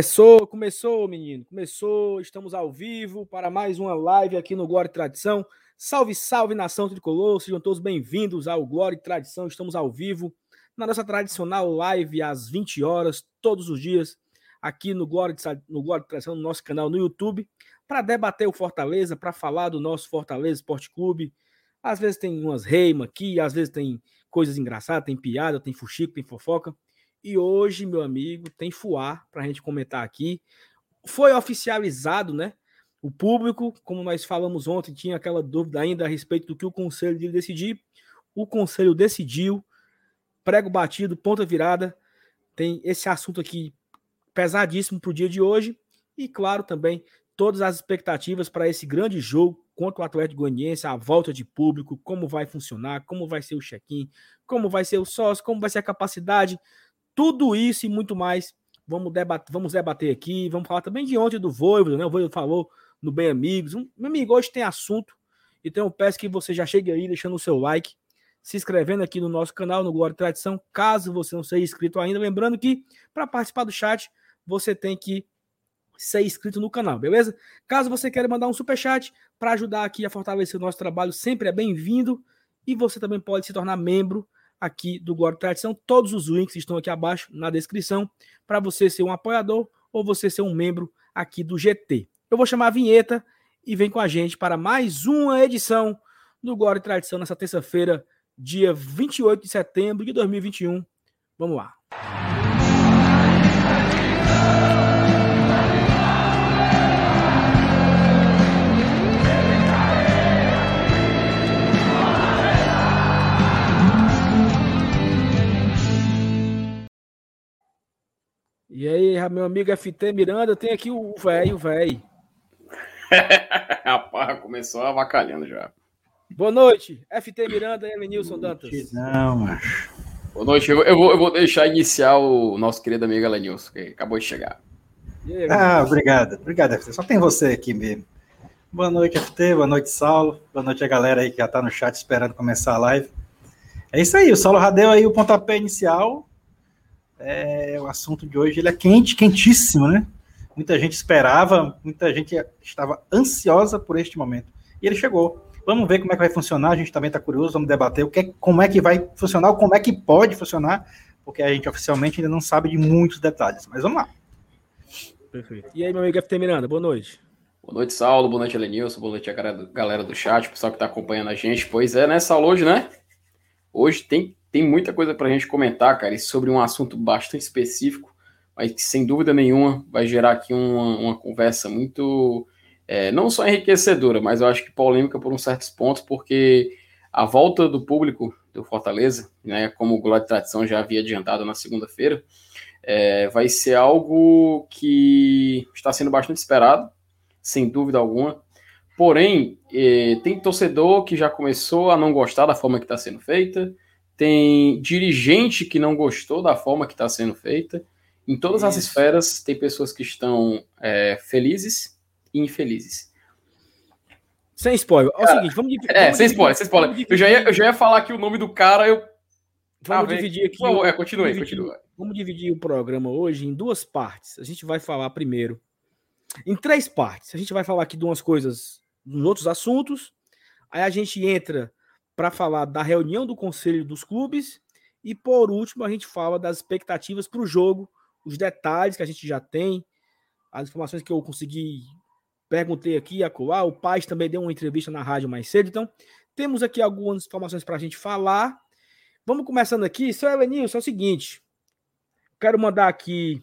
Começou, 0.00 0.46
começou, 0.46 1.06
menino. 1.06 1.44
Começou. 1.44 2.22
Estamos 2.22 2.54
ao 2.54 2.72
vivo 2.72 3.26
para 3.26 3.50
mais 3.50 3.78
uma 3.78 3.92
live 3.92 4.34
aqui 4.34 4.56
no 4.56 4.66
Glória 4.66 4.88
e 4.88 4.90
Tradição. 4.90 5.44
Salve, 5.76 6.14
salve, 6.14 6.54
nação 6.54 6.88
tricolor. 6.88 7.38
Sejam 7.38 7.60
todos 7.60 7.78
bem-vindos 7.78 8.48
ao 8.48 8.64
Glória 8.64 8.96
e 8.96 8.98
Tradição. 8.98 9.46
Estamos 9.46 9.74
ao 9.74 9.92
vivo 9.92 10.34
na 10.74 10.86
nossa 10.86 11.04
tradicional 11.04 11.70
live 11.70 12.22
às 12.22 12.48
20 12.48 12.82
horas, 12.82 13.26
todos 13.42 13.68
os 13.68 13.78
dias, 13.78 14.16
aqui 14.62 14.94
no 14.94 15.06
Glória, 15.06 15.36
no 15.68 15.82
Glória 15.82 16.02
e 16.02 16.08
Tradição, 16.08 16.34
no 16.34 16.40
nosso 16.40 16.64
canal 16.64 16.88
no 16.88 16.96
YouTube, 16.96 17.46
para 17.86 18.00
debater 18.00 18.48
o 18.48 18.54
Fortaleza, 18.54 19.14
para 19.14 19.34
falar 19.34 19.68
do 19.68 19.80
nosso 19.80 20.08
Fortaleza 20.08 20.60
Esporte 20.60 20.88
Clube. 20.90 21.30
Às 21.82 22.00
vezes 22.00 22.16
tem 22.16 22.42
umas 22.42 22.64
reimas 22.64 23.06
aqui, 23.06 23.38
às 23.38 23.52
vezes 23.52 23.68
tem 23.68 24.00
coisas 24.30 24.56
engraçadas, 24.56 25.04
tem 25.04 25.14
piada, 25.14 25.60
tem 25.60 25.74
fuxico, 25.74 26.14
tem 26.14 26.24
fofoca. 26.24 26.74
E 27.22 27.36
hoje, 27.36 27.84
meu 27.84 28.02
amigo, 28.02 28.48
tem 28.50 28.70
fuar 28.70 29.26
para 29.30 29.42
a 29.42 29.46
gente 29.46 29.60
comentar 29.60 30.04
aqui. 30.04 30.40
Foi 31.06 31.32
oficializado, 31.32 32.32
né? 32.32 32.54
O 33.02 33.10
público, 33.10 33.74
como 33.84 34.02
nós 34.02 34.24
falamos 34.24 34.66
ontem, 34.66 34.92
tinha 34.92 35.16
aquela 35.16 35.42
dúvida 35.42 35.80
ainda 35.80 36.04
a 36.04 36.08
respeito 36.08 36.46
do 36.46 36.56
que 36.56 36.66
o 36.66 36.72
conselho 36.72 37.16
iria 37.16 37.32
decidir. 37.32 37.80
O 38.34 38.46
conselho 38.46 38.94
decidiu, 38.94 39.64
prego 40.44 40.70
batido, 40.70 41.16
ponta 41.16 41.44
virada. 41.44 41.96
Tem 42.54 42.80
esse 42.84 43.08
assunto 43.08 43.40
aqui 43.40 43.74
pesadíssimo 44.34 45.00
para 45.00 45.10
o 45.10 45.14
dia 45.14 45.28
de 45.28 45.40
hoje. 45.40 45.78
E, 46.16 46.28
claro, 46.28 46.62
também 46.62 47.04
todas 47.36 47.62
as 47.62 47.76
expectativas 47.76 48.50
para 48.50 48.68
esse 48.68 48.84
grande 48.84 49.18
jogo 49.18 49.66
contra 49.74 50.02
o 50.02 50.04
Atlético 50.04 50.42
Goianiense, 50.42 50.86
a 50.86 50.94
volta 50.94 51.32
de 51.32 51.42
público, 51.42 51.98
como 52.04 52.28
vai 52.28 52.44
funcionar, 52.44 53.04
como 53.06 53.26
vai 53.26 53.40
ser 53.40 53.54
o 53.54 53.60
check-in, 53.60 54.10
como 54.46 54.68
vai 54.68 54.84
ser 54.84 54.98
o 54.98 55.06
sócio, 55.06 55.42
como 55.42 55.58
vai 55.58 55.70
ser 55.70 55.78
a 55.78 55.82
capacidade 55.82 56.58
tudo 57.14 57.54
isso 57.54 57.86
e 57.86 57.88
muito 57.88 58.14
mais 58.14 58.54
vamos 58.90 59.12
debater, 59.12 59.52
vamos 59.52 59.72
debater 59.72 60.10
aqui. 60.10 60.48
Vamos 60.48 60.66
falar 60.66 60.82
também 60.82 61.04
de 61.04 61.16
ontem 61.16 61.38
do 61.38 61.50
Voivoda, 61.50 61.96
né? 61.96 62.04
O 62.04 62.10
Voivoda 62.10 62.34
falou 62.34 62.68
no 63.00 63.12
Bem 63.12 63.30
Amigos. 63.30 63.74
Meu 63.96 64.06
amigo, 64.06 64.34
hoje 64.34 64.50
tem 64.50 64.64
assunto. 64.64 65.14
Então 65.64 65.86
eu 65.86 65.90
peço 65.90 66.18
que 66.18 66.28
você 66.28 66.52
já 66.52 66.66
chegue 66.66 66.90
aí 66.90 67.06
deixando 67.06 67.34
o 67.34 67.38
seu 67.38 67.56
like, 67.56 67.94
se 68.42 68.56
inscrevendo 68.56 69.02
aqui 69.02 69.20
no 69.20 69.28
nosso 69.28 69.54
canal, 69.54 69.84
no 69.84 69.92
Glória 69.92 70.12
e 70.14 70.16
Tradição, 70.16 70.60
caso 70.72 71.12
você 71.12 71.36
não 71.36 71.42
seja 71.42 71.62
inscrito 71.62 72.00
ainda. 72.00 72.18
Lembrando 72.18 72.58
que 72.58 72.84
para 73.14 73.26
participar 73.26 73.64
do 73.64 73.70
chat, 73.70 74.10
você 74.46 74.74
tem 74.74 74.96
que 74.96 75.24
ser 75.96 76.22
inscrito 76.22 76.60
no 76.60 76.70
canal, 76.70 76.98
beleza? 76.98 77.36
Caso 77.68 77.90
você 77.90 78.10
queira 78.10 78.26
mandar 78.26 78.48
um 78.48 78.54
super 78.54 78.76
chat 78.76 79.12
para 79.38 79.52
ajudar 79.52 79.84
aqui 79.84 80.04
a 80.04 80.10
fortalecer 80.10 80.58
o 80.58 80.60
nosso 80.60 80.78
trabalho, 80.78 81.12
sempre 81.12 81.48
é 81.48 81.52
bem-vindo. 81.52 82.24
E 82.66 82.74
você 82.74 82.98
também 82.98 83.20
pode 83.20 83.46
se 83.46 83.52
tornar 83.52 83.76
membro 83.76 84.26
aqui 84.60 84.98
do 84.98 85.14
Glória 85.14 85.38
Tradição. 85.38 85.74
Todos 85.86 86.12
os 86.12 86.28
links 86.28 86.56
estão 86.56 86.76
aqui 86.76 86.90
abaixo 86.90 87.28
na 87.32 87.48
descrição 87.50 88.08
para 88.46 88.60
você 88.60 88.90
ser 88.90 89.02
um 89.02 89.12
apoiador 89.12 89.68
ou 89.92 90.04
você 90.04 90.28
ser 90.28 90.42
um 90.42 90.54
membro 90.54 90.92
aqui 91.14 91.42
do 91.42 91.56
GT. 91.56 92.08
Eu 92.30 92.36
vou 92.36 92.46
chamar 92.46 92.66
a 92.68 92.70
vinheta 92.70 93.24
e 93.66 93.74
vem 93.74 93.90
com 93.90 94.00
a 94.00 94.06
gente 94.06 94.36
para 94.36 94.56
mais 94.56 95.06
uma 95.06 95.42
edição 95.42 95.98
do 96.42 96.56
Glória 96.56 96.80
Tradição 96.80 97.18
nessa 97.18 97.36
terça-feira, 97.36 98.04
dia 98.36 98.72
28 98.72 99.42
de 99.42 99.48
setembro 99.48 100.04
de 100.04 100.12
2021. 100.12 100.84
Vamos 101.38 101.56
lá. 101.56 101.74
E 118.72 118.86
aí, 118.86 119.28
meu 119.30 119.44
amigo 119.44 119.76
FT 119.76 120.12
Miranda, 120.12 120.54
tem 120.54 120.72
aqui 120.72 120.92
o 120.92 121.12
velho, 121.20 121.58
velho. 121.58 122.00
Rapaz, 123.84 124.38
começou 124.38 124.82
avacalhando 124.82 125.44
já. 125.44 125.72
Boa 126.30 126.52
noite, 126.52 127.00
FT 127.20 127.48
Miranda 127.48 127.88
e 127.88 127.90
Elenilson 127.90 128.38
Dantas. 128.38 128.92
Não, 128.92 129.38
macho. 129.38 129.90
Boa 130.32 130.44
noite, 130.44 130.70
eu, 130.70 130.84
eu, 130.84 130.96
vou, 130.96 131.10
eu 131.10 131.18
vou 131.18 131.32
deixar 131.32 131.66
iniciar 131.66 132.16
o 132.18 132.56
nosso 132.58 132.80
querido 132.80 133.06
amigo 133.06 133.26
Elenilson, 133.26 133.72
que 133.72 133.80
acabou 133.80 134.20
de 134.20 134.24
chegar. 134.24 134.60
Aí, 135.26 135.50
ah, 135.50 135.82
obrigado, 135.84 136.34
obrigado, 136.34 136.78
FT. 136.80 136.92
Só 136.92 137.02
tem 137.02 137.18
você 137.18 137.46
aqui 137.46 137.74
mesmo. 137.74 138.04
Boa 138.70 138.88
noite, 138.88 139.18
FT, 139.18 139.56
boa 139.56 139.66
noite, 139.66 139.90
Saulo. 139.90 140.40
Boa 140.54 140.62
noite 140.62 140.84
a 140.84 140.88
galera 140.88 141.22
aí 141.22 141.32
que 141.32 141.38
já 141.38 141.48
tá 141.48 141.60
no 141.60 141.72
chat 141.72 141.96
esperando 141.96 142.34
começar 142.34 142.76
a 142.76 142.78
live. 142.78 143.10
É 143.90 144.00
isso 144.00 144.16
aí, 144.16 144.30
o 144.30 144.36
Saulo 144.36 144.60
já 144.60 144.70
deu 144.70 144.90
aí 144.90 145.04
o 145.04 145.12
pontapé 145.12 145.56
inicial 145.56 146.29
é, 147.20 147.78
o 147.80 147.86
assunto 147.86 148.26
de 148.26 148.38
hoje 148.38 148.58
ele 148.58 148.68
é 148.68 148.72
quente, 148.72 149.14
quentíssimo, 149.14 149.86
né? 149.86 150.06
Muita 150.56 150.78
gente 150.78 150.92
esperava, 150.92 151.78
muita 151.84 152.12
gente 152.12 152.36
estava 152.60 153.02
ansiosa 153.12 153.78
por 153.78 153.98
este 153.98 154.18
momento. 154.18 154.46
E 154.82 154.86
ele 154.86 154.96
chegou. 154.96 155.46
Vamos 155.66 155.86
ver 155.86 156.00
como 156.00 156.12
é 156.12 156.16
que 156.16 156.20
vai 156.20 156.30
funcionar. 156.30 156.70
A 156.72 156.76
gente 156.76 156.90
também 156.90 157.08
está 157.08 157.20
curioso, 157.20 157.52
vamos 157.52 157.68
debater 157.68 158.04
o 158.04 158.10
que, 158.10 158.20
é, 158.20 158.32
como 158.40 158.60
é 158.60 158.68
que 158.68 158.80
vai 158.80 159.06
funcionar, 159.14 159.54
como 159.54 159.74
é 159.74 159.80
que 159.80 159.92
pode 159.92 160.34
funcionar, 160.34 160.86
porque 161.24 161.42
a 161.42 161.52
gente 161.52 161.68
oficialmente 161.68 162.20
ainda 162.20 162.30
não 162.30 162.40
sabe 162.40 162.70
de 162.70 162.78
muitos 162.78 163.20
detalhes. 163.20 163.66
Mas 163.66 163.82
vamos 163.82 163.98
lá. 163.98 164.08
Perfeito. 165.30 165.70
E 165.74 165.84
aí, 165.84 165.92
meu 165.92 166.02
amigo 166.02 166.20
FT 166.20 166.38
Miranda, 166.38 166.66
boa 166.66 166.80
noite. 166.80 167.20
Boa 167.62 167.74
noite, 167.74 167.92
Saulo. 167.92 168.28
Boa 168.28 168.40
noite, 168.40 168.56
Elenilson. 168.56 169.00
Boa 169.00 169.12
noite 169.12 169.30
a 169.30 169.34
galera 169.34 170.02
do 170.02 170.14
chat, 170.14 170.48
o 170.48 170.50
pessoal 170.50 170.72
que 170.72 170.76
está 170.76 170.86
acompanhando 170.86 171.28
a 171.28 171.34
gente. 171.34 171.66
Pois 171.66 171.94
é, 171.94 172.06
né, 172.06 172.18
Saulo? 172.18 172.48
Hoje, 172.48 172.64
né? 172.64 172.88
Hoje 173.72 174.02
tem 174.02 174.34
tem 174.50 174.66
muita 174.66 174.92
coisa 174.92 175.14
para 175.14 175.28
a 175.28 175.30
gente 175.30 175.46
comentar, 175.46 175.98
cara, 175.98 176.16
sobre 176.18 176.50
um 176.50 176.60
assunto 176.60 176.96
bastante 176.96 177.42
específico, 177.42 178.14
mas 178.56 178.72
que 178.72 178.82
sem 178.82 179.06
dúvida 179.06 179.32
nenhuma 179.32 179.84
vai 179.90 180.06
gerar 180.06 180.32
aqui 180.32 180.52
uma, 180.52 180.98
uma 180.98 181.18
conversa 181.18 181.68
muito, 181.68 182.46
é, 182.86 183.12
não 183.12 183.30
só 183.30 183.46
enriquecedora, 183.46 184.20
mas 184.20 184.40
eu 184.40 184.48
acho 184.48 184.64
que 184.64 184.72
polêmica 184.72 185.18
por 185.18 185.32
uns 185.32 185.42
certos 185.42 185.70
pontos, 185.70 186.02
porque 186.02 186.76
a 187.12 187.24
volta 187.24 187.68
do 187.68 187.84
público 187.84 188.34
do 188.52 188.64
Fortaleza, 188.64 189.30
né, 189.44 189.68
como 189.68 189.94
o 189.94 190.00
Glória 190.00 190.22
de 190.22 190.28
Tradição 190.28 190.66
já 190.66 190.80
havia 190.80 191.00
adiantado 191.00 191.44
na 191.44 191.54
segunda-feira, 191.54 192.24
é, 192.82 193.28
vai 193.28 193.48
ser 193.48 193.74
algo 193.74 194.66
que 194.70 195.66
está 195.74 195.92
sendo 195.92 196.10
bastante 196.10 196.38
esperado, 196.38 196.90
sem 197.40 197.68
dúvida 197.68 197.98
alguma. 197.98 198.42
Porém, 198.96 199.58
é, 199.72 200.16
tem 200.22 200.38
torcedor 200.40 201.04
que 201.04 201.16
já 201.16 201.30
começou 201.30 201.90
a 201.90 201.96
não 201.96 202.12
gostar 202.12 202.46
da 202.46 202.54
forma 202.54 202.78
que 202.78 202.84
está 202.84 202.96
sendo 202.96 203.20
feita, 203.20 203.74
tem 204.20 204.78
dirigente 204.82 205.64
que 205.64 205.78
não 205.78 205.96
gostou 205.96 206.42
da 206.42 206.54
forma 206.54 206.86
que 206.86 206.92
está 206.92 207.08
sendo 207.08 207.34
feita. 207.34 207.82
Em 208.28 208.38
todas 208.38 208.60
Isso. 208.60 208.66
as 208.66 208.76
esferas, 208.76 209.42
tem 209.42 209.58
pessoas 209.58 209.94
que 209.94 210.02
estão 210.02 210.62
é, 210.78 211.16
felizes 211.22 211.98
e 212.34 212.38
infelizes. 212.38 213.10
Sem 214.54 214.74
spoiler. 214.74 215.10
É 215.16 215.24
o 215.24 215.26
seguinte, 215.26 215.54
vamos 215.54 215.72
dividir. 215.72 215.96
É, 215.96 216.12
sem 216.12 216.26
spoiler, 216.26 216.54
sem 216.54 216.64
spoiler. 216.64 217.06
Eu 217.08 217.16
já, 217.16 217.30
ia, 217.30 217.42
eu 217.44 217.52
já 217.54 217.64
ia 217.64 217.72
falar 217.72 217.96
aqui 217.96 218.12
o 218.12 218.18
nome 218.18 218.36
do 218.36 218.52
cara, 218.52 218.86
eu. 218.86 219.02
Vamos 219.80 220.12
ah, 220.12 220.16
dividir 220.16 220.44
aqui. 220.44 220.58
Por 220.58 220.86
é, 220.86 220.92
continue, 220.92 221.38
continue. 221.38 221.70
Vamos 221.96 222.14
dividir 222.14 222.52
o 222.52 222.58
programa 222.58 223.08
hoje 223.08 223.46
em 223.46 223.54
duas 223.54 223.84
partes. 223.84 224.38
A 224.38 224.44
gente 224.44 224.66
vai 224.66 224.78
falar 224.78 225.08
primeiro 225.08 225.58
em 226.44 226.54
três 226.54 226.88
partes. 226.88 227.34
A 227.34 227.38
gente 227.38 227.54
vai 227.54 227.64
falar 227.64 227.84
aqui 227.84 227.96
de 227.96 228.04
umas 228.04 228.20
coisas, 228.20 228.82
nos 229.02 229.24
outros 229.24 229.46
assuntos. 229.46 230.12
Aí 230.70 230.82
a 230.82 230.90
gente 230.90 231.24
entra 231.24 231.72
para 232.14 232.30
falar 232.30 232.64
da 232.64 232.82
reunião 232.82 233.26
do 233.26 233.36
conselho 233.36 233.84
dos 233.84 234.04
clubes 234.04 234.60
e 235.02 235.14
por 235.14 235.50
último 235.50 235.84
a 235.84 235.88
gente 235.88 236.06
fala 236.06 236.38
das 236.38 236.58
expectativas 236.58 237.26
para 237.26 237.40
o 237.40 237.46
jogo, 237.46 237.90
os 238.24 238.36
detalhes 238.36 238.96
que 238.96 239.02
a 239.02 239.06
gente 239.06 239.26
já 239.26 239.40
tem, 239.40 239.84
as 240.52 240.68
informações 240.68 241.02
que 241.02 241.12
eu 241.12 241.22
consegui 241.22 241.82
perguntei 242.48 242.96
aqui 242.96 243.22
acolá, 243.22 243.62
o 243.62 243.72
Paz 243.72 244.04
também 244.04 244.28
deu 244.28 244.42
uma 244.42 244.52
entrevista 244.52 244.90
na 244.90 245.02
rádio 245.02 245.28
mais 245.28 245.48
cedo, 245.48 245.68
então 245.68 245.88
temos 246.34 246.62
aqui 246.62 246.82
algumas 246.82 247.26
informações 247.26 247.62
para 247.62 247.76
a 247.76 247.78
gente 247.78 247.96
falar. 247.96 248.60
Vamos 249.24 249.46
começando 249.46 249.84
aqui, 249.84 250.12
seu 250.12 250.28
Elenilson, 250.28 250.78
é 250.78 250.80
o 250.80 250.82
seguinte, 250.82 251.40
quero 252.40 252.58
mandar 252.58 252.88
aqui 252.88 253.42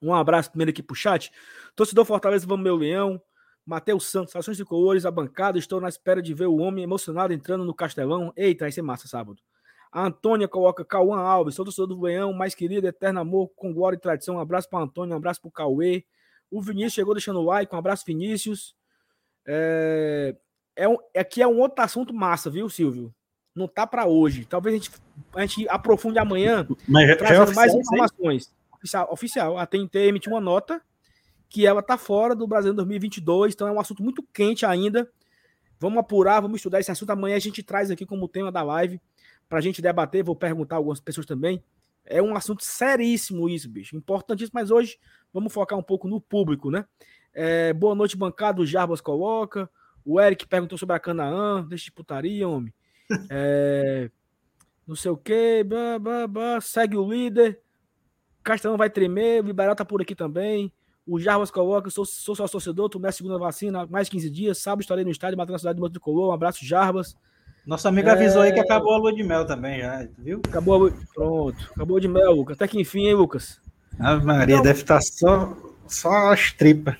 um 0.00 0.14
abraço 0.14 0.50
primeiro 0.50 0.70
aqui 0.70 0.82
pro 0.82 0.94
chat. 0.94 1.32
Torcedor 1.74 2.04
Fortaleza, 2.04 2.46
vamos 2.46 2.62
meu 2.62 2.76
leão. 2.76 3.20
Matheus 3.68 4.06
Santos, 4.06 4.34
ações 4.34 4.56
de 4.56 4.64
cores, 4.64 5.04
a 5.04 5.10
bancada. 5.10 5.58
Estou 5.58 5.78
na 5.78 5.90
espera 5.90 6.22
de 6.22 6.32
ver 6.32 6.46
o 6.46 6.56
homem 6.56 6.82
emocionado 6.82 7.34
entrando 7.34 7.66
no 7.66 7.74
Castelão. 7.74 8.32
Eita, 8.34 8.64
vai 8.64 8.72
ser 8.72 8.80
massa 8.80 9.06
sábado. 9.06 9.42
A 9.92 10.06
Antônia 10.06 10.48
coloca 10.48 10.82
Cauã 10.86 11.18
Alves, 11.18 11.54
sou 11.54 11.66
torcedor 11.66 11.88
do 11.88 12.00
Leão, 12.00 12.32
mais 12.32 12.54
querido, 12.54 12.86
eterno 12.86 13.20
amor, 13.20 13.50
com 13.54 13.74
glória 13.74 13.96
e 13.96 14.00
tradição. 14.00 14.36
Um 14.36 14.40
abraço 14.40 14.70
para 14.70 14.82
Antônio, 14.82 15.12
um 15.12 15.18
abraço 15.18 15.42
para 15.42 15.48
o 15.48 15.52
Cauê. 15.52 16.02
O 16.50 16.62
Vinícius 16.62 16.94
chegou 16.94 17.12
deixando 17.12 17.40
o 17.40 17.44
like, 17.44 17.74
um 17.74 17.78
abraço, 17.78 18.04
Vinícius. 18.06 18.74
É, 19.46 20.34
é 20.74 20.88
um, 20.88 20.96
aqui 21.14 21.42
é 21.42 21.46
um 21.46 21.58
outro 21.58 21.84
assunto 21.84 22.14
massa, 22.14 22.48
viu, 22.48 22.70
Silvio? 22.70 23.14
Não 23.54 23.68
tá 23.68 23.86
para 23.86 24.06
hoje. 24.06 24.46
Talvez 24.46 24.74
a 24.74 24.78
gente, 24.78 24.90
a 25.34 25.40
gente 25.42 25.68
aprofunde 25.68 26.18
amanhã, 26.18 26.66
Mas 26.88 27.06
já, 27.06 27.16
trazendo 27.16 27.52
é 27.52 27.54
mais 27.54 27.74
informações. 27.74 28.50
Oficial, 28.72 29.08
oficial. 29.12 29.58
A 29.58 29.66
TNT 29.66 29.98
emitiu 29.98 30.32
uma 30.32 30.40
nota 30.40 30.80
que 31.48 31.66
ela 31.66 31.80
está 31.80 31.96
fora 31.96 32.34
do 32.34 32.46
Brasil 32.46 32.72
em 32.72 32.76
2022, 32.76 33.54
então 33.54 33.66
é 33.66 33.72
um 33.72 33.80
assunto 33.80 34.02
muito 34.02 34.22
quente 34.32 34.66
ainda. 34.66 35.10
Vamos 35.80 35.98
apurar, 35.98 36.40
vamos 36.40 36.56
estudar 36.56 36.80
esse 36.80 36.90
assunto. 36.90 37.10
Amanhã 37.10 37.36
a 37.36 37.40
gente 37.40 37.62
traz 37.62 37.90
aqui 37.90 38.04
como 38.04 38.28
tema 38.28 38.50
da 38.50 38.62
live 38.62 39.00
para 39.48 39.58
a 39.58 39.60
gente 39.60 39.80
debater. 39.80 40.24
Vou 40.24 40.36
perguntar 40.36 40.76
algumas 40.76 41.00
pessoas 41.00 41.26
também. 41.26 41.62
É 42.04 42.20
um 42.20 42.34
assunto 42.34 42.64
seríssimo 42.64 43.48
isso, 43.48 43.68
bicho. 43.68 43.96
Importantíssimo, 43.96 44.52
mas 44.54 44.70
hoje 44.70 44.98
vamos 45.32 45.52
focar 45.52 45.78
um 45.78 45.82
pouco 45.82 46.08
no 46.08 46.20
público, 46.20 46.70
né? 46.70 46.84
É, 47.32 47.72
boa 47.72 47.94
noite, 47.94 48.16
bancada. 48.16 48.60
O 48.60 48.66
Jarbas 48.66 49.00
coloca. 49.00 49.70
O 50.04 50.20
Eric 50.20 50.46
perguntou 50.46 50.76
sobre 50.76 50.96
a 50.96 50.98
Canaã. 50.98 51.64
Deixa 51.66 51.84
de 51.84 51.92
putaria, 51.92 52.48
homem. 52.48 52.72
É, 53.30 54.10
não 54.86 54.94
sei 54.94 55.10
o 55.10 55.16
que. 55.16 55.64
segue 56.60 56.96
o 56.96 57.08
líder. 57.08 57.58
Castelão 58.42 58.76
vai 58.76 58.90
tremer. 58.90 59.42
O 59.42 59.46
Liberal 59.46 59.74
tá 59.74 59.84
por 59.84 60.02
aqui 60.02 60.14
também. 60.14 60.72
O 61.10 61.18
Jarbas 61.18 61.50
coloca, 61.50 61.88
sou, 61.88 62.04
sou 62.04 62.36
sócio 62.36 62.52
torcedor, 62.52 62.90
tomei 62.90 63.08
a 63.08 63.12
segunda 63.12 63.38
vacina 63.38 63.80
há 63.80 63.86
mais 63.86 64.08
de 64.08 64.10
15 64.10 64.28
dias. 64.28 64.58
Sábado 64.58 64.82
estarei 64.82 65.04
no 65.04 65.10
estádio, 65.10 65.38
matando 65.38 65.56
a 65.56 65.58
cidade 65.58 65.80
do 65.80 65.88
Tricolor. 65.88 66.28
Um 66.28 66.32
abraço, 66.32 66.66
Jarbas. 66.66 67.16
Nosso 67.66 67.88
amigo 67.88 68.10
é... 68.10 68.12
avisou 68.12 68.42
aí 68.42 68.52
que 68.52 68.60
acabou 68.60 68.92
a 68.92 68.98
lua 68.98 69.14
de 69.14 69.22
mel 69.22 69.46
também, 69.46 69.80
já, 69.80 70.06
viu? 70.18 70.42
Acabou 70.46 70.74
a 70.74 70.78
lua... 70.78 70.94
Pronto, 71.14 71.70
acabou 71.74 71.98
de 71.98 72.08
mel, 72.08 72.32
Lucas. 72.32 72.56
Até 72.56 72.68
que 72.68 72.78
enfim, 72.78 73.06
hein, 73.06 73.14
Lucas? 73.14 73.58
A 73.98 74.16
Maria 74.16 74.56
então... 74.56 74.64
deve 74.64 74.82
estar 74.82 74.96
tá 74.96 75.00
só, 75.00 75.56
só 75.86 76.30
as 76.30 76.52
tripas. 76.52 76.94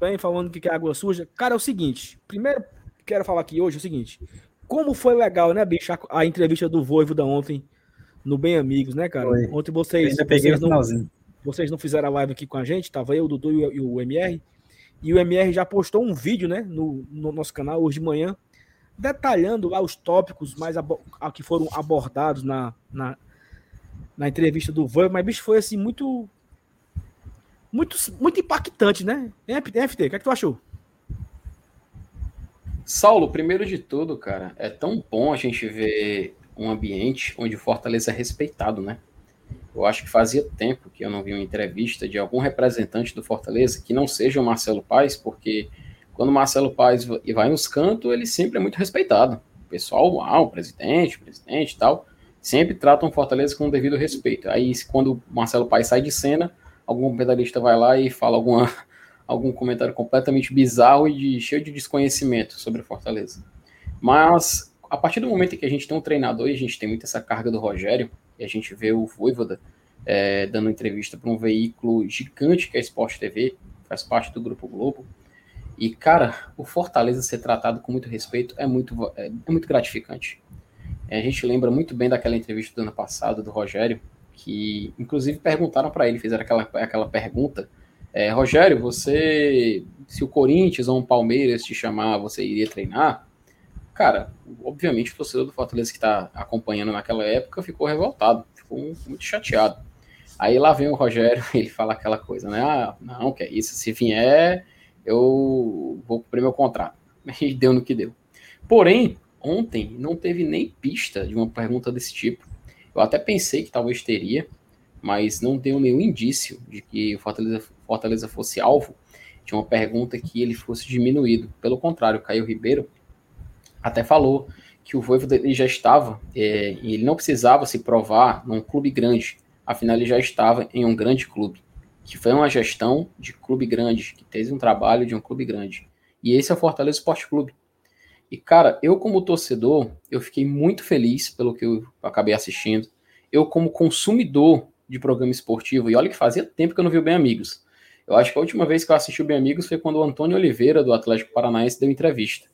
Bem, 0.00 0.18
falando 0.18 0.50
que 0.50 0.68
é 0.68 0.74
água 0.74 0.94
suja. 0.94 1.28
Cara, 1.36 1.54
é 1.54 1.56
o 1.56 1.60
seguinte. 1.60 2.18
Primeiro, 2.26 2.64
quero 3.04 3.24
falar 3.24 3.42
aqui 3.42 3.60
hoje 3.60 3.76
é 3.76 3.78
o 3.78 3.82
seguinte. 3.82 4.20
Como 4.66 4.94
foi 4.94 5.14
legal, 5.14 5.54
né, 5.54 5.64
bicho, 5.64 5.92
a, 5.92 5.98
a 6.10 6.26
entrevista 6.26 6.68
do 6.68 6.82
Voivo 6.82 7.14
da 7.14 7.24
ontem 7.24 7.62
no 8.24 8.36
Bem 8.36 8.58
Amigos, 8.58 8.96
né, 8.96 9.08
cara? 9.08 9.28
Foi. 9.28 9.48
Ontem 9.52 9.70
vocês, 9.70 10.16
vocês, 10.16 10.60
não, 10.60 10.80
vocês 11.46 11.70
não 11.70 11.78
fizeram 11.78 12.08
a 12.08 12.10
live 12.10 12.32
aqui 12.32 12.46
com 12.46 12.58
a 12.58 12.64
gente, 12.64 12.90
tava 12.90 13.14
eu, 13.14 13.24
o 13.24 13.28
Dudu 13.28 13.52
e 13.72 13.80
o, 13.80 14.00
MR. 14.00 14.42
E 15.02 15.14
o 15.14 15.18
MR 15.18 15.52
já 15.52 15.64
postou 15.64 16.02
um 16.02 16.12
vídeo, 16.12 16.48
né, 16.48 16.60
no, 16.68 17.06
no 17.10 17.30
nosso 17.30 17.54
canal 17.54 17.82
hoje 17.82 18.00
de 18.00 18.04
manhã, 18.04 18.36
detalhando 18.98 19.68
lá 19.68 19.80
os 19.80 19.94
tópicos 19.94 20.54
mais 20.54 20.76
que 21.32 21.42
foram 21.42 21.68
abordados 21.72 22.42
na, 22.42 22.74
na, 22.92 23.16
na 24.16 24.28
entrevista 24.28 24.72
do 24.72 24.86
Voivo, 24.86 25.12
mas 25.12 25.24
bicho 25.24 25.42
foi 25.42 25.58
assim 25.58 25.76
muito 25.76 26.28
muito 27.70 27.96
muito 28.20 28.40
impactante, 28.40 29.04
né? 29.04 29.30
FT, 29.46 30.06
o 30.06 30.10
que, 30.10 30.16
é 30.16 30.18
que 30.18 30.24
tu 30.24 30.30
achou? 30.30 30.58
Saulo, 32.84 33.30
primeiro 33.30 33.66
de 33.66 33.78
tudo, 33.78 34.16
cara, 34.16 34.54
é 34.56 34.70
tão 34.70 35.04
bom 35.10 35.32
a 35.32 35.36
gente 35.36 35.68
ver 35.68 36.36
um 36.56 36.70
ambiente 36.70 37.34
onde 37.36 37.54
o 37.54 37.58
Fortaleza 37.58 38.10
é 38.10 38.14
respeitado, 38.14 38.80
né? 38.80 38.98
Eu 39.76 39.86
acho 39.86 40.02
que 40.04 40.08
fazia 40.08 40.42
tempo 40.56 40.90
que 40.90 41.04
eu 41.04 41.10
não 41.10 41.22
vi 41.22 41.32
uma 41.32 41.42
entrevista 41.42 42.08
de 42.08 42.18
algum 42.18 42.38
representante 42.38 43.14
do 43.14 43.22
Fortaleza 43.22 43.82
que 43.82 43.92
não 43.92 44.06
seja 44.06 44.40
o 44.40 44.44
Marcelo 44.44 44.82
Paes, 44.82 45.16
porque 45.16 45.68
quando 46.14 46.30
o 46.30 46.32
Marcelo 46.32 46.70
Paes 46.70 47.04
vai 47.04 47.48
nos 47.48 47.68
cantos, 47.68 48.10
ele 48.10 48.24
sempre 48.24 48.58
é 48.58 48.60
muito 48.60 48.76
respeitado. 48.76 49.40
O 49.66 49.68
pessoal, 49.68 50.20
ah, 50.22 50.40
o 50.40 50.48
presidente, 50.48 51.16
o 51.16 51.20
presidente 51.20 51.72
e 51.72 51.78
tal, 51.78 52.06
sempre 52.40 52.74
tratam 52.74 53.12
Fortaleza 53.12 53.54
com 53.54 53.68
o 53.68 53.70
devido 53.70 53.96
respeito. 53.96 54.48
Aí, 54.48 54.72
quando 54.86 55.12
o 55.12 55.22
Marcelo 55.30 55.66
Paes 55.66 55.88
sai 55.88 56.00
de 56.00 56.10
cena, 56.10 56.52
algum 56.86 57.14
pedalista 57.16 57.60
vai 57.60 57.76
lá 57.76 57.98
e 57.98 58.08
fala 58.08 58.36
alguma, 58.36 58.72
algum 59.28 59.52
comentário 59.52 59.92
completamente 59.92 60.54
bizarro 60.54 61.06
e 61.06 61.12
de, 61.12 61.40
cheio 61.40 61.62
de 61.62 61.70
desconhecimento 61.70 62.54
sobre 62.54 62.82
Fortaleza. 62.82 63.44
Mas 64.00 64.74
a 64.88 64.96
partir 64.96 65.20
do 65.20 65.28
momento 65.28 65.54
em 65.54 65.58
que 65.58 65.66
a 65.66 65.70
gente 65.70 65.86
tem 65.86 65.96
um 65.96 66.00
treinador 66.00 66.48
e 66.48 66.52
a 66.52 66.56
gente 66.56 66.78
tem 66.78 66.88
muito 66.88 67.04
essa 67.04 67.20
carga 67.20 67.50
do 67.50 67.58
Rogério, 67.58 68.10
e 68.38 68.44
a 68.44 68.48
gente 68.48 68.74
vê 68.74 68.92
o 68.92 69.06
Voivoda 69.06 69.60
é, 70.04 70.46
dando 70.46 70.70
entrevista 70.70 71.16
para 71.16 71.30
um 71.30 71.36
veículo 71.36 72.08
gigante 72.08 72.70
que 72.70 72.76
é 72.76 72.80
a 72.80 72.82
Sport 72.82 73.18
TV, 73.18 73.56
faz 73.88 74.02
parte 74.02 74.32
do 74.32 74.40
Grupo 74.40 74.68
Globo. 74.68 75.04
E, 75.78 75.90
cara, 75.90 76.52
o 76.56 76.64
Fortaleza 76.64 77.20
ser 77.22 77.38
tratado 77.38 77.80
com 77.80 77.92
muito 77.92 78.08
respeito 78.08 78.54
é 78.56 78.66
muito, 78.66 79.12
é, 79.16 79.26
é 79.26 79.50
muito 79.50 79.68
gratificante. 79.68 80.40
É, 81.08 81.18
a 81.18 81.22
gente 81.22 81.44
lembra 81.46 81.70
muito 81.70 81.94
bem 81.94 82.08
daquela 82.08 82.36
entrevista 82.36 82.74
do 82.74 82.82
ano 82.82 82.92
passado 82.92 83.42
do 83.42 83.50
Rogério, 83.50 84.00
que 84.32 84.92
inclusive 84.98 85.38
perguntaram 85.38 85.90
para 85.90 86.08
ele, 86.08 86.18
fizeram 86.18 86.42
aquela, 86.42 86.62
aquela 86.74 87.08
pergunta: 87.08 87.68
é, 88.12 88.30
Rogério, 88.30 88.78
você, 88.80 89.84
se 90.06 90.24
o 90.24 90.28
Corinthians 90.28 90.88
ou 90.88 90.98
um 90.98 91.02
Palmeiras 91.02 91.62
te 91.62 91.74
chamar, 91.74 92.18
você 92.18 92.44
iria 92.44 92.68
treinar? 92.68 93.26
Cara, 93.96 94.30
obviamente 94.62 95.10
o 95.12 95.16
torcedor 95.16 95.46
do 95.46 95.52
Fortaleza 95.52 95.90
que 95.90 95.96
está 95.96 96.30
acompanhando 96.34 96.92
naquela 96.92 97.24
época 97.24 97.62
ficou 97.62 97.86
revoltado, 97.86 98.44
ficou 98.54 98.78
muito 98.78 99.24
chateado. 99.24 99.82
Aí 100.38 100.58
lá 100.58 100.74
vem 100.74 100.88
o 100.88 100.94
Rogério, 100.94 101.42
ele 101.54 101.70
fala 101.70 101.94
aquela 101.94 102.18
coisa, 102.18 102.50
né? 102.50 102.60
Ah, 102.60 102.94
não, 103.00 103.32
que 103.32 103.42
é 103.42 103.50
isso, 103.50 103.74
se 103.74 103.92
vier, 103.92 104.66
eu 105.04 105.98
vou 106.06 106.20
cumprir 106.20 106.42
meu 106.42 106.52
contrato. 106.52 106.94
E 107.40 107.54
deu 107.54 107.72
no 107.72 107.82
que 107.82 107.94
deu. 107.94 108.14
Porém, 108.68 109.16
ontem 109.40 109.90
não 109.98 110.14
teve 110.14 110.44
nem 110.44 110.68
pista 110.80 111.26
de 111.26 111.34
uma 111.34 111.48
pergunta 111.48 111.90
desse 111.90 112.12
tipo. 112.12 112.46
Eu 112.94 113.00
até 113.00 113.18
pensei 113.18 113.64
que 113.64 113.70
talvez 113.70 114.02
teria, 114.02 114.46
mas 115.00 115.40
não 115.40 115.56
deu 115.56 115.80
nenhum 115.80 116.00
indício 116.00 116.60
de 116.68 116.82
que 116.82 117.16
o 117.16 117.18
Fortaleza, 117.18 117.66
Fortaleza 117.86 118.28
fosse 118.28 118.60
alvo 118.60 118.94
de 119.44 119.54
uma 119.54 119.64
pergunta 119.64 120.18
que 120.20 120.42
ele 120.42 120.54
fosse 120.54 120.86
diminuído. 120.86 121.52
Pelo 121.60 121.78
contrário, 121.78 122.20
Caio 122.20 122.44
Ribeiro 122.44 122.88
até 123.86 124.02
falou 124.02 124.48
que 124.82 124.96
o 124.96 125.00
Voivoda 125.00 125.36
ele 125.36 125.54
já 125.54 125.64
estava, 125.64 126.20
é, 126.34 126.76
e 126.82 126.94
ele 126.94 127.04
não 127.04 127.14
precisava 127.14 127.64
se 127.66 127.80
provar 127.80 128.46
num 128.46 128.60
clube 128.60 128.90
grande, 128.90 129.38
afinal 129.64 129.94
ele 129.94 130.06
já 130.06 130.18
estava 130.18 130.68
em 130.74 130.84
um 130.84 130.94
grande 130.94 131.26
clube, 131.28 131.62
que 132.04 132.18
foi 132.18 132.32
uma 132.32 132.48
gestão 132.48 133.08
de 133.16 133.32
clube 133.32 133.64
grande, 133.64 134.14
que 134.16 134.24
teve 134.24 134.52
um 134.52 134.58
trabalho 134.58 135.06
de 135.06 135.14
um 135.14 135.20
clube 135.20 135.44
grande. 135.44 135.88
E 136.22 136.32
esse 136.32 136.50
é 136.50 136.54
o 136.54 136.58
Fortaleza 136.58 136.98
Esporte 136.98 137.28
Clube. 137.28 137.54
E 138.28 138.36
cara, 138.36 138.76
eu 138.82 138.98
como 138.98 139.22
torcedor, 139.22 139.88
eu 140.10 140.20
fiquei 140.20 140.44
muito 140.44 140.82
feliz 140.82 141.30
pelo 141.30 141.54
que 141.54 141.64
eu 141.64 141.86
acabei 142.02 142.34
assistindo. 142.34 142.88
Eu 143.30 143.46
como 143.46 143.70
consumidor 143.70 144.66
de 144.88 144.98
programa 144.98 145.30
esportivo, 145.30 145.88
e 145.88 145.94
olha 145.94 146.08
que 146.08 146.16
fazia 146.16 146.44
tempo 146.44 146.74
que 146.74 146.80
eu 146.80 146.84
não 146.84 146.90
vi 146.90 146.98
o 146.98 147.02
Bem 147.02 147.14
Amigos. 147.14 147.64
Eu 148.04 148.16
acho 148.16 148.32
que 148.32 148.38
a 148.38 148.40
última 148.40 148.66
vez 148.66 148.84
que 148.84 148.90
eu 148.90 148.96
assisti 148.96 149.22
o 149.22 149.24
Bem 149.24 149.36
Amigos 149.36 149.68
foi 149.68 149.78
quando 149.78 149.96
o 149.96 150.02
Antônio 150.02 150.36
Oliveira, 150.36 150.82
do 150.82 150.92
Atlético 150.92 151.32
Paranaense, 151.32 151.78
deu 151.78 151.88
entrevista. 151.88 152.48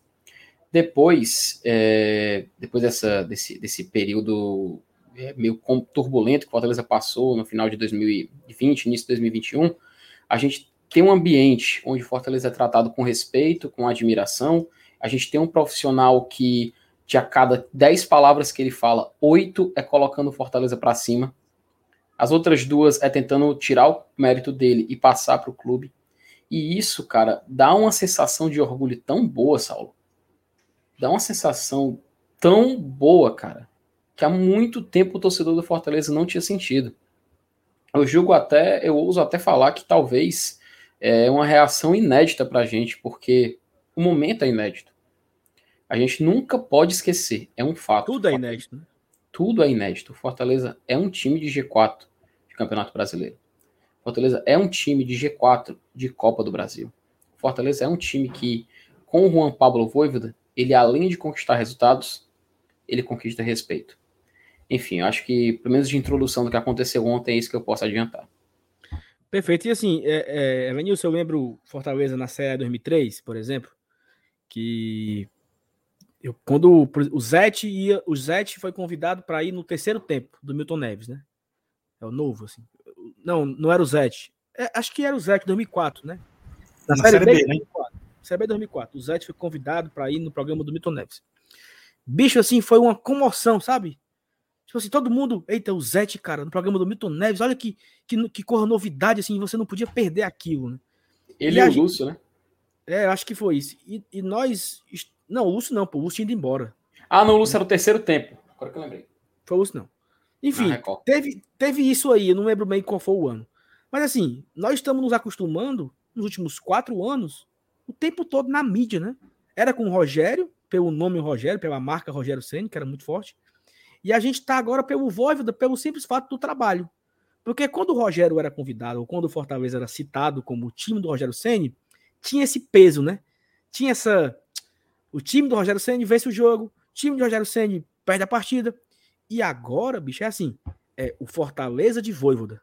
Depois, 0.72 1.60
é, 1.66 2.46
depois 2.58 2.82
dessa, 2.82 3.22
desse, 3.22 3.58
desse 3.58 3.84
período 3.84 4.80
é, 5.14 5.34
meio 5.34 5.60
turbulento 5.92 6.46
que 6.46 6.48
o 6.48 6.50
Fortaleza 6.50 6.82
passou 6.82 7.36
no 7.36 7.44
final 7.44 7.68
de 7.68 7.76
2020, 7.76 8.86
início 8.86 9.06
de 9.06 9.12
2021, 9.12 9.74
a 10.26 10.38
gente 10.38 10.72
tem 10.88 11.02
um 11.02 11.12
ambiente 11.12 11.82
onde 11.84 12.02
o 12.02 12.06
Fortaleza 12.06 12.48
é 12.48 12.50
tratado 12.50 12.90
com 12.90 13.02
respeito, 13.02 13.68
com 13.68 13.86
admiração. 13.86 14.66
A 14.98 15.08
gente 15.08 15.30
tem 15.30 15.38
um 15.38 15.46
profissional 15.46 16.24
que, 16.24 16.72
de 17.06 17.18
a 17.18 17.22
cada 17.22 17.68
10 17.70 18.06
palavras 18.06 18.50
que 18.50 18.62
ele 18.62 18.70
fala, 18.70 19.12
oito 19.20 19.74
é 19.76 19.82
colocando 19.82 20.28
o 20.28 20.32
Fortaleza 20.32 20.76
para 20.76 20.94
cima. 20.94 21.34
As 22.16 22.30
outras 22.30 22.64
duas 22.64 23.02
é 23.02 23.10
tentando 23.10 23.54
tirar 23.54 23.90
o 23.90 24.04
mérito 24.16 24.50
dele 24.50 24.86
e 24.88 24.96
passar 24.96 25.36
para 25.36 25.50
o 25.50 25.54
clube. 25.54 25.92
E 26.50 26.78
isso, 26.78 27.06
cara, 27.06 27.42
dá 27.46 27.74
uma 27.74 27.92
sensação 27.92 28.48
de 28.48 28.58
orgulho 28.58 28.98
tão 28.98 29.26
boa, 29.26 29.58
Saulo 29.58 29.94
dá 31.02 31.10
uma 31.10 31.18
sensação 31.18 32.00
tão 32.38 32.80
boa, 32.80 33.34
cara, 33.34 33.68
que 34.14 34.24
há 34.24 34.28
muito 34.28 34.80
tempo 34.80 35.18
o 35.18 35.20
torcedor 35.20 35.56
do 35.56 35.62
Fortaleza 35.62 36.14
não 36.14 36.24
tinha 36.24 36.40
sentido. 36.40 36.94
Eu 37.92 38.06
julgo 38.06 38.32
até, 38.32 38.86
eu 38.86 38.96
ouso 38.96 39.20
até 39.20 39.36
falar 39.36 39.72
que 39.72 39.84
talvez 39.84 40.60
é 41.00 41.28
uma 41.28 41.44
reação 41.44 41.92
inédita 41.92 42.46
pra 42.46 42.64
gente, 42.64 42.96
porque 42.98 43.58
o 43.96 44.00
momento 44.00 44.44
é 44.44 44.48
inédito. 44.48 44.92
A 45.88 45.98
gente 45.98 46.22
nunca 46.22 46.56
pode 46.56 46.92
esquecer, 46.92 47.50
é 47.56 47.64
um 47.64 47.74
fato. 47.74 48.12
Tudo 48.12 48.28
é 48.28 48.34
inédito. 48.34 48.76
Né? 48.76 48.82
Tudo 49.32 49.64
é 49.64 49.68
inédito. 49.68 50.12
O 50.12 50.14
Fortaleza 50.14 50.78
é 50.86 50.96
um 50.96 51.10
time 51.10 51.40
de 51.40 51.48
G4 51.48 52.06
de 52.48 52.54
Campeonato 52.54 52.92
Brasileiro. 52.92 53.36
Fortaleza 54.04 54.40
é 54.46 54.56
um 54.56 54.68
time 54.68 55.04
de 55.04 55.14
G4 55.14 55.76
de 55.92 56.08
Copa 56.10 56.44
do 56.44 56.52
Brasil. 56.52 56.92
Fortaleza 57.38 57.84
é 57.86 57.88
um 57.88 57.96
time 57.96 58.28
que, 58.28 58.68
com 59.04 59.26
o 59.26 59.32
Juan 59.32 59.50
Pablo 59.50 59.88
Voivoda, 59.88 60.32
ele 60.56 60.74
além 60.74 61.08
de 61.08 61.16
conquistar 61.16 61.56
resultados, 61.56 62.28
ele 62.86 63.02
conquista 63.02 63.42
respeito. 63.42 63.98
Enfim, 64.68 65.00
eu 65.00 65.06
acho 65.06 65.24
que, 65.24 65.54
pelo 65.54 65.72
menos 65.72 65.88
de 65.88 65.96
introdução 65.96 66.44
do 66.44 66.50
que 66.50 66.56
aconteceu 66.56 67.06
ontem, 67.06 67.34
é 67.34 67.38
isso 67.38 67.50
que 67.50 67.56
eu 67.56 67.60
posso 67.60 67.84
adiantar. 67.84 68.28
Perfeito. 69.30 69.66
E 69.66 69.70
assim, 69.70 70.02
é, 70.04 70.68
é, 70.68 70.72
Lenilson, 70.72 71.08
eu 71.08 71.10
lembro 71.10 71.58
Fortaleza 71.64 72.16
na 72.16 72.26
Série 72.26 72.58
2003, 72.58 73.20
por 73.22 73.36
exemplo, 73.36 73.70
que 74.48 75.28
eu, 76.22 76.34
quando 76.44 76.88
o 77.10 77.20
Zete 77.20 77.66
ia, 77.66 78.02
o 78.06 78.14
Zete 78.14 78.60
foi 78.60 78.72
convidado 78.72 79.22
para 79.22 79.42
ir 79.42 79.50
no 79.50 79.64
terceiro 79.64 79.98
tempo 79.98 80.38
do 80.42 80.54
Milton 80.54 80.76
Neves, 80.76 81.08
né? 81.08 81.22
É 82.00 82.06
o 82.06 82.10
novo, 82.10 82.44
assim. 82.44 82.62
Não, 83.24 83.44
não 83.44 83.72
era 83.72 83.82
o 83.82 83.86
Zete. 83.86 84.32
É, 84.56 84.70
acho 84.74 84.94
que 84.94 85.04
era 85.04 85.16
o 85.16 85.20
Zete 85.20 85.46
2004, 85.46 86.06
né? 86.06 86.20
Na, 86.88 86.96
na 86.96 87.10
Série 87.10 87.24
B, 87.24 87.34
B 87.34 87.46
né? 87.46 87.60
CB 88.22 88.46
2004. 88.46 88.98
O 88.98 89.00
Zete 89.00 89.26
foi 89.26 89.34
convidado 89.34 89.90
para 89.90 90.10
ir 90.10 90.18
no 90.18 90.30
programa 90.30 90.64
do 90.64 90.72
Milton 90.72 90.92
Neves. 90.92 91.22
Bicho, 92.06 92.38
assim, 92.38 92.60
foi 92.60 92.78
uma 92.78 92.94
comoção, 92.94 93.60
sabe? 93.60 93.98
Tipo 94.66 94.78
assim, 94.78 94.88
todo 94.88 95.10
mundo, 95.10 95.44
eita, 95.46 95.72
o 95.72 95.80
Zete, 95.80 96.18
cara, 96.18 96.44
no 96.44 96.50
programa 96.50 96.78
do 96.78 96.86
Milton 96.86 97.10
Neves, 97.10 97.40
olha 97.40 97.54
que, 97.54 97.76
que, 98.06 98.28
que 98.30 98.42
corra 98.42 98.66
novidade, 98.66 99.20
assim, 99.20 99.38
você 99.38 99.56
não 99.56 99.66
podia 99.66 99.86
perder 99.86 100.22
aquilo, 100.22 100.70
né? 100.70 100.78
Ele 101.38 101.58
e, 101.58 101.62
e 101.62 101.62
o 101.62 101.66
gente... 101.66 101.78
Lúcio, 101.78 102.06
né? 102.06 102.16
É, 102.86 103.06
acho 103.06 103.24
que 103.26 103.34
foi 103.34 103.56
isso. 103.56 103.76
E, 103.86 104.02
e, 104.12 104.22
nós. 104.22 104.82
Não, 105.28 105.46
o 105.46 105.50
Lúcio 105.50 105.74
não, 105.74 105.86
pô, 105.86 105.98
o 105.98 106.02
Lúcio 106.02 106.16
tinha 106.16 106.24
ido 106.24 106.32
embora. 106.32 106.74
Ah, 107.08 107.24
não, 107.24 107.34
o 107.34 107.38
Lúcio 107.38 107.56
era 107.56 107.64
o 107.64 107.68
terceiro 107.68 108.00
tempo. 108.00 108.36
Agora 108.56 108.72
que 108.72 108.78
eu 108.78 108.82
lembrei. 108.82 109.06
Foi 109.44 109.56
o 109.56 109.60
Lúcio, 109.60 109.78
não. 109.78 109.88
Enfim, 110.42 110.70
teve, 111.04 111.42
teve 111.56 111.82
isso 111.82 112.10
aí, 112.10 112.30
eu 112.30 112.34
não 112.34 112.44
lembro 112.44 112.66
bem 112.66 112.82
qual 112.82 112.98
foi 112.98 113.14
o 113.14 113.28
ano. 113.28 113.46
Mas 113.92 114.02
assim, 114.02 114.44
nós 114.56 114.74
estamos 114.74 115.00
nos 115.00 115.12
acostumando, 115.12 115.94
nos 116.14 116.24
últimos 116.24 116.58
quatro 116.58 117.08
anos, 117.08 117.46
o 117.86 117.92
tempo 117.92 118.24
todo 118.24 118.48
na 118.48 118.62
mídia, 118.62 119.00
né? 119.00 119.16
Era 119.54 119.72
com 119.72 119.86
o 119.86 119.90
Rogério, 119.90 120.50
pelo 120.68 120.90
nome 120.90 121.18
Rogério, 121.18 121.60
pela 121.60 121.78
marca 121.78 122.10
Rogério 122.10 122.42
Senna, 122.42 122.68
que 122.68 122.78
era 122.78 122.86
muito 122.86 123.04
forte. 123.04 123.36
E 124.02 124.12
a 124.12 124.18
gente 124.18 124.40
está 124.40 124.56
agora 124.56 124.82
pelo 124.82 125.08
Voivoda, 125.10 125.52
pelo 125.52 125.76
simples 125.76 126.04
fato 126.04 126.28
do 126.30 126.38
trabalho. 126.38 126.88
Porque 127.44 127.68
quando 127.68 127.90
o 127.90 127.98
Rogério 127.98 128.38
era 128.38 128.50
convidado, 128.50 129.00
ou 129.00 129.06
quando 129.06 129.24
o 129.24 129.28
Fortaleza 129.28 129.76
era 129.76 129.88
citado 129.88 130.42
como 130.42 130.66
o 130.66 130.70
time 130.70 131.00
do 131.00 131.08
Rogério 131.08 131.34
Senna, 131.34 131.72
tinha 132.20 132.44
esse 132.44 132.60
peso, 132.60 133.02
né? 133.02 133.20
Tinha 133.70 133.90
essa. 133.90 134.36
O 135.10 135.20
time 135.20 135.48
do 135.48 135.54
Rogério 135.54 135.80
Senna 135.80 136.04
vence 136.06 136.28
o 136.28 136.32
jogo, 136.32 136.66
o 136.66 136.94
time 136.94 137.16
do 137.16 137.24
Rogério 137.24 137.44
Senna 137.44 137.84
perde 138.04 138.22
a 138.22 138.26
partida. 138.26 138.74
E 139.28 139.42
agora, 139.42 140.00
bicho, 140.00 140.22
é 140.22 140.26
assim: 140.26 140.56
é 140.96 141.14
o 141.18 141.26
Fortaleza 141.26 142.00
de 142.00 142.12
Voivoda. 142.12 142.62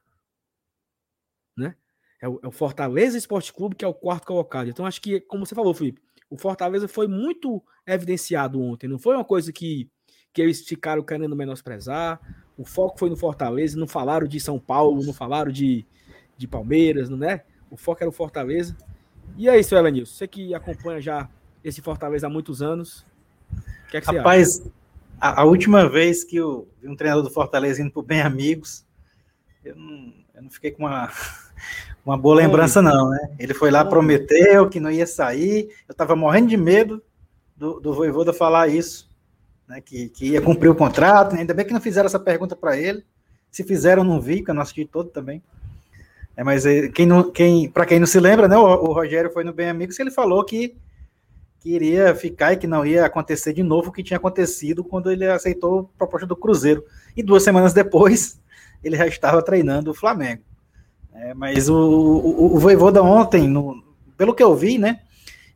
Né? 1.56 1.76
É 2.22 2.28
o, 2.28 2.40
é 2.44 2.48
o 2.48 2.52
Fortaleza 2.52 3.18
Esporte 3.18 3.54
Clube, 3.54 3.76
que 3.76 3.86
é 3.86 3.88
o 3.88 3.94
quarto 3.94 4.28
colocado. 4.28 4.70
Então, 4.70 4.86
acho 4.86 5.02
que, 5.02 5.20
como 5.22 5.46
você 5.46 5.56
falou, 5.56 5.74
Felipe, 5.74 6.02
o 6.30 6.38
Fortaleza 6.38 6.88
foi 6.88 7.08
muito 7.08 7.64
evidenciado 7.88 8.62
ontem. 8.62 8.88
Não 8.88 9.00
foi 9.00 9.16
uma 9.16 9.24
coisa 9.24 9.52
que, 9.52 9.90
que 10.34 10.42
eles 10.42 10.62
ficaram 10.62 11.02
querendo 11.02 11.36
menosprezar. 11.36 12.20
O 12.58 12.66
foco 12.66 13.00
foi 13.00 13.10
no 13.10 13.16
Fortaleza, 13.16 13.80
não 13.80 13.88
falaram 13.88 14.28
de 14.28 14.40
São 14.40 14.60
Paulo, 14.60 15.04
não 15.04 15.14
falaram 15.14 15.52
de, 15.52 15.86
de 16.38 16.48
Palmeiras, 16.48 17.10
não 17.10 17.28
é? 17.28 17.46
O 17.72 17.78
foco 17.78 18.04
era 18.04 18.10
o 18.10 18.14
Fortaleza. 18.14 18.76
E 19.38 19.48
é 19.48 19.58
isso, 19.58 19.76
Elenilson. 19.76 20.14
Você 20.14 20.28
que 20.28 20.54
acompanha 20.54 21.02
já 21.02 21.30
esse 21.64 21.82
Fortaleza 21.82 22.28
há 22.28 22.30
muitos 22.30 22.62
anos. 22.62 23.06
O 23.88 23.92
que 23.92 23.98
é 23.98 24.02
que 24.02 24.16
Rapaz, 24.16 24.56
você 24.56 24.62
acha? 24.62 24.72
A, 25.20 25.42
a, 25.42 25.44
última 25.46 25.90
vez 25.90 26.24
que 26.24 26.38
eu 26.38 26.68
vi 26.82 26.88
um 26.88 26.96
treinador 26.96 27.24
do 27.24 27.30
Fortaleza 27.30 27.82
indo 27.82 27.92
pro 27.92 28.02
Bem 28.02 28.22
Amigos, 28.22 28.86
eu 29.64 29.76
não, 29.76 30.14
eu 30.34 30.44
não 30.44 30.50
fiquei 30.50 30.72
com 30.72 30.86
uma, 30.86 31.12
uma 32.06 32.18
boa 32.18 32.36
lembrança, 32.36 32.82
não, 32.82 33.10
né? 33.10 33.32
Ele 33.38 33.54
foi 33.54 33.70
lá, 33.72 33.86
prometeu 33.86 34.70
que 34.70 34.80
não 34.80 34.90
ia 34.90 35.06
sair. 35.06 35.70
Eu 35.88 35.94
tava 35.94 36.16
morrendo 36.16 36.48
de 36.48 36.58
medo 36.58 37.02
do, 37.56 37.80
do 37.80 37.94
Voivoda 37.94 38.34
falar 38.34 38.68
isso 38.68 39.10
né, 39.70 39.80
que, 39.80 40.10
que 40.10 40.30
ia 40.30 40.42
cumprir 40.42 40.70
o 40.70 40.76
contrato. 40.76 41.34
Né? 41.34 41.42
Ainda 41.42 41.54
bem 41.54 41.66
que 41.66 41.74
não 41.74 41.80
fizeram 41.80 42.08
essa 42.08 42.20
pergunta 42.20 42.56
para 42.56 42.76
ele. 42.76 43.06
Se 43.52 43.64
fizeram, 43.64 44.04
não 44.04 44.20
vi, 44.20 44.38
porque 44.38 44.52
eu 44.52 44.56
não 44.56 44.64
assisti 44.64 44.86
todo 44.86 45.10
também. 45.10 45.42
É, 46.36 46.44
mas 46.44 46.66
é, 46.66 46.88
quem 46.88 47.06
não, 47.06 47.30
quem, 47.30 47.70
para 47.70 47.86
quem 47.86 48.00
não 48.00 48.08
se 48.08 48.20
lembra, 48.20 48.48
né, 48.48 48.58
o, 48.58 48.64
o, 48.64 48.94
Rogério 48.94 49.32
foi 49.32 49.44
no 49.44 49.54
Bem 49.54 49.70
Amigos 49.70 50.00
ele 50.00 50.10
falou 50.10 50.44
que, 50.46 50.76
que 51.60 51.72
iria 51.76 52.16
ficar 52.16 52.54
e 52.54 52.58
que 52.58 52.66
não 52.66 52.86
ia 52.86 53.06
acontecer 53.06 53.52
de 53.52 53.62
novo 53.62 53.90
o 53.90 53.92
que 53.92 54.04
tinha 54.04 54.18
acontecido 54.18 54.84
quando 54.84 55.12
ele 55.12 55.28
aceitou 55.28 55.92
a 55.94 55.98
proposta 55.98 56.26
do 56.26 56.36
Cruzeiro. 56.36 56.84
E 57.16 57.22
duas 57.22 57.44
semanas 57.44 57.74
depois, 57.74 58.40
ele 58.84 58.96
já 58.96 59.06
estava 59.06 59.42
treinando 59.42 59.92
o 59.92 59.94
Flamengo. 59.94 60.42
É, 61.22 61.34
mas 61.34 61.70
o, 61.70 61.76
o, 61.76 62.56
o 62.56 62.60
Voivoda 62.60 63.04
ontem, 63.04 63.48
no, 63.48 63.84
pelo 64.18 64.34
que 64.34 64.44
eu 64.44 64.56
vi, 64.56 64.78
né, 64.78 65.02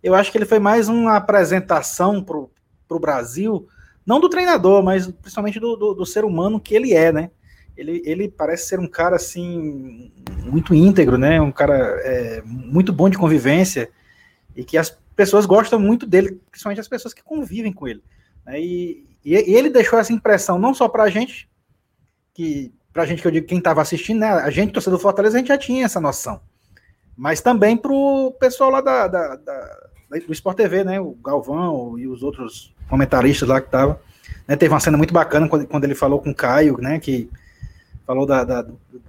eu 0.02 0.14
acho 0.14 0.32
que 0.32 0.38
ele 0.38 0.46
foi 0.46 0.60
mais 0.60 0.90
uma 0.90 1.16
apresentação 1.16 2.22
para 2.22 2.38
o 2.38 3.00
Brasil 3.00 3.68
não 4.06 4.20
do 4.20 4.30
treinador, 4.30 4.84
mas 4.84 5.08
principalmente 5.08 5.60
do, 5.60 5.76
do, 5.76 5.94
do, 5.94 6.06
ser 6.06 6.26
humano 6.26 6.60
que 6.60 6.76
ele 6.76 6.94
é, 6.94 7.12
né? 7.12 7.32
Ele, 7.76 8.02
ele 8.06 8.28
parece 8.30 8.68
ser 8.68 8.80
um 8.80 8.88
cara, 8.88 9.16
assim, 9.16 10.12
muito 10.46 10.76
íntegro, 10.76 11.18
né? 11.18 11.42
Um 11.42 11.52
cara 11.52 11.76
é, 12.04 12.42
muito 12.44 12.92
bom 12.92 13.10
de 13.10 13.18
convivência 13.18 13.90
e 14.56 14.64
que 14.64 14.78
as 14.78 14.96
pessoas 15.16 15.46
gostam 15.46 15.80
muito 15.80 16.06
dele, 16.06 16.40
principalmente 16.52 16.82
as 16.82 16.88
pessoas 16.88 17.14
que 17.14 17.24
convivem 17.24 17.72
com 17.72 17.88
ele. 17.88 18.04
Né? 18.46 18.62
E, 18.62 19.08
e, 19.24 19.34
ele 19.34 19.70
deixou 19.70 19.98
essa 19.98 20.14
impressão 20.14 20.60
não 20.60 20.74
só 20.74 20.88
pra 20.88 21.10
gente, 21.10 21.50
que 22.34 22.74
pra 22.94 23.06
gente 23.06 23.22
que 23.22 23.28
eu 23.28 23.32
digo 23.32 23.48
quem 23.48 23.58
estava 23.58 23.82
assistindo, 23.82 24.20
né? 24.20 24.28
A 24.28 24.50
gente, 24.52 24.72
torcedor 24.72 25.00
do 25.00 25.02
Fortaleza, 25.02 25.36
a 25.36 25.40
gente 25.40 25.48
já 25.48 25.58
tinha 25.58 25.86
essa 25.86 26.00
noção. 26.00 26.40
Mas 27.18 27.42
também 27.42 27.76
pro 27.76 28.36
pessoal 28.40 28.70
lá 28.70 28.82
da, 28.82 29.08
da, 29.08 29.36
da 29.36 29.80
do 30.20 30.34
Sport 30.34 30.56
TV, 30.56 30.84
né? 30.84 31.00
O 31.00 31.16
Galvão 31.16 31.98
e 31.98 32.08
os 32.08 32.22
outros 32.22 32.74
comentaristas 32.88 33.50
lá 33.50 33.60
que 33.60 33.70
tava. 33.70 34.00
Né, 34.48 34.56
teve 34.56 34.74
uma 34.74 34.80
cena 34.80 34.98
muito 34.98 35.14
bacana 35.14 35.48
quando, 35.48 35.66
quando 35.68 35.84
ele 35.86 35.96
falou 35.96 36.22
com 36.22 36.30
o 36.30 36.36
Caio, 36.36 36.78
né? 36.80 37.00
Que 37.00 37.30
falou 38.06 38.26
da, 38.26 38.44
da, 38.44 38.62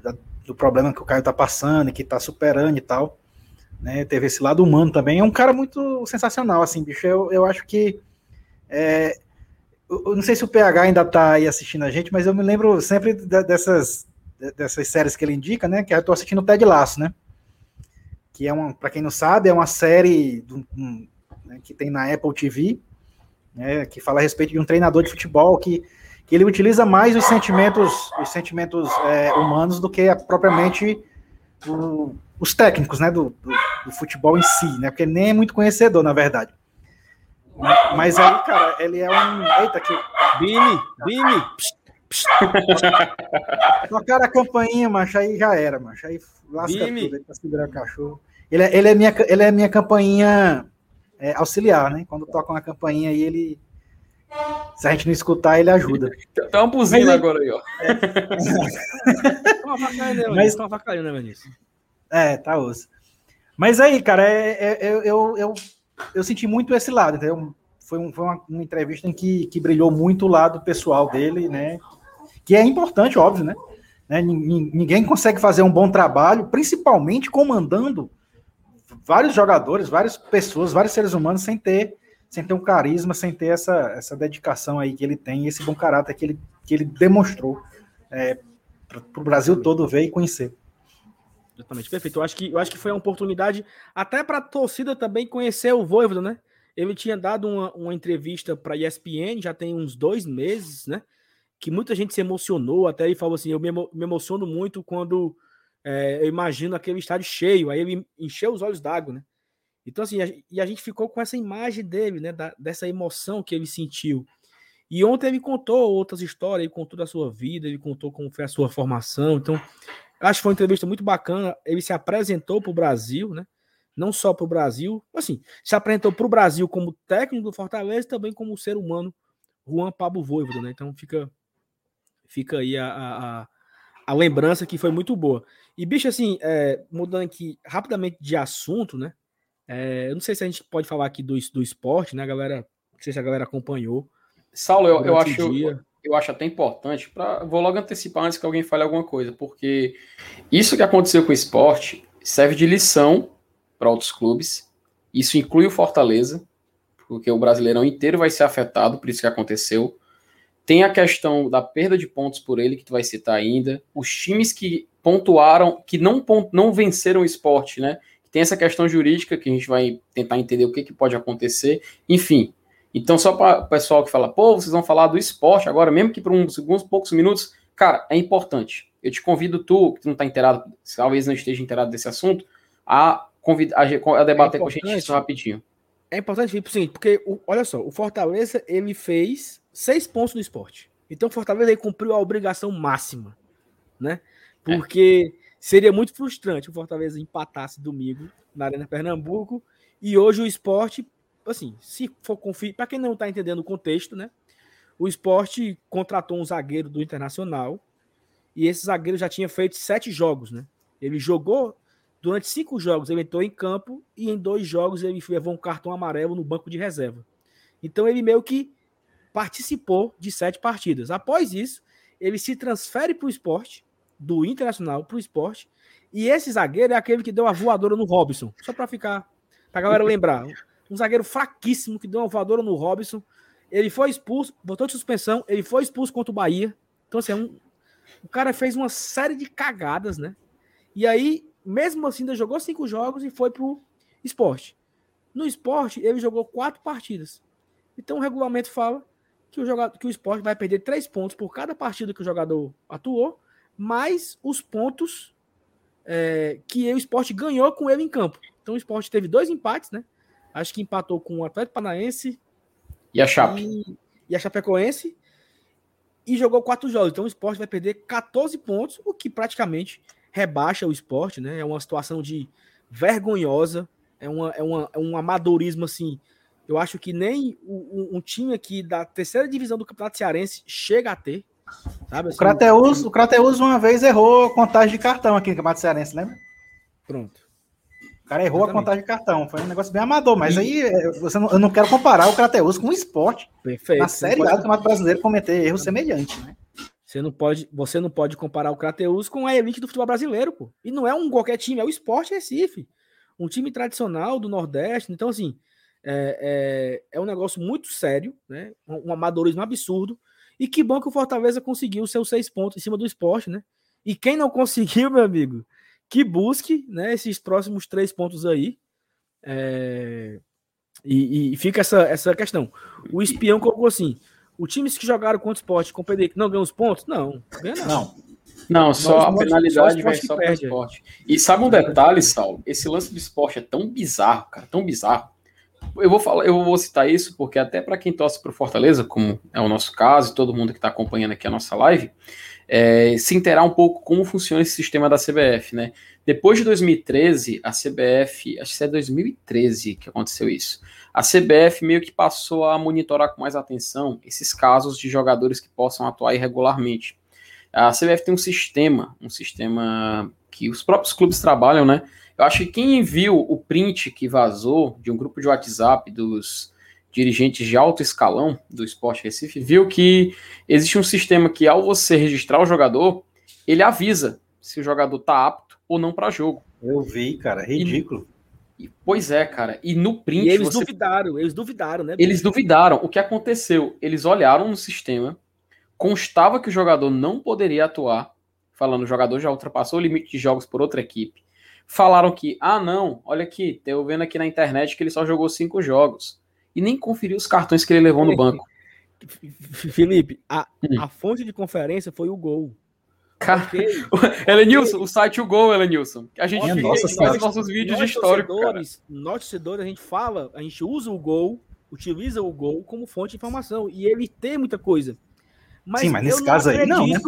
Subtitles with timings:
[0.03, 0.15] da,
[0.47, 3.19] do problema que o Caio tá passando e que tá superando e tal.
[3.81, 5.19] Né, teve esse lado humano também.
[5.19, 7.07] É um cara muito sensacional, assim, bicho.
[7.07, 8.01] Eu, eu acho que.
[8.69, 9.19] É,
[9.89, 12.43] eu não sei se o PH ainda tá aí assistindo a gente, mas eu me
[12.43, 14.07] lembro sempre dessas,
[14.57, 15.83] dessas séries que ele indica, né?
[15.83, 17.13] Que eu tô assistindo o Ted Laço, né?
[18.33, 20.45] Que é uma, para quem não sabe, é uma série
[20.77, 21.07] um,
[21.45, 22.81] né, que tem na Apple TV,
[23.55, 25.85] né, que fala a respeito de um treinador de futebol que,
[26.27, 30.99] que ele utiliza mais os sentimentos, os sentimentos é, humanos do que a, propriamente
[31.67, 33.51] o, os técnicos né, do, do,
[33.85, 36.53] do, futebol em si, né, porque nem é muito conhecedor, na verdade.
[37.97, 39.63] Mas aí, cara, ele é um.
[39.63, 39.95] Eita, que.
[40.39, 41.45] Bini, Bini!
[43.89, 46.07] Tocaram a campainha, macho, aí já era, macho.
[46.07, 46.19] Aí
[46.51, 47.03] lasca Bini.
[47.03, 48.21] tudo, aí pra segurar o cachorro.
[48.51, 50.67] Ele é, ele é, minha, ele é minha campainha
[51.19, 52.05] é, auxiliar, né?
[52.09, 53.59] Quando tocam a campainha aí, ele.
[54.77, 56.11] Se a gente não escutar, ele ajuda.
[56.51, 57.61] Tá uma buzina Mas, agora aí, ó.
[57.81, 57.95] É,
[60.35, 61.55] Mas, tá uma né, Vinícius?
[62.11, 62.89] É, tá osso.
[63.57, 65.55] Mas aí, cara, é, é, eu, eu, eu,
[66.15, 67.55] eu, senti muito esse lado, entendeu?
[67.81, 71.49] Foi, um, foi uma, uma, entrevista em que, que brilhou muito o lado pessoal dele,
[71.49, 71.79] né?
[72.45, 73.55] Que é importante, óbvio, né?
[74.09, 74.23] né?
[74.23, 78.11] Ninguém consegue fazer um bom trabalho, principalmente comandando
[79.05, 81.97] vários jogadores, várias pessoas, vários seres humanos sem ter
[82.35, 85.73] sem ter um carisma, sem ter essa, essa dedicação aí que ele tem, esse bom
[85.73, 87.63] caráter que ele, que ele demonstrou
[88.11, 88.41] é,
[88.89, 90.53] para o Brasil todo ver e conhecer.
[91.55, 92.19] Exatamente, perfeito.
[92.19, 95.73] Eu acho que, eu acho que foi uma oportunidade até para a torcida também conhecer
[95.73, 96.41] o Voivoda, né?
[96.77, 101.03] Ele tinha dado uma, uma entrevista para a ESPN já tem uns dois meses, né?
[101.61, 105.37] Que muita gente se emocionou, até ele falou assim: eu me, me emociono muito quando
[105.85, 109.25] é, eu imagino aquele estádio cheio, aí ele encheu os olhos d'água, né?
[109.87, 112.33] Então, assim, a, e a gente ficou com essa imagem dele, né?
[112.33, 114.27] Da, dessa emoção que ele sentiu.
[114.91, 118.45] E ontem ele contou outras histórias, ele contou da sua vida, ele contou como foi
[118.45, 119.37] a sua formação.
[119.37, 119.61] Então,
[120.21, 121.57] acho que foi uma entrevista muito bacana.
[121.65, 123.47] Ele se apresentou para o Brasil, né?
[123.97, 128.09] Não só para o Brasil, assim, se apresentou para o Brasil como técnico do Fortaleza,
[128.09, 129.15] também como ser humano,
[129.67, 130.71] Juan Pablo Voivoda, né?
[130.71, 131.31] Então fica,
[132.27, 133.49] fica aí a, a,
[134.07, 135.45] a lembrança que foi muito boa.
[135.77, 139.13] E, bicho, assim, é, mudando aqui rapidamente de assunto, né?
[139.67, 142.67] É, eu não sei se a gente pode falar aqui do, do esporte, né, galera?
[142.93, 144.09] Não sei se a galera acompanhou.
[144.53, 148.45] Saulo, eu, eu acho, eu, eu acho até importante, pra, vou logo antecipar antes que
[148.45, 149.95] alguém fale alguma coisa, porque
[150.53, 153.31] isso que aconteceu com o esporte serve de lição
[153.79, 154.71] para outros clubes.
[155.13, 156.47] Isso inclui o Fortaleza,
[157.09, 159.97] porque o Brasileirão inteiro vai ser afetado por isso que aconteceu.
[160.67, 163.83] Tem a questão da perda de pontos por ele, que tu vai citar ainda.
[163.95, 167.99] Os times que pontuaram, que não, não venceram o esporte, né?
[168.33, 171.83] Tem essa questão jurídica que a gente vai tentar entender o que, que pode acontecer.
[172.09, 172.53] Enfim,
[172.95, 176.13] então, só para o pessoal que fala, pô, vocês vão falar do esporte agora, mesmo
[176.13, 178.89] que por uns, alguns poucos minutos, cara, é importante.
[179.03, 182.47] Eu te convido, tu, que tu não está inteirado, talvez não esteja inteirado desse assunto,
[182.87, 185.61] a, convidar, a, a debater é com a gente isso rapidinho.
[186.09, 190.41] É importante, Felipe, seguinte, porque, o, olha só, o Fortaleza, ele fez seis pontos no
[190.41, 190.89] esporte.
[191.11, 193.37] Então, o Fortaleza ele cumpriu a obrigação máxima,
[193.99, 194.21] né?
[194.67, 194.77] É.
[194.77, 195.39] Porque é.
[195.59, 199.61] seria muito frustrante o Fortaleza empatasse domingo na Arena Pernambuco
[200.01, 201.07] e hoje o esporte,
[201.47, 204.31] assim, se for conferir, para quem não está entendendo o contexto, né?
[204.99, 207.81] O esporte contratou um zagueiro do Internacional
[208.55, 210.67] e esse zagueiro já tinha feito sete jogos, né?
[211.01, 211.77] Ele jogou
[212.23, 215.93] durante cinco jogos, ele entrou em campo e em dois jogos ele levou um cartão
[215.93, 217.27] amarelo no banco de reserva.
[217.83, 218.73] Então ele meio que
[219.33, 221.11] participou de sete partidas.
[221.11, 221.83] Após isso,
[222.21, 223.85] ele se transfere para o esporte,
[224.19, 225.69] do Internacional para o esporte,
[226.13, 229.29] e esse zagueiro é aquele que deu a voadora no Robson, só para ficar,
[229.73, 230.47] para a galera lembrar.
[230.91, 233.23] Um zagueiro fraquíssimo que deu uma voadora no Robson.
[233.71, 236.77] Ele foi expulso, botou de suspensão, ele foi expulso contra o Bahia.
[237.09, 237.57] Então, assim, é um,
[238.23, 240.37] o cara fez uma série de cagadas, né?
[240.95, 243.83] E aí, mesmo assim, ainda jogou cinco jogos e foi pro
[244.23, 244.77] esporte.
[245.35, 247.43] No esporte, ele jogou quatro partidas.
[247.99, 249.05] Então, o regulamento fala
[249.51, 252.25] que o, jogador, que o esporte vai perder três pontos por cada partida que o
[252.25, 253.41] jogador atuou,
[253.77, 255.35] mais os pontos
[256.05, 258.39] é, que o esporte ganhou com ele em campo.
[258.63, 260.05] Então o esporte teve dois empates, né?
[260.55, 262.41] Acho que empatou com o Atlético Paranaense
[263.13, 263.63] e a Chape.
[263.63, 263.99] E,
[264.31, 265.17] e a Chapecoense.
[266.27, 267.11] E jogou quatro jogos.
[267.11, 270.01] Então o esporte vai perder 14 pontos, o que praticamente
[270.33, 271.59] rebaixa o esporte, né?
[271.59, 272.49] É uma situação de
[272.91, 273.89] vergonhosa.
[274.19, 276.19] É, uma, é, uma, é um amadorismo assim
[276.69, 281.13] eu acho que nem um, um time aqui da terceira divisão do Campeonato Cearense chega
[281.13, 281.45] a ter.
[282.09, 285.57] Sabe, assim, o, Crateus, o Crateus uma vez errou a contagem de cartão aqui no
[285.57, 286.37] Campeonato Cearense, lembra?
[287.07, 287.44] Pronto.
[288.25, 288.77] O cara errou Exatamente.
[288.77, 289.49] a contagem de cartão.
[289.49, 290.59] Foi um negócio bem amador, mas e...
[290.59, 293.51] aí é, você não, eu não quero comparar o Crateus com o esporte.
[293.63, 294.01] Perfeito.
[294.01, 296.57] Na Série A do Campeonato Brasileiro cometer erro semelhante, né?
[297.05, 300.53] Você não pode, você não pode comparar o Crateus com a elite do futebol brasileiro,
[300.53, 300.73] pô.
[300.83, 302.89] E não é um qualquer time, é o Esporte Recife.
[303.39, 305.13] Um time tradicional do Nordeste.
[305.13, 305.57] Então, assim,
[306.03, 308.73] é, é, é um negócio muito sério, né?
[308.89, 310.19] Um, um amadorismo absurdo.
[310.59, 313.63] E que bom que o Fortaleza conseguiu seus seis pontos em cima do esporte, né?
[314.05, 315.65] E quem não conseguiu, meu amigo,
[316.09, 318.79] que busque né, esses próximos três pontos aí.
[319.43, 320.41] É...
[321.05, 322.73] E, e, fica essa, essa questão.
[323.13, 324.17] O espião colocou assim:
[324.59, 327.05] os times que jogaram contra o esporte com o que não ganham os pontos?
[327.07, 327.87] Não, ganha não.
[327.87, 328.25] não.
[328.69, 331.03] Não, só a penalidade vai só para o esporte.
[331.29, 332.63] E sabe um detalhe, Saulo?
[332.65, 335.29] Esse lance do esporte é tão bizarro, cara, tão bizarro,
[335.97, 339.05] eu vou falar, eu vou citar isso porque até para quem torce para o Fortaleza,
[339.05, 342.11] como é o nosso caso, e todo mundo que está acompanhando aqui a nossa live,
[342.69, 345.93] é, se interar um pouco como funciona esse sistema da CBF, né?
[346.27, 350.81] Depois de 2013, a CBF, acho que é 2013 que aconteceu isso.
[351.13, 355.69] A CBF meio que passou a monitorar com mais atenção esses casos de jogadores que
[355.69, 357.19] possam atuar irregularmente.
[357.73, 362.03] A CBF tem um sistema, um sistema que os próprios clubes trabalham, né?
[362.39, 366.73] Eu acho que quem viu o print que vazou de um grupo de WhatsApp dos
[367.15, 370.35] dirigentes de alto escalão do Esporte Recife, viu que
[370.69, 373.25] existe um sistema que, ao você registrar o jogador,
[373.67, 376.63] ele avisa se o jogador tá apto ou não para jogo.
[376.83, 378.27] Eu vi, cara, ridículo.
[378.77, 379.79] E, pois é, cara.
[379.83, 380.47] E no print.
[380.47, 380.81] E eles você...
[380.81, 382.17] duvidaram, eles duvidaram, né?
[382.19, 382.97] Eles duvidaram.
[383.03, 383.97] O que aconteceu?
[384.03, 385.39] Eles olharam no sistema,
[385.97, 388.35] constava que o jogador não poderia atuar,
[388.73, 391.45] falando o jogador já ultrapassou o limite de jogos por outra equipe
[391.87, 395.49] falaram que, ah, não, olha aqui, eu vendo aqui na internet que ele só jogou
[395.49, 396.41] cinco jogos.
[396.75, 398.65] E nem conferiu os cartões que ele levou no banco.
[399.27, 401.01] Felipe, a, hum.
[401.01, 402.75] a fonte de conferência foi o gol.
[403.39, 403.71] Cara,
[404.47, 406.29] Elenilson, o site o gol, Elenilson.
[406.39, 408.47] A gente fica nossa, faz nossos vídeos de história.
[409.09, 411.61] Nós torcedores, a gente fala, a gente usa o gol,
[411.91, 413.89] utiliza o gol como fonte de informação.
[413.89, 415.17] E ele tem muita coisa.
[415.85, 417.19] Mas Sim, mas nesse caso aí não, né?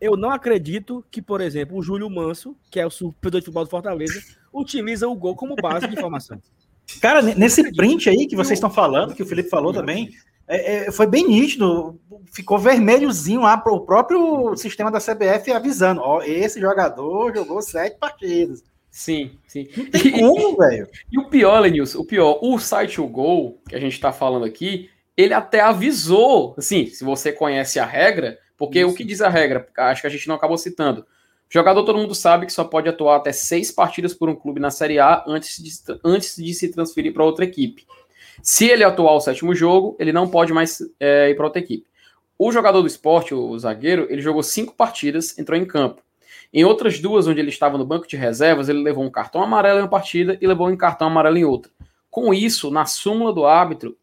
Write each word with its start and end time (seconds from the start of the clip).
Eu 0.00 0.16
não 0.16 0.30
acredito 0.30 1.04
que, 1.10 1.20
por 1.20 1.40
exemplo, 1.40 1.76
o 1.76 1.82
Júlio 1.82 2.08
Manso, 2.08 2.56
que 2.70 2.78
é 2.78 2.86
o 2.86 2.90
supervisor 2.90 3.40
de 3.40 3.46
futebol 3.46 3.64
do 3.64 3.70
Fortaleza, 3.70 4.20
utiliza 4.52 5.08
o 5.08 5.16
gol 5.16 5.34
como 5.34 5.56
base 5.56 5.88
de 5.88 5.94
informação. 5.94 6.40
Cara, 7.00 7.22
nesse 7.22 7.72
print 7.72 8.08
aí 8.08 8.26
que 8.26 8.36
vocês 8.36 8.58
estão 8.58 8.70
falando, 8.70 9.14
que 9.14 9.22
o 9.22 9.26
Felipe 9.26 9.48
falou 9.48 9.72
também, 9.72 10.10
é, 10.48 10.86
é, 10.86 10.92
foi 10.92 11.06
bem 11.06 11.28
nítido. 11.28 12.00
Ficou 12.32 12.58
vermelhozinho 12.58 13.42
lá 13.42 13.56
para 13.56 13.72
o 13.72 13.80
próprio 13.80 14.56
sistema 14.56 14.90
da 14.90 14.98
CBF 14.98 15.52
avisando: 15.52 16.00
ó, 16.00 16.22
esse 16.22 16.60
jogador 16.60 17.34
jogou 17.34 17.60
sete 17.60 17.98
partidas. 17.98 18.64
Sim, 18.90 19.32
sim. 19.46 19.68
Não 19.76 19.90
tem 19.90 20.12
como, 20.12 20.56
velho. 20.56 20.88
E 21.12 21.18
o 21.18 21.28
pior, 21.28 21.60
Lenilson, 21.60 22.00
o 22.00 22.04
pior, 22.04 22.38
o 22.42 22.58
site 22.58 23.00
O 23.00 23.06
Gol, 23.06 23.60
que 23.68 23.76
a 23.76 23.80
gente 23.80 23.92
está 23.92 24.10
falando 24.10 24.44
aqui, 24.44 24.90
ele 25.16 25.34
até 25.34 25.60
avisou, 25.60 26.54
assim, 26.56 26.86
se 26.86 27.04
você 27.04 27.30
conhece 27.30 27.78
a 27.78 27.84
regra, 27.84 28.38
porque 28.56 28.80
Isso. 28.80 28.88
o 28.88 28.94
que 28.94 29.04
diz 29.04 29.20
a 29.20 29.28
regra, 29.28 29.68
acho 29.76 30.00
que 30.00 30.06
a 30.06 30.10
gente 30.10 30.26
não 30.26 30.34
acabou 30.34 30.56
citando. 30.56 31.06
Jogador, 31.50 31.82
todo 31.82 31.98
mundo 31.98 32.14
sabe 32.14 32.44
que 32.44 32.52
só 32.52 32.62
pode 32.62 32.88
atuar 32.88 33.16
até 33.16 33.32
seis 33.32 33.70
partidas 33.70 34.12
por 34.12 34.28
um 34.28 34.34
clube 34.34 34.60
na 34.60 34.70
Série 34.70 34.98
A 34.98 35.24
antes 35.26 35.62
de, 35.62 35.70
antes 36.04 36.36
de 36.36 36.52
se 36.52 36.68
transferir 36.68 37.14
para 37.14 37.24
outra 37.24 37.44
equipe. 37.44 37.86
Se 38.42 38.66
ele 38.66 38.84
atuar 38.84 39.14
o 39.14 39.20
sétimo 39.20 39.54
jogo, 39.54 39.96
ele 39.98 40.12
não 40.12 40.28
pode 40.28 40.52
mais 40.52 40.80
é, 41.00 41.30
ir 41.30 41.34
para 41.34 41.46
outra 41.46 41.60
equipe. 41.60 41.86
O 42.38 42.52
jogador 42.52 42.82
do 42.82 42.86
esporte, 42.86 43.34
o 43.34 43.58
zagueiro, 43.58 44.06
ele 44.10 44.22
jogou 44.22 44.42
cinco 44.42 44.74
partidas, 44.74 45.36
entrou 45.38 45.58
em 45.58 45.64
campo. 45.64 46.02
Em 46.52 46.64
outras 46.64 47.00
duas, 47.00 47.26
onde 47.26 47.40
ele 47.40 47.48
estava 47.48 47.76
no 47.76 47.84
banco 47.84 48.06
de 48.06 48.16
reservas, 48.16 48.68
ele 48.68 48.82
levou 48.82 49.04
um 49.04 49.10
cartão 49.10 49.42
amarelo 49.42 49.80
em 49.80 49.82
uma 49.82 49.88
partida 49.88 50.38
e 50.40 50.46
levou 50.46 50.68
um 50.68 50.76
cartão 50.76 51.08
amarelo 51.08 51.36
em 51.36 51.44
outra. 51.44 51.72
Com 52.10 52.32
isso, 52.32 52.70
na 52.70 52.86
súmula 52.86 53.32
do 53.32 53.44
árbitro, 53.44 53.96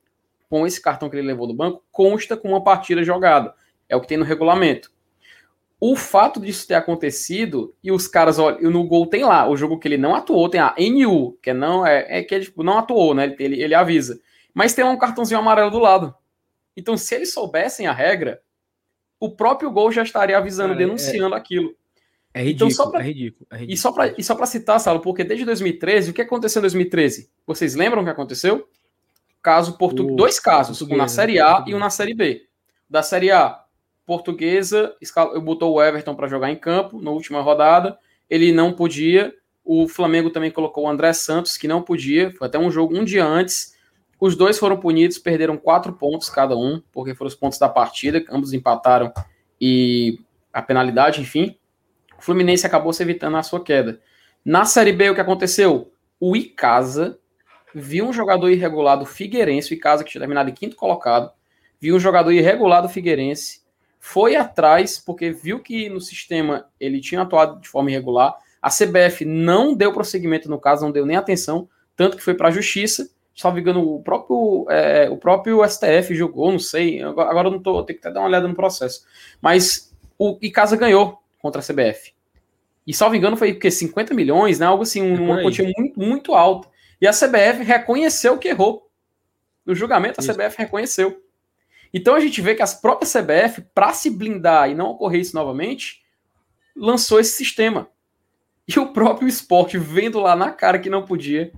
com 0.50 0.66
esse 0.68 0.82
cartão 0.82 1.10
que 1.10 1.16
ele 1.16 1.28
levou 1.28 1.48
do 1.48 1.54
banco, 1.54 1.84
consta 1.92 2.36
com 2.36 2.50
uma 2.50 2.64
partida 2.64 3.04
jogada. 3.04 3.54
É 3.88 3.96
o 3.96 4.02
que 4.02 4.08
tem 4.08 4.18
no 4.18 4.26
regulamento. 4.26 4.92
O 5.88 5.96
fato 5.96 6.40
disso 6.40 6.68
ter 6.68 6.74
acontecido 6.74 7.76
e 7.84 7.92
os 7.92 8.08
caras, 8.08 8.40
olha, 8.40 8.58
no 8.72 8.84
gol 8.88 9.06
tem 9.06 9.24
lá, 9.24 9.48
o 9.48 9.56
jogo 9.56 9.78
que 9.78 9.88
ele 9.88 10.00
não 10.00 10.16
atuou, 10.16 10.50
tem 10.50 10.60
a 10.60 10.74
NU, 10.80 11.38
que 11.44 11.52
é 11.52 11.54
não 11.54 11.86
é, 11.86 12.08
é 12.10 12.24
que 12.24 12.34
ele 12.34 12.46
tipo, 12.46 12.64
não 12.64 12.80
atuou, 12.80 13.14
né? 13.14 13.26
Ele, 13.26 13.36
ele, 13.38 13.62
ele 13.62 13.76
avisa. 13.76 14.20
Mas 14.52 14.74
tem 14.74 14.84
um 14.84 14.98
cartãozinho 14.98 15.40
amarelo 15.40 15.70
do 15.70 15.78
lado. 15.78 16.16
Então, 16.76 16.98
se 16.98 17.14
eles 17.14 17.32
soubessem 17.32 17.86
a 17.86 17.94
regra, 17.94 18.42
o 19.20 19.30
próprio 19.30 19.70
gol 19.70 19.92
já 19.92 20.02
estaria 20.02 20.36
avisando, 20.36 20.70
Cara, 20.70 20.82
é- 20.82 20.86
denunciando 20.88 21.36
é, 21.36 21.38
aquilo. 21.38 21.76
É 22.34 22.42
ridículo, 22.42 22.72
então, 22.72 22.84
só 22.84 22.90
pra, 22.90 23.02
é 23.02 23.04
ridículo, 23.04 23.48
é 23.52 23.56
ridículo. 23.58 24.16
E 24.18 24.24
só 24.24 24.34
para 24.34 24.48
citar, 24.48 24.80
Salo, 24.80 25.02
porque 25.02 25.24
desde 25.24 25.46
2013, 25.46 26.10
o 26.10 26.14
que 26.16 26.22
aconteceu 26.24 26.62
em 26.62 26.64
2013? 26.64 27.30
Vocês 27.46 27.76
lembram 27.76 28.02
o 28.02 28.06
que 28.06 28.10
aconteceu? 28.10 28.68
Caso 29.40 29.78
portu... 29.78 30.16
Dois 30.16 30.40
casos, 30.40 30.82
um 30.82 30.98
na 30.98 31.08
Série 31.08 31.40
A 31.40 31.64
e 31.68 31.76
um 31.76 31.78
na 31.78 31.92
Série 31.92 32.16
B. 32.16 32.48
Da 32.90 33.04
Série 33.04 33.32
A, 33.32 33.65
Portuguesa 34.06 34.96
botou 35.44 35.74
o 35.74 35.84
Everton 35.84 36.16
para 36.16 36.28
jogar 36.28 36.52
em 36.52 36.56
campo 36.56 37.02
na 37.02 37.12
última 37.12 37.42
rodada, 37.42 37.98
ele 38.30 38.52
não 38.52 38.72
podia. 38.72 39.34
O 39.64 39.88
Flamengo 39.88 40.30
também 40.30 40.52
colocou 40.52 40.86
o 40.86 40.90
André 40.90 41.12
Santos, 41.14 41.58
que 41.58 41.68
não 41.68 41.82
podia, 41.82 42.32
foi 42.38 42.48
até 42.48 42.60
um 42.60 42.70
jogo 42.70 42.96
um 42.96 43.04
dia 43.04 43.26
antes. 43.26 43.76
Os 44.20 44.36
dois 44.36 44.60
foram 44.60 44.78
punidos, 44.78 45.18
perderam 45.18 45.58
quatro 45.58 45.94
pontos 45.94 46.30
cada 46.30 46.56
um, 46.56 46.82
porque 46.92 47.16
foram 47.16 47.28
os 47.28 47.36
pontos 47.36 47.58
da 47.58 47.68
partida, 47.68 48.24
ambos 48.30 48.54
empataram 48.54 49.12
e 49.60 50.20
a 50.54 50.62
penalidade, 50.62 51.22
enfim. 51.22 51.58
O 52.18 52.22
Fluminense 52.22 52.66
acabou 52.66 52.94
se 52.94 53.04
evitando 53.04 53.38
a 53.38 53.44
sua 53.44 53.64
queda. 53.64 54.00
Na 54.44 54.64
Série 54.66 54.94
B, 54.94 55.10
o 55.10 55.16
que 55.16 55.22
aconteceu? 55.22 55.92
O 56.20 56.36
Icasa 56.36 57.20
viu 57.74 58.06
um 58.06 58.14
jogador 58.14 58.50
irregular 58.50 58.98
do 58.98 59.06
Figueirense, 59.06 59.74
o 59.74 59.76
Icasa 59.76 60.04
que 60.04 60.12
tinha 60.12 60.22
terminado 60.22 60.50
em 60.50 60.54
quinto 60.54 60.76
colocado, 60.76 61.32
viu 61.80 61.96
um 61.96 62.00
jogador 62.00 62.32
irregular 62.32 62.82
do 62.82 62.88
Figueirense, 62.88 63.65
foi 64.06 64.36
atrás, 64.36 65.00
porque 65.00 65.32
viu 65.32 65.60
que 65.60 65.90
no 65.90 66.00
sistema 66.00 66.68
ele 66.80 67.02
tinha 67.02 67.22
atuado 67.22 67.60
de 67.60 67.68
forma 67.68 67.90
irregular. 67.90 68.36
A 68.62 68.70
CBF 68.70 69.26
não 69.26 69.74
deu 69.74 69.92
prosseguimento 69.92 70.50
no 70.50 70.60
caso, 70.60 70.86
não 70.86 70.92
deu 70.92 71.06
nem 71.06 71.18
atenção, 71.18 71.68
tanto 71.96 72.16
que 72.16 72.24
foi 72.24 72.36
para 72.36 72.50
a 72.50 72.52
justiça 72.52 73.10
salvo 73.36 73.60
engano, 73.60 73.96
o 73.96 74.02
próprio, 74.02 74.66
é, 74.70 75.10
o 75.10 75.18
próprio 75.18 75.62
STF 75.68 76.16
julgou, 76.16 76.52
não 76.52 76.60
sei, 76.60 77.02
agora 77.04 77.50
eu 77.50 77.52
não 77.52 77.60
tô, 77.60 77.84
tenho 77.84 78.00
que 78.00 78.08
até 78.08 78.14
dar 78.14 78.22
uma 78.22 78.30
olhada 78.30 78.48
no 78.48 78.56
processo. 78.56 79.06
Mas 79.42 79.94
o 80.18 80.38
Icasa 80.42 80.78
ganhou 80.78 81.22
contra 81.42 81.60
a 81.60 81.64
CBF. 81.64 82.14
E 82.88 82.94
salvo 82.94 83.16
engano 83.16 83.36
foi 83.36 83.54
que 83.54 83.70
50 83.70 84.14
milhões, 84.14 84.60
né? 84.60 84.66
Algo 84.68 84.84
assim, 84.84 85.02
uma 85.02 85.42
quantia 85.42 85.70
muito, 85.78 86.00
muito 86.00 86.34
alta. 86.34 86.70
E 87.02 87.06
a 87.06 87.12
CBF 87.12 87.64
reconheceu 87.64 88.38
que 88.38 88.48
errou. 88.48 88.90
No 89.66 89.76
julgamento, 89.76 90.22
a 90.22 90.24
isso. 90.24 90.32
CBF 90.32 90.58
reconheceu. 90.58 91.22
Então 91.98 92.14
a 92.14 92.20
gente 92.20 92.42
vê 92.42 92.54
que 92.54 92.62
as 92.62 92.74
próprias 92.74 93.14
CBF, 93.14 93.62
para 93.74 93.94
se 93.94 94.10
blindar 94.10 94.70
e 94.70 94.76
não 94.76 94.88
ocorrer 94.88 95.22
isso 95.22 95.34
novamente, 95.34 96.04
lançou 96.76 97.22
esse 97.22 97.38
sistema. 97.38 97.90
E 98.68 98.78
o 98.78 98.92
próprio 98.92 99.30
esporte, 99.30 99.78
vendo 99.78 100.20
lá 100.20 100.36
na 100.36 100.52
cara 100.52 100.78
que 100.78 100.90
não 100.90 101.06
podia, 101.06 101.54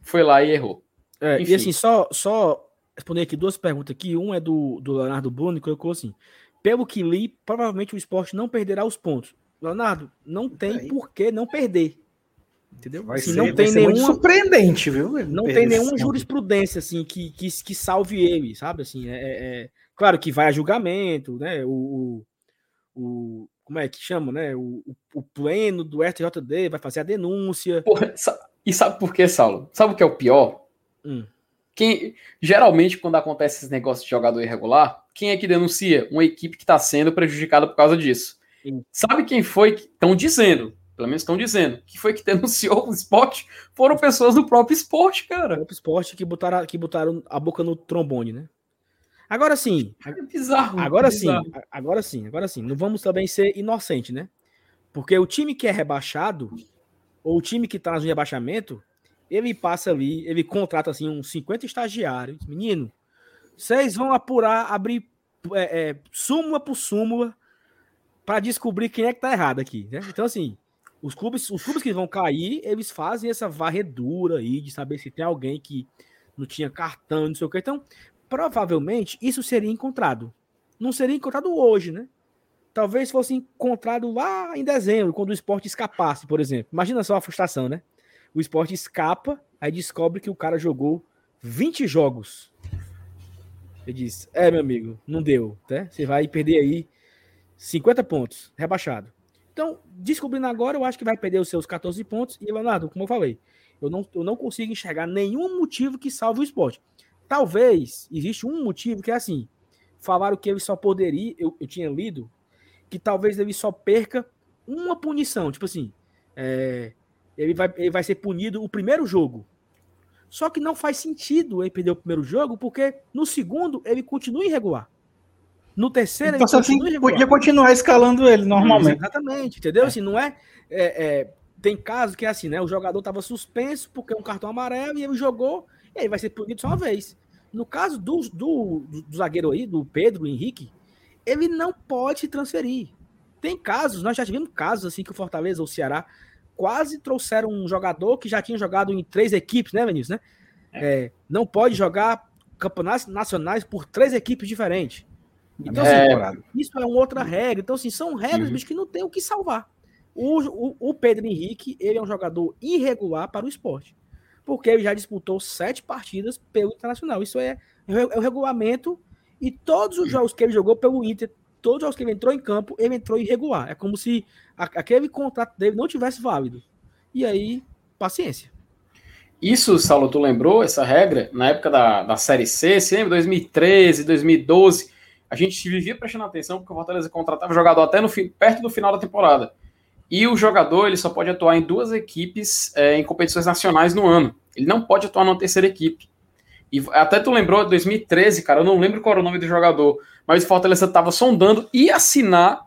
foi 0.00 0.22
lá 0.22 0.44
e 0.44 0.52
errou. 0.52 0.84
É, 1.20 1.42
e 1.42 1.52
assim, 1.52 1.72
só, 1.72 2.06
só 2.12 2.64
responder 2.94 3.22
aqui 3.22 3.36
duas 3.36 3.56
perguntas 3.56 3.96
aqui. 3.96 4.16
Um 4.16 4.32
é 4.32 4.38
do, 4.38 4.78
do 4.80 4.92
Leonardo 4.92 5.28
Bruno, 5.28 5.56
que 5.56 5.64
colocou 5.64 5.90
assim: 5.90 6.14
pelo 6.62 6.86
que 6.86 7.02
li, 7.02 7.28
provavelmente 7.44 7.96
o 7.96 7.98
esporte 7.98 8.36
não 8.36 8.48
perderá 8.48 8.84
os 8.84 8.96
pontos. 8.96 9.34
Leonardo, 9.60 10.08
não 10.24 10.48
tem 10.48 10.86
por 10.86 11.10
que 11.10 11.32
não 11.32 11.48
perder. 11.48 11.98
Entendeu? 12.72 13.04
Vai 13.04 13.18
assim, 13.18 13.32
ser, 13.32 13.36
não 13.36 13.54
tem 13.54 13.72
nenhuma 13.72 13.96
surpreendente, 13.96 14.90
viu? 14.90 15.12
Não 15.26 15.44
tem 15.44 15.66
nenhuma 15.66 15.96
jurisprudência 15.96 16.78
assim 16.78 17.04
que, 17.04 17.30
que, 17.30 17.48
que 17.50 17.74
salve 17.74 18.22
ele, 18.22 18.54
sabe? 18.54 18.82
Assim, 18.82 19.08
é, 19.08 19.14
é, 19.14 19.62
é 19.64 19.70
claro 19.94 20.18
que 20.18 20.30
vai 20.30 20.46
a 20.46 20.52
julgamento, 20.52 21.38
né? 21.38 21.64
O, 21.64 21.70
o, 21.70 22.26
o 22.94 23.48
como 23.64 23.80
é 23.80 23.88
que 23.88 23.98
chama, 23.98 24.30
né? 24.30 24.54
O, 24.54 24.82
o, 25.12 25.22
pleno 25.22 25.82
do 25.82 26.04
STJD 26.04 26.68
vai 26.68 26.78
fazer 26.78 27.00
a 27.00 27.02
denúncia. 27.02 27.82
Porra, 27.82 28.14
e 28.64 28.72
sabe 28.72 28.98
por 28.98 29.12
quê, 29.12 29.26
Saulo? 29.26 29.68
Sabe 29.72 29.92
o 29.92 29.96
que 29.96 30.02
é 30.02 30.06
o 30.06 30.14
pior? 30.14 30.64
Hum. 31.04 31.26
Quem, 31.74 32.14
geralmente, 32.40 32.96
quando 32.96 33.16
acontece 33.16 33.56
esses 33.56 33.70
negócios 33.70 34.04
de 34.04 34.10
jogador 34.10 34.40
irregular, 34.40 35.04
quem 35.12 35.30
é 35.30 35.36
que 35.36 35.48
denuncia? 35.48 36.08
Uma 36.10 36.24
equipe 36.24 36.56
que 36.56 36.62
está 36.62 36.78
sendo 36.78 37.12
prejudicada 37.12 37.66
por 37.66 37.74
causa 37.74 37.96
disso. 37.96 38.38
Sim. 38.62 38.84
Sabe 38.92 39.24
quem 39.24 39.42
foi 39.42 39.72
que 39.72 39.82
estão 39.82 40.14
dizendo? 40.14 40.76
Pelo 40.96 41.08
menos 41.08 41.22
estão 41.22 41.36
dizendo. 41.36 41.80
Que 41.86 41.98
foi 41.98 42.14
que 42.14 42.24
denunciou 42.24 42.88
o 42.88 42.92
esporte? 42.92 43.46
Foram 43.74 43.96
pessoas 43.96 44.34
do 44.34 44.46
próprio 44.46 44.74
esporte, 44.74 45.26
cara. 45.28 45.54
O 45.54 45.56
próprio 45.58 45.74
esporte 45.74 46.16
que 46.16 46.24
botaram, 46.24 46.66
que 46.66 46.78
botaram 46.78 47.22
a 47.28 47.38
boca 47.38 47.62
no 47.62 47.76
trombone, 47.76 48.32
né? 48.32 48.48
Agora 49.28 49.56
sim. 49.56 49.94
É 50.06 50.22
bizarro. 50.22 50.80
Agora 50.80 51.08
é 51.08 51.10
bizarro. 51.10 51.44
sim. 51.44 51.52
Agora 51.70 52.02
sim. 52.02 52.26
Agora 52.26 52.48
sim. 52.48 52.62
Não 52.62 52.76
vamos 52.76 53.02
também 53.02 53.26
ser 53.26 53.56
inocente, 53.56 54.12
né? 54.12 54.28
Porque 54.92 55.18
o 55.18 55.26
time 55.26 55.54
que 55.54 55.66
é 55.66 55.70
rebaixado 55.70 56.50
ou 57.22 57.38
o 57.38 57.42
time 57.42 57.66
que 57.68 57.76
está 57.76 57.92
no 57.92 58.00
rebaixamento, 58.00 58.82
ele 59.28 59.52
passa 59.52 59.90
ali, 59.90 60.26
ele 60.26 60.44
contrata 60.44 60.90
assim 60.90 61.08
uns 61.08 61.30
50 61.30 61.66
estagiários. 61.66 62.38
Menino, 62.46 62.90
vocês 63.56 63.94
vão 63.94 64.12
apurar, 64.12 64.72
abrir 64.72 65.10
é, 65.52 65.90
é, 65.90 65.96
súmula 66.12 66.60
por 66.60 66.76
súmula 66.76 67.36
para 68.24 68.40
descobrir 68.40 68.88
quem 68.88 69.06
é 69.06 69.12
que 69.12 69.20
tá 69.20 69.32
errado 69.32 69.60
aqui, 69.60 69.88
né? 69.90 70.00
Então, 70.08 70.24
assim, 70.24 70.56
os 71.06 71.14
clubes, 71.14 71.50
os 71.50 71.62
clubes 71.62 71.82
que 71.82 71.92
vão 71.92 72.06
cair, 72.06 72.60
eles 72.64 72.90
fazem 72.90 73.30
essa 73.30 73.48
varredura 73.48 74.38
aí 74.38 74.60
de 74.60 74.70
saber 74.70 74.98
se 74.98 75.10
tem 75.10 75.24
alguém 75.24 75.60
que 75.60 75.86
não 76.36 76.46
tinha 76.46 76.68
cartão, 76.68 77.28
não 77.28 77.34
sei 77.34 77.46
o 77.46 77.50
que. 77.50 77.58
Então, 77.58 77.82
provavelmente 78.28 79.18
isso 79.22 79.42
seria 79.42 79.70
encontrado. 79.70 80.32
Não 80.78 80.92
seria 80.92 81.16
encontrado 81.16 81.54
hoje, 81.54 81.92
né? 81.92 82.08
talvez 82.76 83.10
fosse 83.10 83.32
encontrado 83.32 84.12
lá 84.12 84.52
em 84.54 84.62
dezembro, 84.62 85.10
quando 85.14 85.30
o 85.30 85.32
esporte 85.32 85.66
escapasse, 85.66 86.26
por 86.26 86.40
exemplo. 86.40 86.68
Imagina 86.74 87.02
só 87.02 87.16
a 87.16 87.22
frustração, 87.22 87.70
né? 87.70 87.80
O 88.34 88.40
esporte 88.40 88.74
escapa, 88.74 89.40
aí 89.58 89.72
descobre 89.72 90.20
que 90.20 90.28
o 90.28 90.34
cara 90.34 90.58
jogou 90.58 91.02
20 91.40 91.86
jogos. 91.86 92.52
Ele 93.86 93.96
diz: 93.96 94.28
É, 94.34 94.50
meu 94.50 94.60
amigo, 94.60 95.00
não 95.06 95.22
deu, 95.22 95.56
né? 95.70 95.88
Você 95.90 96.04
vai 96.04 96.28
perder 96.28 96.58
aí 96.58 96.86
50 97.56 98.04
pontos, 98.04 98.52
rebaixado. 98.58 99.10
Então, 99.56 99.78
descobrindo 99.86 100.46
agora, 100.46 100.76
eu 100.76 100.84
acho 100.84 100.98
que 100.98 101.04
vai 101.04 101.16
perder 101.16 101.40
os 101.40 101.48
seus 101.48 101.64
14 101.64 102.04
pontos. 102.04 102.36
E, 102.42 102.52
Leonardo, 102.52 102.90
como 102.90 103.04
eu 103.04 103.08
falei, 103.08 103.38
eu 103.80 103.88
não, 103.88 104.06
eu 104.14 104.22
não 104.22 104.36
consigo 104.36 104.70
enxergar 104.70 105.06
nenhum 105.06 105.58
motivo 105.58 105.96
que 105.96 106.10
salve 106.10 106.40
o 106.40 106.42
esporte. 106.42 106.78
Talvez 107.26 108.06
existe 108.12 108.46
um 108.46 108.62
motivo 108.62 109.00
que 109.00 109.10
é 109.10 109.14
assim: 109.14 109.48
falaram 109.98 110.36
que 110.36 110.50
ele 110.50 110.60
só 110.60 110.76
poderia. 110.76 111.34
Eu, 111.38 111.56
eu 111.58 111.66
tinha 111.66 111.88
lido 111.88 112.30
que 112.90 112.98
talvez 112.98 113.38
ele 113.38 113.54
só 113.54 113.72
perca 113.72 114.28
uma 114.66 114.94
punição. 114.94 115.50
Tipo 115.50 115.64
assim, 115.64 115.90
é, 116.36 116.92
ele, 117.38 117.54
vai, 117.54 117.72
ele 117.78 117.90
vai 117.90 118.04
ser 118.04 118.16
punido 118.16 118.62
o 118.62 118.68
primeiro 118.68 119.06
jogo. 119.06 119.46
Só 120.28 120.50
que 120.50 120.60
não 120.60 120.74
faz 120.74 120.98
sentido 120.98 121.62
ele 121.62 121.70
perder 121.70 121.92
o 121.92 121.96
primeiro 121.96 122.22
jogo, 122.22 122.58
porque 122.58 122.94
no 123.10 123.24
segundo 123.24 123.80
ele 123.86 124.02
continua 124.02 124.44
irregular. 124.44 124.86
No 125.76 125.90
terceiro 125.90 126.36
então, 126.36 126.46
ele 126.48 126.58
assim, 126.58 126.72
continua 126.72 126.88
irregular. 126.88 127.12
Podia 127.12 127.26
continuar 127.26 127.72
escalando 127.72 128.26
ele 128.26 128.46
normalmente. 128.46 128.96
exatamente, 128.96 129.58
entendeu? 129.58 129.84
É. 129.84 129.86
Assim, 129.86 130.00
não 130.00 130.18
é, 130.18 130.34
é, 130.70 131.04
é, 131.04 131.34
Tem 131.60 131.76
casos 131.76 132.16
que 132.16 132.24
é 132.24 132.28
assim, 132.28 132.48
né? 132.48 132.60
O 132.60 132.66
jogador 132.66 132.98
estava 132.98 133.20
suspenso 133.20 133.90
porque 133.92 134.14
é 134.14 134.16
um 134.16 134.22
cartão 134.22 134.48
amarelo 134.48 134.98
e 134.98 135.04
ele 135.04 135.14
jogou, 135.14 135.66
e 135.94 136.00
ele 136.00 136.08
vai 136.08 136.18
ser 136.18 136.30
punido 136.30 136.60
só 136.60 136.68
uma 136.68 136.76
vez. 136.76 137.16
No 137.52 137.66
caso 137.66 137.98
do, 137.98 138.20
do, 138.32 138.84
do 139.06 139.16
zagueiro 139.16 139.50
aí, 139.50 139.66
do 139.66 139.84
Pedro 139.84 140.26
Henrique, 140.26 140.72
ele 141.24 141.46
não 141.46 141.72
pode 141.72 142.20
se 142.20 142.28
transferir. 142.28 142.88
Tem 143.40 143.56
casos, 143.56 144.02
nós 144.02 144.16
já 144.16 144.24
tivemos 144.24 144.48
casos 144.54 144.86
assim 144.86 145.02
que 145.02 145.10
o 145.10 145.14
Fortaleza 145.14 145.60
ou 145.60 145.64
o 145.64 145.68
Ceará 145.68 146.06
quase 146.56 146.98
trouxeram 146.98 147.50
um 147.50 147.68
jogador 147.68 148.16
que 148.18 148.28
já 148.28 148.40
tinha 148.40 148.56
jogado 148.56 148.92
em 148.92 149.04
três 149.04 149.32
equipes, 149.32 149.72
né, 149.72 149.84
Vinícius? 149.84 150.18
Né? 150.18 150.20
É. 150.72 151.04
É, 151.04 151.12
não 151.28 151.46
pode 151.46 151.74
jogar 151.74 152.28
campeonatos 152.58 153.06
nacionais 153.06 153.62
por 153.62 153.84
três 153.84 154.12
equipes 154.12 154.48
diferentes. 154.48 155.05
Então, 155.58 155.84
é, 155.84 156.12
assim, 156.12 156.42
isso 156.54 156.78
é 156.78 156.84
uma 156.84 156.98
outra 156.98 157.22
regra. 157.22 157.60
Então, 157.60 157.76
assim, 157.76 157.90
são 157.90 158.14
regras 158.14 158.50
uhum. 158.50 158.58
que 158.58 158.74
não 158.74 158.86
tem 158.86 159.02
o 159.02 159.10
que 159.10 159.20
salvar. 159.20 159.68
O, 160.14 160.40
o, 160.42 160.76
o, 160.78 160.94
Pedro 160.94 161.26
Henrique, 161.26 161.76
ele 161.78 161.98
é 161.98 162.02
um 162.02 162.06
jogador 162.06 162.54
irregular 162.60 163.30
para 163.30 163.44
o 163.46 163.48
esporte. 163.48 163.96
Porque 164.44 164.70
ele 164.70 164.82
já 164.82 164.94
disputou 164.94 165.40
sete 165.40 165.82
partidas 165.82 166.38
pelo 166.52 166.72
Internacional. 166.72 167.22
Isso 167.22 167.38
é, 167.38 167.58
é 167.88 168.18
o 168.18 168.20
regulamento 168.20 168.98
e 169.40 169.50
todos 169.50 169.98
os 169.98 170.10
jogos 170.10 170.32
que 170.32 170.44
ele 170.44 170.52
jogou 170.52 170.76
pelo 170.76 171.04
Inter, 171.04 171.30
todos 171.60 171.78
os 171.78 171.82
jogos 171.82 171.96
que 171.96 172.02
ele 172.02 172.12
entrou 172.12 172.32
em 172.32 172.38
campo, 172.38 172.74
ele 172.78 172.94
entrou 172.94 173.18
irregular. 173.18 173.70
É 173.70 173.74
como 173.74 173.96
se 173.96 174.24
aquele 174.56 175.08
contrato 175.08 175.56
dele 175.58 175.76
não 175.76 175.86
tivesse 175.86 176.22
válido. 176.22 176.62
E 177.12 177.24
aí, 177.24 177.62
paciência. 177.98 178.50
Isso, 179.40 179.78
Saulo, 179.78 180.08
tu 180.08 180.18
lembrou 180.18 180.62
essa 180.62 180.82
regra? 180.82 181.28
Na 181.32 181.50
época 181.50 181.70
da, 181.70 182.02
da 182.02 182.16
Série 182.16 182.46
C, 182.46 182.80
se 182.80 182.96
lembra? 182.96 183.10
2013, 183.10 184.04
2012, 184.04 184.90
a 185.30 185.36
gente 185.36 185.68
vivia 185.68 185.96
prestando 185.96 186.24
atenção 186.24 186.58
porque 186.58 186.72
o 186.72 186.76
Fortaleza 186.76 187.10
contratava 187.10 187.52
jogador 187.52 187.82
até 187.82 188.00
no 188.00 188.08
fim, 188.08 188.28
perto 188.28 188.62
do 188.62 188.70
final 188.70 188.92
da 188.92 188.98
temporada. 188.98 189.52
E 190.10 190.26
o 190.26 190.36
jogador 190.36 190.86
ele 190.86 190.96
só 190.96 191.10
pode 191.10 191.30
atuar 191.30 191.56
em 191.56 191.62
duas 191.62 191.92
equipes 191.92 192.72
é, 192.76 192.96
em 192.96 193.04
competições 193.04 193.46
nacionais 193.46 193.92
no 193.92 194.06
ano. 194.06 194.34
Ele 194.54 194.66
não 194.66 194.82
pode 194.82 195.06
atuar 195.06 195.24
numa 195.24 195.38
terceira 195.38 195.66
equipe. 195.66 196.08
E 196.72 196.82
até 196.92 197.20
tu 197.20 197.30
lembrou 197.30 197.68
2013, 197.68 198.42
cara, 198.42 198.60
eu 198.60 198.64
não 198.64 198.78
lembro 198.78 199.00
qual 199.00 199.12
era 199.12 199.20
o 199.20 199.24
nome 199.24 199.38
do 199.38 199.46
jogador, 199.46 199.98
mas 200.26 200.44
o 200.44 200.46
Fortaleza 200.46 200.86
estava 200.86 201.10
sondando 201.10 201.68
e 201.72 201.90
assinar. 201.90 202.66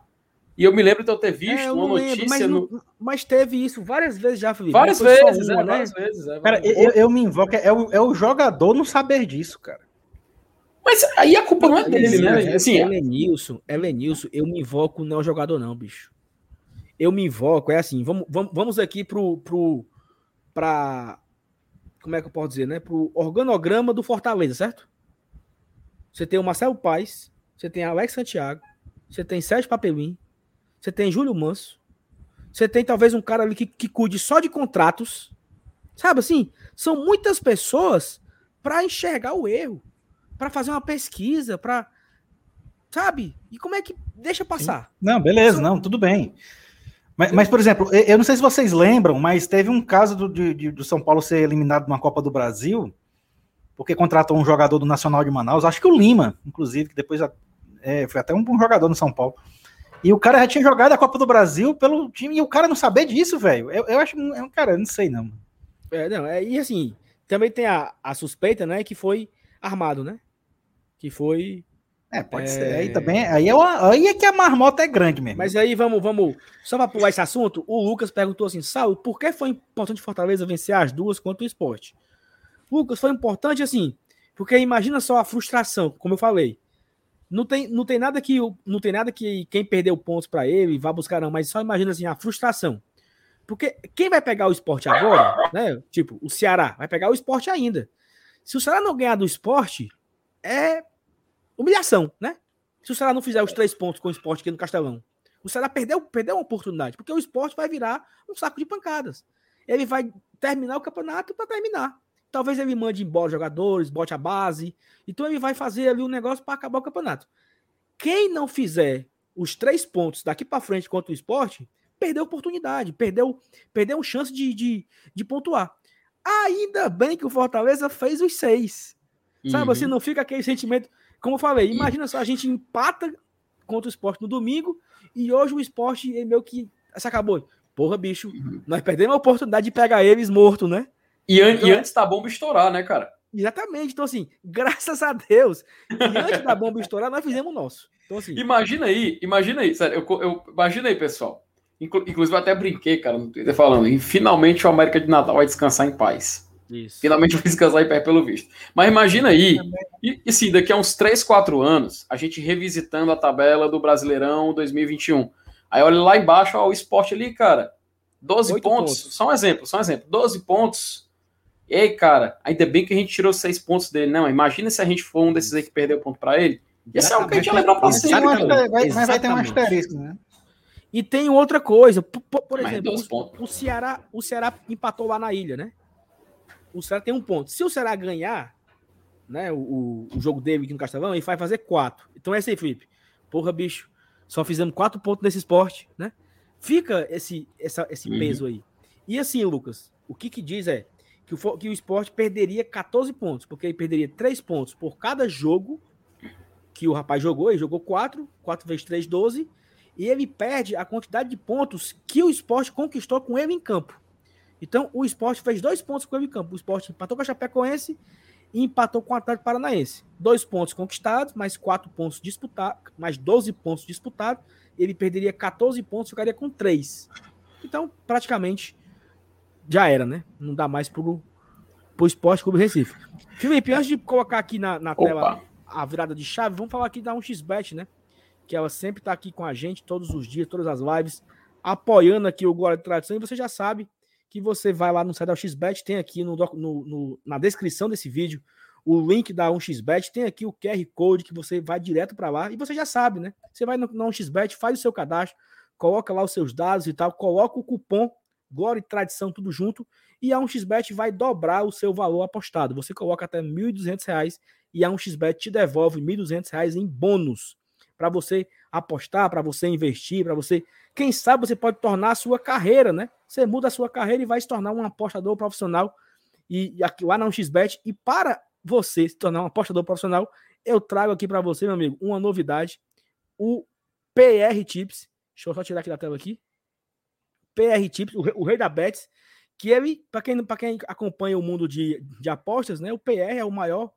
E 0.57 0.65
eu 0.65 0.75
me 0.75 0.83
lembro 0.83 1.03
de 1.03 1.11
eu 1.11 1.17
ter 1.17 1.31
visto 1.31 1.57
é, 1.57 1.69
eu 1.69 1.73
uma 1.75 1.87
notícia. 1.87 2.15
Lembro, 2.15 2.29
mas, 2.29 2.49
no... 2.49 2.81
mas, 2.99 3.23
teve 3.23 3.63
isso 3.63 3.81
várias 3.81 4.17
vezes 4.17 4.39
já, 4.39 4.53
Felipe. 4.53 4.73
Várias 4.73 4.99
vezes, 4.99 5.47
uma, 5.47 5.53
é, 5.53 5.63
né? 5.63 5.71
várias 5.71 5.93
vezes. 5.93 6.27
É, 6.27 6.39
cara, 6.41 6.61
eu, 6.65 6.91
eu, 6.91 7.09
me 7.09 7.21
invoco, 7.21 7.55
é 7.55 7.71
o, 7.71 7.91
é 7.93 8.01
o 8.01 8.13
jogador 8.13 8.73
não 8.73 8.83
saber 8.83 9.25
disso, 9.25 9.57
cara. 9.59 9.79
Mas 10.83 11.03
aí 11.17 11.35
a 11.35 11.45
culpa 11.45 11.67
não 11.67 11.77
é 11.77 11.89
dele, 11.89 12.19
né? 12.19 12.55
Assim, 12.55 12.77
Elenilson, 12.77 13.61
Elenilson, 13.67 14.27
eu 14.31 14.45
me 14.45 14.59
invoco 14.59 15.03
não 15.03 15.17
é 15.17 15.19
o 15.19 15.23
jogador, 15.23 15.59
não, 15.59 15.75
bicho. 15.75 16.11
Eu 16.97 17.11
me 17.11 17.25
invoco, 17.25 17.71
é 17.71 17.77
assim, 17.77 18.03
vamos, 18.03 18.25
vamos, 18.27 18.51
vamos 18.53 18.79
aqui 18.79 19.03
pro, 19.03 19.37
pro, 19.37 19.85
pra, 20.53 21.19
como 22.01 22.15
é 22.15 22.21
que 22.21 22.27
eu 22.27 22.31
posso 22.31 22.49
dizer, 22.49 22.67
né? 22.67 22.79
Pro 22.79 23.11
organograma 23.13 23.93
do 23.93 24.03
Fortaleza, 24.03 24.55
certo? 24.55 24.89
Você 26.11 26.25
tem 26.25 26.39
o 26.39 26.43
Marcelo 26.43 26.75
Paes, 26.75 27.31
você 27.55 27.69
tem 27.69 27.83
Alex 27.83 28.13
Santiago, 28.13 28.61
você 29.09 29.23
tem 29.23 29.41
Sérgio 29.41 29.69
Papelim, 29.69 30.17
você 30.81 30.91
tem 30.91 31.11
Júlio 31.11 31.33
Manso, 31.33 31.79
você 32.51 32.67
tem 32.67 32.83
talvez 32.83 33.13
um 33.13 33.21
cara 33.21 33.43
ali 33.43 33.55
que, 33.55 33.65
que 33.65 33.87
cuide 33.87 34.17
só 34.17 34.39
de 34.39 34.49
contratos, 34.49 35.31
sabe 35.95 36.19
assim? 36.19 36.51
São 36.75 37.05
muitas 37.05 37.39
pessoas 37.39 38.19
para 38.61 38.83
enxergar 38.83 39.33
o 39.33 39.47
erro 39.47 39.81
para 40.39 40.49
fazer 40.49 40.71
uma 40.71 40.79
pesquisa, 40.79 41.57
para 41.57 41.85
sabe? 42.89 43.35
E 43.51 43.59
como 43.59 43.75
é 43.75 43.81
que 43.81 43.95
deixa 44.15 44.45
passar? 44.45 44.89
Não, 44.99 45.19
beleza, 45.19 45.61
não, 45.61 45.79
tudo 45.79 45.99
bem. 45.99 46.33
Mas, 47.15 47.31
mas, 47.33 47.47
por 47.49 47.59
exemplo, 47.59 47.93
eu 47.93 48.17
não 48.17 48.23
sei 48.23 48.37
se 48.37 48.41
vocês 48.41 48.71
lembram, 48.71 49.19
mas 49.19 49.45
teve 49.45 49.69
um 49.69 49.81
caso 49.81 50.15
do, 50.15 50.29
de, 50.29 50.71
do 50.71 50.83
São 50.85 51.01
Paulo 51.01 51.21
ser 51.21 51.41
eliminado 51.41 51.89
na 51.89 51.99
Copa 51.99 52.21
do 52.21 52.31
Brasil, 52.31 52.93
porque 53.75 53.93
contratou 53.93 54.37
um 54.37 54.45
jogador 54.45 54.79
do 54.79 54.85
Nacional 54.85 55.25
de 55.25 55.29
Manaus, 55.29 55.65
acho 55.65 55.81
que 55.81 55.87
o 55.87 55.95
Lima, 55.95 56.39
inclusive, 56.45 56.89
que 56.89 56.95
depois 56.95 57.19
é, 57.81 58.07
foi 58.07 58.21
até 58.21 58.33
um 58.33 58.43
bom 58.43 58.57
jogador 58.57 58.87
no 58.87 58.95
São 58.95 59.11
Paulo. 59.11 59.35
E 60.01 60.13
o 60.13 60.19
cara 60.19 60.39
já 60.39 60.47
tinha 60.47 60.63
jogado 60.63 60.93
a 60.93 60.97
Copa 60.97 61.19
do 61.19 61.27
Brasil 61.27 61.75
pelo 61.75 62.09
time, 62.09 62.37
e 62.37 62.41
o 62.41 62.47
cara 62.47 62.69
não 62.69 62.75
saber 62.75 63.05
disso, 63.05 63.37
velho. 63.37 63.69
Eu, 63.69 63.85
eu 63.87 63.99
acho, 63.99 64.15
cara, 64.53 64.77
não 64.77 64.85
sei 64.85 65.09
não. 65.09 65.29
É, 65.91 66.07
não, 66.07 66.25
é, 66.25 66.41
e 66.41 66.57
assim, 66.57 66.95
também 67.27 67.51
tem 67.51 67.65
a, 67.65 67.93
a 68.01 68.13
suspeita, 68.13 68.65
né, 68.65 68.81
que 68.81 68.95
foi 68.95 69.29
armado, 69.61 70.05
né? 70.05 70.21
Que 70.99 71.09
foi. 71.09 71.63
É, 72.11 72.21
pode 72.21 72.45
é... 72.45 72.47
ser. 72.47 72.75
Aí 72.75 72.89
também. 72.89 73.25
Aí 73.25 73.47
é, 73.47 73.55
uma, 73.55 73.89
aí 73.89 74.07
é 74.07 74.13
que 74.13 74.25
a 74.25 74.31
marmota 74.31 74.83
é 74.83 74.87
grande 74.87 75.21
mesmo. 75.21 75.37
Mas 75.37 75.55
aí 75.55 75.73
vamos, 75.73 76.01
vamos. 76.01 76.35
Só 76.63 76.77
para 76.77 76.87
pular 76.87 77.09
esse 77.09 77.21
assunto, 77.21 77.63
o 77.65 77.83
Lucas 77.83 78.11
perguntou 78.11 78.45
assim: 78.45 78.61
Saulo, 78.61 78.95
por 78.95 79.17
que 79.17 79.31
foi 79.31 79.49
importante 79.49 80.01
Fortaleza 80.01 80.45
vencer 80.45 80.75
as 80.75 80.91
duas 80.91 81.19
contra 81.19 81.43
o 81.43 81.47
esporte? 81.47 81.95
Lucas, 82.71 82.99
foi 82.99 83.09
importante 83.09 83.63
assim, 83.63 83.95
porque 84.35 84.57
imagina 84.57 84.99
só 84.99 85.17
a 85.17 85.25
frustração, 85.25 85.89
como 85.97 86.13
eu 86.13 86.17
falei. 86.17 86.59
Não 87.29 87.45
tem, 87.45 87.67
não 87.67 87.85
tem 87.85 87.99
nada 87.99 88.19
que 88.19 88.39
não 88.65 88.79
tem 88.79 88.91
nada 88.91 89.11
que 89.11 89.45
quem 89.45 89.63
perdeu 89.63 89.95
pontos 89.95 90.27
para 90.27 90.47
ele 90.47 90.79
vá 90.79 90.91
buscar 90.91 91.21
não, 91.21 91.29
mas 91.29 91.47
só 91.47 91.61
imagina 91.61 91.91
assim 91.91 92.05
a 92.05 92.15
frustração. 92.15 92.81
Porque 93.45 93.77
quem 93.95 94.09
vai 94.09 94.21
pegar 94.21 94.47
o 94.47 94.51
esporte 94.51 94.89
agora, 94.89 95.49
né? 95.51 95.81
Tipo, 95.89 96.19
o 96.21 96.29
Ceará 96.29 96.75
vai 96.77 96.87
pegar 96.87 97.09
o 97.09 97.13
esporte 97.13 97.49
ainda. 97.49 97.89
Se 98.43 98.57
o 98.57 98.61
Ceará 98.61 98.81
não 98.81 98.95
ganhar 98.97 99.15
do 99.15 99.25
esporte, 99.25 99.89
é 100.49 100.83
humilhação, 101.55 102.11
né? 102.19 102.37
Se 102.83 102.91
o 102.91 102.95
Ceará 102.95 103.13
não 103.13 103.21
fizer 103.21 103.43
os 103.43 103.53
três 103.53 103.73
pontos 103.73 104.01
com 104.01 104.07
o 104.07 104.11
esporte 104.11 104.41
aqui 104.41 104.49
no 104.49 104.57
Castelão, 104.57 105.03
o 105.43 105.49
Ceará 105.49 105.69
perdeu, 105.69 106.01
perdeu 106.01 106.35
uma 106.35 106.41
oportunidade, 106.41 106.97
porque 106.97 107.13
o 107.13 107.19
esporte 107.19 107.55
vai 107.55 107.69
virar 107.69 108.05
um 108.27 108.35
saco 108.35 108.57
de 108.57 108.65
pancadas. 108.65 109.23
Ele 109.67 109.85
vai 109.85 110.11
terminar 110.39 110.77
o 110.77 110.81
campeonato 110.81 111.33
para 111.35 111.45
terminar. 111.45 111.97
Talvez 112.31 112.57
ele 112.57 112.75
mande 112.75 113.03
embora 113.03 113.31
jogadores, 113.31 113.89
bote 113.89 114.13
a 114.13 114.17
base. 114.17 114.75
Então 115.07 115.25
ele 115.25 115.39
vai 115.39 115.53
fazer 115.53 115.89
ali 115.89 116.01
um 116.01 116.07
negócio 116.07 116.43
para 116.43 116.55
acabar 116.55 116.79
o 116.79 116.81
campeonato. 116.81 117.27
Quem 117.97 118.29
não 118.29 118.47
fizer 118.47 119.07
os 119.35 119.55
três 119.55 119.85
pontos 119.85 120.23
daqui 120.23 120.43
para 120.43 120.61
frente 120.61 120.89
contra 120.89 121.11
o 121.11 121.13
esporte, 121.13 121.69
perdeu 121.99 122.23
oportunidade, 122.23 122.93
perdeu, 122.93 123.41
perdeu 123.73 124.01
chance 124.01 124.33
de, 124.33 124.53
de, 124.53 124.87
de 125.13 125.23
pontuar. 125.23 125.73
Ainda 126.23 126.89
bem 126.89 127.17
que 127.17 127.25
o 127.25 127.29
Fortaleza 127.29 127.89
fez 127.89 128.21
os 128.21 128.37
seis. 128.37 128.97
Sabe, 129.47 129.63
uhum. 129.63 129.75
você 129.75 129.87
não 129.87 129.99
fica 129.99 130.21
aquele 130.21 130.43
sentimento. 130.43 130.89
Como 131.21 131.35
eu 131.35 131.39
falei, 131.39 131.71
imagina 131.71 132.07
só, 132.07 132.17
a 132.17 132.23
gente 132.23 132.47
empata 132.47 133.13
contra 133.65 133.87
o 133.87 133.89
esporte 133.89 134.21
no 134.21 134.27
domingo 134.27 134.77
e 135.15 135.31
hoje 135.31 135.53
o 135.53 135.59
esporte 135.59 136.17
é 136.17 136.25
meio 136.25 136.41
que. 136.41 136.69
Se 136.97 137.07
acabou. 137.07 137.47
Porra, 137.75 137.97
bicho, 137.97 138.29
uhum. 138.29 138.61
nós 138.67 138.81
perdemos 138.81 139.13
a 139.13 139.17
oportunidade 139.17 139.65
de 139.65 139.71
pegar 139.71 140.03
eles 140.03 140.29
mortos, 140.29 140.69
né? 140.69 140.87
E, 141.27 141.41
an 141.41 141.51
então, 141.51 141.69
e 141.69 141.71
antes 141.71 141.93
da 141.93 142.05
bomba 142.05 142.27
estourar, 142.27 142.71
né, 142.71 142.83
cara? 142.83 143.09
Exatamente. 143.33 143.93
Então, 143.93 144.03
assim, 144.03 144.27
graças 144.43 145.01
a 145.03 145.13
Deus, 145.13 145.63
e 145.89 146.17
antes 146.17 146.43
da 146.43 146.55
bomba 146.55 146.81
estourar, 146.81 147.11
nós 147.11 147.23
fizemos 147.23 147.51
o 147.51 147.55
nosso. 147.55 147.89
Então, 148.05 148.17
assim. 148.17 148.33
Imagina 148.33 148.87
aí, 148.87 149.19
imagina 149.21 149.61
aí, 149.61 149.75
sério, 149.75 150.05
eu, 150.09 150.21
eu, 150.21 150.43
imagina 150.51 150.89
aí, 150.89 150.95
pessoal. 150.95 151.45
Inclusive, 151.79 152.35
eu 152.35 152.41
até 152.41 152.53
brinquei, 152.53 152.97
cara, 152.97 153.17
no 153.17 153.29
Twitter 153.29 153.53
falando, 153.53 153.87
e 153.87 153.97
finalmente 153.99 154.65
o 154.65 154.69
América 154.69 154.99
de 154.99 155.07
Natal 155.07 155.35
vai 155.35 155.45
descansar 155.45 155.87
em 155.87 155.95
paz. 155.95 156.48
Isso. 156.69 156.99
Finalmente 156.99 157.35
eu 157.35 157.41
fiz 157.41 157.55
casar 157.55 157.81
em 157.81 157.87
pé 157.87 157.99
pelo 157.99 158.23
visto. 158.23 158.49
Mas 158.75 158.87
imagina 158.87 159.29
aí, 159.29 159.57
e, 160.03 160.21
e 160.25 160.31
sim, 160.31 160.51
daqui 160.51 160.71
a 160.71 160.75
uns 160.75 160.95
3, 160.95 161.23
4 161.23 161.61
anos, 161.61 162.05
a 162.09 162.15
gente 162.15 162.39
revisitando 162.39 163.11
a 163.11 163.15
tabela 163.15 163.67
do 163.67 163.79
Brasileirão 163.79 164.53
2021. 164.53 165.29
Aí 165.69 165.81
olha 165.81 165.99
lá 166.01 166.17
embaixo, 166.17 166.57
ó, 166.57 166.67
o 166.67 166.71
esporte 166.71 167.13
ali, 167.13 167.33
cara. 167.33 167.71
12 168.21 168.61
pontos, 168.61 169.01
pontos, 169.01 169.15
só 169.15 169.29
um 169.29 169.31
exemplo, 169.31 169.65
só 169.65 169.77
um 169.77 169.81
exemplo. 169.81 170.05
12 170.09 170.39
pontos. 170.41 171.09
E 171.69 171.75
aí, 171.75 171.89
cara, 171.89 172.37
ainda 172.43 172.65
bem 172.65 172.85
que 172.85 172.93
a 172.93 172.97
gente 172.97 173.13
tirou 173.13 173.31
6 173.31 173.59
pontos 173.59 173.89
dele. 173.91 174.11
Não, 174.11 174.29
imagina 174.29 174.69
se 174.69 174.81
a 174.81 174.85
gente 174.85 175.03
for 175.03 175.23
um 175.23 175.33
desses 175.33 175.53
aí 175.53 175.63
que 175.63 175.71
perdeu 175.71 175.99
ponto 175.99 176.19
para 176.19 176.37
ele. 176.37 176.61
Isso 176.93 177.11
é 177.11 177.15
algo 177.15 177.27
que 177.27 177.35
a 177.35 177.37
gente 177.37 177.47
ia 177.47 177.53
levar 177.53 177.75
pra 177.75 177.91
cima. 177.91 178.21
Mas 178.69 179.07
vai 179.07 179.19
ter 179.19 179.27
um 179.29 179.35
asterisco, 179.35 179.93
né? 179.93 180.15
E 180.91 181.03
tem 181.03 181.29
outra 181.29 181.59
coisa, 181.59 182.01
por, 182.01 182.41
por 182.41 182.59
exemplo, 182.59 182.95
o, 183.11 183.43
o, 183.43 183.47
Ceará, 183.47 184.01
o 184.11 184.23
Ceará 184.23 184.51
empatou 184.67 185.05
lá 185.05 185.19
na 185.19 185.31
ilha, 185.31 185.55
né? 185.55 185.71
O 186.73 186.81
Ceará 186.81 187.01
tem 187.01 187.13
um 187.13 187.21
ponto. 187.21 187.51
Se 187.51 187.63
o 187.63 187.69
Ceará 187.69 187.95
ganhar 187.95 188.55
né, 189.27 189.51
o, 189.51 190.07
o 190.13 190.19
jogo 190.19 190.41
dele 190.41 190.63
aqui 190.63 190.73
no 190.73 190.79
Castelão, 190.79 191.13
ele 191.13 191.23
vai 191.23 191.37
fazer 191.37 191.59
quatro. 191.59 192.09
Então 192.15 192.33
é 192.33 192.39
esse 192.39 192.49
aí, 192.49 192.57
Felipe. 192.57 192.87
Porra, 193.29 193.51
bicho, 193.51 193.89
só 194.27 194.43
fizemos 194.43 194.73
quatro 194.73 194.99
pontos 194.99 195.23
nesse 195.23 195.37
esporte, 195.37 195.87
né? 195.97 196.11
Fica 196.59 197.07
esse, 197.09 197.47
essa, 197.59 197.87
esse 197.89 198.09
uhum. 198.09 198.19
peso 198.19 198.45
aí. 198.45 198.63
E 199.07 199.17
assim, 199.17 199.43
Lucas, 199.45 199.93
o 200.07 200.15
que 200.15 200.29
que 200.29 200.41
diz 200.41 200.67
é 200.67 200.87
que 201.25 201.33
o, 201.33 201.57
que 201.57 201.69
o 201.69 201.73
esporte 201.73 202.11
perderia 202.11 202.63
14 202.63 203.13
pontos, 203.13 203.45
porque 203.45 203.67
ele 203.67 203.73
perderia 203.73 204.09
3 204.09 204.41
pontos 204.41 204.73
por 204.73 204.97
cada 204.97 205.29
jogo 205.29 205.81
que 206.73 206.87
o 206.87 206.93
rapaz 206.93 207.21
jogou. 207.21 207.49
Ele 207.49 207.59
jogou 207.59 207.79
4, 207.79 208.27
4 208.41 208.67
vezes 208.67 208.83
3, 208.83 209.05
12. 209.05 209.49
E 209.97 210.07
ele 210.07 210.25
perde 210.25 210.75
a 210.75 210.85
quantidade 210.85 211.29
de 211.29 211.37
pontos 211.37 211.93
que 212.07 212.23
o 212.23 212.29
esporte 212.29 212.71
conquistou 212.71 213.19
com 213.19 213.37
ele 213.37 213.53
em 213.53 213.59
campo. 213.59 213.99
Então, 214.61 214.89
o 214.93 215.05
esporte 215.05 215.41
fez 215.41 215.61
dois 215.61 215.81
pontos 215.81 216.05
com 216.05 216.17
o 216.17 216.27
campo. 216.27 216.53
O 216.53 216.55
esporte 216.55 216.91
empatou 216.91 217.15
com 217.15 217.21
a 217.21 217.25
Chapecoense 217.25 217.97
e 218.53 218.63
empatou 218.63 219.01
com 219.01 219.13
o 219.13 219.17
Atlético 219.17 219.45
Paranaense. 219.45 220.03
Dois 220.19 220.43
pontos 220.43 220.73
conquistados, 220.73 221.33
mais 221.33 221.55
quatro 221.55 221.89
pontos 221.89 222.19
disputados, 222.19 222.81
mais 222.97 223.17
12 223.17 223.53
pontos 223.53 223.85
disputados. 223.85 224.43
Ele 224.77 224.93
perderia 224.93 225.31
14 225.31 225.81
pontos, 225.83 226.09
ficaria 226.09 226.33
com 226.33 226.49
três. 226.49 227.09
Então, 227.63 227.91
praticamente, 228.07 228.75
já 229.67 229.87
era, 229.87 230.05
né? 230.05 230.23
Não 230.39 230.55
dá 230.55 230.67
mais 230.67 230.89
pro, 230.89 231.21
pro 231.95 232.07
Esporte 232.07 232.43
Clube 232.43 232.59
Recife. 232.59 232.95
Felipe, 233.37 233.71
antes 233.73 233.87
de 233.87 233.97
colocar 233.97 234.39
aqui 234.39 234.57
na, 234.57 234.79
na 234.79 234.95
tela 234.95 235.41
a 235.65 235.85
virada 235.85 236.15
de 236.15 236.23
chave, 236.23 236.55
vamos 236.55 236.71
falar 236.71 236.87
aqui 236.87 237.01
da 237.01 237.13
1xBet, 237.13 237.75
né? 237.75 237.87
Que 238.47 238.55
ela 238.55 238.69
sempre 238.69 239.01
tá 239.01 239.11
aqui 239.11 239.31
com 239.31 239.45
a 239.45 239.53
gente, 239.53 239.83
todos 239.83 240.09
os 240.09 240.25
dias, 240.25 240.47
todas 240.47 240.65
as 240.65 240.79
lives, 240.79 241.23
apoiando 241.63 242.27
aqui 242.27 242.47
o 242.47 242.53
Glória 242.53 242.77
de 242.77 242.83
Tradição. 242.83 243.15
E 243.15 243.19
você 243.19 243.35
já 243.35 243.47
sabe, 243.47 243.87
que 244.29 244.39
você 244.39 244.71
vai 244.71 244.91
lá 244.91 245.03
no 245.03 245.13
site 245.13 245.27
da 245.27 245.35
XBet, 245.35 245.83
tem 245.83 245.97
aqui 245.97 246.23
no, 246.23 246.35
no, 246.35 246.53
no, 246.53 247.19
na 247.25 247.37
descrição 247.37 247.89
desse 247.89 248.09
vídeo 248.09 248.41
o 248.85 248.99
link 249.01 249.33
da 249.33 249.49
1xBet, 249.49 250.09
tem 250.11 250.23
aqui 250.23 250.45
o 250.45 250.53
QR 250.53 250.83
Code 250.95 251.23
que 251.23 251.33
você 251.33 251.59
vai 251.59 251.79
direto 251.79 252.15
para 252.15 252.29
lá 252.29 252.51
e 252.51 252.55
você 252.55 252.73
já 252.73 252.85
sabe, 252.85 253.19
né? 253.19 253.33
Você 253.53 253.65
vai 253.65 253.77
no, 253.77 253.87
na 253.91 254.05
1xBet, 254.05 254.55
faz 254.55 254.79
o 254.79 254.81
seu 254.81 254.93
cadastro, 254.93 255.37
coloca 255.77 256.13
lá 256.13 256.23
os 256.23 256.31
seus 256.31 256.53
dados 256.53 256.87
e 256.87 256.93
tal, 256.93 257.11
coloca 257.11 257.59
o 257.59 257.63
cupom 257.63 258.09
Glória 258.51 258.79
e 258.79 258.83
Tradição 258.83 259.31
tudo 259.31 259.51
junto 259.51 259.85
e 260.21 260.33
a 260.33 260.39
1xBet 260.39 260.93
vai 260.93 261.11
dobrar 261.11 261.63
o 261.63 261.71
seu 261.71 261.93
valor 261.93 262.23
apostado. 262.23 262.73
Você 262.75 262.93
coloca 262.93 263.25
até 263.25 263.41
R$ 263.41 263.47
1.200 263.47 264.39
e 264.73 264.83
a 264.83 264.89
1xBet 264.89 265.35
te 265.35 265.51
devolve 265.51 265.99
R$ 265.99 266.17
1.200 266.17 266.75
em 266.75 266.87
bônus 266.87 267.57
para 267.97 268.09
você 268.09 268.47
apostar, 268.71 269.29
para 269.29 269.41
você 269.41 269.67
investir, 269.67 270.23
para 270.23 270.33
você, 270.33 270.63
quem 270.95 271.11
sabe 271.11 271.47
você 271.47 271.55
pode 271.55 271.79
tornar 271.79 272.11
a 272.11 272.15
sua 272.15 272.39
carreira, 272.39 272.91
né? 272.91 273.09
Você 273.27 273.45
muda 273.45 273.67
a 273.67 273.71
sua 273.71 273.89
carreira 273.89 274.23
e 274.23 274.25
vai 274.25 274.39
se 274.41 274.47
tornar 274.47 274.71
um 274.71 274.83
apostador 274.83 275.35
profissional 275.37 275.93
e, 276.49 276.83
aqui 276.83 277.05
lá 277.05 277.17
na 277.17 277.27
1xBet. 277.27 277.79
E 277.85 277.93
para 277.93 278.41
você 278.63 279.07
se 279.07 279.17
tornar 279.17 279.43
um 279.43 279.45
apostador 279.45 279.83
profissional, 279.83 280.29
eu 280.65 280.81
trago 280.81 281.13
aqui 281.13 281.27
para 281.27 281.41
você, 281.41 281.65
meu 281.65 281.75
amigo, 281.75 281.97
uma 282.01 282.19
novidade. 282.19 282.79
O 283.37 283.65
PR 284.13 284.63
Tips. 284.65 285.07
Deixa 285.33 285.49
eu 285.49 285.53
só 285.53 285.63
tirar 285.63 285.81
aqui 285.81 285.89
da 285.89 285.97
tela 285.97 286.15
aqui. 286.15 286.39
PR 287.55 287.87
Tips, 287.89 288.15
o, 288.15 288.41
o 288.41 288.43
rei 288.43 288.57
da 288.57 288.67
Bets, 288.67 289.07
que 289.57 289.69
ele, 289.69 290.05
para 290.11 290.21
quem, 290.21 290.45
quem 290.57 290.77
acompanha 290.87 291.37
o 291.37 291.41
mundo 291.41 291.67
de, 291.67 292.01
de 292.19 292.29
apostas, 292.29 292.79
né, 292.79 292.93
o 292.93 292.97
PR 292.97 293.37
é 293.37 293.45
o 293.45 293.51
maior, 293.51 293.91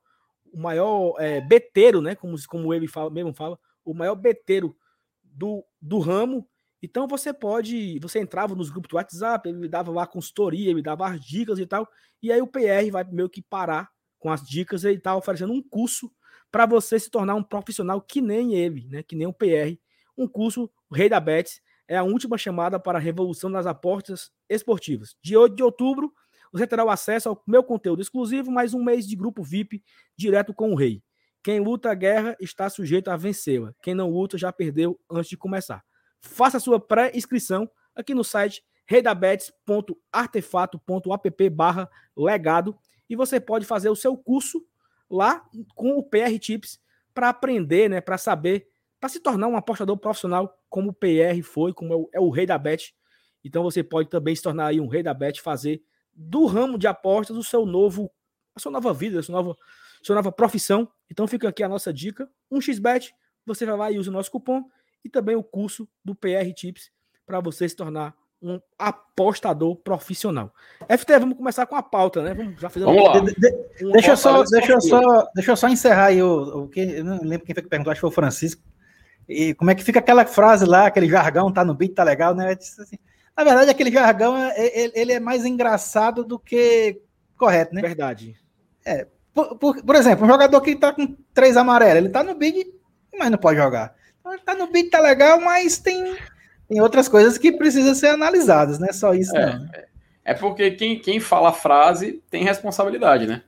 o 0.51 0.59
maior 0.59 1.15
é, 1.17 1.39
beteiro, 1.39 2.01
né, 2.01 2.15
como, 2.15 2.35
como 2.47 2.73
ele 2.73 2.87
fala, 2.87 3.09
mesmo 3.09 3.33
fala, 3.33 3.57
o 3.85 3.93
maior 3.93 4.15
beteiro 4.15 4.75
do, 5.23 5.65
do 5.81 5.99
ramo. 5.99 6.47
Então 6.83 7.07
você 7.07 7.31
pode, 7.31 7.97
você 7.99 8.19
entrava 8.19 8.53
nos 8.53 8.69
grupos 8.69 8.89
do 8.89 8.97
WhatsApp, 8.97 9.47
ele 9.47 9.57
me 9.57 9.69
dava 9.69 9.89
lá 9.89 10.05
consultoria, 10.05 10.75
me 10.75 10.81
dava 10.81 11.07
as 11.07 11.21
dicas 11.25 11.57
e 11.57 11.65
tal, 11.65 11.87
e 12.21 12.29
aí 12.29 12.41
o 12.41 12.47
PR 12.47 12.91
vai 12.91 13.05
meio 13.05 13.29
que 13.29 13.41
parar 13.41 13.89
com 14.19 14.29
as 14.29 14.45
dicas 14.45 14.83
e 14.83 14.89
está 14.91 15.15
oferecendo 15.15 15.53
um 15.53 15.61
curso 15.61 16.11
para 16.51 16.65
você 16.65 16.99
se 16.99 17.09
tornar 17.09 17.35
um 17.35 17.43
profissional 17.43 18.01
que 18.01 18.19
nem 18.19 18.53
ele, 18.55 18.85
né, 18.89 19.01
que 19.01 19.15
nem 19.15 19.25
o 19.25 19.31
PR. 19.31 19.79
Um 20.17 20.27
curso, 20.27 20.69
o 20.89 20.93
Rei 20.93 21.07
da 21.07 21.21
Bets, 21.21 21.61
é 21.87 21.95
a 21.95 22.03
última 22.03 22.37
chamada 22.37 22.77
para 22.77 22.99
a 22.99 23.01
revolução 23.01 23.49
das 23.49 23.65
apostas 23.65 24.29
esportivas. 24.49 25.15
De 25.23 25.37
8 25.37 25.55
de 25.55 25.63
outubro, 25.63 26.13
você 26.51 26.67
terá 26.67 26.83
o 26.83 26.89
acesso 26.89 27.29
ao 27.29 27.41
meu 27.47 27.63
conteúdo 27.63 28.01
exclusivo, 28.01 28.51
mais 28.51 28.73
um 28.73 28.83
mês 28.83 29.07
de 29.07 29.15
grupo 29.15 29.41
VIP 29.41 29.81
direto 30.17 30.53
com 30.53 30.73
o 30.73 30.75
Rei. 30.75 31.01
Quem 31.41 31.61
luta 31.61 31.89
a 31.89 31.95
guerra 31.95 32.35
está 32.41 32.69
sujeito 32.69 33.09
a 33.09 33.15
vencê-la. 33.15 33.73
Quem 33.81 33.95
não 33.95 34.09
luta 34.09 34.37
já 34.37 34.51
perdeu 34.51 34.99
antes 35.09 35.29
de 35.29 35.37
começar. 35.37 35.83
Faça 36.23 36.59
sua 36.59 36.79
pré-inscrição 36.79 37.69
aqui 37.95 38.15
no 38.15 38.23
site 38.23 38.63
reidabets.artefato.app 38.85 41.49
barra 41.49 41.89
legado 42.15 42.77
e 43.09 43.15
você 43.15 43.39
pode 43.39 43.65
fazer 43.65 43.89
o 43.89 43.95
seu 43.95 44.15
curso 44.17 44.63
lá 45.09 45.43
com 45.75 45.97
o 45.97 46.03
PR 46.03 46.37
Tips 46.39 46.79
para 47.13 47.29
aprender, 47.29 47.89
né, 47.89 48.01
para 48.01 48.17
saber, 48.17 48.67
para 48.99 49.09
se 49.09 49.19
tornar 49.19 49.47
um 49.47 49.55
apostador 49.55 49.97
profissional 49.97 50.57
como 50.69 50.89
o 50.89 50.93
PR 50.93 51.41
foi, 51.43 51.73
como 51.73 51.93
é 51.93 51.95
o, 51.95 52.09
é 52.13 52.19
o 52.19 52.29
rei 52.29 52.45
da 52.45 52.57
bet. 52.57 52.95
Então 53.43 53.61
você 53.61 53.83
pode 53.83 54.09
também 54.09 54.35
se 54.35 54.41
tornar 54.41 54.67
aí 54.67 54.79
um 54.79 54.87
rei 54.87 55.03
da 55.03 55.13
bet, 55.13 55.41
fazer 55.41 55.83
do 56.13 56.45
ramo 56.45 56.77
de 56.77 56.87
apostas 56.87 57.35
o 57.35 57.43
seu 57.43 57.65
novo, 57.65 58.09
a 58.55 58.59
sua 58.59 58.71
nova 58.71 58.93
vida, 58.93 59.19
a 59.19 59.23
sua 59.23 59.33
nova, 59.33 59.51
a 59.51 60.05
sua 60.05 60.15
nova 60.15 60.31
profissão. 60.31 60.89
Então 61.11 61.27
fica 61.27 61.49
aqui 61.49 61.63
a 61.63 61.69
nossa 61.69 61.93
dica, 61.93 62.29
um 62.49 62.61
xbet, 62.61 63.13
você 63.45 63.65
vai 63.65 63.77
lá 63.77 63.91
e 63.91 63.99
usa 63.99 64.09
o 64.09 64.13
nosso 64.13 64.31
cupom 64.31 64.63
e 65.03 65.09
também 65.09 65.35
o 65.35 65.43
curso 65.43 65.87
do 66.03 66.15
PR 66.15 66.51
Tips 66.55 66.91
para 67.25 67.39
você 67.39 67.67
se 67.67 67.75
tornar 67.75 68.15
um 68.43 68.59
apostador 68.77 69.77
profissional. 69.77 70.53
FT, 70.89 71.17
vamos 71.17 71.37
começar 71.37 71.65
com 71.65 71.77
a 71.77 71.81
pauta, 71.81 72.21
né? 72.21 72.33
Vamos 72.33 72.59
já 72.59 72.69
fazer 72.69 72.85
vamos 72.85 73.03
lá. 73.03 73.19
De, 73.19 73.33
de, 73.33 73.91
deixa, 73.93 74.11
eu 74.11 74.17
só, 74.17 74.43
deixa, 74.43 74.73
eu 74.73 74.81
só, 74.81 75.29
deixa 75.33 75.51
eu 75.51 75.55
só 75.55 75.69
encerrar 75.69 76.07
aí 76.07 76.21
o, 76.21 76.63
o 76.63 76.67
que 76.67 76.81
eu 76.81 77.05
não 77.05 77.21
lembro 77.23 77.45
quem 77.45 77.55
foi 77.55 77.63
que 77.63 77.69
perguntou, 77.69 77.91
acho 77.91 77.99
que 77.99 78.01
foi 78.01 78.09
o 78.09 78.13
Francisco. 78.13 78.61
E 79.29 79.53
como 79.53 79.71
é 79.71 79.75
que 79.75 79.83
fica 79.83 79.99
aquela 79.99 80.25
frase 80.25 80.65
lá, 80.65 80.87
aquele 80.87 81.07
jargão, 81.07 81.53
tá 81.53 81.63
no 81.63 81.73
beat, 81.73 81.93
tá 81.93 82.03
legal, 82.03 82.35
né? 82.35 82.51
Assim, 82.51 82.97
na 83.35 83.45
verdade, 83.45 83.71
aquele 83.71 83.91
jargão 83.91 84.35
ele, 84.57 84.91
ele, 84.93 85.13
é 85.13 85.19
mais 85.21 85.45
engraçado 85.45 86.25
do 86.25 86.37
que 86.37 87.01
correto, 87.37 87.73
né? 87.73 87.81
Verdade. 87.81 88.35
É, 88.85 89.07
por, 89.33 89.57
por, 89.57 89.81
por 89.81 89.95
exemplo, 89.95 90.25
um 90.25 90.29
jogador 90.29 90.59
que 90.59 90.75
tá 90.75 90.91
com 90.91 91.15
três 91.33 91.55
amarelos, 91.55 91.97
ele 91.97 92.09
tá 92.09 92.21
no 92.21 92.35
bid, 92.35 92.65
mas 93.17 93.31
não 93.31 93.37
pode 93.37 93.57
jogar. 93.57 93.95
Então, 94.25 94.39
tá 94.39 94.55
no 94.55 94.67
bid, 94.67 94.89
tá 94.89 95.01
legal, 95.01 95.41
mas 95.41 95.77
tem 95.77 96.15
tem 96.67 96.81
outras 96.81 97.07
coisas 97.07 97.37
que 97.37 97.51
precisam 97.51 97.93
ser 97.93 98.07
analisadas, 98.07 98.79
não 98.79 98.87
é 98.87 98.93
só 98.93 99.13
isso, 99.13 99.35
é, 99.35 99.53
não. 99.53 99.69
É 100.23 100.33
porque 100.33 100.71
quem, 100.71 100.97
quem 100.97 101.19
fala 101.19 101.49
a 101.49 101.53
frase 101.53 102.23
tem 102.29 102.43
responsabilidade, 102.43 103.27
né? 103.27 103.43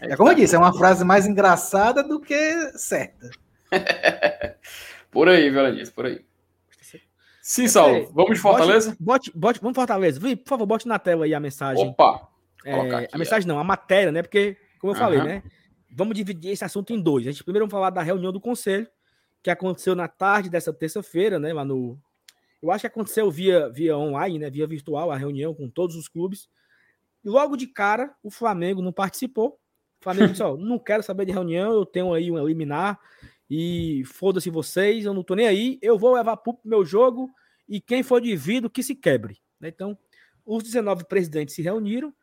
É. 0.00 0.08
é 0.12 0.16
como 0.16 0.30
eu 0.30 0.34
disse, 0.34 0.54
é 0.54 0.58
uma 0.58 0.72
frase 0.72 1.04
mais 1.04 1.26
engraçada 1.26 2.02
do 2.02 2.20
que 2.20 2.78
certa. 2.78 3.30
por 5.10 5.28
aí, 5.28 5.50
Violanis, 5.50 5.90
por 5.90 6.06
aí. 6.06 6.24
Sim, 7.42 7.66
Saulo, 7.66 8.08
vamos 8.12 8.36
de 8.36 8.40
Fortaleza? 8.40 8.96
Bote, 9.00 9.32
bote, 9.34 9.60
vamos 9.60 9.74
Fortaleza. 9.74 10.20
Vi, 10.20 10.36
por 10.36 10.50
favor, 10.50 10.66
bote 10.66 10.86
na 10.86 11.00
tela 11.00 11.24
aí 11.24 11.34
a 11.34 11.40
mensagem. 11.40 11.88
Opa! 11.88 12.28
É, 12.64 12.74
aqui, 12.74 13.08
a 13.12 13.18
mensagem 13.18 13.48
não, 13.48 13.58
a 13.58 13.64
matéria, 13.64 14.12
né? 14.12 14.22
Porque, 14.22 14.56
como 14.78 14.92
eu 14.92 14.94
uhum. 14.94 15.02
falei, 15.02 15.22
né? 15.22 15.42
Vamos 15.90 16.14
dividir 16.14 16.52
esse 16.52 16.64
assunto 16.64 16.92
em 16.92 17.00
dois. 17.00 17.26
A 17.26 17.32
gente 17.32 17.42
primeiro 17.42 17.64
vamos 17.64 17.72
falar 17.72 17.90
da 17.90 18.02
reunião 18.02 18.30
do 18.30 18.40
conselho, 18.40 18.86
que 19.42 19.50
aconteceu 19.50 19.94
na 19.94 20.08
tarde 20.08 20.50
dessa 20.50 20.72
terça-feira, 20.72 21.38
né, 21.38 21.52
lá 21.52 21.64
no 21.64 21.98
eu 22.62 22.70
acho 22.70 22.82
que 22.82 22.86
aconteceu 22.86 23.30
via 23.30 23.68
via 23.70 23.96
online, 23.96 24.38
né, 24.38 24.50
via 24.50 24.66
virtual 24.66 25.10
a 25.10 25.16
reunião 25.16 25.54
com 25.54 25.68
todos 25.68 25.96
os 25.96 26.08
clubes. 26.08 26.48
E 27.24 27.28
logo 27.28 27.56
de 27.56 27.66
cara, 27.66 28.14
o 28.22 28.30
Flamengo 28.30 28.82
não 28.82 28.92
participou. 28.92 29.58
O 30.00 30.04
Flamengo 30.04 30.28
disse: 30.28 30.42
"Ó, 30.44 30.56
não 30.56 30.78
quero 30.78 31.02
saber 31.02 31.24
de 31.26 31.32
reunião, 31.32 31.72
eu 31.72 31.86
tenho 31.86 32.12
aí 32.12 32.30
um 32.30 32.38
eliminar 32.38 32.98
e 33.48 34.02
foda-se 34.06 34.50
vocês, 34.50 35.04
eu 35.04 35.14
não 35.14 35.24
tô 35.24 35.34
nem 35.34 35.46
aí, 35.46 35.78
eu 35.82 35.98
vou 35.98 36.14
levar 36.14 36.36
pro 36.36 36.58
meu 36.64 36.84
jogo 36.84 37.30
e 37.68 37.80
quem 37.80 38.02
for 38.02 38.20
de 38.20 38.36
vidro 38.36 38.70
que 38.70 38.82
se 38.82 38.94
quebre". 38.94 39.40
Né? 39.58 39.68
Então, 39.68 39.98
os 40.44 40.62
19 40.62 41.04
presidentes 41.04 41.54
se 41.54 41.62
reuniram 41.62 42.14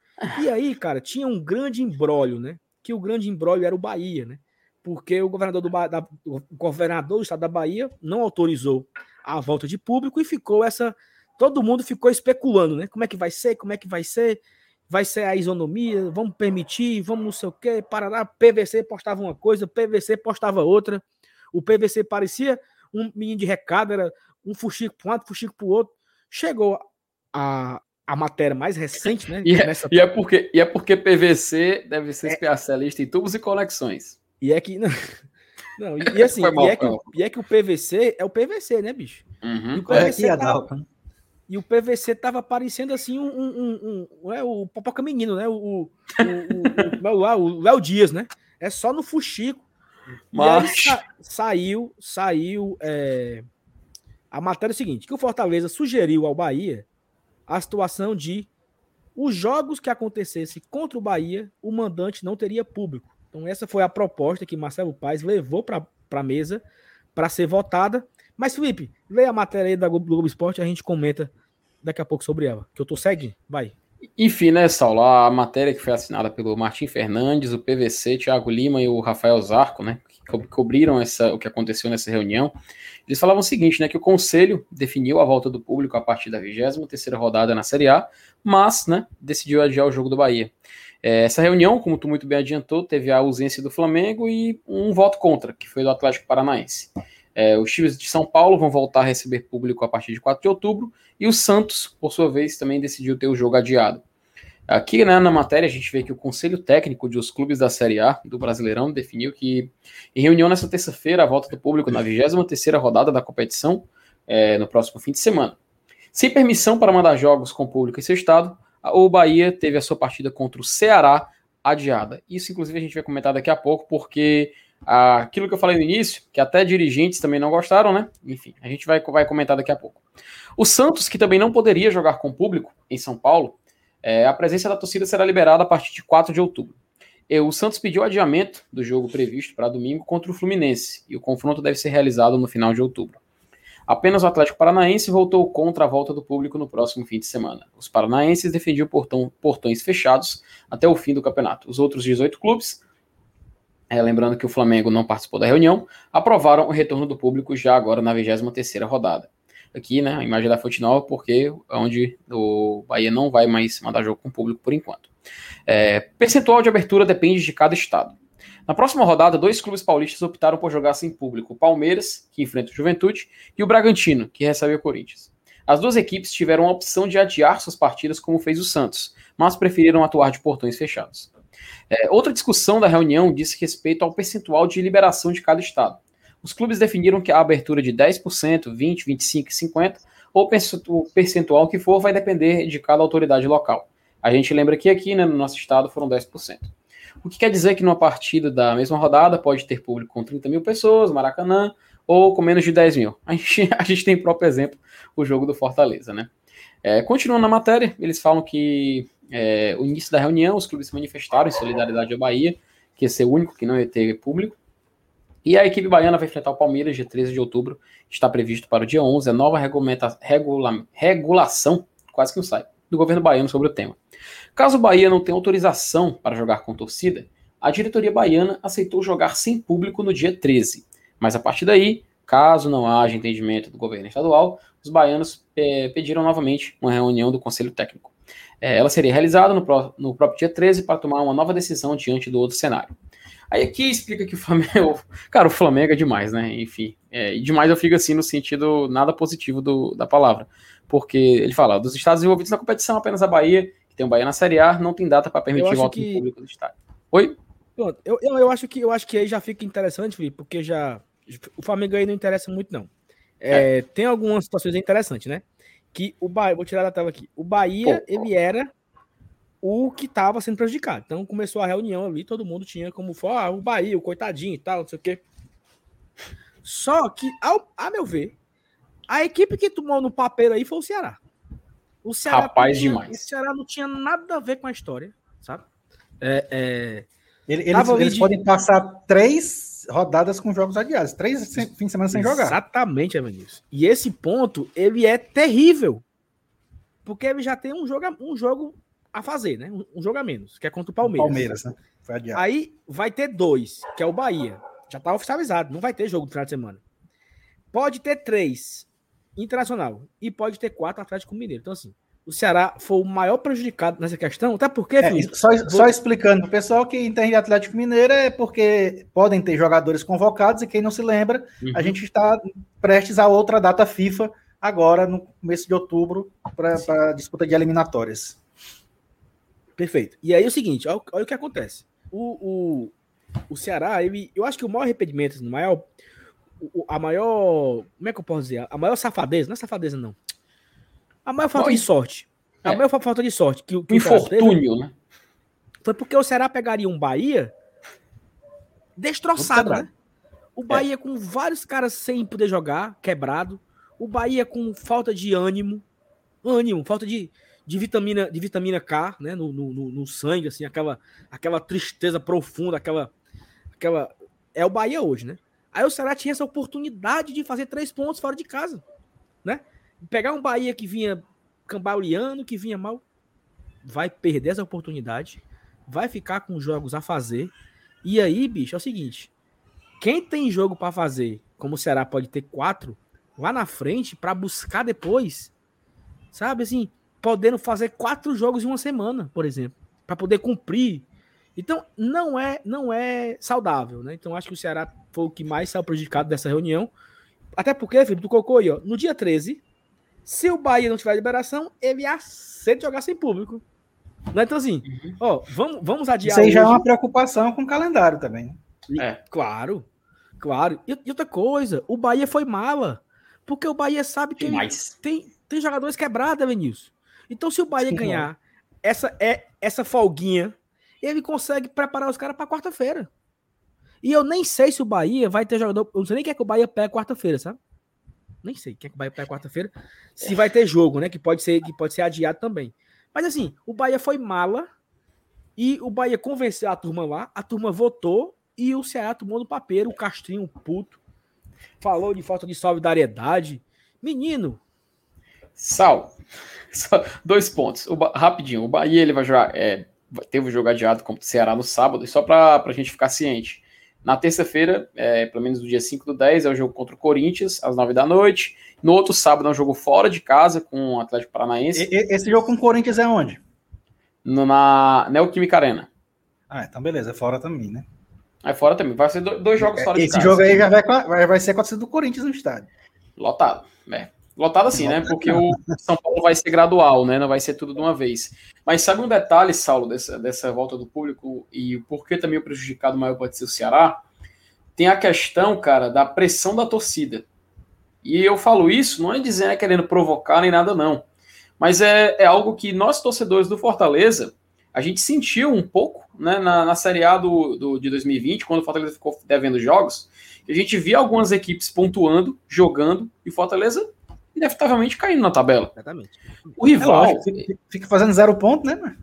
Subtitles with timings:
[0.42, 2.60] e aí, cara, tinha um grande embrólio, né?
[2.84, 4.40] Que o grande embrólio era o Bahia, né?
[4.88, 8.88] Porque o governador do, da, o governador do estado da Bahia não autorizou
[9.22, 10.96] a volta de público e ficou essa.
[11.38, 12.88] Todo mundo ficou especulando, né?
[12.88, 13.58] Como é que vai ser?
[13.58, 14.40] Como é que vai ser?
[14.88, 16.10] Vai ser a isonomia?
[16.10, 17.02] Vamos permitir?
[17.02, 17.82] Vamos não sei o quê?
[17.82, 21.04] Paraná, PVC postava uma coisa, PVC postava outra.
[21.52, 22.58] O PVC parecia
[22.94, 24.10] um menino de recado, era
[24.46, 25.94] um fuxico para um lado, fuxico para o outro.
[26.30, 26.80] Chegou
[27.34, 29.44] a, a matéria mais recente, né?
[29.46, 33.36] E é, e é, porque, e é porque PVC deve ser é, especialista em tubos
[33.36, 34.26] e conexões.
[34.42, 34.80] E é que.
[35.80, 38.30] Não, e, e assim, mal, e, é que, e, é que, o PVC é o
[38.30, 39.24] PVC, né, bicho?
[39.44, 39.76] Uhum.
[39.76, 40.88] E o PVC, é, tava,
[41.48, 43.28] e o PVC tava parecendo assim um.
[43.28, 45.48] um, um, um é o Popoca Menino, né?
[45.48, 45.92] O, o,
[47.04, 48.28] o, o, o Léo Dias, né?
[48.60, 49.64] É só no Fuxico.
[50.32, 50.84] Mas...
[50.84, 53.44] Sa, saiu, saiu é,
[54.30, 56.86] a matéria é o seguinte: que o Fortaleza sugeriu ao Bahia
[57.46, 58.48] a situação de
[59.16, 63.17] os jogos que acontecessem contra o Bahia, o mandante não teria público.
[63.30, 66.62] Então, essa foi a proposta que Marcelo Paes levou para a mesa
[67.14, 68.06] para ser votada.
[68.36, 71.32] Mas, Felipe, leia a matéria aí da Globo, do Globo Esporte a gente comenta
[71.82, 73.34] daqui a pouco sobre ela, que eu tô seguindo.
[73.50, 73.74] Vai.
[74.18, 75.02] Enfim, né, Saulo?
[75.02, 79.42] A matéria que foi assinada pelo Martim Fernandes, o PVC, Thiago Lima e o Rafael
[79.42, 82.54] Zarco, né, que cobriram essa, o que aconteceu nessa reunião,
[83.08, 86.30] eles falavam o seguinte, né, que o Conselho definiu a volta do público a partir
[86.30, 88.08] da 23ª rodada na Série A,
[88.44, 90.52] mas, né, decidiu adiar o jogo do Bahia.
[91.10, 94.92] É, essa reunião, como tu muito bem adiantou, teve a ausência do Flamengo e um
[94.92, 96.92] voto contra, que foi do Atlético Paranaense.
[97.34, 100.42] É, os times de São Paulo vão voltar a receber público a partir de 4
[100.42, 104.04] de outubro e o Santos, por sua vez, também decidiu ter o jogo adiado.
[104.68, 108.02] Aqui né, na matéria a gente vê que o Conselho Técnico dos clubes da Série
[108.02, 109.72] A do Brasileirão definiu que,
[110.14, 113.86] em reunião nessa terça-feira, a volta do público na 23ª rodada da competição,
[114.28, 115.58] é, no próximo fim de semana.
[116.12, 118.58] Sem permissão para mandar jogos com público em seu estado,
[118.94, 121.30] o Bahia teve a sua partida contra o Ceará
[121.64, 122.22] adiada.
[122.30, 124.54] Isso, inclusive, a gente vai comentar daqui a pouco, porque
[124.86, 128.10] aquilo que eu falei no início, que até dirigentes também não gostaram, né?
[128.26, 130.02] Enfim, a gente vai, vai comentar daqui a pouco.
[130.56, 133.60] O Santos, que também não poderia jogar com público em São Paulo,
[134.02, 136.76] é, a presença da torcida será liberada a partir de 4 de outubro.
[137.30, 141.62] o Santos pediu adiamento do jogo previsto para domingo contra o Fluminense, e o confronto
[141.62, 143.20] deve ser realizado no final de outubro.
[143.88, 147.66] Apenas o Atlético Paranaense voltou contra a volta do público no próximo fim de semana.
[147.78, 151.70] Os paranaenses defendiam portão, portões fechados até o fim do campeonato.
[151.70, 152.84] Os outros 18 clubes,
[153.90, 157.78] é, lembrando que o Flamengo não participou da reunião, aprovaram o retorno do público já
[157.78, 159.30] agora na 23ª rodada.
[159.74, 163.80] Aqui, né, a imagem da Fonte Nova, porque é onde o Bahia não vai mais
[163.80, 165.10] mandar jogo com o público por enquanto.
[165.66, 168.18] É, percentual de abertura depende de cada estado.
[168.68, 172.72] Na próxima rodada, dois clubes paulistas optaram por jogar sem público: o Palmeiras, que enfrenta
[172.72, 175.32] o Juventude, e o Bragantino, que recebe o Corinthians.
[175.66, 179.56] As duas equipes tiveram a opção de adiar suas partidas, como fez o Santos, mas
[179.56, 181.32] preferiram atuar de portões fechados.
[181.90, 185.98] É, outra discussão da reunião disse respeito ao percentual de liberação de cada estado.
[186.44, 188.22] Os clubes definiram que a abertura de 10%,
[188.76, 189.98] 20%, 25% e 50%,
[190.34, 190.50] ou
[190.90, 193.90] o percentual que for, vai depender de cada autoridade local.
[194.22, 196.60] A gente lembra que aqui, né, no nosso estado, foram 10%.
[197.24, 200.50] O que quer dizer que numa partida da mesma rodada pode ter público com 30
[200.50, 201.74] mil pessoas, Maracanã,
[202.06, 203.18] ou com menos de 10 mil.
[203.26, 204.80] A gente, a gente tem próprio exemplo,
[205.16, 206.30] o jogo do Fortaleza, né?
[206.82, 210.94] É, continuando na matéria, eles falam que é, o início da reunião, os clubes se
[210.94, 212.56] manifestaram em solidariedade à Bahia,
[212.96, 214.56] que ia ser o único que não ia ter público.
[215.44, 218.84] E a equipe baiana vai enfrentar o Palmeiras dia 13 de outubro, está previsto para
[218.84, 223.68] o dia 11, a nova regula, regulação, quase que não sai, do governo baiano sobre
[223.68, 223.96] o tema.
[224.56, 227.28] Caso o Bahia não tenha autorização para jogar com torcida,
[227.60, 230.86] a diretoria baiana aceitou jogar sem público no dia 13.
[231.20, 236.24] Mas a partir daí, caso não haja entendimento do governo estadual, os baianos é, pediram
[236.24, 238.12] novamente uma reunião do Conselho Técnico.
[238.60, 241.96] É, ela seria realizada no, pró no, próprio dia 13 para tomar uma nova decisão
[241.96, 242.96] diante do outro cenário.
[243.50, 245.00] Aí aqui explica que o Flamengo.
[245.32, 246.54] Cara, o Flamengo é demais, né?
[246.54, 246.96] Enfim.
[247.10, 250.48] É, demais eu fico assim no sentido nada positivo do, da palavra.
[250.88, 254.32] Porque ele fala, dos estados envolvidos na competição, apenas a Bahia tem o Bahia na
[254.32, 256.14] Série A, não tem data para permitir volta que...
[256.14, 256.78] público do estádio.
[257.12, 257.36] Oi?
[257.76, 260.62] Pronto, eu, eu, eu, acho que, eu acho que aí já fica interessante, Felipe, porque
[260.62, 261.02] já.
[261.58, 262.88] O Flamengo aí não interessa muito, não.
[263.40, 263.82] É, é.
[263.82, 265.42] Tem algumas situações interessantes, né?
[265.92, 267.28] Que o Bahia, vou tirar da tela aqui.
[267.36, 268.72] O Bahia, Pô, ele era
[269.60, 271.04] o que estava sendo prejudicado.
[271.06, 274.54] Então começou a reunião ali, todo mundo tinha como falar, ah, o Bahia, o coitadinho
[274.54, 275.20] e tal, não sei o quê.
[276.62, 278.37] Só que, ao, a meu ver,
[279.08, 281.18] a equipe que tomou no papel aí foi o Ceará.
[282.04, 283.24] O Ceará Rapaz tinha, demais.
[283.24, 285.64] O Ceará não tinha nada a ver com a história, sabe?
[286.20, 287.06] É, é...
[287.48, 288.20] Eles, eles de...
[288.20, 292.48] podem passar três rodadas com jogos adiados, três fins de semana sem jogar.
[292.48, 293.64] Exatamente, Evanilson.
[293.72, 296.04] E esse ponto, ele é terrível.
[297.06, 298.76] Porque ele já tem um jogo, um jogo
[299.14, 299.72] a fazer, né?
[299.72, 301.28] Um, um jogo a menos, que é contra o Palmeiras.
[301.28, 301.74] Palmeiras, né?
[302.36, 304.60] Aí vai ter dois, que é o Bahia.
[304.92, 306.80] Já tá oficializado, não vai ter jogo no final de semana.
[307.72, 308.87] Pode ter três,
[309.38, 310.02] Internacional.
[310.22, 311.62] E pode ter quatro Atlético Mineiro.
[311.62, 311.94] Então, assim,
[312.26, 314.98] o Ceará foi o maior prejudicado nessa questão, até porque.
[314.98, 315.70] É, só, vou...
[315.70, 320.68] só explicando, o pessoal que entende Atlético Mineiro é porque podem ter jogadores convocados e
[320.68, 321.72] quem não se lembra, uhum.
[321.74, 322.38] a gente está
[322.82, 324.30] prestes a outra data FIFA
[324.60, 328.38] agora, no começo de outubro, para disputa de eliminatórias.
[329.78, 330.18] Perfeito.
[330.22, 331.86] E aí é o seguinte, olha, olha o que acontece.
[332.12, 332.92] O, o,
[333.50, 335.84] o Ceará, ele, eu acho que o maior arrependimento, o maior
[336.88, 337.86] a maior.
[337.98, 338.68] Como é que eu posso dizer?
[338.70, 340.16] A maior safadeza, não é safadeza, não.
[341.26, 342.28] A maior falta de sorte.
[342.64, 342.76] A é.
[342.76, 343.64] maior falta de sorte.
[343.64, 344.94] Que, que Infortúnio, né?
[345.84, 347.54] Foi porque o Ceará pegaria um Bahia
[348.96, 349.90] destroçado, né?
[350.56, 350.98] O Bahia é.
[350.98, 353.60] com vários caras sem poder jogar, quebrado.
[354.00, 355.82] O Bahia com falta de ânimo.
[356.44, 357.30] Ânimo, falta de,
[357.66, 359.36] de, vitamina, de vitamina K, né?
[359.36, 361.00] No, no, no sangue, assim, aquela,
[361.30, 363.12] aquela tristeza profunda, aquela,
[363.74, 364.10] aquela.
[364.54, 365.38] É o Bahia hoje, né?
[365.72, 368.84] Aí o Ceará tinha essa oportunidade de fazer três pontos fora de casa,
[369.44, 369.62] né?
[370.10, 371.24] Pegar um Bahia que vinha
[371.68, 373.02] cambaleando, que vinha mal,
[373.84, 375.44] vai perder essa oportunidade,
[375.88, 377.50] vai ficar com jogos a fazer.
[378.04, 379.32] E aí, bicho, é o seguinte:
[380.02, 382.98] quem tem jogo para fazer, como o Ceará pode ter quatro,
[383.38, 385.52] lá na frente, para buscar depois,
[386.32, 386.90] sabe assim,
[387.22, 391.02] podendo fazer quatro jogos em uma semana, por exemplo, para poder cumprir.
[391.58, 394.14] Então, não é, não é saudável, né?
[394.14, 396.90] Então, acho que o Ceará foi o que mais saiu prejudicado dessa reunião.
[397.56, 399.60] Até porque, Felipe, tu colocou aí, ó, no dia 13,
[400.24, 403.60] se o Bahia não tiver liberação, ele aceita jogar sem público.
[404.36, 404.44] Né?
[404.44, 405.16] Então, assim, uhum.
[405.20, 406.32] ó, vamos, vamos adiar.
[406.32, 406.54] Isso aí hoje.
[406.54, 408.56] já é uma preocupação com o calendário também.
[408.88, 409.08] Né?
[409.08, 409.24] é.
[409.32, 409.84] Claro,
[410.40, 410.80] claro.
[410.88, 413.02] E, e, outra coisa, o Bahia foi mala.
[413.48, 414.52] Porque o Bahia sabe que
[415.02, 416.92] tem, tem jogadores quebrados, Vinícius.
[417.30, 418.38] Então, se o Bahia Sim, ganhar
[418.84, 420.54] essa, é, essa folguinha,
[421.02, 423.10] ele consegue preparar os caras para quarta-feira.
[424.02, 425.90] E eu nem sei se o Bahia vai ter jogador.
[425.94, 427.60] Eu não sei nem quem é que o Bahia pega quarta-feira, sabe?
[428.44, 429.72] Nem sei quem é que o Bahia pega quarta-feira.
[430.14, 431.10] Se vai ter jogo, né?
[431.10, 432.74] Que pode ser, que pode ser adiado também.
[433.14, 434.68] Mas assim, o Bahia foi mala
[435.58, 439.46] E o Bahia convenceu a turma lá, a turma votou e o Ceará tomou no
[439.46, 441.00] papeiro, o Castrinho puto.
[441.80, 443.62] Falou de falta de solidariedade.
[444.02, 444.60] Menino.
[445.54, 446.16] Sal.
[447.26, 447.88] Dois pontos.
[447.88, 448.64] O, rapidinho.
[448.64, 449.56] O Bahia ele vai jogar.
[449.56, 449.88] É,
[450.30, 453.10] teve o jogo adiado contra o Ceará no sábado, e só para a gente ficar
[453.10, 453.64] ciente.
[454.04, 456.98] Na terça-feira, é, pelo menos no dia 5 do 10, é o jogo contra o
[456.98, 458.56] Corinthians, às 9 da noite.
[458.82, 461.90] No outro sábado é um jogo fora de casa com o Atlético Paranaense.
[461.92, 463.42] E, esse jogo com o Corinthians é onde?
[464.24, 465.90] No, na Neoquímica Arena.
[466.50, 467.84] Ah, então beleza, é fora também, né?
[468.46, 468.96] É fora também.
[468.96, 470.20] Vai ser dois jogos fora Esse de casa.
[470.20, 472.70] Esse jogo aí já vai, vai, vai ser com a do Corinthians no estádio.
[473.18, 473.66] Lotado.
[473.92, 474.10] É.
[474.38, 475.02] Lotado assim, né?
[475.02, 477.18] Porque o São Paulo vai ser gradual, né?
[477.18, 478.32] Não vai ser tudo de uma vez.
[478.64, 482.44] Mas sabe um detalhe, Saulo, dessa, dessa volta do público e por que também o
[482.44, 484.00] prejudicado maior pode ser o Ceará?
[484.76, 487.26] Tem a questão, cara, da pressão da torcida.
[488.04, 491.04] E eu falo isso não é dizendo é querendo provocar nem nada, não.
[491.60, 494.36] Mas é, é algo que nós, torcedores do Fortaleza,
[494.72, 498.62] a gente sentiu um pouco né, na, na Série A do, do, de 2020, quando
[498.62, 500.08] o Fortaleza ficou devendo jogos,
[500.48, 503.90] a gente via algumas equipes pontuando, jogando, e o Fortaleza
[504.38, 505.72] inevitavelmente caindo na tabela.
[505.74, 506.12] Exatamente.
[506.56, 507.06] O rival.
[507.06, 508.98] É lógico, fica fazendo zero ponto, né, mano?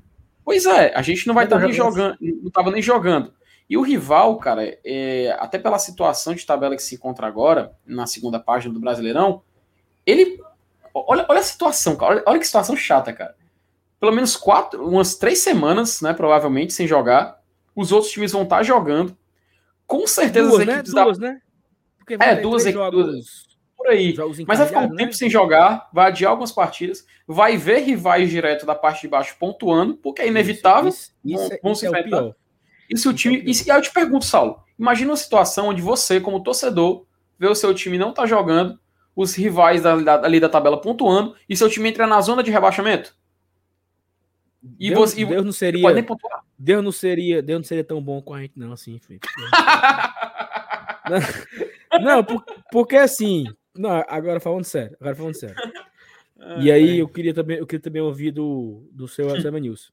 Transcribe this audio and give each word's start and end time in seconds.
Pois 0.44 0.66
é, 0.66 0.94
a 0.94 1.02
gente 1.02 1.26
não 1.26 1.34
vai 1.34 1.44
estar 1.44 1.58
tá 1.58 1.64
nem 1.64 1.72
jogando, 1.72 2.16
não 2.20 2.48
estava 2.48 2.70
nem 2.70 2.82
jogando. 2.82 3.32
E 3.68 3.78
o 3.78 3.82
rival, 3.82 4.36
cara, 4.36 4.78
é, 4.84 5.34
até 5.38 5.58
pela 5.58 5.78
situação 5.78 6.34
de 6.34 6.44
tabela 6.44 6.76
que 6.76 6.82
se 6.82 6.96
encontra 6.96 7.26
agora, 7.26 7.72
na 7.86 8.06
segunda 8.06 8.38
página 8.38 8.72
do 8.72 8.80
Brasileirão, 8.80 9.42
ele. 10.06 10.40
Olha, 10.92 11.24
olha 11.28 11.40
a 11.40 11.42
situação, 11.42 11.96
cara. 11.96 12.12
Olha, 12.12 12.22
olha 12.26 12.38
que 12.38 12.46
situação 12.46 12.76
chata, 12.76 13.12
cara. 13.12 13.34
Pelo 13.98 14.12
menos 14.12 14.36
quatro, 14.36 14.86
umas 14.86 15.16
três 15.16 15.38
semanas, 15.38 16.02
né, 16.02 16.12
provavelmente, 16.12 16.74
sem 16.74 16.86
jogar. 16.86 17.40
Os 17.74 17.90
outros 17.90 18.12
times 18.12 18.32
vão 18.32 18.42
estar 18.42 18.58
tá 18.58 18.62
jogando. 18.62 19.16
Com 19.86 20.06
certeza 20.06 20.48
duas, 20.48 20.60
as 20.60 20.66
né? 20.66 20.72
equipes 20.74 20.94
né? 20.94 21.02
Duas, 21.02 21.18
da... 21.18 21.28
né? 21.28 21.40
Porque 21.98 22.14
é, 22.20 22.36
duas 22.36 22.66
equipes 22.66 23.53
por 23.84 23.90
aí. 23.90 24.14
Mas 24.46 24.58
vai 24.58 24.66
ficar 24.66 24.80
um 24.80 24.90
né? 24.90 24.96
tempo 24.96 25.14
sem 25.14 25.28
jogar, 25.28 25.88
vai 25.92 26.08
adiar 26.08 26.30
algumas 26.30 26.50
partidas, 26.50 27.06
vai 27.26 27.56
ver 27.56 27.80
rivais 27.80 28.30
direto 28.30 28.64
da 28.64 28.74
parte 28.74 29.02
de 29.02 29.08
baixo 29.08 29.36
pontuando, 29.38 29.94
porque 29.96 30.22
é 30.22 30.28
inevitável. 30.28 30.88
Isso, 30.88 31.12
isso, 31.24 31.48
vão, 31.48 31.58
vão 31.62 31.72
isso 31.72 31.80
se 31.80 31.86
é. 31.86 32.34
E 32.90 32.98
se 32.98 33.08
o 33.08 33.12
time. 33.12 33.42
E, 33.44 33.54
se, 33.54 33.70
aí 33.70 33.78
eu 33.78 33.82
te 33.82 33.92
pergunto, 33.92 34.24
Saulo, 34.24 34.62
imagina 34.78 35.10
uma 35.10 35.16
situação 35.16 35.68
onde 35.68 35.82
você, 35.82 36.20
como 36.20 36.42
torcedor, 36.42 37.04
vê 37.38 37.46
o 37.46 37.54
seu 37.54 37.74
time 37.74 37.98
não 37.98 38.12
tá 38.12 38.26
jogando, 38.26 38.78
os 39.14 39.34
rivais 39.34 39.82
da, 39.82 39.96
da, 39.96 40.24
ali 40.24 40.40
da 40.40 40.48
tabela 40.48 40.80
pontuando, 40.80 41.34
e 41.48 41.56
seu 41.56 41.68
time 41.68 41.88
entra 41.88 42.06
na 42.06 42.20
zona 42.20 42.42
de 42.42 42.50
rebaixamento. 42.50 43.14
E 44.78 44.88
Deus, 44.88 45.12
você, 45.12 45.24
Deus 45.24 45.44
não 45.44 45.52
seria. 45.52 46.06
Deus 46.58 46.84
não 46.84 46.92
seria, 46.92 47.42
Deus 47.42 47.58
não 47.58 47.64
seria 47.64 47.84
tão 47.84 48.02
bom 48.02 48.22
com 48.22 48.32
a 48.32 48.40
gente, 48.40 48.58
não, 48.58 48.72
assim, 48.72 48.98
Felipe. 48.98 49.28
não, 52.00 52.00
não 52.00 52.24
por, 52.24 52.42
porque 52.72 52.96
assim, 52.96 53.44
não, 53.76 53.90
agora 54.08 54.38
falando 54.38 54.64
sério, 54.64 54.96
agora 55.00 55.16
falando 55.16 55.34
sério. 55.34 55.56
e 56.60 56.70
aí 56.70 56.98
eu 56.98 57.08
queria 57.08 57.34
também, 57.34 57.58
eu 57.58 57.66
queria 57.66 57.82
também 57.82 58.02
ouvir 58.02 58.30
do, 58.30 58.88
do 58.92 59.08
seu 59.08 59.28
Alcema 59.30 59.58
News. 59.58 59.92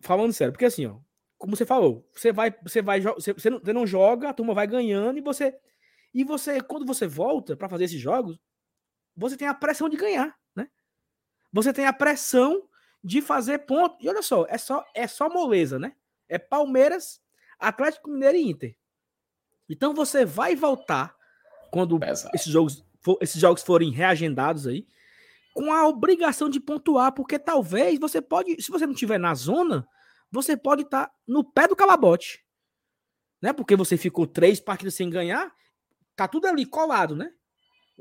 Falando 0.00 0.32
sério, 0.32 0.52
porque 0.52 0.64
assim, 0.64 0.86
ó, 0.86 0.98
como 1.36 1.54
você 1.54 1.66
falou, 1.66 2.08
você 2.14 2.32
vai, 2.32 2.54
você 2.62 2.80
vai, 2.80 3.00
você, 3.00 3.32
você, 3.32 3.50
não, 3.50 3.58
você 3.58 3.72
não 3.72 3.86
joga, 3.86 4.28
a 4.28 4.34
turma 4.34 4.54
vai 4.54 4.66
ganhando 4.66 5.18
e 5.18 5.22
você 5.22 5.54
e 6.14 6.24
você 6.24 6.60
quando 6.60 6.86
você 6.86 7.06
volta 7.06 7.56
para 7.56 7.68
fazer 7.68 7.84
esses 7.84 8.00
jogos, 8.00 8.40
você 9.16 9.36
tem 9.36 9.46
a 9.46 9.54
pressão 9.54 9.88
de 9.88 9.96
ganhar, 9.96 10.36
né? 10.54 10.68
Você 11.52 11.72
tem 11.72 11.86
a 11.86 11.92
pressão 11.92 12.68
de 13.02 13.20
fazer 13.20 13.58
ponto. 13.60 13.96
E 14.00 14.08
olha 14.08 14.22
só, 14.22 14.46
é 14.48 14.56
só 14.56 14.84
é 14.94 15.06
só 15.06 15.28
moleza, 15.28 15.78
né? 15.78 15.94
É 16.28 16.38
Palmeiras, 16.38 17.20
Atlético 17.58 18.10
Mineiro 18.10 18.36
e 18.36 18.50
Inter. 18.50 18.76
Então 19.68 19.92
você 19.92 20.24
vai 20.24 20.56
voltar 20.56 21.17
quando 21.70 21.98
esses 22.34 22.52
jogos, 22.52 22.84
for, 23.00 23.18
esses 23.20 23.40
jogos 23.40 23.62
forem 23.62 23.90
reagendados 23.90 24.66
aí, 24.66 24.86
com 25.54 25.72
a 25.72 25.88
obrigação 25.88 26.48
de 26.48 26.60
pontuar, 26.60 27.12
porque 27.12 27.38
talvez 27.38 27.98
você 27.98 28.22
pode, 28.22 28.62
se 28.62 28.70
você 28.70 28.86
não 28.86 28.92
estiver 28.92 29.18
na 29.18 29.34
zona, 29.34 29.86
você 30.30 30.56
pode 30.56 30.82
estar 30.82 31.06
tá 31.06 31.14
no 31.26 31.42
pé 31.42 31.66
do 31.66 31.74
calabote. 31.74 32.44
Né? 33.42 33.52
Porque 33.52 33.74
você 33.74 33.96
ficou 33.96 34.26
três 34.26 34.60
partidas 34.60 34.94
sem 34.94 35.10
ganhar, 35.10 35.52
tá 36.14 36.28
tudo 36.28 36.46
ali 36.46 36.64
colado, 36.64 37.16
né? 37.16 37.32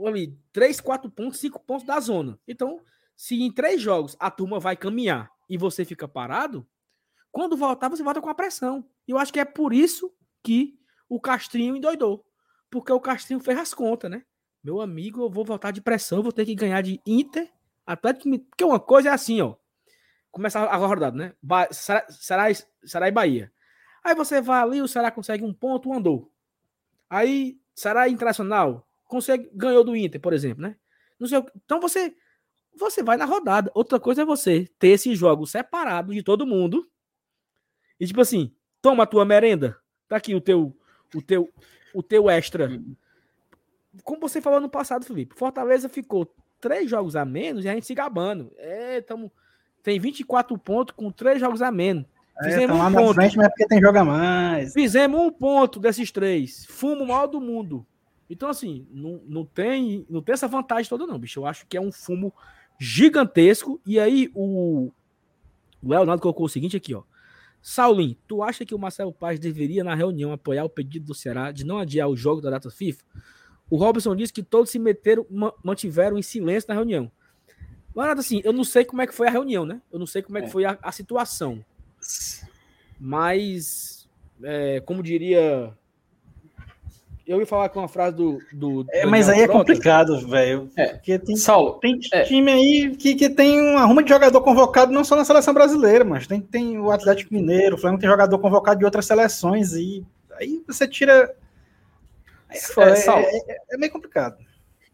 Ali, 0.05 0.39
três, 0.51 0.79
quatro 0.79 1.09
pontos, 1.09 1.39
cinco 1.39 1.59
pontos 1.59 1.85
da 1.85 1.99
zona. 1.99 2.39
Então, 2.47 2.79
se 3.15 3.41
em 3.41 3.51
três 3.51 3.81
jogos 3.81 4.15
a 4.19 4.29
turma 4.29 4.59
vai 4.59 4.77
caminhar 4.77 5.31
e 5.49 5.57
você 5.57 5.83
fica 5.83 6.07
parado, 6.07 6.67
quando 7.31 7.57
voltar, 7.57 7.89
você 7.89 8.03
volta 8.03 8.21
com 8.21 8.29
a 8.29 8.35
pressão. 8.35 8.87
E 9.07 9.11
eu 9.11 9.17
acho 9.17 9.33
que 9.33 9.39
é 9.39 9.45
por 9.45 9.73
isso 9.73 10.13
que 10.43 10.77
o 11.09 11.19
Castrinho 11.19 11.75
endoidou 11.75 12.26
porque 12.69 12.91
o 12.91 12.99
Castrinho 12.99 13.39
fez 13.39 13.57
as 13.57 13.73
contas, 13.73 14.09
né? 14.09 14.23
Meu 14.63 14.81
amigo, 14.81 15.21
eu 15.21 15.29
vou 15.29 15.45
voltar 15.45 15.71
de 15.71 15.81
pressão, 15.81 16.23
vou 16.23 16.31
ter 16.31 16.45
que 16.45 16.55
ganhar 16.55 16.81
de 16.81 17.01
Inter, 17.05 17.49
Atlético, 17.85 18.39
porque 18.49 18.63
uma 18.63 18.79
coisa 18.79 19.09
é 19.09 19.11
assim, 19.13 19.39
ó. 19.41 19.55
Começa 20.31 20.59
a 20.59 20.75
rodada, 20.75 21.15
né? 21.15 21.33
Será, 21.71 22.53
será, 22.83 23.07
e 23.07 23.11
Bahia. 23.11 23.51
Aí 24.03 24.13
você 24.13 24.41
vai 24.41 24.61
ali, 24.61 24.81
o 24.81 24.87
Ceará 24.87 25.09
consegue 25.09 25.43
um 25.43 25.53
ponto, 25.53 25.91
andou. 25.91 26.31
Aí, 27.09 27.59
Ceará 27.73 28.09
Internacional 28.09 28.87
consegue, 29.05 29.49
ganhou 29.53 29.83
do 29.83 29.95
Inter, 29.95 30.19
por 30.19 30.33
exemplo, 30.33 30.63
né? 30.63 30.75
Não 31.19 31.27
sei, 31.27 31.43
então 31.55 31.79
você 31.79 32.15
você 32.77 33.01
vai 33.01 33.17
na 33.17 33.25
rodada. 33.25 33.71
Outra 33.73 33.99
coisa 33.99 34.21
é 34.21 34.25
você 34.25 34.69
ter 34.77 34.89
esses 34.89 35.17
jogos 35.17 35.51
separados 35.51 36.15
de 36.15 36.21
todo 36.21 36.45
mundo. 36.45 36.87
E 37.99 38.05
tipo 38.05 38.21
assim, 38.21 38.53
toma 38.81 39.03
a 39.03 39.07
tua 39.07 39.25
merenda. 39.25 39.77
Tá 40.07 40.17
aqui 40.17 40.35
o 40.35 40.41
teu 40.41 40.76
o 41.15 41.21
teu 41.21 41.49
o 41.93 42.03
teu 42.03 42.29
extra. 42.29 42.69
Hum. 42.69 42.95
Como 44.03 44.21
você 44.21 44.41
falou 44.41 44.59
no 44.59 44.69
passado, 44.69 45.05
Felipe, 45.05 45.35
Fortaleza 45.35 45.89
ficou 45.89 46.31
três 46.59 46.89
jogos 46.89 47.15
a 47.15 47.25
menos 47.25 47.65
e 47.65 47.69
a 47.69 47.73
gente 47.73 47.85
se 47.85 47.95
gabando. 47.95 48.51
É, 48.57 49.01
tamo, 49.01 49.31
tem 49.81 49.99
24 49.99 50.57
pontos 50.57 50.93
com 50.95 51.11
três 51.11 51.39
jogos 51.39 51.61
a 51.61 51.71
menos. 51.71 52.05
É, 52.39 52.43
Fizemos 52.45 52.77
é, 52.77 52.83
um 52.83 52.93
ponto. 52.93 53.13
Frente, 53.15 53.37
mas 53.37 53.47
é 53.47 53.49
porque 53.49 53.67
tem 53.67 53.81
joga 53.81 54.03
mais. 54.03 54.73
Fizemos 54.73 55.19
um 55.19 55.31
ponto 55.31 55.79
desses 55.79 56.11
três. 56.11 56.65
Fumo 56.69 57.05
maior 57.05 57.27
do 57.27 57.41
mundo. 57.41 57.85
Então, 58.29 58.49
assim, 58.49 58.85
não, 58.91 59.21
não, 59.25 59.45
tem, 59.45 60.05
não 60.09 60.21
tem 60.21 60.33
essa 60.33 60.47
vantagem 60.47 60.89
toda, 60.89 61.07
não, 61.07 61.17
bicho. 61.17 61.39
Eu 61.39 61.45
acho 61.45 61.65
que 61.65 61.77
é 61.77 61.81
um 61.81 61.91
fumo 61.91 62.33
gigantesco. 62.77 63.81
E 63.85 63.99
aí, 63.99 64.29
o, 64.35 64.91
o 65.81 65.89
Leonardo 65.89 66.21
colocou 66.21 66.45
o 66.45 66.49
seguinte 66.49 66.77
aqui, 66.77 66.93
ó. 66.93 67.03
Saulinho, 67.69 68.15
tu 68.25 68.41
acha 68.41 68.65
que 68.65 68.73
o 68.73 68.79
Marcelo 68.79 69.11
Paz 69.11 69.37
deveria, 69.41 69.83
na 69.83 69.93
reunião, 69.93 70.31
apoiar 70.31 70.63
o 70.63 70.69
pedido 70.69 71.07
do 71.07 71.13
Ceará 71.13 71.51
de 71.51 71.65
não 71.65 71.77
adiar 71.77 72.07
o 72.07 72.15
jogo 72.15 72.39
da 72.39 72.49
data 72.49 72.71
FIFA? 72.71 73.03
O 73.69 73.75
Robson 73.75 74.15
disse 74.15 74.31
que 74.31 74.41
todos 74.41 74.69
se 74.69 74.79
meteram, 74.79 75.27
mantiveram 75.61 76.17
em 76.17 76.21
silêncio 76.21 76.69
na 76.69 76.75
reunião. 76.75 77.11
Mas, 77.93 78.19
assim, 78.19 78.41
eu 78.45 78.53
não 78.53 78.63
sei 78.63 78.85
como 78.85 79.01
é 79.01 79.05
que 79.05 79.13
foi 79.13 79.27
a 79.27 79.31
reunião, 79.31 79.65
né? 79.65 79.81
Eu 79.91 79.99
não 79.99 80.05
sei 80.05 80.21
como 80.21 80.37
é, 80.37 80.41
que 80.43 80.47
é. 80.47 80.49
foi 80.49 80.63
a, 80.63 80.79
a 80.81 80.93
situação. 80.93 81.61
Mas, 82.97 84.07
é, 84.41 84.79
como 84.79 85.03
diria 85.03 85.77
eu 87.27 87.39
ia 87.41 87.45
falar 87.45 87.67
com 87.69 87.79
uma 87.79 87.89
frase 87.89 88.15
do. 88.15 88.39
do 88.53 88.85
é, 88.89 89.05
mas 89.05 89.27
aí 89.27 89.41
é 89.41 89.47
complicado, 89.47 90.25
velho. 90.25 90.69
É. 90.77 90.93
Porque 90.93 91.19
tem, 91.19 91.35
Saulo, 91.35 91.73
tem 91.73 91.99
é. 92.13 92.23
time 92.23 92.51
aí 92.51 92.95
que, 92.95 93.15
que 93.15 93.29
tem 93.29 93.59
uma 93.59 93.85
ruma 93.85 94.01
de 94.01 94.09
jogador 94.09 94.39
convocado 94.41 94.93
não 94.93 95.03
só 95.03 95.15
na 95.15 95.25
seleção 95.25 95.53
brasileira, 95.53 96.05
mas 96.05 96.25
tem, 96.25 96.39
tem 96.39 96.79
o 96.79 96.89
Atlético 96.89 97.33
Mineiro, 97.33 97.75
o 97.75 97.77
Flamengo 97.77 97.99
tem 97.99 98.09
jogador 98.09 98.39
convocado 98.39 98.79
de 98.79 98.85
outras 98.85 99.05
seleções. 99.05 99.73
E 99.73 100.05
aí 100.39 100.63
você 100.65 100.87
tira. 100.87 101.35
É, 102.49 102.57
é, 102.57 103.53
é, 103.53 103.57
é 103.71 103.77
meio 103.77 103.91
complicado. 103.91 104.37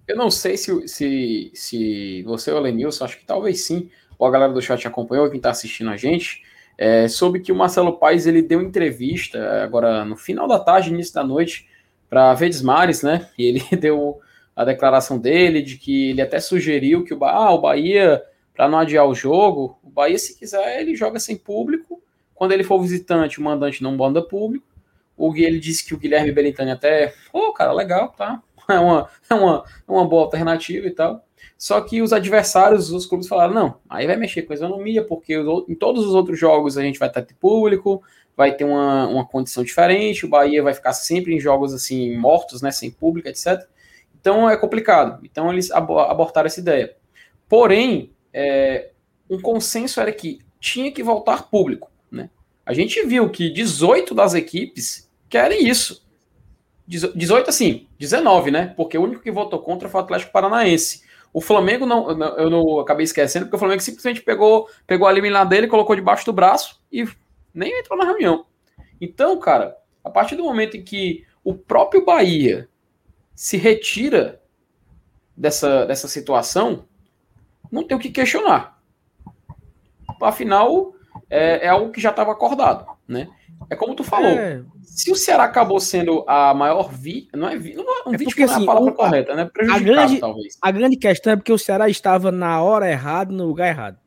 Eu 0.07 0.17
não 0.17 0.31
sei 0.31 0.57
se, 0.57 0.88
se, 0.88 1.51
se 1.53 2.23
você 2.23 2.51
ou 2.51 2.57
o 2.57 2.61
Lenilson, 2.61 3.05
acho 3.05 3.19
que 3.19 3.25
talvez 3.25 3.61
sim, 3.61 3.89
ou 4.17 4.27
a 4.27 4.31
galera 4.31 4.51
do 4.51 4.61
chat 4.61 4.86
acompanhou, 4.88 5.29
quem 5.29 5.38
está 5.38 5.51
assistindo 5.51 5.91
a 5.91 5.95
gente, 5.95 6.41
é, 6.77 7.07
soube 7.07 7.39
que 7.39 7.51
o 7.51 7.55
Marcelo 7.55 7.97
Paes 7.97 8.25
ele 8.25 8.41
deu 8.41 8.59
entrevista 8.61 9.63
agora 9.63 10.03
no 10.03 10.17
final 10.17 10.47
da 10.47 10.59
tarde, 10.59 10.89
início 10.89 11.13
da 11.13 11.23
noite, 11.23 11.69
para 12.14 12.32
Verdes 12.36 12.61
Mares, 12.61 13.01
né? 13.01 13.28
E 13.36 13.43
ele 13.43 13.64
deu 13.76 14.20
a 14.55 14.64
declaração 14.64 15.18
dele 15.18 15.64
de 15.64 15.78
que 15.78 16.11
ele 16.11 16.22
até 16.22 16.39
sugeriu 16.39 17.03
que 17.03 17.11
o, 17.11 17.26
ah, 17.26 17.51
o 17.51 17.59
Bahia, 17.59 18.22
para 18.53 18.70
não 18.70 18.78
adiar 18.78 19.07
o 19.07 19.16
jogo, 19.16 19.80
o 19.84 19.89
Bahia, 19.89 20.20
se 20.20 20.38
quiser, 20.38 20.80
ele 20.80 20.95
joga 20.95 21.20
sem 21.20 21.36
público, 21.36 21.99
Quando 22.36 22.51
ele 22.51 22.64
for 22.64 22.80
visitante, 22.80 23.39
o 23.39 23.43
mandante 23.43 23.82
não 23.82 23.97
manda 23.97 24.22
público. 24.22 24.64
O 25.18 25.32
Gui, 25.32 25.43
ele 25.43 25.59
disse 25.59 25.84
que 25.84 25.95
o 25.95 25.97
Guilherme 25.97 26.32
Belintani 26.32 26.70
até, 26.70 27.16
pô, 27.32 27.47
oh, 27.49 27.53
cara, 27.53 27.74
legal, 27.74 28.09
tá? 28.16 28.41
É 28.70 28.80
uma, 28.80 29.09
é 29.30 29.34
uma, 29.34 29.64
é 29.89 29.91
uma 29.91 30.07
boa 30.07 30.24
alternativa 30.24 30.88
e 30.88 30.91
tal. 30.91 31.26
Só 31.57 31.82
que 31.82 32.01
os 32.01 32.14
adversários, 32.14 32.91
os 32.91 33.05
clubes 33.05 33.28
falaram, 33.28 33.53
não, 33.53 33.76
aí 33.89 34.07
vai 34.07 34.16
mexer 34.16 34.43
com 34.43 34.53
a 34.53 34.55
economia, 34.55 35.03
porque 35.03 35.34
em 35.68 35.76
todos 35.76 36.05
os 36.05 36.14
outros 36.14 36.39
jogos 36.39 36.78
a 36.78 36.82
gente 36.82 36.97
vai 36.97 37.09
ter 37.09 37.26
público, 37.39 38.01
vai 38.36 38.55
ter 38.55 38.63
uma, 38.63 39.07
uma 39.07 39.25
condição 39.25 39.63
diferente, 39.63 40.25
o 40.25 40.29
Bahia 40.29 40.63
vai 40.63 40.73
ficar 40.73 40.93
sempre 40.93 41.36
em 41.36 41.39
jogos 41.39 41.73
assim, 41.73 42.15
mortos, 42.17 42.61
né, 42.61 42.71
sem 42.71 42.89
público, 42.89 43.27
etc. 43.27 43.67
Então 44.19 44.49
é 44.49 44.57
complicado. 44.57 45.19
Então 45.23 45.51
eles 45.51 45.71
abortaram 45.71 46.47
essa 46.47 46.59
ideia. 46.59 46.95
Porém, 47.47 48.11
é, 48.34 48.89
um 49.29 49.39
consenso 49.39 49.99
era 49.99 50.11
que 50.11 50.39
tinha 50.59 50.91
que 50.91 51.03
voltar 51.03 51.49
público. 51.49 51.91
Né? 52.11 52.29
A 52.65 52.73
gente 52.73 53.05
viu 53.05 53.29
que 53.29 53.49
18 53.49 54.15
das 54.15 54.34
equipes 54.34 55.09
querem 55.29 55.67
isso. 55.67 56.03
18 56.88 57.49
assim, 57.49 57.88
19, 57.97 58.51
né? 58.51 58.73
Porque 58.75 58.97
o 58.97 59.03
único 59.03 59.21
que 59.21 59.31
votou 59.31 59.59
contra 59.59 59.88
foi 59.88 60.01
o 60.01 60.03
Atlético 60.03 60.31
Paranaense. 60.31 61.01
O 61.31 61.41
Flamengo 61.41 61.86
não, 61.86 62.11
eu 62.38 62.49
não 62.49 62.79
acabei 62.79 63.05
esquecendo, 63.05 63.45
porque 63.45 63.55
o 63.55 63.59
Flamengo 63.59 63.81
simplesmente 63.81 64.21
pegou, 64.21 64.67
pegou 64.86 65.07
a 65.07 65.11
liminar 65.11 65.47
dele, 65.47 65.67
colocou 65.67 65.95
debaixo 65.95 66.25
do 66.25 66.34
braço 66.34 66.79
e 66.91 67.07
nem 67.54 67.80
entrou 67.80 67.97
na 67.97 68.06
reunião. 68.06 68.45
Então, 68.99 69.38
cara, 69.39 69.78
a 70.04 70.10
partir 70.10 70.36
do 70.36 70.43
momento 70.43 70.78
em 70.78 70.84
que 70.84 71.26
o 71.43 71.54
próprio 71.54 72.06
Bahia 72.06 72.70
se 73.36 73.58
retira 73.58 74.41
dessa, 75.36 75.86
dessa 75.86 76.08
situação, 76.08 76.86
não 77.72 77.84
tem 77.84 77.97
o 77.97 77.99
que 77.99 78.10
questionar. 78.10 78.82
Afinal, 80.22 80.93
é, 81.30 81.66
é 81.66 81.70
algo 81.70 81.91
que 81.91 81.99
já 81.99 82.12
estava 82.12 82.32
acordado, 82.32 82.86
né? 83.08 83.30
É 83.70 83.76
como 83.76 83.95
tu 83.95 84.04
falou. 84.04 84.30
É. 84.30 84.64
Se 84.84 85.12
o 85.12 85.16
Ceará 85.16 85.45
acabou 85.45 85.80
sendo 85.80 86.24
a 86.28 86.54
maior 86.54 86.91
vi, 86.91 87.28
não 87.34 87.49
é 87.49 87.58
vi, 87.58 87.74
não 87.74 87.84
é 87.84 88.10
um 88.10 88.14
é 88.14 88.18
vítima 88.18 88.45
assim, 88.45 88.62
é 88.62 88.64
a 88.64 88.66
palavra 88.66 88.91
o, 88.91 88.95
correta, 88.95 89.36
né? 89.36 89.49
A 89.72 89.80
grande, 89.80 90.20
talvez. 90.20 90.58
A 90.62 90.72
grande 90.72 90.97
questão 90.97 91.34
é 91.34 91.36
porque 91.36 91.51
o 91.51 91.58
Ceará 91.58 91.89
estava 91.89 92.32
na 92.32 92.62
hora 92.62 92.89
errada, 92.89 93.34
no 93.34 93.45
lugar 93.45 93.68
errado. 93.70 93.97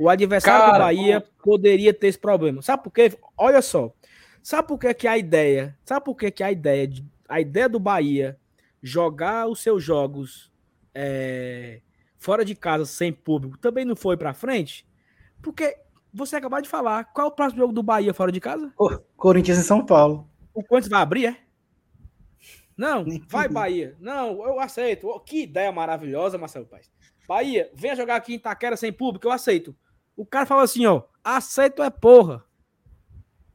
O 0.00 0.08
adversário 0.08 0.64
Cara, 0.64 0.72
do 0.72 0.78
Bahia 0.78 1.22
poderia 1.44 1.92
ter 1.92 2.06
esse 2.06 2.18
problema. 2.18 2.62
Sabe 2.62 2.82
por 2.82 2.90
quê? 2.90 3.12
Olha 3.36 3.60
só. 3.60 3.92
Sabe 4.42 4.66
por 4.66 4.78
que, 4.78 4.94
que 4.94 5.06
a 5.06 5.18
ideia? 5.18 5.76
Sabe 5.84 6.06
por 6.06 6.14
que, 6.16 6.30
que 6.30 6.42
a 6.42 6.50
ideia 6.50 6.88
de, 6.88 7.04
a 7.28 7.38
ideia 7.38 7.68
do 7.68 7.78
Bahia 7.78 8.38
jogar 8.82 9.46
os 9.46 9.60
seus 9.60 9.84
jogos 9.84 10.50
é, 10.94 11.82
fora 12.18 12.46
de 12.46 12.54
casa 12.54 12.86
sem 12.86 13.12
público 13.12 13.58
também 13.58 13.84
não 13.84 13.94
foi 13.94 14.16
para 14.16 14.32
frente? 14.32 14.86
Porque 15.42 15.76
você 16.14 16.36
acabou 16.36 16.62
de 16.62 16.68
falar, 16.70 17.04
qual 17.12 17.26
é 17.26 17.30
o 17.30 17.34
próximo 17.34 17.60
jogo 17.60 17.74
do 17.74 17.82
Bahia 17.82 18.14
fora 18.14 18.32
de 18.32 18.40
casa? 18.40 18.72
Corinthians 19.18 19.58
em 19.58 19.62
São 19.62 19.84
Paulo. 19.84 20.26
O 20.54 20.64
Corinthians 20.64 20.92
vai 20.92 21.02
abrir, 21.02 21.26
é? 21.26 21.36
Não, 22.74 23.04
vai 23.28 23.48
Bahia. 23.48 23.94
Não, 24.00 24.46
eu 24.46 24.58
aceito. 24.58 25.08
Que 25.26 25.42
ideia 25.42 25.70
maravilhosa, 25.70 26.38
Marcelo 26.38 26.64
Paes. 26.64 26.90
Bahia, 27.28 27.70
venha 27.74 27.94
jogar 27.94 28.16
aqui 28.16 28.32
em 28.32 28.36
Itaquera 28.36 28.78
sem 28.78 28.90
público, 28.90 29.28
eu 29.28 29.32
aceito. 29.32 29.76
O 30.20 30.26
cara 30.26 30.44
fala 30.44 30.64
assim, 30.64 30.84
ó, 30.84 31.04
aceito 31.24 31.82
é 31.82 31.88
porra. 31.88 32.44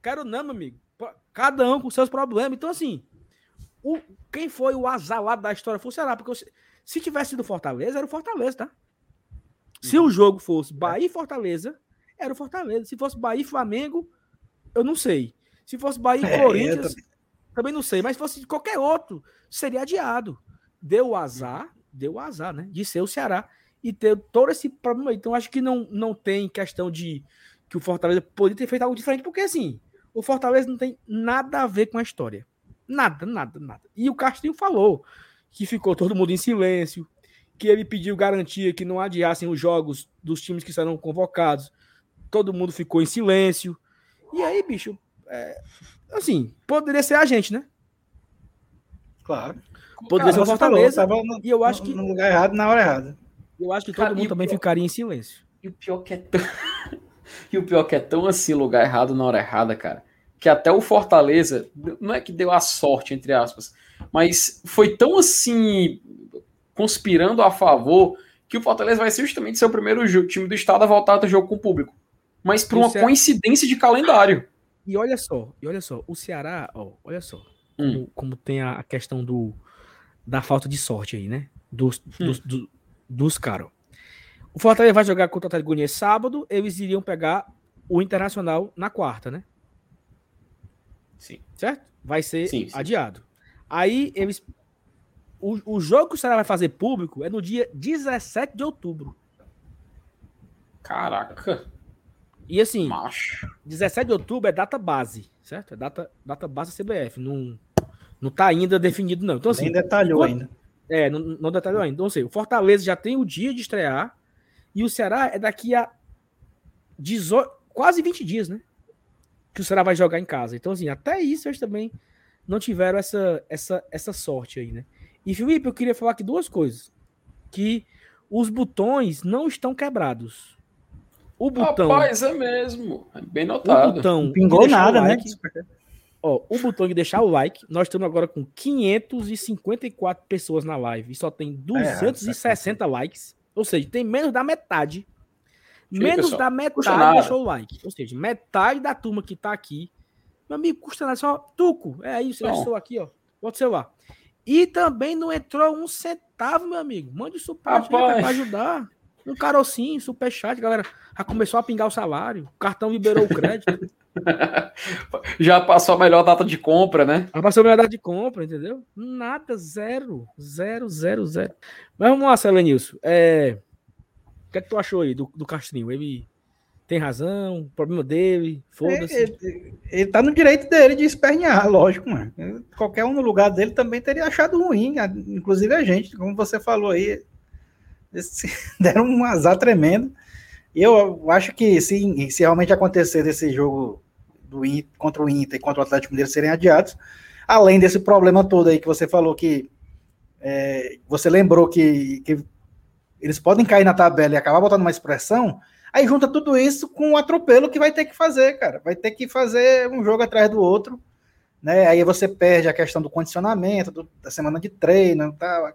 Quero 0.02 0.24
não, 0.24 0.44
meu 0.44 0.56
amigo. 0.56 0.80
Cada 1.32 1.64
um 1.72 1.80
com 1.80 1.92
seus 1.92 2.10
problemas. 2.10 2.58
Então, 2.58 2.72
assim, 2.72 3.06
o, 3.84 4.00
quem 4.34 4.50
foi 4.50 4.74
o 4.74 4.88
azar 4.88 5.22
lá 5.22 5.36
da 5.36 5.54
história 5.54 5.80
foi 5.80 5.90
o 5.90 5.92
Ceará, 5.92 6.16
porque 6.16 6.34
se, 6.34 6.52
se 6.84 7.00
tivesse 7.00 7.30
sido 7.30 7.44
Fortaleza, 7.44 8.00
era 8.00 8.08
o 8.08 8.10
Fortaleza, 8.10 8.58
tá? 8.58 8.72
Se 9.80 10.00
o 10.00 10.10
jogo 10.10 10.40
fosse 10.40 10.74
Bahia 10.74 11.06
e 11.06 11.10
Fortaleza, 11.10 11.80
era 12.18 12.34
o 12.34 12.36
Fortaleza. 12.36 12.86
Se 12.86 12.98
fosse 12.98 13.16
Bahia 13.16 13.44
e 13.44 13.46
Flamengo, 13.46 14.10
eu 14.74 14.84
não 14.84 14.96
sei. 14.96 15.36
Se 15.68 15.78
fosse 15.78 16.00
Bahia 16.00 16.28
e 16.28 16.34
é, 16.34 16.42
Corinthians, 16.42 16.96
também. 16.96 17.06
também 17.54 17.74
não 17.74 17.84
sei. 17.84 18.02
Mas 18.02 18.14
se 18.14 18.20
fosse 18.20 18.44
qualquer 18.48 18.80
outro, 18.80 19.24
seria 19.52 19.84
adiado. 19.84 20.36
Deu 20.82 21.16
azar, 21.16 21.72
deu 21.94 22.18
azar, 22.18 22.56
né? 22.56 22.68
De 22.72 22.84
ser 22.84 23.02
o 23.02 23.08
Ceará 23.08 23.48
e 23.84 23.94
ter 23.94 24.18
todo 24.32 24.52
esse 24.52 24.70
problema. 24.70 25.14
Então, 25.14 25.36
acho 25.36 25.50
que 25.50 25.62
não, 25.62 25.88
não 25.92 26.14
tem 26.14 26.50
questão 26.50 26.90
de 26.90 27.24
que 27.70 27.78
o 27.78 27.80
Fortaleza 27.80 28.22
poderia 28.22 28.58
ter 28.58 28.68
feito 28.68 28.82
algo 28.82 28.96
diferente, 28.96 29.24
porque 29.24 29.42
assim, 29.42 29.80
o 30.14 30.22
Fortaleza 30.22 30.68
não 30.68 30.78
tem 30.78 30.98
nada 31.08 31.64
a 31.64 31.68
ver 31.68 31.88
com 31.88 31.98
a 31.98 32.02
história. 32.02 32.46
Nada, 32.88 33.26
nada, 33.26 33.60
nada. 33.60 33.82
E 33.96 34.10
o 34.10 34.16
Castilho 34.16 34.54
falou 34.54 35.04
que 35.52 35.66
ficou 35.66 35.96
todo 35.96 36.16
mundo 36.16 36.32
em 36.32 36.38
silêncio, 36.38 37.08
que 37.58 37.68
ele 37.68 37.84
pediu 37.84 38.16
garantia 38.16 38.74
que 38.74 38.86
não 38.86 39.00
adiassem 39.00 39.48
os 39.48 39.60
jogos 39.60 40.10
dos 40.24 40.42
times 40.42 40.64
que 40.64 40.74
serão 40.74 40.98
convocados. 40.98 41.72
Todo 42.30 42.54
mundo 42.54 42.72
ficou 42.72 43.02
em 43.02 43.06
silêncio. 43.06 43.78
E 44.34 44.42
aí, 44.42 44.62
bicho, 44.64 44.98
é, 45.28 45.62
assim, 46.12 46.54
poderia 46.68 47.02
ser 47.02 47.16
a 47.16 47.26
gente, 47.26 47.54
né? 47.54 47.66
Claro. 49.24 49.60
Poderia 50.10 50.32
Cara, 50.32 50.34
ser 50.34 50.42
o 50.42 50.46
Fortaleza. 50.46 51.08
Falou, 51.08 51.26
no, 51.26 51.40
e 51.44 51.50
eu 51.50 51.64
acho 51.64 51.82
que 51.82 51.94
no 51.94 52.08
lugar 52.08 52.30
errado 52.30 52.54
na 52.54 52.68
hora 52.68 52.82
errada. 52.82 53.18
Eu 53.60 53.72
acho 53.72 53.86
que 53.86 53.92
todo 53.92 54.04
Cara, 54.04 54.16
mundo 54.16 54.30
também 54.30 54.48
pior... 54.48 54.58
ficaria 54.58 54.84
em 54.84 54.90
silêncio. 54.90 55.46
E 55.64 55.68
o 55.68 55.72
pior 55.72 56.00
que 56.00 56.14
é 56.14 56.18
tão... 56.18 56.42
e 57.52 57.58
o 57.58 57.64
pior 57.64 57.84
que 57.84 57.96
é 57.96 58.00
tão 58.00 58.28
assim 58.28 58.54
lugar 58.54 58.84
errado 58.84 59.16
na 59.16 59.24
hora 59.24 59.40
errada, 59.40 59.76
cara 59.76 60.04
que 60.46 60.50
até 60.50 60.72
o 60.72 60.80
Fortaleza, 60.80 61.70
não 62.00 62.14
é 62.14 62.22
que 62.22 62.32
deu 62.32 62.52
a 62.52 62.60
sorte, 62.60 63.16
entre 63.16 63.34
aspas, 63.34 63.74
mas 64.14 64.62
foi 64.66 64.96
tão 64.96 65.18
assim, 65.18 66.00
conspirando 66.76 67.42
a 67.42 67.50
favor, 67.50 68.16
que 68.48 68.56
o 68.56 68.62
Fortaleza 68.62 69.00
vai 69.00 69.10
ser 69.10 69.24
justamente 69.24 69.58
seu 69.58 69.72
primeiro 69.72 70.06
jogo, 70.06 70.28
time 70.28 70.48
do 70.48 70.54
estado 70.54 70.84
a 70.84 70.86
voltar 70.86 71.24
a 71.24 71.28
jogo 71.28 71.48
com 71.48 71.56
o 71.56 71.60
público. 71.60 71.96
Mas 72.44 72.64
por 72.64 72.78
uma 72.78 72.90
Ceará... 72.90 73.08
coincidência 73.08 73.68
de 73.68 73.76
calendário. 73.76 74.48
E 74.86 74.96
olha 74.96 75.18
só, 75.18 75.52
e 75.60 75.68
olha 75.68 75.82
só, 75.82 76.04
o 76.06 76.16
Ceará, 76.16 76.70
ó, 76.76 76.92
olha 77.04 77.22
só, 77.22 77.38
hum. 77.80 77.94
como, 77.94 78.12
como, 78.14 78.36
tem 78.36 78.62
a 78.62 78.84
questão 78.84 79.26
do, 79.26 79.52
da 80.28 80.44
falta 80.44 80.70
de 80.70 80.78
sorte 80.78 81.16
aí, 81.16 81.28
né? 81.28 81.50
Dos, 81.72 82.00
hum. 82.20 82.26
dos, 82.28 82.40
do, 82.40 82.70
dos 83.10 83.38
caras. 83.38 83.68
O 84.54 84.60
Fortaleza 84.60 84.94
vai 84.94 85.04
jogar 85.04 85.28
contra 85.28 85.48
o 85.48 85.50
Atlético 85.50 85.68
Goianiense 85.68 85.96
sábado, 85.96 86.48
eles 86.50 86.80
iriam 86.80 87.02
pegar 87.02 87.46
o 87.90 88.02
Internacional 88.02 88.72
na 88.76 88.90
quarta, 88.90 89.30
né? 89.30 89.44
Sim. 91.18 91.40
Certo? 91.56 91.84
Vai 92.04 92.22
ser 92.22 92.48
sim, 92.48 92.70
sim. 92.70 92.78
adiado. 92.78 93.24
Aí 93.70 94.12
eles. 94.16 94.44
O, 95.40 95.76
o 95.76 95.80
jogo 95.80 96.10
que 96.10 96.16
o 96.16 96.18
Ceará 96.18 96.36
vai 96.36 96.46
fazer 96.46 96.70
público 96.70 97.24
é 97.24 97.30
no 97.30 97.42
dia 97.42 97.70
17 97.74 98.56
de 98.56 98.64
outubro. 98.64 99.16
Caraca. 100.82 101.66
E 102.48 102.62
assim, 102.62 102.88
Macho. 102.88 103.52
17 103.66 104.08
de 104.08 104.14
outubro 104.14 104.48
é 104.48 104.52
data 104.52 104.78
base, 104.78 105.30
certo? 105.42 105.74
É 105.74 105.78
data, 105.78 106.12
data 106.24 106.48
base 106.48 106.72
CBF. 106.72 107.20
Não, 107.20 107.60
não 108.22 108.30
tá 108.30 108.46
ainda 108.46 108.78
definido, 108.78 109.26
não. 109.26 109.38
Então, 109.38 109.52
assim. 109.52 109.64
Nem 109.64 109.72
detalhou 109.72 110.22
ainda. 110.24 110.50
É, 110.90 111.10
não, 111.10 111.20
não 111.20 111.52
detalhou 111.52 111.82
ainda. 111.82 111.96
Então, 111.96 112.06
assim, 112.06 112.24
o 112.24 112.30
Fortaleza 112.30 112.84
já 112.84 112.96
tem 112.96 113.18
o 113.18 113.26
dia 113.26 113.54
de 113.54 113.62
estrear 113.62 114.16
e 114.74 114.84
o 114.84 114.90
Ceará 114.90 115.32
é 115.34 115.40
daqui 115.40 115.74
a 115.74 115.92
18, 117.00 117.50
quase 117.74 118.02
20 118.02 118.24
dias, 118.24 118.50
né? 118.50 118.62
que 119.56 119.62
o 119.62 119.64
Ceará 119.64 119.82
vai 119.82 119.96
jogar 119.96 120.20
em 120.20 120.26
casa. 120.26 120.56
Então, 120.56 120.74
assim, 120.74 120.90
até 120.90 121.22
isso 121.22 121.48
eles 121.48 121.60
também 121.60 121.90
não 122.46 122.60
tiveram 122.60 123.00
essa, 123.00 123.42
essa, 123.50 123.84
essa 123.90 124.12
sorte 124.12 124.60
aí, 124.60 124.72
né? 124.72 124.86
E, 125.26 125.34
Felipe, 125.34 125.68
eu 125.68 125.74
queria 125.74 125.96
falar 125.96 126.12
aqui 126.12 126.24
duas 126.24 126.50
coisas. 126.50 126.92
Que 127.50 127.86
os 128.30 128.50
botões 128.50 129.24
não 129.24 129.48
estão 129.48 129.74
quebrados. 129.74 130.58
O 131.40 131.50
botão... 131.50 131.88
Rapaz, 131.88 132.22
é 132.22 132.34
mesmo. 132.34 133.08
É 133.16 133.22
bem 133.22 133.46
notado. 133.46 133.92
O 133.92 133.94
botão 133.94 134.24
não 134.26 134.34
pingou 134.34 134.68
nada, 134.68 135.02
né? 135.02 135.16
like, 135.16 135.30
né? 135.56 135.66
Ó, 136.28 136.42
o 136.50 136.58
botão 136.58 136.88
de 136.88 136.96
deixar 136.96 137.22
o 137.22 137.28
like, 137.28 137.64
nós 137.70 137.84
estamos 137.84 138.04
agora 138.04 138.28
com 138.28 138.44
554 138.44 140.26
pessoas 140.28 140.66
na 140.66 140.76
live 140.76 141.12
e 141.12 141.16
só 141.16 141.30
tem 141.30 141.54
260 141.54 142.84
é, 142.84 142.88
likes. 142.88 143.36
Ou 143.54 143.64
seja, 143.64 143.88
tem 143.88 144.04
menos 144.04 144.34
da 144.34 144.44
metade 144.44 145.06
Menos 145.92 146.32
pessoal, 146.32 146.40
da 146.40 146.50
metade 146.50 147.14
deixou 147.14 147.42
o 147.42 147.46
like. 147.46 147.80
Ou 147.84 147.92
seja, 147.92 148.18
metade 148.18 148.80
da 148.80 148.96
turma 148.96 149.22
que 149.22 149.36
tá 149.36 149.54
aqui. 149.54 149.92
Meu 150.50 150.56
amigo, 150.56 150.80
custa 150.80 151.06
nada, 151.06 151.16
só 151.16 151.38
tuco. 151.56 152.00
É 152.04 152.20
isso, 152.24 152.44
eu 152.44 152.54
estou 152.54 152.76
aqui, 152.76 152.98
ó. 152.98 153.08
Bota 153.40 153.56
o 153.56 153.58
celular. 153.58 153.94
E 154.46 154.66
também 154.66 155.16
não 155.16 155.32
entrou 155.32 155.76
um 155.76 155.88
centavo, 155.88 156.68
meu 156.68 156.80
amigo. 156.80 157.12
Mande 157.14 157.38
superchat 157.38 157.88
para 157.88 158.28
ajudar. 158.30 158.90
Um 159.26 159.36
carocinho, 159.36 160.02
superchat, 160.02 160.60
galera. 160.60 160.84
Já 161.16 161.24
começou 161.24 161.60
a 161.60 161.64
pingar 161.64 161.88
o 161.88 161.92
salário. 161.92 162.50
O 162.56 162.60
cartão 162.60 162.92
liberou 162.92 163.26
o 163.26 163.30
crédito. 163.30 163.90
Já 165.40 165.60
passou 165.62 165.96
a 165.96 166.00
melhor 166.00 166.24
data 166.24 166.44
de 166.44 166.58
compra, 166.58 167.06
né? 167.06 167.28
Já 167.34 167.42
passou 167.42 167.62
a 167.62 167.64
melhor 167.64 167.78
data 167.78 167.90
de 167.90 167.98
compra, 167.98 168.44
entendeu? 168.44 168.84
Nada, 168.96 169.58
zero. 169.58 170.26
Zero, 170.40 170.90
zero, 170.90 171.26
zero. 171.26 171.54
Mas 171.98 172.10
vamos 172.10 172.26
lá, 172.26 172.38
Celenilson. 172.38 172.98
É 173.04 173.58
que 174.56 174.60
é 174.60 174.62
que 174.62 174.70
tu 174.70 174.78
achou 174.78 175.02
aí 175.02 175.14
do, 175.14 175.30
do 175.36 175.46
Castrinho? 175.46 175.92
Ele 175.92 176.28
tem 176.88 177.00
razão, 177.00 177.70
problema 177.76 178.04
dele, 178.04 178.64
foda-se. 178.72 179.16
Ele, 179.16 179.80
ele, 179.92 180.06
tá 180.06 180.22
no 180.22 180.34
direito 180.34 180.70
dele 180.70 180.96
de 180.96 181.04
espernear, 181.04 181.68
lógico, 181.70 182.10
mano. 182.10 182.32
Qualquer 182.78 183.04
um 183.04 183.14
no 183.14 183.22
lugar 183.22 183.50
dele 183.50 183.72
também 183.72 184.00
teria 184.00 184.26
achado 184.26 184.62
ruim, 184.64 184.96
inclusive 185.28 185.74
a 185.74 185.84
gente, 185.84 186.16
como 186.16 186.36
você 186.36 186.60
falou 186.60 186.92
aí, 186.92 187.22
esse, 188.14 188.48
deram 188.80 189.04
um 189.04 189.26
azar 189.26 189.58
tremendo. 189.58 190.14
Eu 190.76 191.32
acho 191.32 191.54
que 191.54 191.80
se, 191.80 192.30
se 192.32 192.44
realmente 192.44 192.74
acontecer 192.74 193.24
desse 193.24 193.50
jogo 193.52 194.04
do 194.44 194.62
contra 194.98 195.24
o 195.24 195.30
Inter 195.30 195.58
e 195.58 195.62
contra 195.62 195.82
o 195.82 195.84
Atlético 195.86 196.14
Mineiro 196.14 196.30
serem 196.30 196.50
adiados, 196.50 196.98
além 197.48 197.80
desse 197.80 198.00
problema 198.00 198.44
todo 198.44 198.70
aí 198.70 198.80
que 198.80 198.88
você 198.88 199.08
falou 199.08 199.34
que 199.34 199.70
é, 200.42 200.98
você 201.08 201.30
lembrou 201.30 201.70
que, 201.70 202.20
que 202.22 202.44
eles 203.22 203.40
podem 203.40 203.66
cair 203.66 203.84
na 203.86 203.94
tabela 203.94 204.34
e 204.34 204.38
acabar 204.38 204.60
botando 204.60 204.82
uma 204.82 204.92
expressão, 204.92 205.60
aí 205.92 206.06
junta 206.06 206.28
tudo 206.28 206.58
isso 206.58 206.88
com 206.90 207.14
o 207.14 207.18
atropelo 207.18 207.70
que 207.70 207.80
vai 207.80 207.92
ter 207.92 208.06
que 208.06 208.16
fazer, 208.16 208.60
cara. 208.60 208.82
Vai 208.84 208.96
ter 208.96 209.12
que 209.12 209.28
fazer 209.28 209.90
um 209.90 210.04
jogo 210.04 210.24
atrás 210.24 210.50
do 210.50 210.60
outro, 210.60 211.00
né? 211.64 211.88
Aí 211.88 212.04
você 212.04 212.28
perde 212.28 212.68
a 212.68 212.74
questão 212.74 213.02
do 213.02 213.10
condicionamento, 213.10 213.92
do, 213.92 214.10
da 214.22 214.30
semana 214.30 214.60
de 214.60 214.70
treino, 214.70 215.34
tá? 215.34 215.74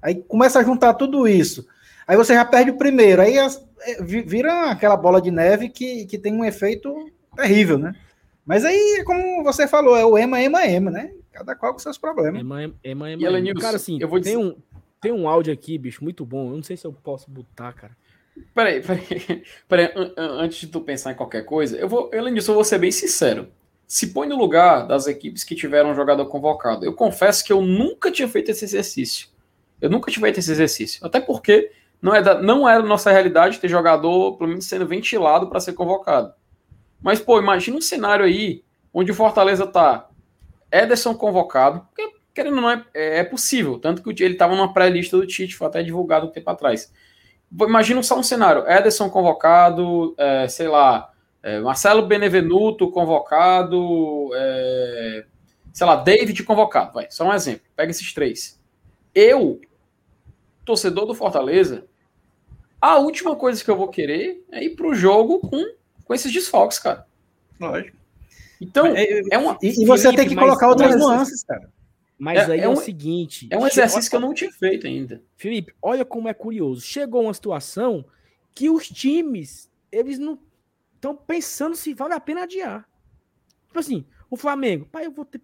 Aí 0.00 0.14
começa 0.14 0.60
a 0.60 0.62
juntar 0.62 0.94
tudo 0.94 1.26
isso. 1.26 1.66
Aí 2.06 2.16
você 2.16 2.34
já 2.34 2.44
perde 2.44 2.70
o 2.70 2.78
primeiro, 2.78 3.20
aí 3.20 3.38
as, 3.38 3.66
é, 3.80 4.02
vira 4.02 4.70
aquela 4.70 4.96
bola 4.96 5.20
de 5.20 5.30
neve 5.30 5.68
que, 5.68 6.06
que 6.06 6.18
tem 6.18 6.32
um 6.32 6.44
efeito 6.44 6.94
terrível, 7.34 7.78
né? 7.78 7.94
Mas 8.44 8.64
aí, 8.64 9.02
como 9.04 9.42
você 9.42 9.66
falou, 9.66 9.96
é 9.96 10.04
o 10.04 10.16
ema, 10.16 10.40
ema, 10.40 10.64
ema, 10.64 10.90
né? 10.90 11.12
Cada 11.32 11.56
qual 11.56 11.72
com 11.72 11.80
seus 11.80 11.98
problemas. 11.98 12.40
Ema, 12.40 12.62
ema, 12.62 12.74
ema, 12.84 13.10
ema. 13.10 13.38
ema. 13.38 13.60
Cara, 13.60 13.76
assim, 13.76 13.98
eu 14.00 14.08
vou 14.08 14.20
dizer... 14.20 14.36
tem, 14.36 14.38
um, 14.38 14.56
tem 15.00 15.12
um 15.12 15.28
áudio 15.28 15.52
aqui, 15.52 15.76
bicho, 15.76 16.04
muito 16.04 16.24
bom. 16.24 16.50
Eu 16.50 16.56
não 16.56 16.62
sei 16.62 16.76
se 16.76 16.86
eu 16.86 16.92
posso 16.92 17.28
botar, 17.28 17.72
cara. 17.72 17.96
Peraí, 18.54 18.80
peraí, 18.86 19.42
peraí, 19.68 19.92
antes 20.16 20.58
de 20.58 20.68
tu 20.68 20.80
pensar 20.80 21.12
em 21.12 21.16
qualquer 21.16 21.44
coisa, 21.44 21.76
eu 21.76 21.88
vou, 21.88 22.10
Elenilson, 22.12 22.52
eu 22.52 22.56
vou 22.56 22.64
ser 22.64 22.78
bem 22.78 22.92
sincero. 22.92 23.48
Se 23.86 24.08
põe 24.08 24.28
no 24.28 24.36
lugar 24.36 24.86
das 24.86 25.06
equipes 25.06 25.42
que 25.42 25.54
tiveram 25.54 25.90
um 25.90 25.94
jogador 25.94 26.26
convocado. 26.26 26.84
Eu 26.84 26.92
confesso 26.92 27.44
que 27.44 27.52
eu 27.52 27.60
nunca 27.60 28.10
tinha 28.10 28.28
feito 28.28 28.50
esse 28.50 28.64
exercício. 28.64 29.28
Eu 29.80 29.90
nunca 29.90 30.10
tinha 30.10 30.22
feito 30.22 30.38
esse 30.38 30.50
exercício. 30.50 31.04
Até 31.04 31.20
porque 31.20 31.70
não 32.00 32.14
é 32.14 32.22
da, 32.22 32.40
não 32.40 32.68
era 32.68 32.82
nossa 32.82 33.10
realidade 33.10 33.58
ter 33.58 33.68
jogador, 33.68 34.36
pelo 34.36 34.50
menos, 34.50 34.66
sendo 34.66 34.86
ventilado 34.86 35.48
para 35.48 35.60
ser 35.60 35.72
convocado. 35.72 36.32
Mas, 37.02 37.20
pô, 37.20 37.38
imagina 37.38 37.76
um 37.76 37.80
cenário 37.80 38.24
aí 38.24 38.62
onde 38.92 39.12
o 39.12 39.14
Fortaleza 39.14 39.66
tá 39.66 40.08
Ederson 40.70 41.14
convocado, 41.14 41.80
porque, 41.80 42.16
querendo 42.34 42.56
ou 42.56 42.62
não, 42.62 42.70
é, 42.70 42.84
é 42.94 43.24
possível. 43.24 43.78
Tanto 43.78 44.02
que 44.02 44.22
ele 44.22 44.34
estava 44.34 44.54
numa 44.54 44.72
pré-lista 44.72 45.16
do 45.16 45.26
Tite, 45.26 45.56
foi 45.56 45.66
até 45.66 45.82
divulgado 45.82 46.26
um 46.26 46.30
tempo 46.30 46.50
atrás. 46.50 46.92
Imagina 47.52 48.02
só 48.02 48.18
um 48.18 48.22
cenário: 48.22 48.68
Ederson 48.68 49.08
convocado, 49.08 50.14
é, 50.18 50.48
sei 50.48 50.68
lá, 50.68 51.10
é, 51.42 51.60
Marcelo 51.60 52.06
Benevenuto 52.06 52.90
convocado, 52.90 54.30
é, 54.34 55.24
sei 55.72 55.86
lá, 55.86 55.96
David 55.96 56.42
convocado. 56.42 56.92
Vai, 56.92 57.06
só 57.10 57.24
um 57.24 57.32
exemplo. 57.32 57.62
Pega 57.76 57.90
esses 57.90 58.12
três. 58.12 58.60
Eu 59.14 59.60
torcedor 60.66 61.06
do 61.06 61.14
Fortaleza, 61.14 61.86
a 62.80 62.98
última 62.98 63.34
coisa 63.34 63.64
que 63.64 63.70
eu 63.70 63.76
vou 63.76 63.88
querer 63.88 64.44
é 64.50 64.62
ir 64.62 64.76
pro 64.76 64.94
jogo 64.94 65.38
com, 65.38 65.64
com 66.04 66.12
esses 66.12 66.30
desfalques, 66.30 66.78
cara. 66.78 67.06
Lógico. 67.58 67.96
Então, 68.60 68.86
é, 68.86 69.22
é 69.30 69.38
uma. 69.38 69.56
E, 69.62 69.82
e 69.82 69.86
você 69.86 70.12
tem 70.14 70.28
que 70.28 70.34
colocar 70.34 70.68
outras 70.68 70.90
mas, 70.90 71.00
nuances, 71.00 71.42
cara. 71.44 71.72
Mas 72.18 72.48
é, 72.48 72.52
aí 72.52 72.60
é, 72.60 72.64
é, 72.64 72.68
o 72.68 72.76
seguinte. 72.76 73.46
É 73.50 73.56
um 73.56 73.66
exercício 73.66 74.10
que 74.10 74.16
eu 74.16 74.20
não 74.20 74.34
tinha 74.34 74.50
feito 74.50 74.86
ainda. 74.86 75.22
Felipe, 75.36 75.74
olha 75.80 76.04
como 76.04 76.28
é 76.28 76.34
curioso. 76.34 76.80
Chegou 76.80 77.22
uma 77.22 77.34
situação 77.34 78.04
que 78.54 78.68
os 78.68 78.88
times, 78.88 79.70
eles 79.92 80.18
não 80.18 80.38
estão 80.94 81.14
pensando 81.14 81.76
se 81.76 81.94
vale 81.94 82.14
a 82.14 82.20
pena 82.20 82.42
adiar. 82.42 82.88
Tipo 83.68 83.78
assim, 83.78 84.04
o 84.30 84.36
Flamengo, 84.36 84.86
pai, 84.86 85.06
eu 85.06 85.10
vou 85.10 85.24
ter 85.24 85.40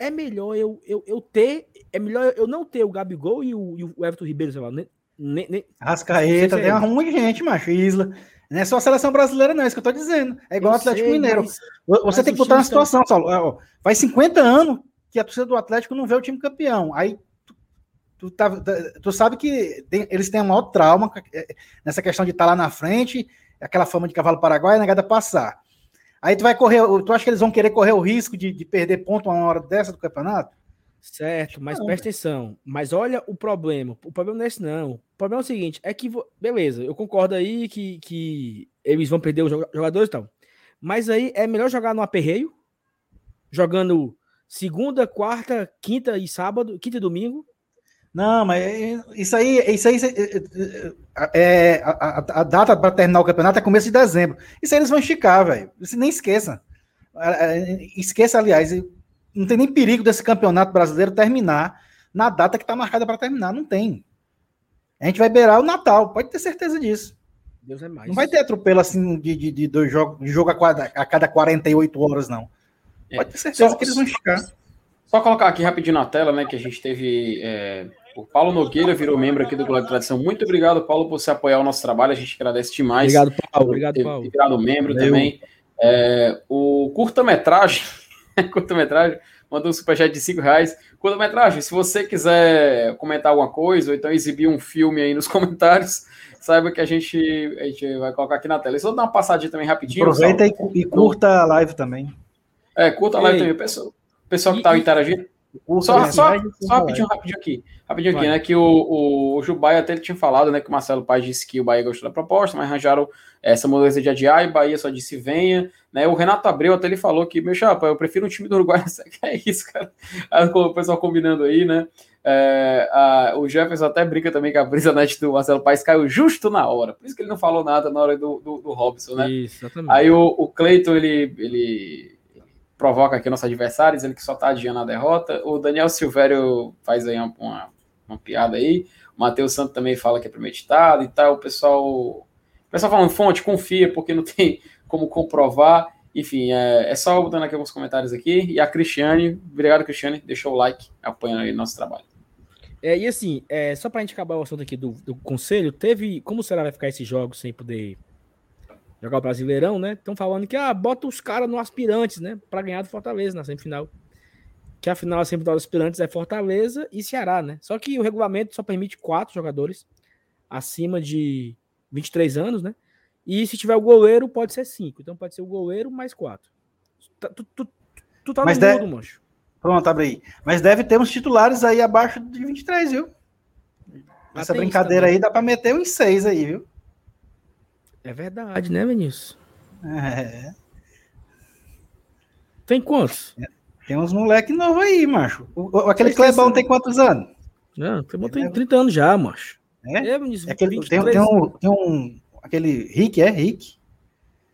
é 0.00 0.10
melhor 0.10 0.56
eu, 0.56 0.82
eu, 0.86 1.04
eu 1.06 1.20
ter. 1.20 1.68
É 1.92 1.98
melhor 1.98 2.32
eu 2.36 2.46
não 2.46 2.64
ter 2.64 2.84
o 2.84 2.90
Gabigol 2.90 3.42
e 3.42 3.54
o, 3.54 3.78
e 3.78 3.84
o 3.84 4.04
Everton 4.04 4.24
Ribeiro, 4.24 4.52
sei 4.52 4.60
lá. 4.60 4.70
Nem, 4.70 5.46
nem, 5.50 5.64
Rascaeta, 5.80 6.56
tem 6.56 6.66
é 6.66 6.74
um 6.74 6.94
monte 6.94 7.10
de 7.10 7.12
gente, 7.12 7.42
macho. 7.42 7.70
Isla. 7.70 8.10
Não 8.50 8.58
é 8.58 8.64
só 8.64 8.78
a 8.78 8.80
seleção 8.80 9.12
brasileira, 9.12 9.54
não, 9.54 9.62
é 9.62 9.66
isso 9.66 9.76
que 9.76 9.78
eu 9.78 9.84
tô 9.84 9.92
dizendo. 9.92 10.36
É 10.50 10.56
igual 10.56 10.72
o 10.72 10.76
Atlético 10.76 11.06
sei, 11.06 11.12
Mineiro. 11.12 11.42
Mas, 11.42 12.00
você 12.00 12.04
mas 12.04 12.24
tem 12.24 12.34
que 12.34 12.38
botar 12.38 12.56
uma 12.56 12.64
situação, 12.64 13.02
estão... 13.02 13.22
Saulo. 13.22 13.58
Faz 13.82 13.98
50 13.98 14.40
anos 14.40 14.80
que 15.10 15.20
a 15.20 15.24
torcida 15.24 15.46
do 15.46 15.56
Atlético 15.56 15.94
não 15.94 16.06
vê 16.06 16.14
o 16.14 16.20
time 16.20 16.38
campeão. 16.38 16.92
Aí 16.94 17.18
tu, 18.18 18.30
tá, 18.30 18.50
tu 19.02 19.12
sabe 19.12 19.36
que 19.36 19.84
tem, 19.88 20.06
eles 20.10 20.30
têm 20.30 20.40
o 20.40 20.44
maior 20.44 20.62
trauma 20.62 21.12
é, 21.32 21.46
nessa 21.84 22.02
questão 22.02 22.24
de 22.24 22.32
estar 22.32 22.44
tá 22.44 22.50
lá 22.50 22.56
na 22.56 22.70
frente, 22.70 23.28
aquela 23.60 23.86
fama 23.86 24.08
de 24.08 24.14
cavalo 24.14 24.40
paraguaio, 24.40 24.76
a 24.76 24.80
negada 24.80 25.02
passar. 25.02 25.60
Aí 26.20 26.34
tu 26.34 26.42
vai 26.42 26.54
correr, 26.54 26.82
tu 27.04 27.12
acha 27.12 27.24
que 27.24 27.30
eles 27.30 27.40
vão 27.40 27.50
querer 27.50 27.70
correr 27.70 27.92
o 27.92 28.00
risco 28.00 28.36
de, 28.36 28.52
de 28.52 28.64
perder 28.64 28.98
ponto 28.98 29.30
uma 29.30 29.44
hora 29.44 29.60
dessa 29.60 29.92
do 29.92 29.98
campeonato? 29.98 30.56
Certo, 31.00 31.62
mas 31.62 31.78
não, 31.78 31.86
presta 31.86 32.08
atenção. 32.08 32.58
Mas 32.64 32.92
olha 32.92 33.22
o 33.26 33.34
problema. 33.34 33.96
O 34.04 34.12
problema 34.12 34.38
não 34.38 34.44
é 34.44 34.48
esse, 34.48 34.62
não. 34.62 34.92
O 34.92 35.00
problema 35.16 35.40
é 35.40 35.44
o 35.44 35.46
seguinte: 35.46 35.80
é 35.82 35.94
que, 35.94 36.10
beleza, 36.40 36.82
eu 36.82 36.94
concordo 36.94 37.34
aí 37.34 37.68
que, 37.68 37.98
que 38.00 38.68
eles 38.84 39.08
vão 39.08 39.20
perder 39.20 39.42
os 39.42 39.50
jogadores 39.50 40.08
e 40.08 40.10
tal. 40.10 40.28
Mas 40.80 41.08
aí 41.08 41.32
é 41.34 41.46
melhor 41.46 41.70
jogar 41.70 41.94
no 41.94 42.02
aperreio, 42.02 42.52
jogando 43.50 44.16
segunda, 44.48 45.06
quarta, 45.06 45.70
quinta 45.80 46.18
e 46.18 46.26
sábado, 46.26 46.78
quinta 46.78 46.96
e 46.96 47.00
domingo, 47.00 47.46
não, 48.12 48.44
mas 48.44 48.64
isso 49.14 49.36
aí, 49.36 49.58
isso 49.72 49.88
aí 49.88 49.96
é, 51.32 51.80
a, 51.84 51.90
a, 51.90 52.40
a 52.40 52.42
data 52.42 52.76
para 52.76 52.90
terminar 52.90 53.20
o 53.20 53.24
campeonato 53.24 53.58
é 53.58 53.62
começo 53.62 53.86
de 53.86 53.92
dezembro. 53.92 54.36
Isso 54.60 54.74
aí 54.74 54.80
eles 54.80 54.90
vão 54.90 54.98
esticar, 54.98 55.46
velho. 55.46 55.70
Nem 55.96 56.08
esqueça. 56.08 56.60
Esqueça, 57.96 58.38
aliás, 58.38 58.72
não 59.34 59.46
tem 59.46 59.56
nem 59.56 59.72
perigo 59.72 60.02
desse 60.02 60.22
campeonato 60.22 60.72
brasileiro 60.72 61.12
terminar 61.12 61.80
na 62.12 62.30
data 62.30 62.58
que 62.58 62.64
está 62.64 62.74
marcada 62.74 63.06
para 63.06 63.18
terminar. 63.18 63.52
Não 63.52 63.64
tem. 63.64 64.04
A 65.00 65.06
gente 65.06 65.18
vai 65.18 65.28
beirar 65.28 65.60
o 65.60 65.62
Natal, 65.62 66.12
pode 66.12 66.30
ter 66.30 66.38
certeza 66.38 66.78
disso. 66.78 67.16
Deus 67.62 67.82
é 67.82 67.88
mais. 67.88 68.08
Não 68.08 68.14
vai 68.14 68.26
ter 68.28 68.38
atropelo 68.38 68.80
assim 68.80 69.18
de, 69.18 69.36
de, 69.36 69.50
de 69.50 69.66
dois 69.66 69.90
jogos, 69.90 70.18
de 70.18 70.30
jogo 70.30 70.50
a, 70.50 70.58
cada, 70.58 70.84
a 70.84 71.06
cada 71.06 71.28
48 71.28 72.00
horas, 72.00 72.28
não. 72.28 72.48
É. 73.10 73.16
Pode 73.16 73.30
ter 73.30 73.38
certeza 73.38 73.70
só, 73.70 73.76
que 73.76 73.84
eles 73.84 73.94
vão 73.94 74.04
esticar. 74.04 74.40
Só 75.06 75.20
colocar 75.20 75.48
aqui 75.48 75.62
rapidinho 75.62 75.94
na 75.94 76.06
tela, 76.06 76.32
né, 76.32 76.44
que 76.44 76.54
a 76.54 76.58
gente 76.58 76.80
teve 76.80 77.40
é, 77.42 77.88
o 78.16 78.24
Paulo 78.24 78.52
Nogueira 78.52 78.94
virou 78.94 79.16
membro 79.16 79.42
aqui 79.42 79.56
do 79.56 79.64
Globo 79.64 79.82
de 79.82 79.88
Tradição. 79.88 80.18
Muito 80.18 80.44
obrigado, 80.44 80.82
Paulo, 80.82 81.08
por 81.08 81.18
se 81.18 81.30
apoiar 81.30 81.58
o 81.58 81.64
nosso 81.64 81.80
trabalho. 81.80 82.12
A 82.12 82.16
gente 82.16 82.34
agradece 82.34 82.74
demais. 82.74 83.14
Obrigado, 83.14 83.42
Paulo. 83.50 83.68
Obrigado, 83.68 84.02
Paulo. 84.02 84.22
Ter 84.22 84.30
virado 84.30 84.58
membro 84.58 84.94
Valeu. 84.94 85.08
também. 85.08 85.40
É, 85.82 86.42
o 86.48 86.92
curta-metragem, 86.94 87.82
curta-metragem, 88.48 89.18
mandou 89.50 89.70
um 89.70 89.72
superchat 89.72 90.12
de 90.12 90.20
5 90.20 90.40
reais. 90.40 90.76
Curta-metragem, 90.98 91.60
se 91.60 91.70
você 91.70 92.04
quiser 92.04 92.96
comentar 92.96 93.32
alguma 93.32 93.48
coisa, 93.48 93.90
ou 93.90 93.96
então 93.96 94.10
exibir 94.10 94.48
um 94.48 94.58
filme 94.58 95.00
aí 95.00 95.14
nos 95.14 95.26
comentários, 95.28 96.06
saiba 96.40 96.70
que 96.70 96.80
a 96.80 96.84
gente, 96.86 97.18
a 97.60 97.64
gente 97.64 97.98
vai 97.98 98.12
colocar 98.12 98.36
aqui 98.36 98.48
na 98.48 98.58
tela. 98.58 98.76
E 98.76 98.80
só 98.80 98.92
dar 98.92 99.02
uma 99.02 99.12
passadinha 99.12 99.50
também 99.50 99.66
rapidinho. 99.66 100.04
Aproveita 100.04 100.46
e, 100.46 100.52
e, 100.74 100.84
curta 100.84 101.28
a 101.28 101.44
live 101.44 101.74
também. 101.74 102.14
É, 102.76 102.90
curta 102.90 103.18
a 103.18 103.20
live 103.20 103.38
Ei. 103.38 103.42
também. 103.44 103.56
Pessoal, 103.56 103.94
pessoal 104.28 104.54
que 104.54 104.60
está 104.60 104.76
interagindo. 104.76 105.26
Só, 105.80 105.80
só, 105.80 106.10
só 106.12 106.22
rapidinho, 106.68 107.06
rapidinho 107.06 107.36
aqui. 107.36 107.64
Rapidinho 107.88 108.16
aqui, 108.16 108.28
né? 108.28 108.38
Que 108.38 108.54
o, 108.54 108.62
o, 108.62 109.36
o 109.36 109.42
Jubai 109.42 109.76
até 109.76 109.92
ele 109.92 110.00
tinha 110.00 110.16
falado, 110.16 110.52
né? 110.52 110.60
Que 110.60 110.68
o 110.68 110.72
Marcelo 110.72 111.04
Paz 111.04 111.24
disse 111.24 111.46
que 111.46 111.60
o 111.60 111.64
Bahia 111.64 111.82
gostou 111.82 112.08
da 112.08 112.12
proposta, 112.12 112.56
mas 112.56 112.66
arranjaram 112.66 113.08
essa 113.42 113.66
mudança 113.66 114.00
de 114.00 114.08
adiar 114.08 114.44
e 114.44 114.48
o 114.48 114.52
Bahia 114.52 114.78
só 114.78 114.88
disse 114.90 115.16
venha. 115.16 115.70
Né? 115.92 116.06
O 116.06 116.14
Renato 116.14 116.46
Abreu 116.46 116.74
até 116.74 116.86
ele 116.86 116.96
falou 116.96 117.26
que, 117.26 117.40
meu 117.40 117.54
chapa, 117.54 117.86
eu 117.86 117.96
prefiro 117.96 118.26
um 118.26 118.28
time 118.28 118.48
do 118.48 118.54
Uruguai. 118.54 118.84
é 119.22 119.40
isso, 119.44 119.64
cara. 119.72 119.92
O 120.54 120.72
pessoal 120.72 120.98
combinando 120.98 121.42
aí, 121.42 121.64
né? 121.64 121.88
É, 122.22 122.88
a, 122.92 123.34
o 123.36 123.48
Jefferson 123.48 123.86
até 123.86 124.04
brinca 124.04 124.30
também 124.30 124.52
que 124.52 124.58
a 124.58 124.64
brisa 124.64 124.92
net 124.92 125.18
do 125.20 125.32
Marcelo 125.32 125.60
Paes 125.60 125.82
caiu 125.82 126.08
justo 126.08 126.48
na 126.48 126.68
hora. 126.68 126.92
Por 126.92 127.06
isso 127.06 127.16
que 127.16 127.22
ele 127.22 127.30
não 127.30 127.38
falou 127.38 127.64
nada 127.64 127.90
na 127.90 127.98
hora 127.98 128.16
do, 128.16 128.40
do, 128.40 128.58
do 128.58 128.72
Robson, 128.72 129.16
né? 129.16 129.28
Isso, 129.28 129.64
exatamente. 129.64 129.90
Aí 129.90 130.10
o, 130.10 130.26
o 130.38 130.46
Cleiton, 130.46 130.94
ele, 130.94 131.34
ele 131.38 132.19
provoca 132.80 133.14
aqui 133.14 133.28
nossos 133.28 133.44
adversários, 133.44 134.02
ele 134.02 134.14
que 134.14 134.24
só 134.24 134.34
tá 134.34 134.48
adiando 134.48 134.78
a 134.78 134.84
derrota. 134.86 135.42
O 135.44 135.58
Daniel 135.58 135.86
Silvério 135.90 136.74
faz 136.82 137.06
aí 137.06 137.16
uma, 137.16 137.34
uma, 137.38 137.68
uma 138.08 138.18
piada 138.18 138.56
aí. 138.56 138.86
O 139.14 139.20
Matheus 139.20 139.52
Santos 139.52 139.74
também 139.74 139.94
fala 139.96 140.18
que 140.18 140.26
é 140.26 140.30
premeditado 140.30 141.04
e 141.04 141.08
tal. 141.08 141.34
O 141.34 141.36
pessoal, 141.36 141.86
o 141.86 142.26
pessoal 142.70 142.90
falando 142.90 143.10
fonte, 143.10 143.42
confia, 143.42 143.92
porque 143.92 144.14
não 144.14 144.24
tem 144.24 144.62
como 144.88 145.08
comprovar. 145.08 145.94
Enfim, 146.14 146.52
é, 146.52 146.90
é 146.90 146.94
só 146.94 147.20
botando 147.20 147.42
aqui 147.42 147.54
alguns 147.54 147.70
comentários 147.70 148.14
aqui. 148.14 148.46
E 148.50 148.58
a 148.58 148.66
Cristiane, 148.66 149.38
obrigado, 149.52 149.84
Cristiane, 149.84 150.22
deixou 150.24 150.54
o 150.54 150.56
like, 150.56 150.88
apoiando 151.02 151.42
aí 151.42 151.52
nosso 151.52 151.76
trabalho. 151.76 152.04
É, 152.82 152.96
e 152.96 153.06
assim, 153.06 153.44
é, 153.46 153.74
só 153.74 153.90
pra 153.90 154.00
gente 154.00 154.14
acabar 154.14 154.36
o 154.36 154.42
assunto 154.42 154.62
aqui 154.62 154.74
do, 154.74 154.92
do 155.04 155.14
conselho, 155.16 155.70
teve. 155.70 156.22
Como 156.22 156.42
será 156.42 156.62
vai 156.62 156.72
ficar 156.72 156.88
esses 156.88 157.06
jogos 157.06 157.38
sem 157.38 157.52
poder 157.52 157.98
jogar 159.02 159.18
o 159.18 159.20
Brasileirão, 159.20 159.78
né? 159.78 159.94
Estão 159.94 160.14
falando 160.14 160.46
que 160.46 160.56
ah, 160.56 160.72
bota 160.74 161.06
os 161.06 161.20
caras 161.20 161.48
no 161.48 161.58
aspirantes, 161.58 162.20
né? 162.20 162.38
Para 162.50 162.62
ganhar 162.62 162.82
do 162.82 162.88
Fortaleza 162.88 163.36
na 163.36 163.44
semifinal. 163.44 163.88
Que 164.80 164.90
a 164.90 164.94
final 164.94 165.20
a 165.20 165.24
semifinal 165.24 165.54
dos 165.54 165.64
aspirantes 165.64 166.00
é 166.00 166.08
Fortaleza 166.08 166.88
e 166.92 167.02
Ceará, 167.02 167.42
né? 167.42 167.58
Só 167.60 167.78
que 167.78 167.98
o 167.98 168.02
regulamento 168.02 168.54
só 168.54 168.62
permite 168.62 168.98
quatro 168.98 169.34
jogadores 169.34 169.86
acima 170.48 171.00
de 171.00 171.56
23 171.90 172.36
anos, 172.36 172.62
né? 172.62 172.74
E 173.26 173.46
se 173.46 173.56
tiver 173.56 173.76
o 173.76 173.80
goleiro, 173.80 174.28
pode 174.28 174.52
ser 174.52 174.64
cinco. 174.64 175.02
Então 175.02 175.16
pode 175.16 175.34
ser 175.34 175.42
o 175.42 175.46
goleiro 175.46 175.90
mais 175.90 176.12
quatro. 176.12 176.50
Tu, 177.18 177.34
tu, 177.34 177.44
tu, 177.44 177.68
tu 178.24 178.34
tá 178.34 178.44
Mas 178.44 178.58
no 178.58 178.68
mundo, 178.72 178.96
mancho. 178.96 179.20
Pronto, 179.60 179.86
abre 179.86 180.04
aí. 180.04 180.22
Mas 180.44 180.60
deve 180.60 180.84
ter 180.84 180.98
uns 180.98 181.10
titulares 181.10 181.62
aí 181.64 181.80
abaixo 181.82 182.18
de 182.18 182.44
23, 182.44 182.92
viu? 182.92 183.10
Essa 184.34 184.54
brincadeira 184.54 185.06
aí 185.06 185.18
dá 185.18 185.30
para 185.30 185.42
meter 185.42 185.74
uns 185.74 185.90
seis 185.90 186.24
aí, 186.24 186.46
viu? 186.46 186.66
É 188.02 188.12
verdade, 188.12 188.72
né, 188.72 188.84
Vinícius? 188.86 189.36
É. 189.84 190.52
Tem 192.66 192.80
quantos? 192.80 193.34
Tem 193.86 193.96
uns 193.96 194.12
moleque 194.12 194.52
novos 194.52 194.84
aí, 194.84 195.06
macho. 195.06 195.46
O, 195.54 195.78
aquele 195.90 196.14
Clebão 196.14 196.52
tem 196.52 196.64
quantos 196.64 196.98
anos? 196.98 197.28
Não, 197.76 198.00
o 198.00 198.04
Clebão 198.04 198.28
tem 198.28 198.50
30 198.50 198.76
anos 198.76 198.92
já, 198.94 199.16
macho. 199.18 199.58
É? 199.84 200.08
é, 200.08 200.10
é 200.10 200.52
aquele, 200.52 200.80
tem, 200.86 201.02
tem, 201.04 201.20
um, 201.20 201.48
tem 201.48 201.70
um. 201.70 202.20
Aquele 202.42 202.84
Rick, 202.92 203.20
é? 203.20 203.30
Rick? 203.30 203.80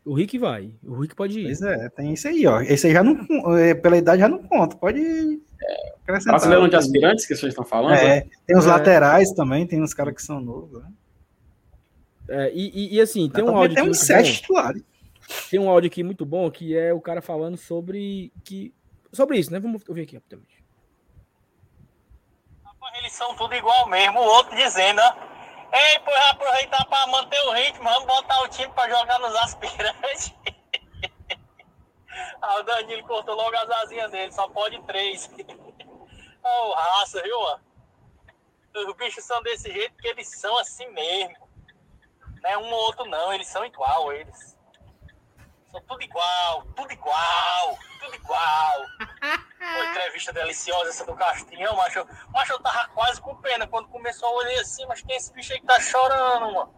O 0.04 0.14
Rick 0.14 0.38
vai. 0.38 0.70
O 0.84 1.00
Rick 1.00 1.14
pode 1.16 1.40
ir. 1.40 1.44
Pois 1.44 1.62
é, 1.62 1.88
tem 1.90 2.14
isso 2.14 2.28
aí, 2.28 2.46
ó. 2.46 2.60
Esse 2.60 2.86
aí 2.86 2.92
já 2.92 3.02
não. 3.02 3.56
É, 3.58 3.74
pela 3.74 3.96
idade 3.96 4.20
já 4.20 4.28
não 4.28 4.38
conta. 4.38 4.76
Pode. 4.76 5.00
É, 5.00 5.94
Brasileiro 6.06 6.68
de 6.68 6.76
aspirantes 6.76 7.26
que 7.26 7.34
vocês 7.34 7.50
estão 7.50 7.64
falando? 7.64 7.94
É, 7.94 8.24
tem 8.46 8.56
os 8.56 8.66
é. 8.66 8.68
laterais 8.68 9.32
também, 9.32 9.66
tem 9.66 9.82
uns 9.82 9.92
caras 9.92 10.14
que 10.14 10.22
são 10.22 10.40
novos, 10.40 10.80
né? 10.80 10.88
É, 12.28 12.50
e, 12.52 12.96
e, 12.96 13.00
assim, 13.00 13.28
tem 13.28 13.44
um 13.44 13.56
áudio. 13.56 13.76
Tem 13.76 13.88
um 13.88 13.94
sete 13.94 14.34
titulares. 14.34 14.82
Tem 15.50 15.58
um 15.58 15.68
áudio 15.68 15.88
aqui 15.88 16.02
muito 16.02 16.24
bom 16.24 16.50
que 16.50 16.76
é 16.76 16.92
o 16.92 17.00
cara 17.00 17.22
falando 17.22 17.56
sobre. 17.56 18.32
que 18.44 18.74
Sobre 19.12 19.38
isso, 19.38 19.52
né? 19.52 19.58
Vamos 19.58 19.82
ouvir 19.88 20.02
aqui 20.02 20.14
rapidamente. 20.16 20.56
Eles 22.98 23.12
são 23.12 23.34
tudo 23.36 23.54
igual 23.54 23.88
mesmo. 23.88 24.20
O 24.20 24.24
outro 24.24 24.56
dizendo, 24.56 25.00
ó. 25.00 25.36
Ei, 25.72 25.98
pois 26.04 26.16
aproveitar 26.30 26.84
para 26.86 27.06
manter 27.08 27.40
o 27.40 27.52
ritmo, 27.52 27.84
vamos 27.84 28.06
botar 28.06 28.40
o 28.42 28.48
time 28.48 28.72
para 28.72 28.88
jogar 28.88 29.18
nos 29.18 29.34
aspirantes. 29.36 30.34
ah, 32.40 32.60
o 32.60 32.62
Danilo 32.62 33.02
cortou 33.02 33.34
logo 33.34 33.54
as 33.56 33.70
asinhas 33.82 34.10
dele, 34.10 34.32
só 34.32 34.48
pode 34.48 34.80
três. 34.84 35.28
oh, 36.42 36.72
raça, 36.72 37.22
viu, 37.22 37.38
mano? 37.40 37.60
Os 38.76 38.96
bichos 38.96 39.24
são 39.24 39.42
desse 39.42 39.70
jeito 39.72 39.92
porque 39.94 40.08
eles 40.08 40.28
são 40.28 40.56
assim 40.58 40.88
mesmo. 40.92 41.45
Não 42.42 42.50
é 42.50 42.58
um 42.58 42.72
ou 42.72 42.80
outro, 42.84 43.04
não, 43.06 43.32
eles 43.32 43.48
são 43.48 43.64
igual, 43.64 44.12
eles. 44.12 44.56
São 45.70 45.80
tudo 45.82 46.02
igual, 46.02 46.62
tudo 46.76 46.92
igual, 46.92 47.78
tudo 48.00 48.14
igual. 48.14 48.86
Uma 49.60 49.86
entrevista 49.86 50.32
deliciosa 50.32 50.90
essa 50.90 51.04
do 51.04 51.14
Castilhão, 51.16 51.74
mas 51.76 51.94
eu, 51.94 52.06
mas 52.32 52.48
eu 52.48 52.60
tava 52.60 52.88
quase 52.88 53.20
com 53.20 53.36
pena 53.36 53.66
quando 53.66 53.88
começou 53.88 54.28
a 54.28 54.32
olhar 54.32 54.60
assim, 54.60 54.86
mas 54.86 55.02
tem 55.02 55.16
esse 55.16 55.32
bicho 55.32 55.52
aí 55.52 55.60
que 55.60 55.66
tá 55.66 55.80
chorando, 55.80 56.52
mano. 56.52 56.74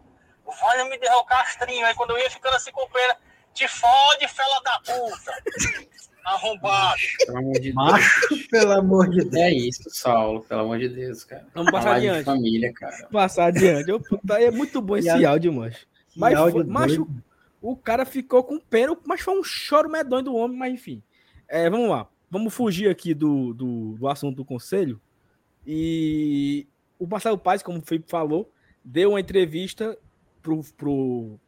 Vai 0.59 0.83
me 0.85 0.97
derrar 0.97 1.17
o 1.17 1.25
castrinho. 1.25 1.85
Aí 1.85 1.93
quando 1.93 2.11
eu 2.11 2.17
ia 2.17 2.29
ficando 2.31 2.55
assim 2.55 2.71
com 2.71 2.89
pena, 2.89 3.15
te 3.53 3.67
fode, 3.67 4.27
fela 4.27 4.61
da 4.63 4.79
puta. 4.79 5.43
Arrombado. 6.33 6.99
Pelo 7.25 7.37
amor 7.37 7.59
de 7.59 7.73
Macho, 7.73 8.29
Deus. 8.29 8.47
pelo 8.51 8.71
amor 8.71 9.09
de 9.09 9.23
Deus. 9.23 9.35
É 9.35 9.51
isso, 9.51 9.89
Saulo, 9.89 10.41
pelo 10.43 10.61
amor 10.61 10.79
de 10.79 10.89
Deus, 10.89 11.23
cara. 11.23 11.45
Vamos 11.53 11.71
passar 11.71 11.95
adiante. 11.95 12.23
família, 12.23 12.73
cara. 12.73 13.07
Passar 13.11 13.45
adiante. 13.45 13.89
Eu, 13.89 14.01
é 14.37 14.51
muito 14.51 14.81
bom 14.81 14.97
esse 14.97 15.25
áudio, 15.25 15.53
macho. 15.53 15.87
Mas, 16.15 16.35
áudio 16.35 16.63
foi, 16.63 16.63
macho, 16.65 17.07
o 17.61 17.75
cara 17.75 18.05
ficou 18.05 18.43
com 18.43 18.59
pena, 18.59 18.95
mas 19.05 19.21
foi 19.21 19.39
um 19.39 19.43
choro 19.43 19.89
medonho 19.89 20.23
do 20.23 20.35
homem, 20.35 20.57
mas 20.57 20.73
enfim. 20.73 21.01
É, 21.47 21.69
vamos 21.69 21.89
lá. 21.89 22.07
Vamos 22.29 22.53
fugir 22.53 22.89
aqui 22.89 23.13
do, 23.13 23.53
do, 23.53 23.95
do 23.97 24.07
assunto 24.07 24.35
do 24.35 24.45
conselho. 24.45 25.01
E 25.65 26.67
o 26.99 27.07
Marcelo 27.07 27.37
Paz, 27.37 27.63
como 27.63 27.79
o 27.79 27.81
Felipe 27.81 28.09
falou, 28.09 28.51
deu 28.83 29.11
uma 29.11 29.19
entrevista 29.19 29.97
pro, 30.41 30.61
pro, 30.77 31.39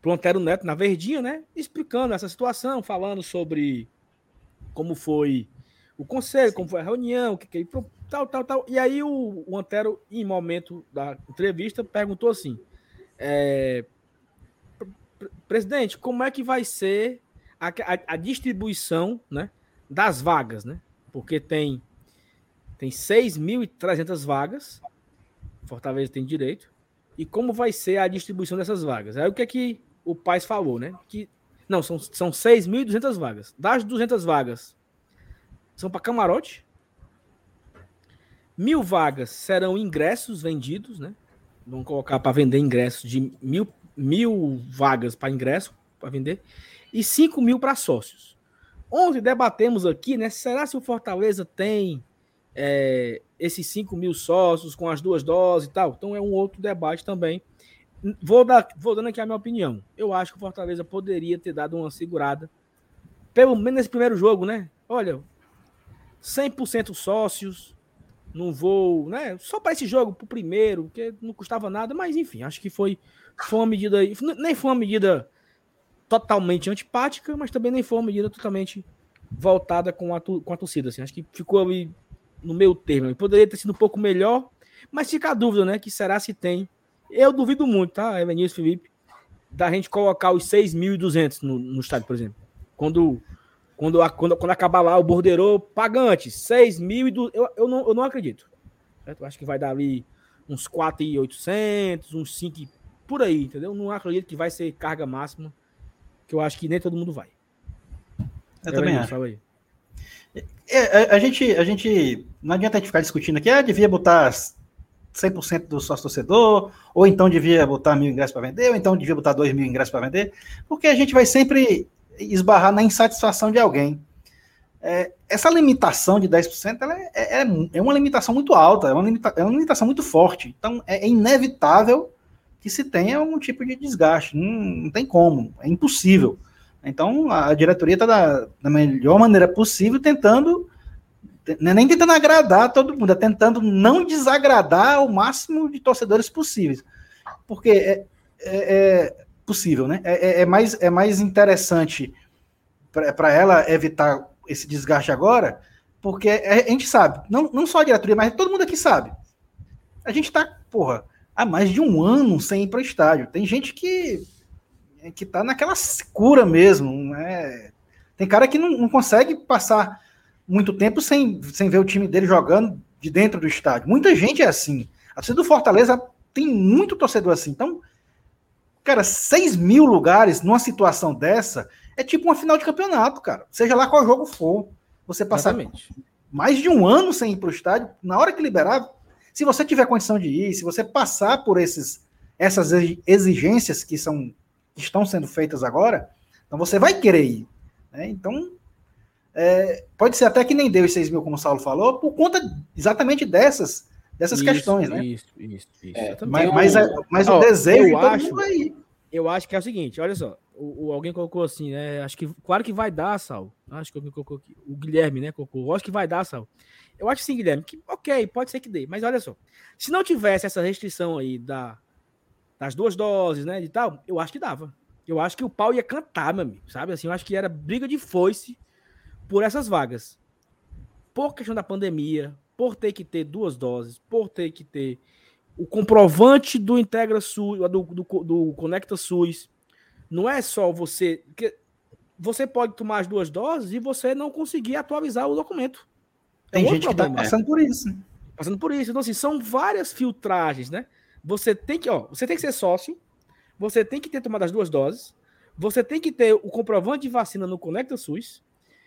pro 0.00 0.12
Antero 0.12 0.40
Neto 0.40 0.66
na 0.66 0.74
Verdinha, 0.74 1.20
né? 1.20 1.44
Explicando 1.54 2.14
essa 2.14 2.28
situação, 2.28 2.82
falando 2.82 3.22
sobre 3.22 3.88
como 4.72 4.94
foi 4.94 5.48
o 5.96 6.04
conselho, 6.04 6.52
como 6.52 6.68
foi 6.68 6.80
a 6.80 6.84
reunião, 6.84 7.34
o 7.34 7.38
que, 7.38 7.46
que 7.46 7.68
tal, 8.08 8.26
tal, 8.26 8.44
tal. 8.44 8.66
E 8.66 8.78
aí 8.78 9.02
o, 9.02 9.44
o 9.46 9.58
Antero, 9.58 10.00
em 10.10 10.24
momento 10.24 10.84
da 10.92 11.18
entrevista, 11.28 11.84
perguntou 11.84 12.30
assim: 12.30 12.58
é, 13.18 13.84
presidente, 15.46 15.98
como 15.98 16.22
é 16.22 16.30
que 16.30 16.42
vai 16.42 16.64
ser 16.64 17.20
a, 17.58 17.68
a, 17.68 18.14
a, 18.14 18.16
distribuição 18.16 19.20
né, 19.30 19.50
das 19.88 20.22
vagas, 20.22 20.64
né? 20.64 20.80
Porque 21.12 21.38
tem, 21.38 21.82
tem 22.78 22.88
6.300 22.88 24.24
vagas, 24.24 24.80
Fortaleza 25.66 26.10
tem 26.10 26.24
direito, 26.24 26.72
e 27.18 27.26
como 27.26 27.52
vai 27.52 27.72
ser 27.72 27.98
a 27.98 28.08
distribuição 28.08 28.56
dessas 28.56 28.82
vagas? 28.82 29.16
Aí 29.18 29.28
o 29.28 29.34
que 29.34 29.42
é 29.42 29.46
que 29.46 29.80
o 30.10 30.14
Paz 30.14 30.44
falou, 30.44 30.78
né? 30.78 30.92
Que, 31.08 31.28
não, 31.68 31.82
são, 31.82 31.98
são 31.98 32.30
6.200 32.30 33.18
vagas. 33.18 33.54
Das 33.58 33.84
200 33.84 34.24
vagas, 34.24 34.76
são 35.76 35.90
para 35.90 36.00
camarote, 36.00 36.64
mil 38.56 38.82
vagas 38.82 39.30
serão 39.30 39.78
ingressos 39.78 40.42
vendidos, 40.42 40.98
né? 40.98 41.14
Vamos 41.66 41.86
colocar 41.86 42.18
para 42.18 42.32
vender 42.32 42.58
ingressos 42.58 43.08
de 43.08 43.32
mil, 43.40 43.66
mil 43.96 44.60
vagas 44.68 45.14
para 45.14 45.30
ingresso 45.30 45.74
para 45.98 46.10
vender 46.10 46.42
e 46.92 47.02
5 47.04 47.40
mil 47.40 47.58
para 47.58 47.74
sócios. 47.74 48.36
Ontem 48.90 49.22
debatemos 49.22 49.86
aqui, 49.86 50.16
né? 50.16 50.28
Será 50.28 50.66
se 50.66 50.76
o 50.76 50.80
Fortaleza 50.80 51.44
tem 51.44 52.02
é, 52.54 53.22
esses 53.38 53.66
5 53.68 53.96
mil 53.96 54.12
sócios 54.12 54.74
com 54.74 54.88
as 54.88 55.00
duas 55.00 55.22
doses 55.22 55.68
e 55.68 55.72
tal? 55.72 55.94
Então 55.96 56.16
é 56.16 56.20
um 56.20 56.32
outro 56.32 56.60
debate 56.60 57.04
também. 57.04 57.40
Vou, 58.22 58.44
dar, 58.44 58.66
vou 58.76 58.94
dando 58.94 59.08
aqui 59.08 59.20
a 59.20 59.26
minha 59.26 59.36
opinião. 59.36 59.82
Eu 59.96 60.12
acho 60.12 60.32
que 60.32 60.38
o 60.38 60.40
Fortaleza 60.40 60.82
poderia 60.82 61.38
ter 61.38 61.52
dado 61.52 61.76
uma 61.76 61.90
segurada, 61.90 62.50
pelo 63.34 63.54
menos 63.54 63.78
nesse 63.78 63.88
primeiro 63.88 64.16
jogo, 64.16 64.46
né? 64.46 64.70
Olha, 64.88 65.20
100% 66.22 66.94
sócios, 66.94 67.76
não 68.32 68.52
vou, 68.52 69.08
né? 69.08 69.36
Só 69.38 69.60
para 69.60 69.72
esse 69.72 69.86
jogo, 69.86 70.12
para 70.12 70.24
o 70.24 70.28
primeiro, 70.28 70.84
porque 70.84 71.14
não 71.20 71.34
custava 71.34 71.68
nada, 71.68 71.94
mas 71.94 72.16
enfim, 72.16 72.42
acho 72.42 72.60
que 72.60 72.70
foi, 72.70 72.98
foi 73.36 73.58
uma 73.58 73.66
medida, 73.66 73.98
nem 74.38 74.54
foi 74.54 74.70
uma 74.70 74.78
medida 74.78 75.28
totalmente 76.08 76.70
antipática, 76.70 77.36
mas 77.36 77.50
também 77.50 77.70
nem 77.70 77.82
foi 77.82 77.98
uma 77.98 78.06
medida 78.06 78.28
totalmente 78.28 78.84
voltada 79.30 79.92
com 79.92 80.14
a, 80.14 80.20
com 80.20 80.52
a 80.52 80.56
torcida. 80.56 80.88
Assim. 80.88 81.02
Acho 81.02 81.14
que 81.14 81.24
ficou 81.32 81.60
ali 81.60 81.90
no 82.42 82.52
meio 82.52 82.74
termo. 82.74 83.14
Poderia 83.14 83.46
ter 83.46 83.56
sido 83.56 83.70
um 83.70 83.76
pouco 83.76 83.98
melhor, 83.98 84.48
mas 84.90 85.08
fica 85.08 85.30
a 85.30 85.34
dúvida, 85.34 85.64
né? 85.64 85.78
Que 85.78 85.90
será 85.90 86.18
se 86.18 86.34
tem. 86.34 86.68
Eu 87.10 87.32
duvido 87.32 87.66
muito, 87.66 87.92
tá, 87.92 88.20
Evanilson 88.20 88.56
Felipe, 88.56 88.90
da 89.50 89.70
gente 89.70 89.90
colocar 89.90 90.32
os 90.32 90.44
6.200 90.44 91.42
no, 91.42 91.58
no 91.58 91.80
estádio, 91.80 92.06
por 92.06 92.14
exemplo. 92.14 92.36
Quando, 92.76 93.20
quando, 93.76 94.10
quando, 94.10 94.36
quando 94.36 94.50
acabar 94.50 94.80
lá 94.80 94.96
o 94.96 95.04
bordeiro 95.04 95.58
pagante, 95.58 96.30
6.200, 96.30 97.30
eu, 97.34 97.48
eu, 97.56 97.68
não, 97.68 97.88
eu 97.88 97.94
não 97.94 98.02
acredito. 98.02 98.48
Certo? 99.04 99.20
Eu 99.20 99.26
acho 99.26 99.38
que 99.38 99.44
vai 99.44 99.58
dar 99.58 99.70
ali 99.70 100.04
uns 100.48 100.68
4.800, 100.68 102.14
uns 102.14 102.36
5 102.36 102.68
por 103.06 103.22
aí, 103.22 103.44
entendeu? 103.44 103.74
Não 103.74 103.90
acredito 103.90 104.26
que 104.26 104.36
vai 104.36 104.50
ser 104.50 104.72
carga 104.72 105.06
máxima 105.06 105.52
que 106.26 106.34
eu 106.34 106.40
acho 106.40 106.58
que 106.58 106.68
nem 106.68 106.78
todo 106.78 106.96
mundo 106.96 107.12
vai. 107.12 107.28
Eu, 108.64 108.72
também 108.72 108.96
acho. 108.96 109.20
Aí. 109.20 109.38
É, 110.68 111.12
a, 111.12 111.16
a, 111.16 111.18
gente, 111.18 111.50
a 111.56 111.64
gente. 111.64 112.24
Não 112.40 112.54
adianta 112.54 112.76
a 112.76 112.80
gente 112.80 112.86
ficar 112.86 113.00
discutindo 113.00 113.38
aqui, 113.38 113.50
ah, 113.50 113.62
devia 113.62 113.88
botar 113.88 114.30
100% 115.14 115.66
do 115.66 115.80
sócio 115.80 116.02
torcedor, 116.02 116.70
ou 116.94 117.06
então 117.06 117.28
devia 117.28 117.66
botar 117.66 117.96
mil 117.96 118.10
ingressos 118.10 118.32
para 118.32 118.48
vender, 118.48 118.70
ou 118.70 118.76
então 118.76 118.96
devia 118.96 119.14
botar 119.14 119.32
dois 119.32 119.52
mil 119.52 119.64
ingressos 119.64 119.90
para 119.90 120.00
vender, 120.00 120.32
porque 120.68 120.86
a 120.86 120.94
gente 120.94 121.12
vai 121.12 121.26
sempre 121.26 121.88
esbarrar 122.18 122.72
na 122.72 122.82
insatisfação 122.82 123.50
de 123.50 123.58
alguém. 123.58 124.00
É, 124.82 125.12
essa 125.28 125.50
limitação 125.50 126.18
de 126.18 126.28
10% 126.28 126.78
ela 126.80 126.98
é, 126.98 127.10
é, 127.14 127.46
é, 127.74 127.82
uma 127.82 127.92
limitação 127.92 128.34
muito 128.34 128.54
alta, 128.54 128.88
é 128.88 128.92
uma, 128.92 129.02
limita, 129.02 129.32
é 129.36 129.42
uma 129.42 129.50
limitação 129.50 129.86
muito 129.86 130.02
forte. 130.02 130.54
Então 130.58 130.82
é, 130.86 131.04
é 131.04 131.08
inevitável 131.08 132.10
que 132.60 132.70
se 132.70 132.84
tenha 132.84 133.18
algum 133.18 133.38
tipo 133.38 133.64
de 133.64 133.76
desgaste. 133.76 134.36
Não, 134.36 134.46
não 134.46 134.90
tem 134.90 135.04
como, 135.04 135.52
é 135.60 135.68
impossível. 135.68 136.38
Então, 136.84 137.30
a 137.30 137.52
diretoria 137.52 137.94
está 137.94 138.06
da, 138.06 138.46
da, 138.62 138.70
melhor 138.70 139.18
maneira 139.18 139.46
possível 139.46 140.00
tentando, 140.00 140.66
é 140.66 140.69
nem 141.60 141.88
tentando 141.88 142.12
agradar 142.12 142.72
todo 142.72 142.96
mundo, 142.96 143.12
é 143.12 143.16
tentando 143.16 143.60
não 143.60 144.04
desagradar 144.04 145.04
o 145.04 145.12
máximo 145.12 145.70
de 145.70 145.80
torcedores 145.80 146.28
possíveis. 146.28 146.84
Porque 147.46 147.70
é, 147.70 148.06
é, 148.40 148.46
é 148.46 149.16
possível, 149.44 149.88
né? 149.88 150.00
É, 150.04 150.28
é, 150.28 150.40
é 150.42 150.46
mais, 150.46 150.74
é 150.80 150.90
mais 150.90 151.20
interessante 151.20 152.14
para 152.92 153.32
ela 153.32 153.70
evitar 153.70 154.28
esse 154.48 154.66
desgaste 154.66 155.12
agora, 155.12 155.60
porque 156.00 156.28
a 156.28 156.68
gente 156.68 156.86
sabe, 156.86 157.20
não, 157.30 157.50
não 157.52 157.66
só 157.66 157.80
a 157.80 157.84
diretoria, 157.84 158.16
mas 158.16 158.34
todo 158.34 158.50
mundo 158.50 158.62
aqui 158.62 158.76
sabe. 158.76 159.12
A 160.04 160.12
gente 160.12 160.26
está, 160.26 160.58
porra, 160.70 161.04
há 161.34 161.44
mais 161.44 161.70
de 161.70 161.80
um 161.80 162.02
ano 162.02 162.40
sem 162.40 162.64
ir 162.64 162.68
para 162.68 162.78
o 162.78 162.82
estádio. 162.82 163.26
Tem 163.26 163.46
gente 163.46 163.72
que 163.72 164.26
que 165.14 165.24
tá 165.24 165.42
naquela 165.42 165.72
cura 166.12 166.44
mesmo, 166.44 166.92
né? 166.92 167.70
Tem 168.16 168.28
cara 168.28 168.46
que 168.46 168.58
não, 168.58 168.70
não, 168.70 168.88
consegue 168.88 169.34
passar 169.34 169.98
muito 170.50 170.72
tempo 170.72 171.00
sem, 171.00 171.40
sem 171.44 171.70
ver 171.70 171.78
o 171.78 171.84
time 171.84 172.08
dele 172.08 172.26
jogando 172.26 172.82
de 173.00 173.08
dentro 173.08 173.40
do 173.40 173.46
estádio. 173.46 173.88
Muita 173.88 174.14
gente 174.16 174.42
é 174.42 174.46
assim. 174.46 174.88
A 175.12 175.16
torcida 175.16 175.36
do 175.36 175.44
Fortaleza 175.44 176.00
tem 176.34 176.46
muito 176.46 176.96
torcedor 176.96 177.32
assim. 177.32 177.50
Então, 177.50 177.80
cara, 178.82 179.04
6 179.04 179.54
mil 179.54 179.84
lugares 179.84 180.42
numa 180.42 180.58
situação 180.58 181.14
dessa 181.14 181.68
é 181.96 182.02
tipo 182.02 182.24
uma 182.24 182.34
final 182.34 182.58
de 182.58 182.64
campeonato, 182.64 183.20
cara. 183.20 183.46
Seja 183.48 183.76
lá 183.76 183.86
qual 183.86 184.04
jogo 184.04 184.26
for. 184.26 184.68
Você 185.06 185.24
passar 185.24 185.50
Exatamente. 185.50 185.88
mais 186.30 186.58
de 186.58 186.68
um 186.68 186.86
ano 186.86 187.12
sem 187.12 187.32
ir 187.32 187.36
para 187.36 187.48
o 187.48 187.52
estádio, 187.52 187.88
na 188.02 188.18
hora 188.18 188.32
que 188.32 188.42
liberar, 188.42 188.88
se 189.32 189.44
você 189.44 189.64
tiver 189.64 189.86
condição 189.86 190.18
de 190.18 190.28
ir, 190.28 190.54
se 190.54 190.64
você 190.64 190.82
passar 190.82 191.44
por 191.44 191.58
esses, 191.58 192.04
essas 192.38 192.70
exigências 193.06 193.84
que 193.84 193.96
são 193.96 194.34
que 194.74 194.82
estão 194.82 195.04
sendo 195.04 195.26
feitas 195.26 195.64
agora, 195.64 196.08
então 196.46 196.58
você 196.58 196.78
vai 196.78 196.94
querer 196.94 197.24
ir. 197.24 197.48
Né? 197.92 198.08
Então, 198.08 198.52
é, 199.34 199.84
pode 199.96 200.16
ser 200.16 200.24
até 200.24 200.44
que 200.44 200.54
nem 200.54 200.70
deu 200.70 200.84
os 200.84 200.92
6 200.92 201.10
mil, 201.10 201.22
como 201.22 201.36
o 201.36 201.38
Saulo 201.38 201.60
falou, 201.60 201.98
por 201.98 202.12
conta 202.14 202.40
exatamente 202.76 203.24
dessas, 203.24 203.88
dessas 204.18 204.40
Isso, 204.40 204.50
questões, 204.52 204.88
né? 204.88 205.04
Isso, 205.04 205.26
isso, 205.38 205.68
isso. 205.82 205.98
É. 205.98 206.16
Mas, 206.26 206.52
mas, 206.52 206.74
mas 207.10 207.28
Ó, 207.28 207.38
o 207.38 207.40
desejo 207.40 207.88
eu 207.88 207.98
acho- 207.98 208.40
aí. 208.40 208.74
Eu 209.12 209.28
acho 209.28 209.48
que 209.48 209.56
é 209.56 209.58
o 209.58 209.62
seguinte, 209.62 210.00
olha 210.00 210.14
só. 210.14 210.38
O, 210.54 210.86
o- 210.88 210.92
alguém 210.92 211.12
colocou 211.12 211.42
assim, 211.42 211.70
né? 211.72 212.00
Acho 212.02 212.16
que. 212.16 212.28
Claro 212.44 212.62
que 212.62 212.72
vai 212.72 212.90
dar, 212.92 213.18
Sal. 213.18 213.52
Acho 213.70 213.90
que 213.90 213.98
alguém 213.98 214.12
colocou 214.12 214.36
aqui. 214.36 214.56
O 214.68 214.76
Guilherme, 214.76 215.20
né? 215.20 215.32
Colocou. 215.32 215.64
Eu 215.66 215.74
acho 215.74 215.82
que 215.84 215.90
vai 215.90 216.06
dar, 216.06 216.22
Sal. 216.24 216.46
Eu 216.98 217.08
acho 217.08 217.22
sim, 217.24 217.34
Guilherme, 217.36 217.64
que 217.64 217.80
ok, 217.88 218.26
pode 218.28 218.50
ser 218.52 218.60
que 218.60 218.68
dê. 218.68 218.86
Mas 218.86 219.02
olha 219.02 219.18
só. 219.18 219.34
Se 219.78 219.90
não 219.90 220.04
tivesse 220.04 220.46
essa 220.46 220.60
restrição 220.62 221.18
aí 221.18 221.38
da, 221.38 221.76
das 222.58 222.74
duas 222.74 222.94
doses, 222.94 223.44
né? 223.44 223.60
De 223.60 223.68
tal, 223.68 224.04
eu 224.06 224.20
acho 224.20 224.32
que 224.32 224.38
dava. 224.38 224.72
Eu 225.08 225.18
acho 225.18 225.36
que 225.36 225.42
o 225.44 225.50
pau 225.50 225.74
ia 225.74 225.82
cantar, 225.82 226.32
meu 226.32 226.42
amigo. 226.42 226.62
Sabe 226.70 226.92
assim? 226.92 227.08
Eu 227.08 227.12
acho 227.12 227.24
que 227.24 227.34
era 227.34 227.48
briga 227.48 227.88
de 227.88 227.98
foice 227.98 228.56
por 229.30 229.44
essas 229.44 229.68
vagas. 229.68 230.18
Por 231.14 231.34
questão 231.34 231.54
da 231.54 231.62
pandemia, 231.62 232.34
por 232.56 232.74
ter 232.74 232.92
que 232.92 233.04
ter 233.04 233.22
duas 233.22 233.56
doses, 233.56 233.98
por 234.10 234.28
ter 234.28 234.50
que 234.50 234.64
ter 234.64 234.98
o 235.56 235.64
comprovante 235.64 236.58
do 236.58 236.78
Integra 236.78 237.20
SUS, 237.20 237.60
do, 237.70 237.82
do, 237.82 238.04
do 238.24 238.52
Conecta 238.56 238.96
SUS. 238.96 239.48
Não 240.10 240.28
é 240.28 240.42
só 240.42 240.72
você. 240.72 241.22
Porque 241.26 241.56
você 242.18 242.44
pode 242.44 242.74
tomar 242.74 242.98
as 242.98 243.06
duas 243.06 243.30
doses 243.30 243.72
e 243.72 243.78
você 243.78 244.14
não 244.14 244.30
conseguir 244.30 244.74
atualizar 244.74 245.28
o 245.28 245.34
documento. 245.36 245.86
É 246.50 246.56
Tem 246.56 246.68
gente 246.68 246.88
que 246.88 246.94
tá 246.94 247.04
problema. 247.04 247.22
passando 247.22 247.46
por 247.46 247.60
isso. 247.60 247.96
Passando 248.36 248.58
por 248.58 248.72
isso. 248.72 248.90
Então, 248.90 249.00
assim, 249.00 249.12
são 249.14 249.38
várias 249.40 249.92
filtragens, 249.92 250.70
né? 250.70 250.86
Você 251.22 251.54
tem 251.54 251.78
que, 251.78 251.88
ó, 251.88 252.08
você 252.08 252.26
tem 252.26 252.34
que 252.34 252.40
ser 252.40 252.52
sócio, 252.52 252.98
você 253.56 253.84
tem 253.84 254.00
que 254.00 254.08
ter 254.08 254.20
tomado 254.20 254.42
as 254.42 254.50
duas 254.50 254.68
doses, 254.68 255.14
você 255.56 255.84
tem 255.84 256.00
que 256.00 256.10
ter 256.10 256.32
o 256.32 256.50
comprovante 256.50 257.02
de 257.02 257.08
vacina 257.08 257.46
no 257.46 257.58
Conecta 257.58 257.96
SUS, 257.96 258.42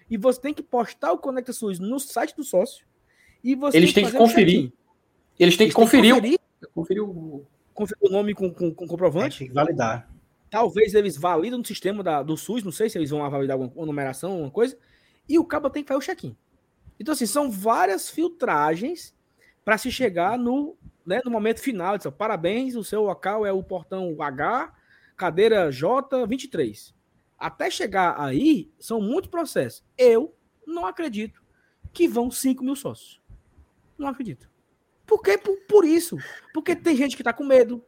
e 0.09 0.17
você 0.17 0.39
tem 0.39 0.53
que 0.53 0.63
postar 0.63 1.11
o 1.11 1.17
Conecta 1.17 1.53
SUS 1.53 1.79
no 1.79 1.99
site 1.99 2.35
do 2.35 2.43
sócio. 2.43 2.85
E 3.43 3.55
você 3.55 3.77
Eles 3.77 3.93
têm 3.93 4.05
que 4.09 4.15
um 4.15 4.19
conferir. 4.19 4.71
Eles 5.39 5.57
têm 5.57 5.67
que 5.67 5.73
conferir, 5.73 6.13
conferir, 6.15 6.39
o- 6.61 6.67
conferir 6.73 7.03
o. 7.03 7.45
conferir 7.73 8.09
o 8.09 8.11
nome 8.11 8.33
com, 8.33 8.53
com, 8.53 8.73
com 8.73 8.87
comprovante. 8.87 9.39
Tem 9.39 9.47
que 9.47 9.53
validar. 9.53 10.09
Talvez 10.49 10.93
eles 10.93 11.17
validam 11.17 11.57
no 11.59 11.65
sistema 11.65 12.03
da, 12.03 12.21
do 12.21 12.37
SUS, 12.37 12.63
não 12.63 12.71
sei 12.71 12.89
se 12.89 12.97
eles 12.97 13.09
vão 13.09 13.27
validar 13.29 13.55
alguma 13.55 13.71
uma 13.75 13.85
numeração, 13.87 14.31
alguma 14.33 14.51
coisa, 14.51 14.77
e 15.27 15.39
o 15.39 15.43
cabo 15.45 15.69
tem 15.69 15.83
que 15.83 15.87
fazer 15.87 15.97
o 15.97 16.01
check-in. 16.05 16.37
Então, 16.99 17.11
assim, 17.13 17.25
são 17.25 17.49
várias 17.49 18.09
filtragens 18.09 19.13
para 19.65 19.77
se 19.79 19.91
chegar 19.91 20.37
no, 20.37 20.77
né, 21.03 21.21
no 21.25 21.31
momento 21.31 21.59
final. 21.59 21.97
Diz, 21.97 22.05
Parabéns, 22.15 22.75
o 22.75 22.83
seu 22.83 23.01
local 23.03 23.45
é 23.45 23.51
o 23.51 23.63
portão 23.63 24.15
H, 24.21 24.71
cadeira 25.17 25.69
J23. 25.71 26.93
Até 27.37 27.69
chegar 27.69 28.19
aí, 28.19 28.69
são 28.79 29.01
muitos 29.01 29.29
processos. 29.29 29.83
Eu 29.97 30.33
não 30.65 30.85
acredito 30.85 31.41
que 31.91 32.07
vão 32.07 32.31
5 32.31 32.63
mil 32.63 32.75
sócios. 32.75 33.19
Não 33.97 34.07
acredito. 34.07 34.49
Por 35.05 35.21
quê? 35.21 35.37
Por, 35.37 35.55
por 35.67 35.85
isso. 35.85 36.17
Porque 36.53 36.75
tem 36.75 36.95
gente 36.95 37.15
que 37.15 37.21
está 37.21 37.33
com 37.33 37.43
medo, 37.43 37.83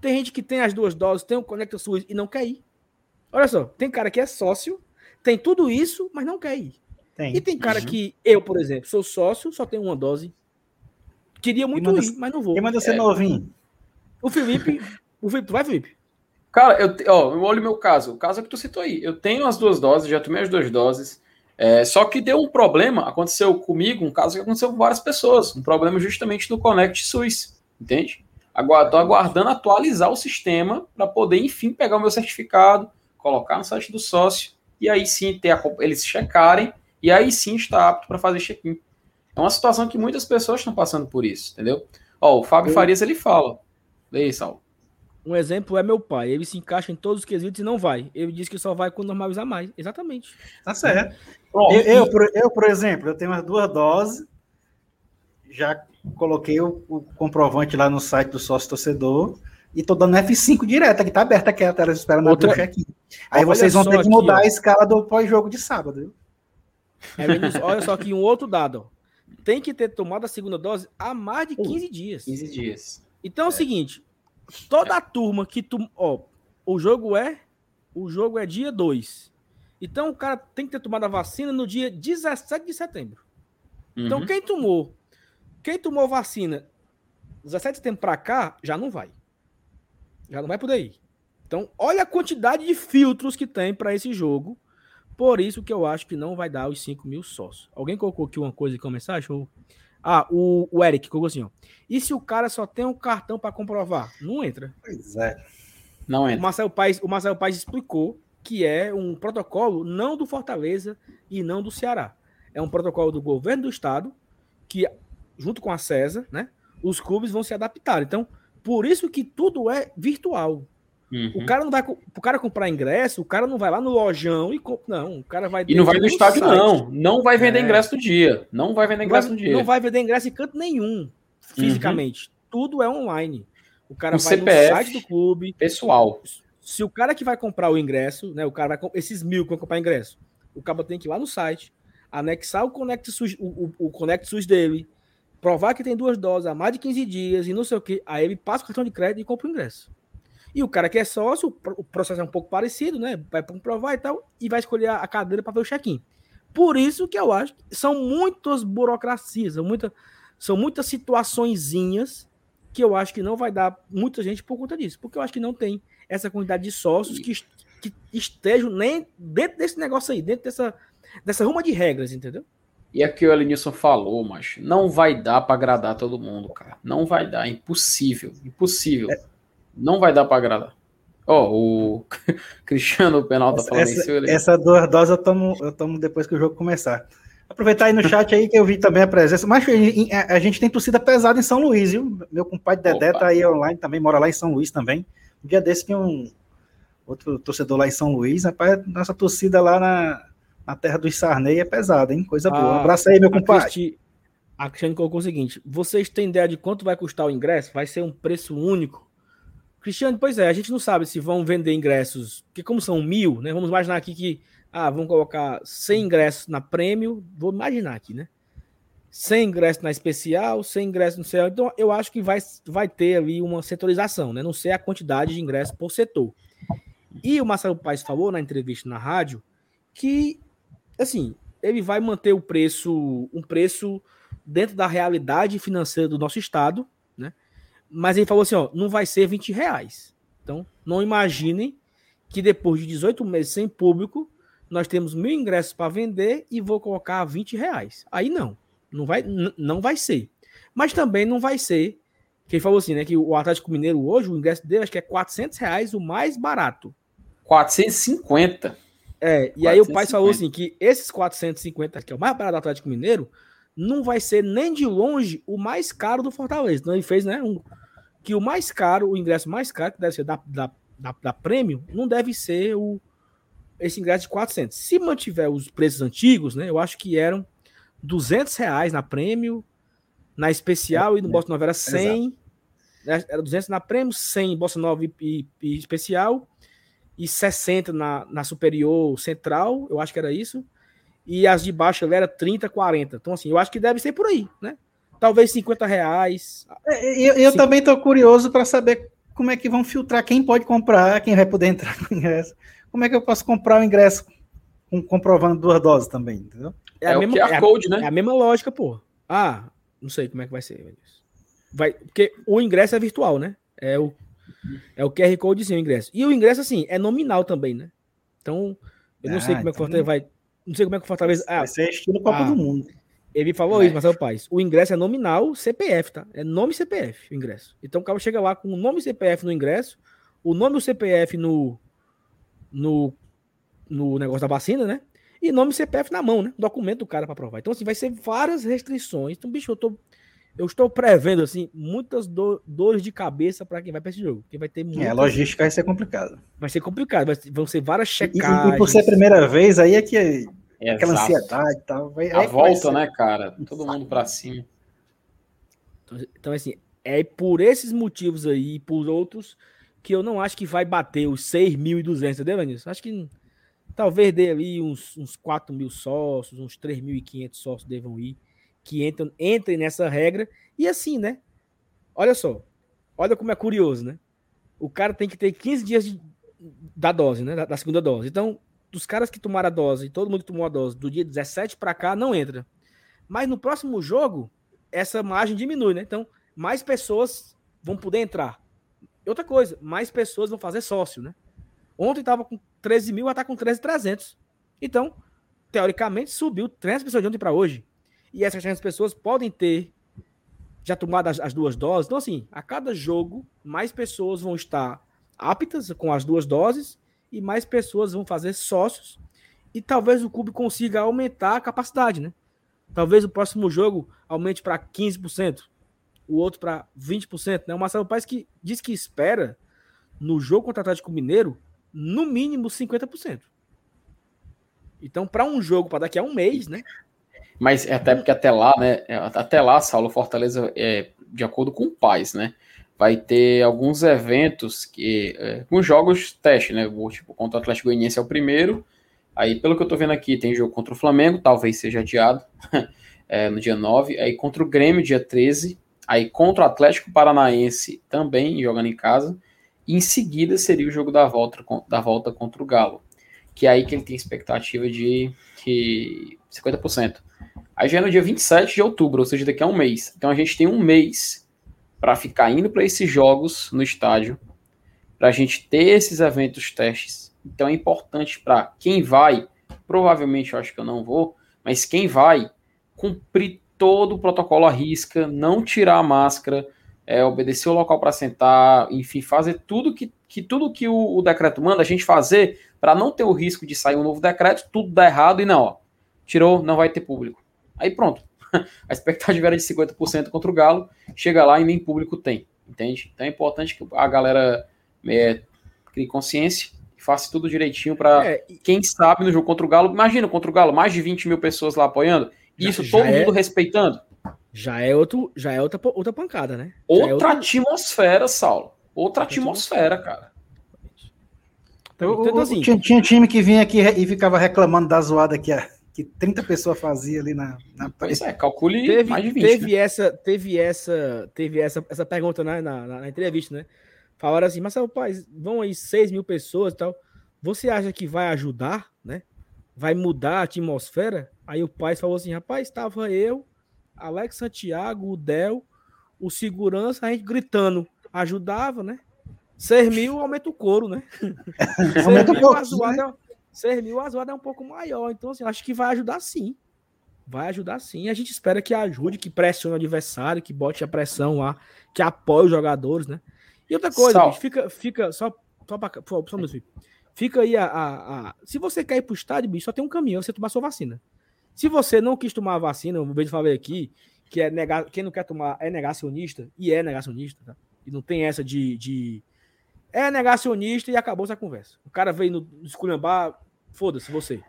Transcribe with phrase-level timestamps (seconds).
[0.00, 2.62] tem gente que tem as duas doses, tem o Conecta SUS e não quer ir.
[3.32, 4.80] Olha só, tem cara que é sócio,
[5.22, 6.74] tem tudo isso, mas não quer ir.
[7.16, 7.34] Tem.
[7.36, 7.86] E tem cara Uhum.
[7.86, 10.32] que, eu, por exemplo, sou sócio, só tenho uma dose.
[11.42, 12.54] Queria muito manda- ir, mas não vou.
[12.54, 12.96] Quem manda ser É.
[12.96, 13.52] novinho?
[14.22, 14.80] O Felipe,
[15.20, 15.96] o Felipe, vai, Felipe?
[16.52, 18.12] Cara, eu, ó, eu olho o meu caso.
[18.12, 19.02] O caso é que tu citou aí.
[19.02, 21.22] Eu tenho as duas doses, já tomei as duas doses.
[21.56, 25.54] É, só que deu um problema, aconteceu comigo, um caso que aconteceu com várias pessoas.
[25.56, 28.24] Um problema justamente no Connect SUS, entende?
[28.54, 33.64] Agora, tô aguardando atualizar o sistema para poder, enfim, pegar o meu certificado, colocar no
[33.64, 36.72] site do sócio e aí sim ter a, eles checarem
[37.02, 38.78] e aí sim estar apto para fazer check-in.
[39.36, 41.86] É uma situação que muitas pessoas estão passando por isso, entendeu?
[42.20, 43.58] Ó, o Fábio Eu- Farias ele fala.
[44.10, 44.60] Lê aí, Saulo.
[45.28, 46.30] Um exemplo é meu pai.
[46.30, 48.10] Ele se encaixa em todos os quesitos e não vai.
[48.14, 49.70] Ele diz que só vai quando normalizar mais.
[49.76, 50.30] Exatamente.
[50.64, 51.14] Tá certo.
[51.52, 51.74] Pronto.
[51.74, 54.26] Eu, eu, por, eu, por exemplo, eu tenho as duas doses,
[55.50, 59.38] já coloquei o, o comprovante lá no site do sócio torcedor
[59.74, 62.64] e tô dando F5 direto, aqui tá aberta aqui a tela esperando Outra- abrir o
[62.66, 62.84] check-in.
[63.30, 64.38] Aí Olha vocês vão ter que aqui, mudar ó.
[64.38, 66.14] a escala do pós-jogo de sábado.
[67.18, 68.86] É, olha só aqui um outro dado.
[68.86, 68.98] ó.
[69.44, 72.24] Tem que ter tomado a segunda dose há mais de 15 dias.
[72.24, 73.06] 15 dias.
[73.22, 74.02] Então é o seguinte,
[74.68, 76.20] toda a turma que tu, ó,
[76.64, 77.40] o jogo é
[77.94, 79.32] o jogo é dia 2.
[79.80, 83.22] Então o cara tem que ter tomado a vacina no dia 17 de setembro.
[83.96, 84.26] Então Uhum.
[84.26, 84.94] quem tomou,
[85.62, 86.66] quem tomou vacina
[87.42, 89.10] 17 de setembro para cá já não vai.
[90.30, 91.00] Já não vai poder ir.
[91.46, 94.58] Então, olha a quantidade de filtros que tem para esse jogo.
[95.16, 97.68] Por isso que eu acho que não vai dar os 5 mil sócios.
[97.74, 99.34] Alguém colocou aqui uma coisa com a mensagem?
[99.34, 99.48] Ou-
[100.10, 101.50] Ah, o, o Eric colocou assim, ó.
[101.88, 104.10] E se o cara só tem um cartão para comprovar?
[104.22, 104.74] Não entra.
[104.80, 105.36] Pois é.
[106.08, 106.40] Não O entra.
[106.40, 110.96] Marcelo Paes, o Marcelo Paes explicou que é um protocolo não do Fortaleza
[111.30, 112.16] e não do Ceará.
[112.54, 114.10] É um protocolo do governo do estado
[114.66, 114.88] que,
[115.36, 116.48] junto com a CESA, né,
[116.82, 118.02] os clubes vão se adaptar.
[118.02, 118.26] Então,
[118.62, 120.64] por isso que tudo é virtual.
[121.10, 121.32] Uhum.
[121.36, 124.52] O cara não vai, o cara comprar ingresso, o cara não vai lá no lojão
[124.52, 126.54] e compra, não, o cara vai E não vai no estádio, site.
[126.56, 126.90] não.
[126.90, 127.62] Não vai vender É.
[127.62, 128.46] ingresso no dia.
[128.52, 129.52] Não vai vender vai, ingresso no dia.
[129.52, 131.08] não vai vender ingresso em canto nenhum,
[131.40, 132.30] fisicamente.
[132.50, 133.46] Tudo é online.
[133.88, 134.68] O cara O vai CPF.
[134.70, 136.20] no site do clube, Pessoal.
[136.60, 138.44] se o cara que vai comprar o ingresso, né?
[138.44, 140.18] O cara vai, com- esses mil que vão comprar ingresso,
[140.54, 141.72] o cara tem que ir lá no site,
[142.12, 143.46] anexar o Connect SUS, o,
[143.78, 144.86] o, o Connect SUS dele,
[145.40, 148.02] provar que tem duas doses há mais de 15 dias e não sei o que.
[148.04, 149.90] Aí ele passa o cartão de crédito e compra o ingresso.
[150.54, 153.22] E o cara que é sócio, o pro- o processo é um pouco parecido, né?
[153.30, 156.02] Vai comprovar e tal, e vai escolher a cadeira para ver o check-in.
[156.54, 159.92] Por isso que eu acho que são muitas burocracias, são, muita,
[160.38, 162.28] são muitas situaçõezinhas
[162.72, 164.98] que eu acho que não vai dar muita gente por conta disso.
[165.00, 167.32] Porque eu acho que não tem essa quantidade de sócios que,
[167.80, 170.74] que estejam nem dentro desse negócio aí, dentro dessa,
[171.24, 172.44] dessa ruma de regras, entendeu?
[172.92, 174.62] E é o que o Elenilson falou, macho.
[174.62, 176.78] Não vai dar pra agradar todo mundo, cara.
[176.82, 177.46] Não vai dar.
[177.46, 178.32] Impossível.
[178.44, 179.08] Impossível.
[179.78, 180.74] Não vai dar pra agradar.
[181.26, 182.06] Ó, o
[182.64, 184.10] Cristiano Penal tá falando Essa, isso.
[184.10, 184.30] Ele...
[184.30, 187.06] essa duas doses eu tomo, eu tomo depois que o jogo começar.
[187.48, 189.46] Aproveitar aí no chat aí que eu vi também a presença.
[189.46, 189.64] Mas
[190.28, 192.18] a gente tem torcida pesada em São Luís, viu?
[192.30, 193.20] Meu compadre Dedé Opa.
[193.20, 195.06] tá aí online também, mora lá em São Luís também.
[195.42, 196.30] Um dia desse tinha um
[197.06, 198.44] outro torcedor lá em São Luís.
[198.44, 200.26] Rapaz, nossa torcida lá na,
[200.66, 202.22] na terra dos Sarney é pesado, hein?
[202.24, 202.62] Coisa boa.
[202.62, 203.64] Um ah, abraço aí, meu compadre.
[203.64, 203.98] Cristi...
[204.58, 207.72] A Cristiane colocou o seguinte: vocês têm ideia de quanto vai custar o ingresso?
[207.72, 209.07] Vai ser um preço único?
[209.80, 213.40] Cristiane, pois é, a gente não sabe se vão vender ingressos, porque como são mil,
[213.40, 213.52] né?
[213.52, 214.40] Vamos imaginar aqui que
[214.72, 218.28] ah, vamos colocar 100 ingressos na prêmio, vou imaginar aqui, né?
[219.10, 221.48] 100 ingressos na especial, 100 ingressos no céu.
[221.48, 224.42] Então, eu acho que vai, vai ter ali uma setorização, né?
[224.42, 226.34] Não sei a quantidade de ingressos por setor.
[227.24, 229.42] E o Marcelo Paes falou na entrevista na rádio
[229.94, 230.38] que,
[230.98, 234.02] assim, ele vai manter o preço, um preço
[234.44, 236.86] dentro da realidade financeira do nosso estado?
[237.90, 240.14] Mas ele falou assim, ó, não vai ser 20 reais.
[240.42, 241.76] Então, não imaginem
[242.28, 244.30] que depois de 18 meses sem público,
[244.68, 248.04] nós temos mil ingressos para vender e vou colocar 20 reais.
[248.10, 248.56] Aí não,
[248.92, 249.24] não vai,
[249.56, 250.28] não vai ser.
[250.74, 251.98] Mas também não vai ser,
[252.46, 254.98] que ele falou assim, né, que o Atlético Mineiro hoje, o ingresso dele acho que
[254.98, 256.94] é 400 reais, o mais barato.
[257.44, 258.76] 450.
[259.20, 259.70] É, e 450.
[259.70, 262.88] aí o pai falou assim, que esses 450, que é o mais barato do Atlético
[262.88, 263.28] Mineiro,
[263.78, 266.80] não vai ser nem de longe o mais caro do Fortaleza.
[266.80, 267.62] Então ele fez, né, um,
[268.24, 270.68] que o mais caro, o ingresso mais caro, que deve ser da, da,
[270.98, 273.00] da, da Prêmio, não deve ser o,
[273.78, 274.76] esse ingresso de 400.
[274.76, 277.46] Se mantiver os preços antigos, né, eu acho que eram
[278.02, 279.64] 200 reais na prêmio,
[280.36, 282.36] na especial e no Bossa Nova era 100.
[283.04, 286.48] Né, era 200 na prêmio, 100 em Bossa Nova e, e, e, especial,
[287.16, 290.64] e 60 na, na superior central, eu acho que era isso.
[291.28, 293.16] E as de baixo era 30, 40.
[293.16, 294.76] Então, assim, eu acho que deve ser por aí, né?
[295.20, 296.66] Talvez 50 reais.
[296.86, 300.64] É, eu, eu também estou curioso para saber como é que vão filtrar quem pode
[300.64, 302.54] comprar, quem vai poder entrar com ingresso
[302.90, 304.26] como é que eu posso comprar o ingresso
[304.90, 306.74] com, comprovando duas doses também, entendeu?
[307.00, 308.00] É, é a mesma, QR é Code, né?
[308.02, 309.00] É a mesma lógica, pô.
[309.28, 309.70] Ah,
[310.00, 310.96] não sei como é que vai ser.
[311.72, 313.56] Vai, porque o ingresso é virtual, né?
[313.80, 314.12] É o,
[314.96, 316.10] é o QR Codezinho, o ingresso.
[316.14, 317.90] E o ingresso, assim, é nominal também, né?
[318.40, 318.76] Então,
[319.22, 320.26] eu não ah, sei como é que o Fortaleza vai.
[320.68, 321.44] Não sei como é que o Fortaleza.
[321.48, 322.86] Ah, vai ser estilo Copa ah, do Mundo.
[323.34, 323.86] Ele falou é.
[323.86, 324.46] isso, Marcelo Paz.
[324.50, 326.26] O ingresso é nominal CPF, tá?
[326.34, 327.74] É nome CPF o ingresso.
[327.82, 329.98] Então o cara chega lá com o nome CPF no ingresso,
[330.44, 331.78] o nome do CPF no,
[332.70, 333.14] no,
[333.88, 335.00] no negócio da vacina, né?
[335.40, 336.52] E nome CPF na mão, né?
[336.58, 337.60] Documento do cara para provar.
[337.60, 339.38] Então, assim, vai ser várias restrições.
[339.38, 339.96] Então, bicho, eu tô.
[340.56, 344.42] Eu estou prevendo, assim, muitas do, dores de cabeça para quem vai para esse jogo.
[344.42, 345.04] Porque vai ter muitas...
[345.04, 346.42] É, a logística vai ser complicada.
[346.58, 347.28] Vai ser complicado.
[347.28, 348.72] Vai, vão ser várias checagens.
[348.72, 350.48] E, e, por ser a primeira vez, aí é que
[350.80, 352.10] é, aquela ansiedade e tal.
[352.10, 353.52] Vai, a volta, né, cara?
[353.66, 354.64] Todo mundo para cima.
[356.04, 356.74] Então, então, assim,
[357.04, 359.56] é por esses motivos aí e por outros
[360.02, 362.86] que eu não acho que vai bater os 6.200, entendeu, Vinícius?
[362.86, 363.28] Acho que
[363.94, 368.36] talvez dê ali uns, uns 4 mil sócios, uns 3.500 sócios devam ir,
[368.84, 370.48] que entram, entrem nessa regra.
[370.78, 371.38] E assim, né?
[372.14, 372.64] Olha só,
[373.16, 374.18] olha como é curioso, né?
[374.78, 376.20] O cara tem que ter 15 dias de,
[376.96, 377.56] da dose, né?
[377.56, 378.28] Da, da, segunda dose.
[378.28, 378.58] Então,
[378.90, 381.76] dos caras que tomaram a dose, todo mundo que tomou a dose do dia 17
[381.76, 382.66] para cá, não entra.
[383.28, 384.50] Mas no próximo jogo,
[384.90, 386.02] essa margem diminui, né?
[386.02, 386.26] Então,
[386.56, 388.60] mais pessoas vão poder entrar
[389.30, 391.34] outra coisa, mais pessoas vão fazer sócio, né?
[391.96, 394.38] Ontem estava com 13 mil, vai estar tá com 13,300.
[394.80, 395.14] Então,
[395.70, 397.84] teoricamente, subiu 300 pessoas de ontem para hoje.
[398.32, 399.92] E essas 300 pessoas podem ter
[400.84, 402.06] já tomado as, as, duas doses.
[402.06, 405.04] Então, assim, a cada jogo, mais pessoas vão estar
[405.36, 406.98] aptas com as duas doses
[407.30, 409.18] e mais pessoas vão fazer sócios.
[409.74, 412.32] E talvez o clube consiga aumentar a capacidade, né?
[412.94, 415.64] Talvez o próximo jogo aumente para 15%
[416.28, 417.62] o outro para 20%.
[417.66, 417.74] Né?
[417.74, 419.56] O Marcelo Paes que diz que espera
[420.20, 421.58] no jogo contra o Atlético Mineiro
[421.92, 423.40] no mínimo 50%.
[425.00, 426.82] Então, para um jogo para daqui a um mês, né?
[427.58, 429.04] Mas é até porque até lá, né?
[429.08, 432.54] É, até lá, Saulo Fortaleza, é, de acordo com o Paz, né?
[432.98, 435.36] Vai ter alguns eventos que.
[435.38, 436.90] É, jogos teste, né?
[437.10, 438.84] Tipo, contra o Atlético Goianiense é o primeiro.
[439.36, 442.42] Aí, pelo que eu tô vendo aqui, tem jogo contra o Flamengo, talvez seja adiado,
[443.28, 444.18] é, no dia 9.
[444.18, 445.78] Aí contra o Grêmio, dia 13.
[446.08, 449.38] Aí contra o Atlético Paranaense também jogando em casa.
[449.86, 453.00] E em seguida seria o jogo da volta, da volta contra o Galo.
[453.54, 455.30] Que é aí que ele tem expectativa de,
[455.64, 457.18] de 50%.
[457.76, 460.12] Aí já é no dia 27 de outubro, ou seja, daqui a um mês.
[460.16, 461.47] Então a gente tem um mês
[462.00, 464.38] para ficar indo para esses jogos no estádio,
[465.18, 467.34] para a gente ter esses eventos testes.
[467.44, 469.48] Então é importante para quem vai,
[469.86, 472.50] provavelmente eu acho que eu não vou, mas quem vai,
[472.96, 476.66] cumprir todo o protocolo à risca, não tirar a máscara,
[477.06, 481.22] é, obedecer o local para sentar, enfim, fazer tudo que, que tudo que o, o
[481.22, 484.68] decreto manda a gente fazer para não ter o risco de sair um novo decreto,
[484.70, 485.76] tudo dar errado e não, ó,
[486.26, 487.42] tirou, não vai ter público.
[487.78, 488.27] Aí pronto.
[488.88, 493.10] A expectativa era de 50% contra o Galo, chega lá e nem público tem, entende?
[493.14, 494.66] Então é importante que a galera
[495.06, 495.42] é,
[495.92, 496.70] crie consciência
[497.08, 499.92] faça tudo direitinho para é, quem sabe no jogo contra o Galo.
[499.92, 502.30] Imagina contra o Galo, mais de 20 mil pessoas lá apoiando.
[502.58, 504.00] Isso já, todo já mundo é, respeitando.
[504.52, 506.72] Já é, outro, já é outra, outra pancada, né?
[506.90, 508.72] Já é outra é atmosfera, Saulo.
[508.94, 510.32] Outra atmosfera, cara.
[511.94, 515.52] Então, então assim, tinha, tinha time que vinha aqui e ficava reclamando da zoada que,
[515.52, 515.68] a,
[515.98, 519.42] que 30 pessoas faziam ali na, na Pois é, calcule teve, mais de 20.
[519.42, 519.72] Teve, né?
[519.72, 523.66] essa, teve, essa, teve essa, essa pergunta né, na, na, na entrevista, né?
[524.16, 526.94] Falaram assim, mas rapaz, vão aí 6 mil pessoas e tal.
[527.42, 529.22] Você acha que vai ajudar, né?
[529.76, 531.32] Vai mudar a atmosfera?
[531.44, 533.44] Aí o pai falou assim, rapaz, estava eu,
[533.96, 535.66] Alex Santiago, o Del,
[536.20, 537.88] o segurança, a gente gritando.
[538.12, 539.00] Ajudava, né?
[539.56, 541.02] 6 mil aumenta o couro, né?
[541.20, 543.14] 6 mil, a zoada, né?
[543.52, 545.10] 6 mil a zoada é um pouco maior.
[545.10, 546.56] Então, assim, acho que vai ajudar sim.
[547.26, 548.08] Vai ajudar sim.
[548.08, 551.56] A gente espera que ajude, que pressione o adversário, que bote a pressão lá,
[551.94, 553.20] que apoie os jogadores, né?
[553.68, 555.32] E outra coisa, bicho, fica, fica só,
[555.68, 556.36] só, pra, só, só
[557.14, 559.88] Fica aí a, a, a, Se você quer ir pro estádio, bicho, só tem um
[559.88, 561.02] caminho, você tomar sua vacina.
[561.54, 563.90] Se você não quis tomar a vacina, eu vejo falar aqui,
[564.30, 567.56] que é negar, quem não quer tomar é negacionista, e é negacionista, tá?
[567.84, 569.22] E não tem essa de, de.
[569.92, 571.76] É negacionista e acabou essa conversa.
[571.84, 573.38] O cara veio no esculhambar,
[573.72, 574.40] foda-se você.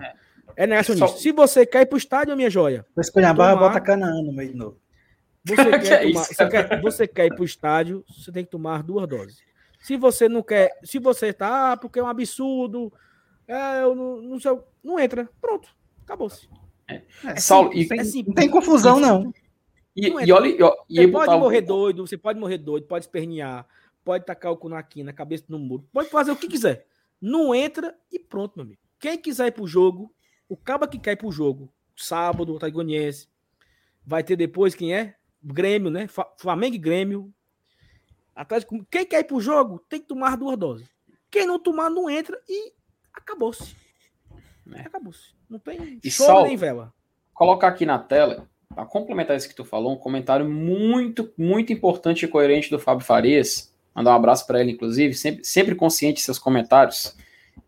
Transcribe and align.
É 0.55 0.67
negacionista. 0.67 1.07
Só... 1.07 1.17
Se 1.17 1.31
você 1.31 1.65
quer 1.65 1.81
ir 1.81 1.85
pro 1.85 1.97
estádio, 1.97 2.35
minha 2.35 2.49
joia. 2.49 2.85
Esculhambar, 2.97 3.53
tomar... 3.53 3.67
bota 3.67 3.81
Canaã 3.81 4.21
no 4.21 4.33
meio 4.33 4.51
de 4.51 4.57
novo. 4.57 4.77
Você 5.45 5.55
quer, 5.79 5.79
que 5.79 6.07
tomar, 6.07 6.21
é 6.21 6.25
você, 6.25 6.49
quer, 6.49 6.81
você 6.81 7.07
quer 7.07 7.25
ir 7.27 7.33
para 7.33 7.41
o 7.41 7.45
estádio, 7.45 8.05
você 8.07 8.31
tem 8.31 8.43
que 8.43 8.51
tomar 8.51 8.83
duas 8.83 9.07
doses. 9.07 9.41
Se 9.79 9.95
você 9.95 10.27
não 10.27 10.43
quer, 10.43 10.77
se 10.83 10.99
você 10.99 11.27
está, 11.27 11.71
ah, 11.71 11.77
porque 11.77 11.99
é 11.99 12.03
um 12.03 12.07
absurdo, 12.07 12.91
é, 13.47 13.81
eu 13.81 13.95
não, 13.95 14.21
não 14.21 14.39
sei, 14.39 14.57
não 14.83 14.99
entra. 14.99 15.29
Pronto, 15.39 15.69
acabou-se. 16.03 16.49
É. 16.87 17.01
É, 17.23 17.35
Saulo, 17.37 17.71
e, 17.73 17.87
é 17.91 18.23
não 18.25 18.33
tem 18.33 18.49
confusão, 18.49 18.99
não. 18.99 19.31
E, 19.95 20.09
não 20.09 20.21
e 20.21 20.31
olha, 20.31 20.47
e, 20.47 20.57
você 20.95 21.07
pode 21.07 21.37
morrer 21.37 21.61
doido, 21.61 22.05
você 22.05 22.17
pode 22.17 22.39
morrer 22.39 22.57
doido, 22.57 22.87
pode 22.87 23.05
espernear, 23.05 23.65
pode 24.03 24.25
tacar 24.25 24.51
o 24.51 24.57
cu 24.57 24.69
na 24.69 24.81
quina, 24.81 25.13
cabeça 25.13 25.45
no 25.49 25.59
muro, 25.59 25.87
pode 25.91 26.09
fazer 26.09 26.31
o 26.31 26.35
que 26.35 26.47
quiser. 26.47 26.85
Não 27.21 27.53
entra 27.53 27.95
e 28.11 28.19
pronto, 28.19 28.53
meu 28.55 28.65
amigo. 28.65 28.81
Quem 28.99 29.17
quiser 29.17 29.47
ir 29.47 29.51
pro 29.51 29.67
jogo, 29.67 30.13
o 30.47 30.57
caba 30.57 30.87
que 30.87 30.99
quer 30.99 31.13
ir 31.13 31.17
pro 31.17 31.31
jogo, 31.31 31.71
sábado, 31.95 32.53
o 32.53 32.59
Taigoniense, 32.59 33.27
vai 34.05 34.23
ter 34.23 34.35
depois 34.35 34.73
quem 34.73 34.93
é? 34.93 35.15
Grêmio, 35.41 35.89
né? 35.89 36.07
Flamengo 36.37 36.75
e 36.75 36.79
Grêmio. 36.79 37.33
Atlético, 38.35 38.85
quem 38.89 39.05
quer 39.05 39.19
ir 39.19 39.25
pro 39.25 39.39
jogo 39.39 39.79
tem 39.89 39.99
que 39.99 40.07
tomar 40.07 40.35
duas 40.35 40.57
doses. 40.57 40.89
Quem 41.29 41.45
não 41.45 41.59
tomar, 41.59 41.89
não 41.89 42.09
entra 42.09 42.41
e 42.47 42.73
acabou-se. 43.13 43.75
É. 44.73 44.81
Acabou-se. 44.81 45.33
Não 45.49 45.59
tem 45.59 45.99
e 46.03 46.11
só 46.11 46.43
nem 46.43 46.55
vela. 46.55 46.93
Colocar 47.33 47.69
aqui 47.69 47.85
na 47.85 47.99
tela, 47.99 48.49
para 48.73 48.85
complementar 48.85 49.35
isso 49.35 49.49
que 49.49 49.55
tu 49.55 49.65
falou, 49.65 49.93
um 49.93 49.97
comentário 49.97 50.47
muito, 50.47 51.31
muito 51.37 51.73
importante 51.73 52.25
e 52.25 52.27
coerente 52.27 52.69
do 52.69 52.79
Fábio 52.79 53.05
Farias. 53.05 53.68
Mandar 53.95 54.11
um 54.11 54.15
abraço 54.15 54.45
para 54.45 54.61
ele, 54.61 54.71
inclusive, 54.71 55.13
sempre, 55.13 55.43
sempre 55.43 55.75
consciente 55.75 56.15
de 56.15 56.21
seus 56.21 56.39
comentários 56.39 57.15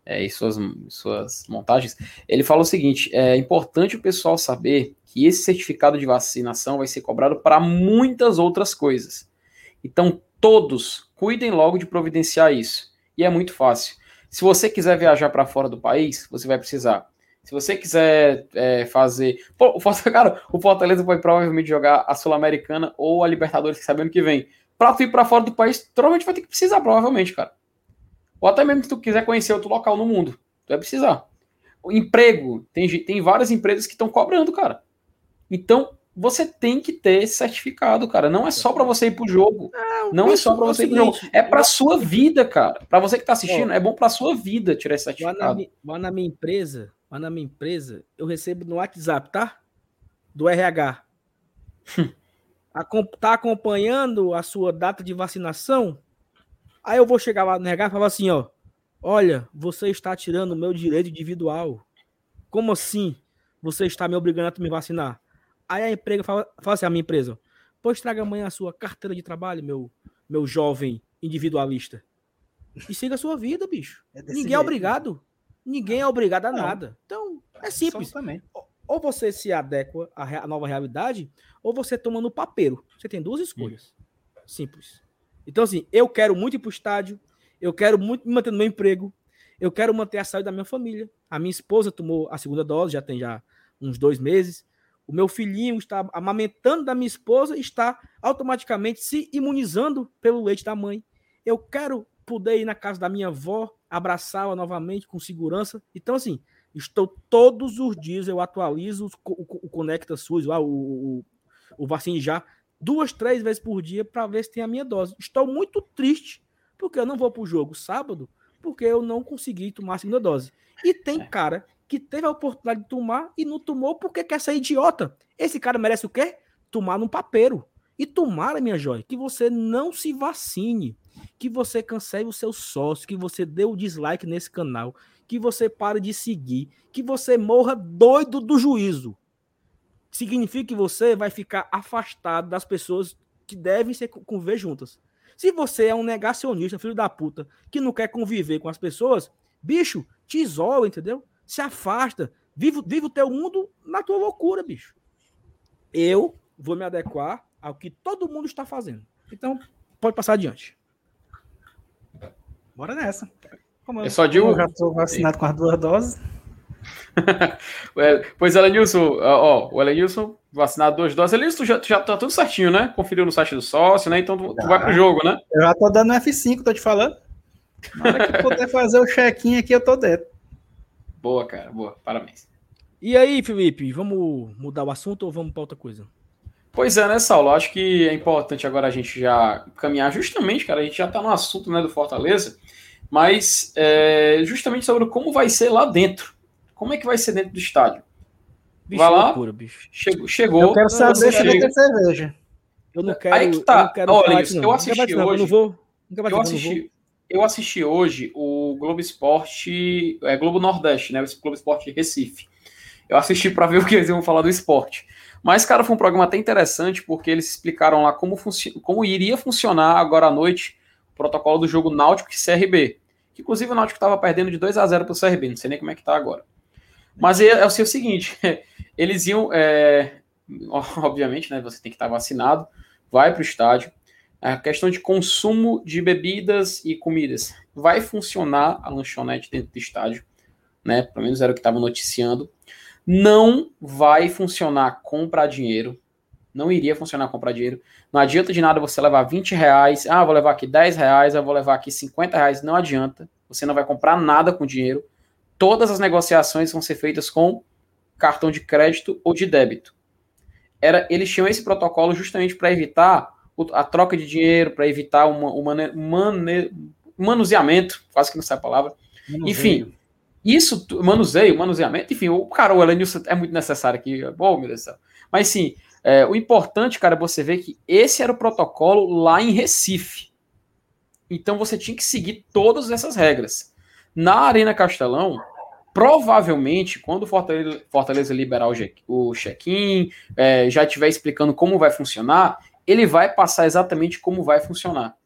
é, 0.04 0.24
e 0.24 0.30
suas, 0.30 0.56
suas 0.88 1.44
montagens. 1.48 1.96
Ele 2.28 2.42
falou 2.42 2.62
o 2.62 2.66
seguinte: 2.66 3.10
é 3.14 3.36
importante 3.36 3.96
o 3.96 4.02
pessoal 4.02 4.38
saber 4.38 4.96
que 5.04 5.26
esse 5.26 5.42
certificado 5.42 5.98
de 5.98 6.06
vacinação 6.06 6.78
vai 6.78 6.86
ser 6.86 7.00
cobrado 7.02 7.36
para 7.36 7.60
muitas 7.60 8.38
outras 8.38 8.74
coisas. 8.74 9.28
Então, 9.84 10.20
todos 10.40 11.10
cuidem 11.14 11.50
logo 11.50 11.78
de 11.78 11.86
providenciar 11.86 12.52
isso. 12.52 12.90
E 13.16 13.24
é 13.24 13.30
muito 13.30 13.52
fácil. 13.52 13.96
Se 14.30 14.42
você 14.42 14.70
quiser 14.70 14.96
viajar 14.96 15.28
para 15.28 15.46
fora 15.46 15.68
do 15.68 15.78
país, 15.78 16.26
você 16.30 16.48
vai 16.48 16.58
precisar. 16.58 17.06
Se 17.44 17.52
você 17.52 17.76
quiser 17.76 18.46
é, 18.54 18.86
fazer. 18.86 19.36
Pô, 19.58 19.76
o 19.76 19.80
Fortaleza, 19.80 20.10
cara, 20.10 20.42
o 20.52 20.60
Fortaleza 20.60 21.02
vai 21.02 21.18
provavelmente 21.18 21.68
jogar 21.68 22.04
a 22.06 22.14
Sul-Americana 22.14 22.94
ou 22.96 23.22
a 23.22 23.28
Libertadores, 23.28 23.78
que 23.78 23.84
sabe 23.84 24.02
ano 24.02 24.10
que 24.10 24.22
vem. 24.22 24.48
Para 24.78 24.94
tu 24.94 25.02
ir 25.02 25.10
para 25.10 25.24
fora 25.24 25.44
do 25.44 25.52
país, 25.52 25.90
provavelmente 25.94 26.26
vai 26.26 26.34
ter 26.34 26.40
que 26.40 26.48
precisar, 26.48 26.80
provavelmente, 26.80 27.32
cara. 27.32 27.52
Ou 28.40 28.48
até 28.48 28.64
mesmo 28.64 28.82
se 28.82 28.88
tu 28.88 28.98
quiser 28.98 29.24
conhecer 29.24 29.52
outro 29.52 29.68
local 29.68 29.96
no 29.96 30.04
mundo, 30.04 30.32
tu 30.32 30.70
vai 30.70 30.78
precisar. 30.78 31.24
O 31.82 31.92
emprego, 31.92 32.66
tem, 32.72 32.88
tem 33.04 33.20
várias 33.20 33.50
empresas 33.50 33.86
que 33.86 33.92
estão 33.92 34.08
cobrando, 34.08 34.52
cara. 34.52 34.82
Então, 35.50 35.96
você 36.14 36.46
tem 36.46 36.80
que 36.80 36.92
ter 36.92 37.22
esse 37.22 37.34
certificado, 37.34 38.06
cara. 38.06 38.28
Não 38.28 38.46
é 38.46 38.50
só 38.50 38.72
para 38.72 38.84
você 38.84 39.06
ir 39.06 39.12
pro 39.12 39.26
jogo. 39.26 39.70
Não, 39.72 40.12
não 40.12 40.32
é 40.32 40.36
só 40.36 40.54
para 40.54 40.66
você 40.66 40.84
ir 40.84 40.88
pro 40.88 40.96
jogo. 40.96 41.18
É 41.32 41.42
para 41.42 41.64
sua 41.64 41.98
vida, 41.98 42.44
cara. 42.44 42.84
Para 42.88 43.00
você 43.00 43.18
que 43.18 43.24
tá 43.24 43.32
assistindo, 43.32 43.72
é 43.72 43.80
bom 43.80 43.94
para 43.94 44.08
sua 44.08 44.34
vida 44.34 44.76
tirar 44.76 44.94
esse 44.94 45.04
certificado. 45.04 45.40
Lá 45.40 45.54
na, 45.54 45.92
lá 45.92 45.98
na, 45.98 46.10
minha 46.10 46.28
empresa, 46.28 46.92
lá 47.10 47.18
na 47.18 47.30
minha 47.30 47.46
empresa, 47.46 48.04
eu 48.18 48.26
recebo 48.26 48.64
no 48.64 48.76
WhatsApp, 48.76 49.30
tá? 49.30 49.58
Do 50.34 50.48
RH. 50.48 51.02
Tá 53.20 53.34
acompanhando 53.34 54.34
a 54.34 54.42
sua 54.42 54.72
data 54.72 55.04
de 55.04 55.12
vacinação? 55.12 55.98
Aí 56.82 56.98
eu 56.98 57.06
vou 57.06 57.18
chegar 57.18 57.44
lá 57.44 57.58
no 57.58 57.68
RH 57.68 57.86
e 57.86 57.90
falar 57.90 58.06
assim, 58.06 58.30
ó. 58.30 58.48
Olha, 59.00 59.48
você 59.52 59.88
está 59.88 60.14
tirando 60.14 60.52
o 60.52 60.56
meu 60.56 60.72
direito 60.72 61.08
individual. 61.08 61.86
Como 62.50 62.72
assim? 62.72 63.16
Você 63.60 63.86
está 63.86 64.08
me 64.08 64.14
obrigando 64.14 64.48
a 64.56 64.62
me 64.62 64.70
vacinar? 64.70 65.20
Aí 65.68 65.82
a 65.82 65.90
empresa 65.90 66.22
fala, 66.22 66.46
fala 66.60 66.74
assim, 66.74 66.86
a 66.86 66.90
minha 66.90 67.00
empresa, 67.00 67.38
pois 67.80 68.00
traga 68.00 68.22
amanhã 68.22 68.46
a 68.46 68.50
sua 68.50 68.72
carteira 68.72 69.14
de 69.14 69.22
trabalho, 69.22 69.62
meu, 69.62 69.90
meu 70.28 70.46
jovem 70.46 71.02
individualista. 71.22 72.02
E 72.88 72.94
siga 72.94 73.14
a 73.14 73.18
sua 73.18 73.36
vida, 73.36 73.66
bicho. 73.66 74.04
É 74.14 74.20
Ninguém 74.20 74.32
é 74.32 74.36
jeito, 74.42 74.54
é 74.54 74.58
obrigado. 74.58 75.24
Ninguém 75.64 76.00
é 76.00 76.06
obrigado 76.06 76.46
a 76.46 76.52
nada. 76.52 76.98
Então, 77.06 77.42
é 77.62 77.70
simples. 77.70 78.12
Ou 78.92 79.00
você 79.00 79.32
se 79.32 79.50
adequa 79.50 80.12
à 80.14 80.46
nova 80.46 80.66
realidade, 80.66 81.32
ou 81.62 81.72
você 81.72 81.96
toma 81.96 82.20
no 82.20 82.30
papeiro. 82.30 82.84
Você 82.98 83.08
tem 83.08 83.22
duas 83.22 83.40
escolhas. 83.40 83.94
Simples. 84.46 85.02
Então, 85.46 85.64
assim, 85.64 85.86
eu 85.90 86.06
quero 86.06 86.36
muito 86.36 86.56
ir 86.56 86.58
para 86.58 86.68
o 86.68 86.70
estádio, 86.70 87.18
eu 87.58 87.72
quero 87.72 87.98
muito 87.98 88.28
me 88.28 88.34
manter 88.34 88.50
no 88.50 88.58
meu 88.58 88.66
emprego, 88.66 89.10
eu 89.58 89.72
quero 89.72 89.94
manter 89.94 90.18
a 90.18 90.24
saúde 90.24 90.44
da 90.44 90.52
minha 90.52 90.66
família. 90.66 91.10
A 91.30 91.38
minha 91.38 91.50
esposa 91.50 91.90
tomou 91.90 92.28
a 92.30 92.36
segunda 92.36 92.62
dose, 92.62 92.92
já 92.92 93.00
tem 93.00 93.18
já 93.18 93.42
uns 93.80 93.96
dois 93.96 94.18
meses. 94.18 94.62
O 95.06 95.12
meu 95.14 95.26
filhinho 95.26 95.78
está 95.78 96.06
amamentando 96.12 96.84
da 96.84 96.94
minha 96.94 97.06
esposa 97.06 97.56
está 97.56 97.98
automaticamente 98.20 99.00
se 99.00 99.30
imunizando 99.32 100.12
pelo 100.20 100.44
leite 100.44 100.64
da 100.64 100.76
mãe. 100.76 101.02
Eu 101.46 101.56
quero 101.56 102.06
poder 102.26 102.58
ir 102.58 102.66
na 102.66 102.74
casa 102.74 103.00
da 103.00 103.08
minha 103.08 103.28
avó, 103.28 103.74
abraçá-la 103.88 104.54
novamente 104.54 105.06
com 105.06 105.18
segurança. 105.18 105.82
Então, 105.94 106.14
assim, 106.14 106.42
estou 106.74 107.06
todos 107.28 107.78
os 107.78 107.96
dias, 107.96 108.28
eu 108.28 108.40
atualizo 108.40 109.06
o, 109.24 109.32
o, 109.32 109.60
o 109.66 109.68
Conecta 109.68 110.16
SUS, 110.16 110.46
lá, 110.46 110.58
o, 110.58 110.66
o, 110.66 111.24
o 111.78 111.86
vacine 111.86 112.20
já, 112.20 112.44
duas, 112.80 113.12
três 113.12 113.42
vezes 113.42 113.62
por 113.62 113.80
dia 113.80 114.04
para 114.04 114.26
ver 114.26 114.44
se 114.44 114.52
tem 114.52 114.62
a 114.62 114.68
minha 114.68 114.84
dose. 114.84 115.14
Estou 115.18 115.46
muito 115.46 115.80
triste, 115.80 116.42
porque 116.76 116.98
eu 116.98 117.06
não 117.06 117.16
vou 117.16 117.30
para 117.30 117.42
o 117.42 117.46
jogo 117.46 117.74
sábado, 117.74 118.28
porque 118.60 118.84
eu 118.84 119.02
não 119.02 119.22
consegui 119.22 119.70
tomar 119.70 119.94
a 119.94 119.98
segunda 119.98 120.20
dose. 120.20 120.52
E 120.84 120.92
tem 120.92 121.20
é. 121.20 121.26
cara 121.26 121.66
que 121.86 122.00
teve 122.00 122.26
a 122.26 122.30
oportunidade 122.30 122.82
de 122.82 122.88
tomar 122.88 123.32
e 123.36 123.44
não 123.44 123.60
tomou 123.60 123.96
porque 123.96 124.24
quer 124.24 124.40
ser 124.40 124.54
idiota. 124.54 125.16
Esse 125.38 125.60
cara 125.60 125.78
merece 125.78 126.06
o 126.06 126.10
quê? 126.10 126.38
Tomar 126.70 126.98
num 126.98 127.08
papeiro. 127.08 127.64
E 127.98 128.06
tomara, 128.06 128.60
minha 128.60 128.78
joia, 128.78 129.04
que 129.06 129.16
você 129.16 129.50
não 129.50 129.92
se 129.92 130.12
vacine, 130.12 130.96
que 131.38 131.48
você 131.48 131.82
cancele 131.82 132.24
o 132.24 132.32
seu 132.32 132.52
sócio, 132.52 133.06
que 133.06 133.16
você 133.16 133.44
dê 133.44 133.64
o 133.64 133.76
dislike 133.76 134.26
nesse 134.26 134.50
canal, 134.50 134.96
que 135.26 135.38
você 135.38 135.68
pare 135.68 136.00
de 136.00 136.12
seguir, 136.12 136.68
que 136.92 137.02
você 137.02 137.36
morra 137.38 137.74
doido 137.74 138.40
do 138.40 138.58
juízo. 138.58 139.16
Significa 140.10 140.68
que 140.68 140.74
você 140.74 141.16
vai 141.16 141.30
ficar 141.30 141.68
afastado 141.72 142.48
das 142.48 142.64
pessoas 142.64 143.16
que 143.46 143.56
devem 143.56 143.94
ser 143.94 144.08
conviver 144.08 144.56
juntas. 144.56 144.98
Se 145.36 145.50
você 145.50 145.86
é 145.86 145.94
um 145.94 146.02
negacionista, 146.02 146.78
filho 146.78 146.94
da 146.94 147.08
puta, 147.08 147.48
que 147.70 147.80
não 147.80 147.92
quer 147.92 148.08
conviver 148.08 148.58
com 148.58 148.68
as 148.68 148.78
pessoas, 148.78 149.30
bicho, 149.62 150.06
te 150.26 150.38
isola, 150.38 150.86
entendeu? 150.86 151.24
se 151.52 151.60
afasta. 151.60 152.32
Vive, 152.54 152.82
vive 152.86 153.06
o 153.06 153.10
teu 153.10 153.28
mundo 153.30 153.70
na 153.84 154.02
tua 154.02 154.16
loucura, 154.16 154.62
bicho. 154.62 154.94
Eu 155.92 156.38
vou 156.58 156.76
me 156.76 156.84
adequar 156.84 157.44
ao 157.60 157.74
que 157.74 157.90
todo 157.90 158.28
mundo 158.28 158.46
está 158.46 158.64
fazendo. 158.64 159.06
Então, 159.30 159.58
pode 160.00 160.16
passar 160.16 160.34
adiante. 160.34 160.76
Bora 162.74 162.94
nessa. 162.94 163.30
Como 163.92 164.06
Eu 164.06 164.10
só 164.10 164.24
digo- 164.24 164.48
eu 164.48 164.56
já 164.56 164.64
estou 164.64 164.94
vacinado 164.94 165.36
com 165.36 165.44
as 165.44 165.54
duas 165.54 165.78
doses. 165.78 166.20
É, 167.94 168.24
Pois, 168.38 168.56
Elenilson, 168.56 169.18
ó, 169.20 169.68
ó, 169.68 169.68
o 169.70 169.82
Elenilson 169.82 170.34
vacinado 170.50 170.96
duas 170.96 171.14
doses. 171.14 171.34
Elenilson, 171.34 171.58
tu 171.58 171.64
já, 171.66 171.78
já 171.82 172.00
tá 172.00 172.16
tudo 172.16 172.32
certinho, 172.32 172.70
né? 172.70 172.90
Conferiu 172.96 173.26
no 173.26 173.30
site 173.30 173.54
do 173.54 173.60
sócio, 173.60 174.10
né? 174.10 174.18
Então 174.18 174.34
tu, 174.38 174.54
tu 174.54 174.66
vai 174.66 174.80
pro 174.80 174.94
jogo, 174.94 175.20
né? 175.22 175.36
Eu 175.52 175.60
já 175.60 175.74
tô 175.74 175.90
dando 175.90 176.14
F5, 176.14 176.62
tô 176.64 176.72
te 176.72 176.80
falando. 176.80 177.14
Na 177.96 178.08
hora 178.08 178.26
que 178.26 178.36
eu 178.36 178.42
puder 178.42 178.66
fazer 178.66 178.98
o 178.98 179.04
check-in 179.04 179.58
aqui, 179.58 179.74
eu 179.74 179.84
tô 179.84 179.94
dentro. 179.94 180.24
Boa, 181.20 181.46
cara, 181.46 181.70
boa. 181.70 181.96
Parabéns. 182.02 182.48
E 183.00 183.14
aí, 183.14 183.42
Felipe, 183.42 183.92
vamos 183.92 184.56
mudar 184.56 184.82
o 184.84 184.90
assunto 184.90 185.24
ou 185.24 185.32
vamos 185.32 185.52
para 185.52 185.60
outra 185.60 185.76
coisa? 185.76 186.06
Pois 186.72 186.96
é, 186.96 187.06
né, 187.06 187.18
Saulo? 187.18 187.50
Acho 187.50 187.70
que 187.70 188.08
é 188.08 188.14
importante 188.14 188.66
agora 188.66 188.86
a 188.86 188.90
gente 188.90 189.20
já 189.20 189.66
caminhar 189.76 190.10
justamente, 190.10 190.64
cara. 190.64 190.80
A 190.80 190.84
gente 190.84 190.96
já 190.96 191.06
tá 191.06 191.20
no 191.20 191.28
assunto 191.28 191.70
né, 191.70 191.82
do 191.82 191.90
Fortaleza, 191.90 192.56
mas 193.12 193.74
é, 193.76 194.40
justamente 194.42 194.86
sobre 194.86 195.04
como 195.04 195.34
vai 195.34 195.46
ser 195.50 195.68
lá 195.68 195.84
dentro. 195.84 196.34
Como 196.74 196.94
é 196.94 196.96
que 196.96 197.04
vai 197.04 197.18
ser 197.18 197.32
dentro 197.32 197.50
do 197.50 197.58
estádio? 197.58 198.02
Bicho, 198.86 199.02
Vai 199.02 199.10
lá. 199.12 199.26
loucura, 199.26 199.52
bicho. 199.52 199.86
Chegou, 199.92 200.26
chegou 200.26 200.62
Eu 200.62 200.72
quero 200.72 200.84
Não, 200.84 200.88
saber 200.88 201.30
se 201.30 201.44
vai 201.44 201.58
ter 201.58 201.70
cerveja. 201.70 202.34
Eu 202.94 203.02
não 203.02 203.14
quero. 203.14 203.34
Aí 203.34 203.50
que 203.50 203.60
tá. 203.60 203.92
Eu 203.94 204.06
não 204.06 204.14
Olha, 204.14 204.40
isso, 204.40 204.56
eu 204.56 204.62
não. 204.62 204.72
Assisti 204.72 205.14
não. 205.14 205.24
Eu 205.24 205.28
hoje. 205.28 205.42
não 205.42 205.46
vou. 205.46 205.78
Eu 206.10 206.40
assisti, 206.40 206.90
eu 207.28 207.42
assisti 207.44 207.84
hoje 207.84 208.32
o 208.34 208.76
Globo 208.78 208.98
Esporte, 208.98 210.18
é 210.22 210.34
Globo 210.38 210.58
Nordeste, 210.58 211.12
né? 211.12 211.22
O 211.22 211.26
Globo 211.42 211.54
Esporte 211.54 211.90
Recife. 211.90 212.48
Eu 213.10 213.18
assisti 213.18 213.50
para 213.50 213.66
ver 213.66 213.76
o 213.76 213.84
que 213.84 213.94
eles 213.94 214.08
iam 214.08 214.22
falar 214.22 214.40
do 214.40 214.48
esporte. 214.48 215.06
Mas, 215.42 215.66
cara, 215.66 215.84
foi 215.84 215.94
um 215.94 215.98
programa 215.98 216.24
até 216.24 216.38
interessante 216.38 217.02
porque 217.02 217.30
eles 217.30 217.50
explicaram 217.50 218.04
lá 218.04 218.12
como, 218.14 218.38
como 218.80 219.04
iria 219.04 219.36
funcionar 219.36 219.98
agora 219.98 220.28
à 220.28 220.30
noite 220.30 220.78
o 221.12 221.16
protocolo 221.16 221.58
do 221.58 221.68
jogo 221.68 221.94
Náutico 221.94 222.30
e 222.32 222.42
CRB. 222.42 223.01
Que 223.34 223.42
inclusive 223.42 223.70
o 223.70 223.74
Náutico 223.74 223.96
estava 223.96 224.18
perdendo 224.18 224.50
de 224.50 224.58
2 224.58 224.76
a 224.76 224.86
0 224.86 225.04
para 225.04 225.12
o 225.12 225.18
CRB, 225.18 225.48
não 225.48 225.56
sei 225.56 225.70
nem 225.70 225.78
como 225.78 225.90
é 225.90 225.94
que 225.94 226.04
tá 226.04 226.14
agora. 226.14 226.44
Mas 227.16 227.40
é, 227.40 227.48
é 227.48 227.66
o 227.66 227.70
seguinte: 227.70 228.38
eles 228.96 229.26
iam, 229.26 229.52
é, 229.52 230.20
obviamente, 230.70 231.50
né? 231.50 231.60
Você 231.60 231.80
tem 231.80 231.90
que 231.90 231.96
estar 231.96 232.08
vacinado, 232.08 232.66
vai 233.10 233.32
para 233.32 233.40
o 233.40 233.42
estádio. 233.42 233.92
A 234.40 234.56
questão 234.56 234.90
de 234.90 234.98
consumo 234.98 235.82
de 235.84 236.02
bebidas 236.02 236.84
e 236.84 236.96
comidas. 236.96 237.54
Vai 237.72 238.00
funcionar 238.00 238.80
a 238.82 238.90
lanchonete 238.90 239.48
dentro 239.48 239.70
do 239.70 239.78
estádio, 239.78 240.24
né? 240.84 241.02
Pelo 241.02 241.24
menos 241.24 241.40
era 241.40 241.52
o 241.52 241.54
que 241.54 241.60
estava 241.60 241.78
noticiando. 241.78 242.50
Não 243.06 243.70
vai 243.80 244.28
funcionar 244.28 245.00
comprar 245.02 245.46
dinheiro. 245.46 246.00
Não 246.54 246.70
iria 246.70 246.94
funcionar 246.94 247.28
comprar 247.28 247.52
dinheiro. 247.52 247.80
Não 248.12 248.20
adianta 248.20 248.52
de 248.52 248.60
nada 248.60 248.78
você 248.80 249.00
levar 249.00 249.22
20 249.22 249.54
reais. 249.54 250.06
Ah, 250.06 250.24
vou 250.24 250.34
levar 250.34 250.50
aqui 250.52 250.66
10 250.66 250.96
reais, 250.96 251.34
eu 251.34 251.42
vou 251.42 251.54
levar 251.54 251.74
aqui 251.74 251.90
50 251.90 252.36
reais. 252.36 252.62
Não 252.62 252.74
adianta. 252.74 253.28
Você 253.48 253.64
não 253.64 253.74
vai 253.74 253.84
comprar 253.84 254.20
nada 254.20 254.52
com 254.52 254.66
dinheiro. 254.66 255.02
Todas 255.58 255.90
as 255.90 255.98
negociações 255.98 256.72
vão 256.72 256.82
ser 256.82 256.94
feitas 256.96 257.30
com 257.30 257.62
cartão 258.18 258.50
de 258.50 258.60
crédito 258.60 259.20
ou 259.24 259.32
de 259.34 259.46
débito. 259.46 259.94
Era, 260.80 261.06
eles 261.10 261.30
tinham 261.30 261.46
esse 261.48 261.62
protocolo 261.62 262.14
justamente 262.14 262.54
para 262.56 262.72
evitar 262.72 263.32
a 263.72 263.84
troca 263.84 264.16
de 264.16 264.26
dinheiro, 264.26 264.72
para 264.72 264.86
evitar 264.88 265.26
uma- 265.26 265.52
o 265.52 265.62
mane- 265.62 266.70
manuseamento, 267.16 268.02
quase 268.12 268.30
que 268.30 268.36
não 268.36 268.42
sai 268.42 268.56
a 268.56 268.60
palavra. 268.60 268.92
Enfim, 269.46 269.92
isso, 270.44 270.86
manuseio, 271.02 271.56
manuseamento, 271.56 272.12
enfim, 272.12 272.28
o 272.28 272.46
cara, 272.46 272.74
o 272.74 272.82
Elenilson 272.82 273.22
é 273.26 273.34
muito 273.34 273.52
necessário 273.54 273.98
aqui. 273.98 274.24
Bom, 274.32 274.58
meu 274.58 274.68
Deus 274.68 274.80
do 274.80 274.84
céu. 274.84 274.94
Mas 275.30 275.48
sim, 275.48 275.76
é, 276.04 276.26
o 276.26 276.34
importante, 276.34 276.98
cara, 276.98 277.14
é 277.14 277.18
você 277.18 277.42
ver 277.42 277.58
que 277.58 277.78
esse 277.86 278.22
era 278.22 278.32
o 278.32 278.36
protocolo 278.36 279.22
lá 279.22 279.40
em 279.40 279.50
Recife. 279.50 280.32
Então 281.30 281.56
você 281.56 281.78
tinha 281.78 281.96
que 281.96 282.04
seguir 282.04 282.44
todas 282.52 282.90
essas 282.90 283.16
regras. 283.16 283.72
Na 284.14 284.40
Arena 284.40 284.74
Castelão, 284.74 285.40
provavelmente, 285.94 286.98
quando 286.98 287.22
o 287.22 287.26
Fortaleza, 287.26 287.82
Fortaleza 287.90 288.34
liberar 288.34 288.68
o, 289.06 289.32
check-in, 289.32 290.10
é, 290.36 290.68
já 290.68 290.84
estiver 290.84 291.08
explicando 291.08 291.54
como 291.54 291.78
vai 291.78 291.90
funcionar, 291.90 292.58
ele 292.86 293.06
vai 293.06 293.32
passar 293.32 293.66
exatamente 293.66 294.18
como 294.18 294.42
vai 294.42 294.60
funcionar. 294.60 295.16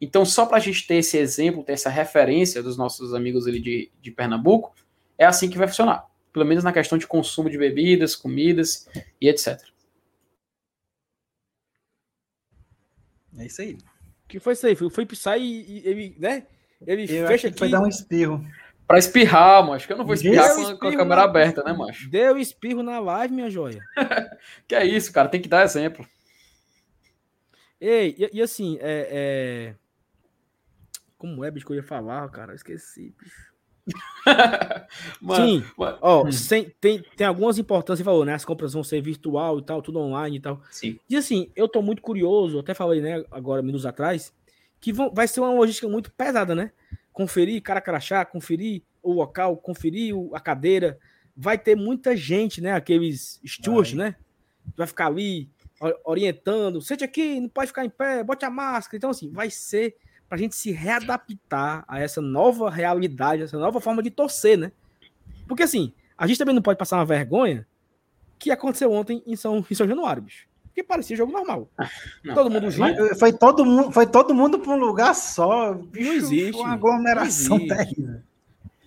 Então, 0.00 0.24
só 0.24 0.46
para 0.46 0.56
a 0.56 0.60
gente 0.60 0.86
ter 0.86 0.94
esse 0.96 1.18
exemplo, 1.18 1.62
ter 1.62 1.72
essa 1.72 1.90
referência 1.90 2.62
dos 2.62 2.78
nossos 2.78 3.12
amigos 3.12 3.46
ali 3.46 3.60
de, 3.60 3.90
de 4.00 4.10
Pernambuco, 4.10 4.72
é 5.18 5.26
assim 5.26 5.50
que 5.50 5.58
vai 5.58 5.68
funcionar. 5.68 6.06
Pelo 6.32 6.46
menos 6.46 6.64
na 6.64 6.72
questão 6.72 6.96
de 6.96 7.06
consumo 7.06 7.50
de 7.50 7.58
bebidas, 7.58 8.16
comidas 8.16 8.88
e 9.20 9.28
etc. 9.28 9.60
É 13.40 13.46
isso 13.46 13.62
aí. 13.62 13.78
que 14.28 14.38
foi 14.38 14.52
isso 14.52 14.66
aí? 14.66 14.76
Foi 14.76 14.86
o 14.86 14.90
Felipe 14.90 15.16
sai 15.16 15.40
e, 15.40 15.78
e 15.80 15.88
ele, 15.88 16.16
né? 16.18 16.46
Ele 16.86 17.02
Eu 17.12 17.26
fecha 17.26 17.48
aqui. 17.48 17.58
foi 17.58 17.68
dar 17.70 17.80
um 17.82 17.86
espirro. 17.88 18.44
Para 18.86 18.98
espirrar, 18.98 19.64
macho, 19.64 19.86
que 19.86 19.92
eu 19.92 19.96
não 19.96 20.04
vou 20.04 20.14
espirrar 20.14 20.52
com, 20.54 20.66
a- 20.66 20.76
com 20.78 20.88
a 20.88 20.90
câmera 20.96 21.16
na- 21.16 21.22
aberta, 21.22 21.62
né, 21.62 21.72
macho? 21.72 22.08
Deu 22.10 22.36
espirro 22.36 22.82
na 22.82 22.98
live, 22.98 23.32
minha 23.34 23.48
joia. 23.50 23.80
Que 24.66 24.74
é 24.74 24.84
isso, 24.84 25.12
cara, 25.12 25.28
tem 25.28 25.40
que 25.40 25.48
dar 25.48 25.62
exemplo. 25.64 26.04
Ei, 27.80 28.14
e, 28.18 28.38
e 28.38 28.42
assim, 28.42 28.78
é, 28.80 29.08
é... 29.10 29.74
Como 31.16 31.44
é, 31.44 31.50
bicho, 31.50 31.66
que 31.66 31.72
eu 31.72 31.76
ia 31.76 31.82
falar, 31.82 32.28
cara? 32.30 32.52
Eu 32.52 32.56
esqueci, 32.56 33.14
bicho. 33.18 33.49
Mano, 35.20 35.46
Sim, 35.46 35.64
mano, 35.76 35.98
ó, 36.00 36.24
hum. 36.26 36.32
sem- 36.32 36.70
tem, 36.80 37.02
tem 37.16 37.26
algumas 37.26 37.58
importâncias, 37.58 37.98
você 38.00 38.04
falou, 38.04 38.24
né? 38.24 38.34
As 38.34 38.44
compras 38.44 38.72
vão 38.72 38.84
ser 38.84 39.00
virtual 39.00 39.58
e 39.58 39.62
tal, 39.62 39.80
tudo 39.82 39.98
online 39.98 40.36
e 40.36 40.40
tal. 40.40 40.60
sim. 40.70 40.98
E 41.08 41.16
assim, 41.16 41.50
eu 41.56 41.68
tô 41.68 41.80
muito 41.82 42.02
curioso, 42.02 42.58
até 42.58 42.74
falei, 42.74 43.00
né, 43.00 43.24
agora, 43.30 43.62
minutos 43.62 43.86
atrás, 43.86 44.32
que 44.80 44.92
vão, 44.92 45.12
vai 45.12 45.26
ser 45.28 45.40
uma 45.40 45.52
logística 45.52 45.88
muito 45.88 46.10
pesada, 46.12 46.54
né? 46.54 46.72
Conferir 47.12 47.62
cara 47.62 47.80
crachá, 47.80 48.24
conferir 48.24 48.82
o 49.02 49.12
local, 49.12 49.56
conferir 49.56 50.14
o- 50.16 50.34
a 50.34 50.40
cadeira. 50.40 50.98
Vai 51.36 51.56
ter 51.58 51.74
muita 51.74 52.16
gente, 52.16 52.60
né? 52.60 52.72
Aqueles 52.72 53.40
stewards, 53.46 53.94
né? 53.94 54.16
Vai 54.76 54.86
ficar 54.86 55.06
ali 55.06 55.48
orientando. 56.04 56.80
Sente 56.82 57.02
aqui, 57.04 57.40
não 57.40 57.48
pode 57.48 57.68
ficar 57.68 57.84
em 57.84 57.90
pé, 57.90 58.22
bote 58.22 58.44
a 58.44 58.50
máscara. 58.50 58.96
Então, 58.96 59.10
assim, 59.10 59.30
vai 59.30 59.50
ser 59.50 59.96
pra 60.30 60.38
gente 60.38 60.54
se 60.54 60.70
readaptar 60.70 61.84
a 61.88 61.98
essa 61.98 62.20
nova 62.20 62.70
realidade, 62.70 63.42
essa 63.42 63.58
nova 63.58 63.80
forma 63.80 64.00
de 64.00 64.10
torcer, 64.10 64.56
né? 64.56 64.70
Porque 65.48 65.64
assim, 65.64 65.92
a 66.16 66.24
gente 66.24 66.38
também 66.38 66.54
não 66.54 66.62
pode 66.62 66.78
passar 66.78 66.98
uma 66.98 67.04
vergonha 67.04 67.66
que 68.38 68.52
aconteceu 68.52 68.92
ontem 68.92 69.20
em 69.26 69.34
São, 69.34 69.58
em 69.68 69.74
São 69.74 69.88
Januário, 69.88 70.22
bicho. 70.22 70.48
Porque 70.66 70.84
parecia 70.84 71.16
jogo 71.16 71.32
normal. 71.32 71.68
Não, 72.24 72.32
Todo 72.32 72.48
mundo 72.48 72.70
junto. 72.70 73.18
Foi 73.18 73.32
todo 73.32 73.66
mundo, 73.66 73.90
foi 73.90 74.06
todo 74.06 74.32
mundo 74.32 74.60
para 74.60 74.72
um 74.72 74.78
lugar 74.78 75.16
só. 75.16 75.74
Bicho, 75.74 76.12
existe, 76.12 76.60
Uma 76.60 76.74
aglomeração 76.74 77.58
não 77.58 77.64
existe. 77.66 77.76
terrível. 77.96 78.20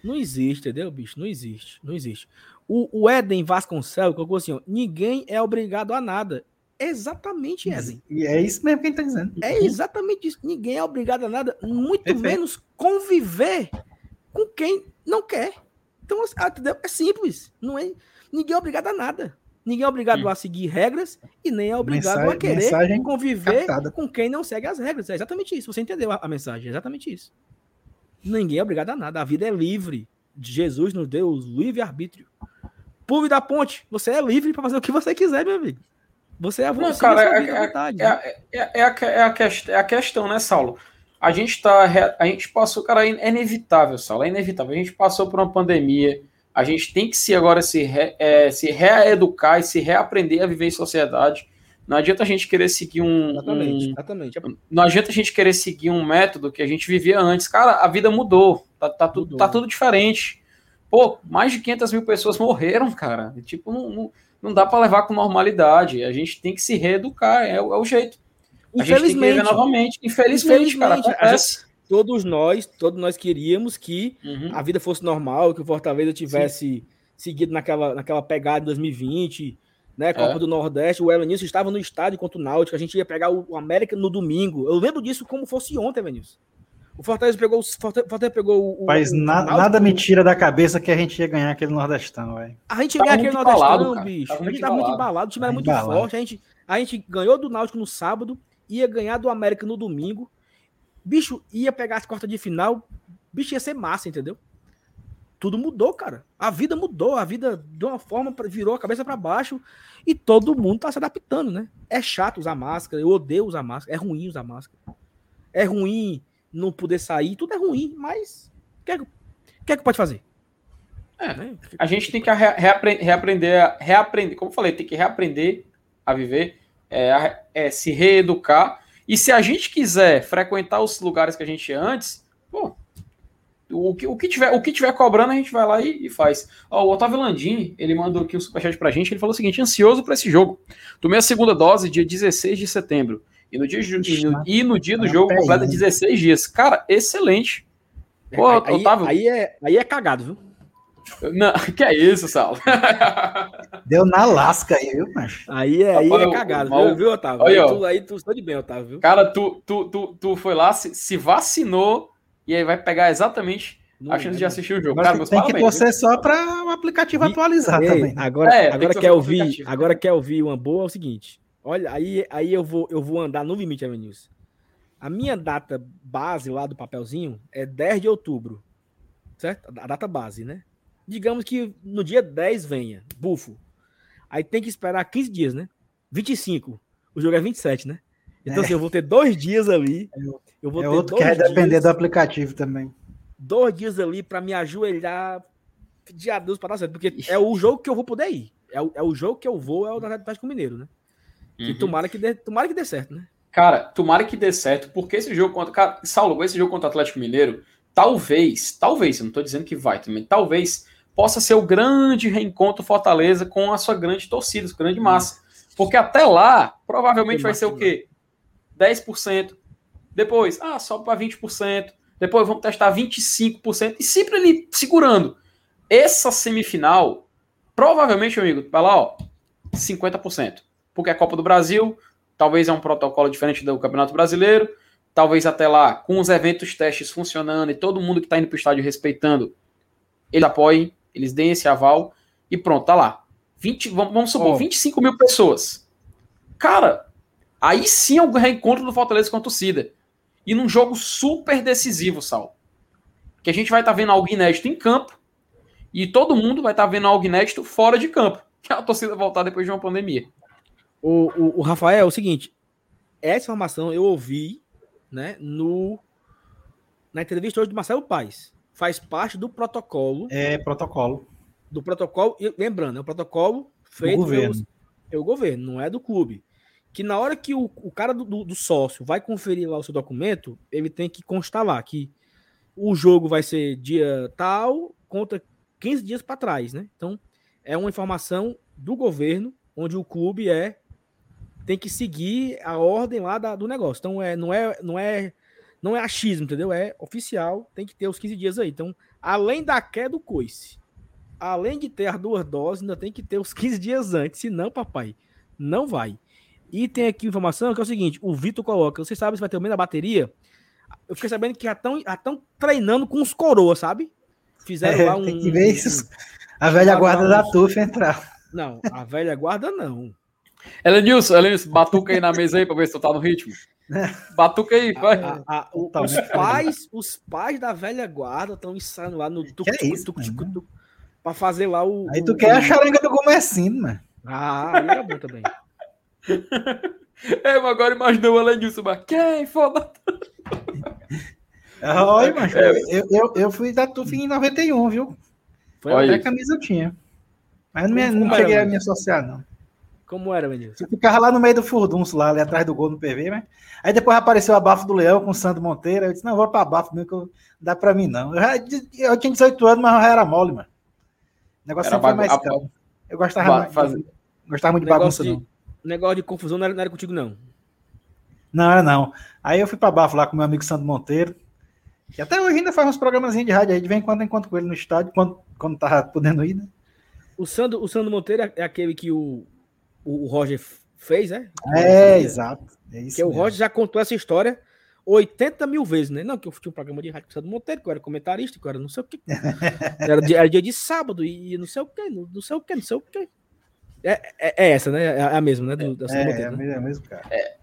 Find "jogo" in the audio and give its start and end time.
140.30-140.59, 145.07-145.34, 164.81-164.99, 187.22-187.35, 197.56-197.80, 199.14-199.38, 205.35-205.53, 206.57-206.71, 250.68-250.95, 282.95-283.27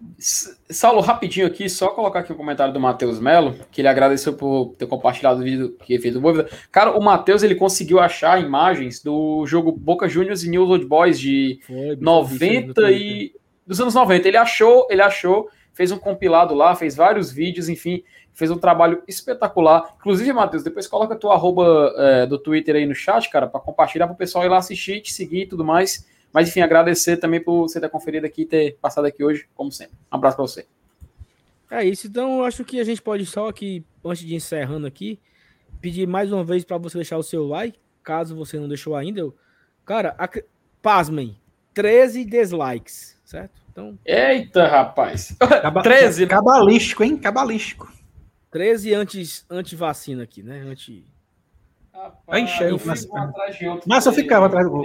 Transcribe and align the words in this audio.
Saulo, 0.71 1.01
rapidinho 1.01 1.47
aqui, 1.47 1.69
só 1.69 1.89
colocar 1.89 2.21
aqui 2.21 2.33
o 2.33 2.37
comentário 2.37 2.73
do 2.73 2.81
Matheus 2.81 3.21
Melo, 3.21 3.55
que 3.71 3.83
ele 3.83 3.89
agradeceu 3.89 4.33
por 4.33 4.75
ter 4.79 4.87
compartilhado 4.87 5.41
o 5.41 5.45
vídeo 5.45 5.77
que 5.85 5.99
fez 5.99 6.15
do 6.15 6.21
Bovida. 6.21 6.49
Cara, 6.73 6.97
o 6.99 7.03
Matheus, 7.03 7.43
ele 7.43 7.55
conseguiu 7.55 8.01
achar 8.01 8.41
imagens 8.41 9.03
do 9.03 9.45
jogo 9.47 9.71
Boca 9.71 10.09
Juniors 10.09 10.43
e 10.43 10.49
New 10.49 10.63
Old 10.63 10.87
Boys 10.87 11.21
de 11.21 11.61
Foi, 11.67 11.97
90 12.01 12.91
e... 12.91 13.35
dos 13.67 13.79
anos 13.79 13.95
90. 13.95 14.27
Ele 14.27 14.39
achou, 14.39 14.87
ele 14.89 15.03
achou, 15.03 15.51
fez 15.75 15.93
um 15.93 15.99
compilado 15.99 16.55
lá, 16.55 16.75
fez 16.75 16.97
vários 16.97 17.31
vídeos, 17.31 17.69
enfim, 17.69 18.03
fez 18.33 18.51
um 18.51 18.57
trabalho 18.57 19.03
espetacular. 19.07 19.95
Inclusive, 19.99 20.33
Matheus, 20.33 20.63
depois 20.63 20.87
coloca 20.87 21.15
tua 21.17 21.35
arroba 21.35 21.93
é, 21.99 22.27
do 22.27 22.39
Twitter 22.39 22.77
aí 22.77 22.87
no 22.87 22.95
chat, 22.95 23.29
cara, 23.29 23.47
para 23.47 23.61
compartilhar 23.61 24.07
para 24.07 24.15
o 24.15 24.19
pessoal 24.19 24.43
ir 24.47 24.49
lá 24.49 24.57
assistir, 24.57 25.03
te 25.03 25.13
seguir 25.13 25.43
e 25.43 25.47
tudo 25.47 25.63
mais. 25.63 26.09
Mas, 26.33 26.49
enfim, 26.49 26.61
agradecer 26.61 27.17
também 27.17 27.41
por 27.41 27.63
você 27.69 27.81
ter 27.81 27.89
conferido 27.89 28.27
aqui 28.27 28.43
e 28.43 28.47
ter 28.47 28.79
passado 28.81 29.05
aqui 29.07 29.23
hoje, 29.25 29.49
como 29.55 29.71
sempre. 29.73 29.97
Um 30.13 30.17
abraço 30.17 30.37
para 30.37 30.47
você. 30.47 30.67
É 31.71 31.85
isso. 31.85 32.07
Então, 32.07 32.45
acho 32.45 32.65
que 32.65 32.81
a 32.81 32.85
gente 32.85 33.03
pode 33.03 33.27
só 33.27 33.49
aqui, 33.49 33.85
antes 34.05 34.25
de 34.25 34.35
encerrando 34.35 34.87
aqui, 34.87 35.19
pedir 35.81 36.07
mais 36.07 36.33
uma 36.33 36.45
vez 36.45 36.65
para 36.65 36.79
você 36.79 36.99
deixar 36.99 37.17
o 37.17 37.23
seu 37.23 37.47
like, 37.47 37.79
caso 38.03 38.37
você 38.37 38.59
não 38.59 38.69
deixou 38.69 38.95
ainda. 38.95 39.29
Cara, 39.85 40.15
a... 40.19 40.29
pasmem, 40.81 41.37
13 41.75 42.25
dislikes, 42.25 43.21
certo? 43.25 43.61
Então... 43.71 43.99
Eita, 44.05 44.67
rapaz! 44.67 45.37
Caba... 45.39 45.83
13, 45.83 46.23
né? 46.23 46.29
Cabalístico, 46.29 47.05
hein? 47.05 47.17
Cabalístico. 47.17 47.93
13 48.51 48.95
antes, 48.95 49.47
antes 49.49 49.79
vacina 49.79 50.25
aqui, 50.25 50.43
né? 50.43 50.61
Antes... 50.67 51.05
Rapaz, 51.93 52.61
eu 52.61 52.77
um 52.77 53.17
atrás 53.17 53.59
de 53.59 53.69
outro. 53.69 53.89
Mas 53.89 54.07
eu 54.07 54.13
ficava 54.13 54.47
atrás 54.47 54.65
do 54.67 54.73
gol. 54.73 54.85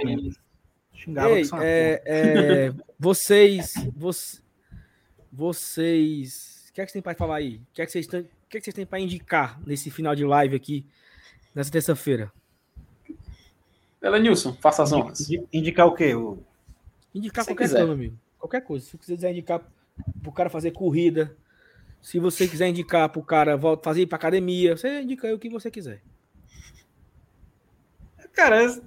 Xingava 0.96 1.38
Ei, 1.38 1.44
é, 1.60 2.02
é, 2.04 2.74
vocês, 2.98 3.74
vocês, 3.94 4.42
vocês, 5.30 6.66
o 6.70 6.72
que 6.72 6.80
é 6.80 6.86
que 6.86 6.90
vocês 6.90 6.92
têm 6.92 7.02
para 7.02 7.14
falar 7.14 7.36
aí? 7.36 7.56
O 7.56 7.74
que 7.74 7.82
é 7.82 7.86
que 7.86 7.92
vocês, 7.92 8.06
o 8.06 8.10
que 8.48 8.56
é 8.56 8.60
que 8.60 8.64
vocês 8.64 8.74
têm 8.74 8.86
para 8.86 8.98
indicar 8.98 9.60
nesse 9.66 9.90
final 9.90 10.14
de 10.14 10.24
live 10.24 10.56
aqui, 10.56 10.86
nessa 11.54 11.70
terça-feira? 11.70 12.32
Ela 14.00 14.18
Nilson, 14.18 14.54
faça 14.54 14.82
as 14.82 14.92
honras. 14.92 15.28
Indicar 15.52 15.86
o 15.86 15.94
quê? 15.94 16.14
O... 16.14 16.38
Indicar 17.14 17.44
se 17.44 17.50
qualquer 17.50 17.68
coisa, 17.68 17.92
amigo. 17.92 18.18
Qualquer 18.38 18.60
coisa. 18.62 18.84
Se 18.86 18.96
você 18.96 19.14
quiser 19.14 19.30
indicar 19.32 19.60
pro 20.22 20.32
cara 20.32 20.48
fazer 20.48 20.70
corrida, 20.70 21.36
se 22.00 22.18
você 22.18 22.46
quiser 22.46 22.68
indicar 22.68 23.08
pro 23.08 23.22
cara 23.22 23.58
fazer 23.82 24.02
ir 24.02 24.06
pra 24.06 24.16
academia, 24.16 24.76
você 24.76 25.02
indica 25.02 25.26
aí 25.26 25.34
o 25.34 25.38
que 25.38 25.50
você 25.50 25.70
quiser. 25.70 26.02
Cara, 28.32 28.80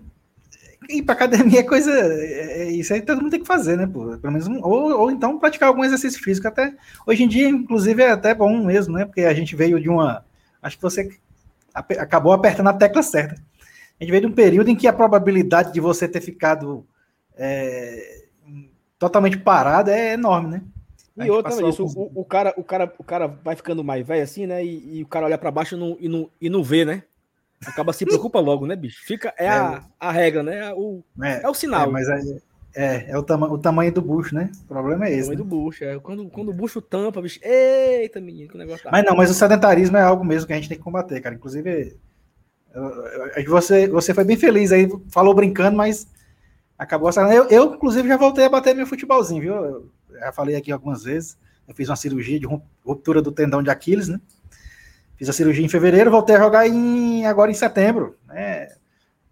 ir 0.90 1.04
pra 1.04 1.14
academia 1.14 1.60
é 1.60 1.64
coisa. 1.64 1.92
É, 1.92 2.64
é, 2.64 2.72
isso 2.72 2.94
aí 2.94 3.02
todo 3.02 3.22
mundo 3.22 3.32
tem 3.32 3.40
que 3.40 3.48
fazer, 3.48 3.78
né, 3.78 3.88
pô? 3.88 4.18
Pelo 4.18 4.34
menos 4.34 4.48
um, 4.48 4.60
ou, 4.62 5.00
ou 5.02 5.12
então 5.12 5.40
praticar 5.40 5.70
algum 5.70 5.84
exercício 5.84 6.22
físico. 6.22 6.48
Até 6.48 6.74
hoje 7.06 7.24
em 7.24 7.28
dia, 7.28 7.48
inclusive, 7.48 8.02
é 8.02 8.12
até 8.12 8.34
bom 8.34 8.66
mesmo, 8.66 8.98
né? 8.98 9.06
Porque 9.06 9.22
a 9.22 9.34
gente 9.34 9.56
veio 9.56 9.80
de 9.80 9.90
uma. 9.90 10.26
Acho 10.62 10.76
que 10.76 10.84
você 10.84 11.10
acabou 11.74 12.34
apertando 12.34 12.68
a 12.68 12.74
tecla 12.74 13.02
certa. 13.02 13.36
A 13.36 14.04
gente 14.04 14.12
veio 14.12 14.22
de 14.22 14.28
um 14.28 14.32
período 14.32 14.70
em 14.70 14.76
que 14.76 14.88
a 14.88 14.94
probabilidade 14.94 15.74
de 15.74 15.80
você 15.80 16.08
ter 16.08 16.22
ficado 16.22 16.86
é, 17.38 18.24
totalmente 18.98 19.38
parado 19.38 19.90
é 19.90 20.14
enorme, 20.14 20.50
né? 20.50 20.62
E 21.26 21.30
outra, 21.30 21.52
isso, 21.68 21.86
o, 21.86 22.22
o, 22.22 22.26
cara, 22.26 22.54
o, 22.56 22.64
cara, 22.64 22.94
o 22.98 23.04
cara 23.04 23.28
vai 23.28 23.56
ficando 23.56 23.84
mais 23.84 24.06
velho 24.08 24.24
assim, 24.24 24.48
né? 24.48 24.64
E, 24.64 25.00
e 25.00 25.04
o 25.04 25.08
cara 25.08 25.26
olha 25.26 25.38
para 25.38 25.52
baixo 25.52 25.76
e 25.76 25.80
não, 25.80 25.98
e, 26.00 26.08
não, 26.08 26.30
e 26.40 26.50
não 26.50 26.64
vê, 26.64 26.86
né? 26.86 27.04
Acaba 27.66 27.92
se 27.92 28.06
preocupa 28.06 28.40
logo, 28.40 28.66
né, 28.66 28.76
bicho? 28.76 29.02
Fica, 29.06 29.34
é, 29.38 29.46
é 29.46 29.50
a, 29.50 29.84
a 30.00 30.12
regra, 30.12 30.42
né? 30.42 30.74
O, 30.74 31.04
é, 31.22 31.44
é 31.44 31.50
o 31.50 31.54
sinal. 31.54 31.90
É, 31.90 31.92
mas 31.92 32.08
é, 32.08 32.42
é, 32.74 33.12
é 33.12 33.18
o, 33.18 33.24
tama 33.24 33.52
o 33.52 33.58
tamanho 33.58 33.92
do 33.92 34.02
bucho, 34.02 34.34
né? 34.34 34.50
O 34.64 34.68
problema 34.68 35.08
é 35.08 35.12
esse. 35.12 35.30
O 35.30 35.32
tamanho 35.32 35.40
né? 35.40 35.44
do 35.44 35.44
bucho, 35.46 35.84
é. 35.84 36.00
Quando, 36.00 36.30
quando 36.30 36.50
o 36.50 36.54
bucho 36.54 36.82
tampa, 36.82 37.22
bicho. 37.22 37.40
Eita, 37.44 38.22
menino, 38.22 38.48
que 38.48 38.56
o 38.56 38.58
negócio 38.58 38.84
tá. 38.84 38.92
Mas 38.92 39.04
não, 39.06 39.16
mas 39.16 39.30
o 39.30 39.34
sedentarismo 39.34 39.98
é 39.98 40.02
algo 40.02 40.24
mesmo 40.24 40.48
que 40.48 40.54
a 40.54 40.56
gente 40.56 40.70
tem 40.70 40.78
que 40.78 40.84
combater, 40.84 41.20
cara. 41.20 41.36
Inclusive, 41.36 41.98
você, 43.48 43.88
você 43.88 44.14
foi 44.14 44.24
bem 44.24 44.38
feliz 44.38 44.72
aí, 44.72 44.88
falou 45.10 45.34
brincando, 45.34 45.76
mas 45.76 46.08
acabou 46.78 47.10
eu, 47.34 47.50
eu, 47.50 47.74
inclusive, 47.74 48.08
já 48.08 48.16
voltei 48.16 48.46
a 48.46 48.50
bater 48.50 48.76
meu 48.76 48.88
futebolzinho, 48.88 49.42
viu? 49.42 49.54
Eu 49.56 49.92
já 50.12 50.32
falei 50.32 50.56
aqui 50.56 50.72
algumas 50.72 51.04
vezes. 51.04 51.38
Eu 51.68 51.76
fiz 51.76 51.90
uma 51.90 51.96
cirurgia 51.96 52.40
de 52.40 52.48
ruptura 52.86 53.22
do 53.22 53.32
tendão 53.32 53.62
de 53.62 53.70
Aquiles, 53.70 54.08
né? 54.08 54.20
Fiz 55.20 55.28
a 55.28 55.34
cirurgia 55.34 55.66
em 55.66 55.70
fevereiro, 55.70 56.10
voltei 56.10 56.38
a 56.38 56.40
jogar 56.40 56.66
em, 56.66 57.26
agora 57.26 57.52
em 57.52 57.54
setembro. 57.54 58.18
Né? 58.26 58.74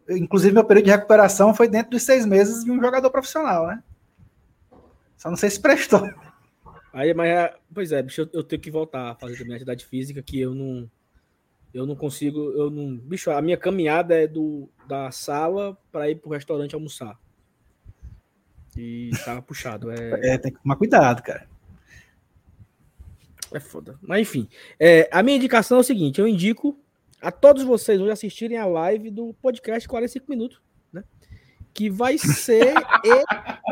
Inclusive, 0.10 0.54
meu 0.54 0.66
período 0.66 0.84
de 0.84 0.92
recuperação 0.92 1.54
foi 1.54 1.70
dentro 1.70 1.92
dos 1.92 2.04
seis 2.04 2.26
meses 2.26 2.66
de 2.66 2.70
um 2.70 2.82
jogador 2.82 3.10
profissional, 3.10 3.68
né? 3.68 3.82
Só 5.16 5.30
não 5.30 5.38
sei 5.38 5.50
se 5.50 5.62
prestou. 5.62 6.06
Aí, 6.92 7.14
mas, 7.14 7.30
é, 7.30 7.56
pois 7.74 7.94
é, 7.94 8.04
bicho, 8.04 8.20
eu, 8.20 8.30
eu 8.34 8.44
tenho 8.44 8.62
que 8.62 8.70
voltar 8.70 9.12
a 9.12 9.16
fazer 9.16 9.38
também 9.38 9.54
atividade 9.54 9.86
física, 9.86 10.22
que 10.22 10.42
eu 10.42 10.54
não. 10.54 10.92
Eu 11.74 11.86
não 11.86 11.96
consigo, 11.96 12.38
eu 12.52 12.70
não. 12.70 12.98
Bicho, 12.98 13.32
a 13.32 13.42
minha 13.42 13.56
caminhada 13.56 14.14
é 14.14 14.28
do, 14.28 14.70
da 14.90 15.10
sala 15.10 15.78
para 15.90 16.10
ir 16.10 16.16
pro 16.16 16.32
restaurante 16.32 16.76
almoçar. 16.76 17.18
E 18.76 19.12
tá 19.24 19.42
puxado. 19.42 19.90
É... 19.90 20.34
é, 20.34 20.38
tem 20.38 20.52
que 20.52 20.62
tomar 20.62 20.76
cuidado, 20.76 21.24
cara. 21.24 21.48
É 23.58 23.60
foda. 23.60 23.98
Mas 24.04 24.22
enfim, 24.22 24.48
é, 24.80 25.10
a 25.12 25.24
minha 25.24 25.36
indicação 25.36 25.80
é 25.80 25.82
o 25.82 25.84
seguinte: 25.84 26.22
eu 26.22 26.28
indico 26.28 26.80
a 27.20 27.32
todos 27.32 27.64
vocês 27.64 28.00
hoje 28.00 28.12
assistirem 28.12 28.56
a 28.56 28.68
live 28.68 29.10
do 29.10 29.34
podcast 29.42 29.90
45 29.90 30.30
minutos, 30.30 30.62
né? 30.94 31.04
Que 31.74 31.90
vai 31.90 32.20
ser 32.20 32.76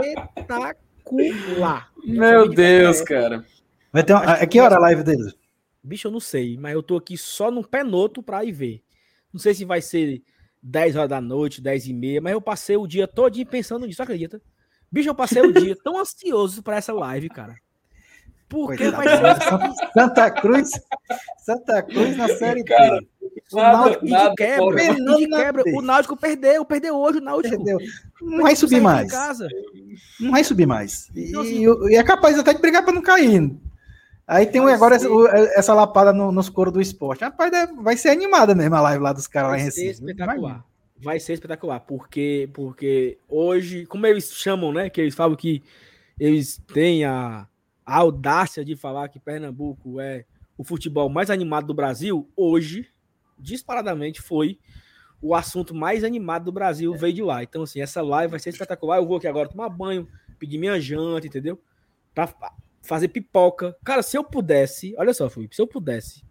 espetacular. 0.01 1.91
Meu 2.03 2.49
Deus, 2.49 2.99
cara. 3.01 3.45
Vai 3.93 4.03
ter 4.03 4.13
uma, 4.13 4.23
a 4.23 4.47
que 4.47 4.59
hora 4.59 4.75
a 4.75 4.79
live 4.79 5.03
deles? 5.03 5.35
Bicho, 5.83 6.07
eu 6.07 6.11
não 6.11 6.19
sei, 6.19 6.57
mas 6.57 6.73
eu 6.73 6.81
tô 6.81 6.97
aqui 6.97 7.15
só 7.15 7.51
no 7.51 7.63
penoto 7.63 8.23
pra 8.23 8.43
ir 8.43 8.53
ver. 8.53 8.81
Não 9.31 9.39
sei 9.39 9.53
se 9.53 9.65
vai 9.65 9.83
ser 9.83 10.23
10 10.63 10.95
horas 10.95 11.09
da 11.09 11.21
noite, 11.21 11.61
10 11.61 11.85
e 11.85 11.93
meia, 11.93 12.19
mas 12.19 12.33
eu 12.33 12.41
passei 12.41 12.75
o 12.75 12.87
dia 12.87 13.07
todo 13.07 13.45
pensando 13.45 13.85
nisso, 13.85 14.01
acredita? 14.01 14.41
Bicho, 14.91 15.09
eu 15.09 15.15
passei 15.15 15.43
o 15.43 15.53
dia 15.53 15.75
tão 15.83 15.99
ansioso 15.99 16.63
para 16.63 16.77
essa 16.77 16.91
live, 16.91 17.29
cara. 17.29 17.55
Porque 18.55 18.89
vai 18.89 19.05
ser 19.05 19.91
Santa 19.93 20.31
Cruz, 20.31 20.71
Santa 21.39 21.83
Cruz 21.83 22.15
na 22.15 22.29
série 22.29 22.63
Cara, 22.63 23.01
B. 23.01 23.07
O 23.51 23.57
Náutico 23.57 24.05
nada, 24.05 24.33
quebra, 24.35 24.95
quebra. 25.27 25.63
O 25.75 25.81
Náutico 25.81 26.15
perdeu, 26.15 26.63
perdeu 26.63 26.95
hoje 26.95 27.17
o 27.19 27.21
Náutico. 27.21 27.57
Perdeu. 27.57 27.77
Não 28.21 28.43
vai 28.43 28.55
subir 28.55 28.79
mais. 28.81 29.11
Não 30.21 30.31
vai 30.31 30.43
subir 30.43 30.65
mais. 30.65 31.09
E, 31.13 31.33
e, 31.89 31.95
é 31.95 32.03
capaz 32.03 32.39
até 32.39 32.53
de 32.53 32.61
brigar 32.61 32.83
para 32.83 32.93
não 32.93 33.01
cair. 33.01 33.53
Aí 34.25 34.45
tem 34.45 34.61
agora 34.61 34.95
essa, 34.95 35.07
essa, 35.55 35.73
lapada 35.73 36.13
no, 36.13 36.31
nos 36.31 36.49
coros 36.49 36.73
do 36.73 36.81
esporte. 36.81 37.25
Rapaz, 37.25 37.51
vai 37.77 37.97
ser 37.97 38.09
animada 38.09 38.55
mesmo 38.55 38.75
a 38.75 38.81
live 38.81 39.03
lá 39.03 39.11
dos 39.11 39.27
caras 39.27 39.51
lá 39.51 39.59
em 39.59 39.63
Recife. 39.63 40.01
Espetacular. 40.01 40.65
Vai 40.97 41.19
ser 41.19 41.33
espetacular, 41.33 41.81
porque, 41.81 42.49
porque 42.53 43.17
hoje, 43.27 43.85
como 43.85 44.07
eles 44.07 44.31
chamam, 44.31 44.71
né? 44.71 44.89
Que 44.89 45.01
eles 45.01 45.13
falam 45.13 45.35
que 45.35 45.61
eles 46.17 46.59
têm 46.73 47.03
a, 47.05 47.45
a 47.85 47.97
audácia 47.97 48.65
de 48.65 48.75
falar 48.75 49.09
que 49.09 49.19
Pernambuco 49.19 49.99
é 49.99 50.25
o 50.57 50.63
futebol 50.63 51.09
mais 51.09 51.29
animado 51.29 51.67
do 51.67 51.73
Brasil, 51.73 52.29
hoje, 52.35 52.89
disparadamente, 53.37 54.21
foi 54.21 54.57
o 55.21 55.35
assunto 55.35 55.73
mais 55.73 56.03
animado 56.03 56.45
do 56.45 56.51
Brasil, 56.51 56.93
é. 56.93 56.97
veio 56.97 57.13
de 57.13 57.21
lá. 57.21 57.43
Então, 57.43 57.63
assim, 57.63 57.81
essa 57.81 58.01
live 58.01 58.31
vai 58.31 58.39
ser 58.39 58.49
espetacular. 58.49 58.97
Eu 58.97 59.05
vou 59.05 59.17
aqui 59.17 59.27
agora 59.27 59.49
tomar 59.49 59.69
banho, 59.69 60.07
pedir 60.39 60.57
minha 60.57 60.79
janta, 60.79 61.27
entendeu? 61.27 61.61
Pra 62.13 62.33
fazer 62.81 63.07
pipoca. 63.09 63.75
Cara, 63.83 64.01
se 64.01 64.17
eu 64.17 64.23
pudesse, 64.23 64.95
olha 64.97 65.13
só, 65.13 65.29
Felipe, 65.29 65.55
se 65.55 65.61
eu 65.61 65.67
pudesse 65.67 66.23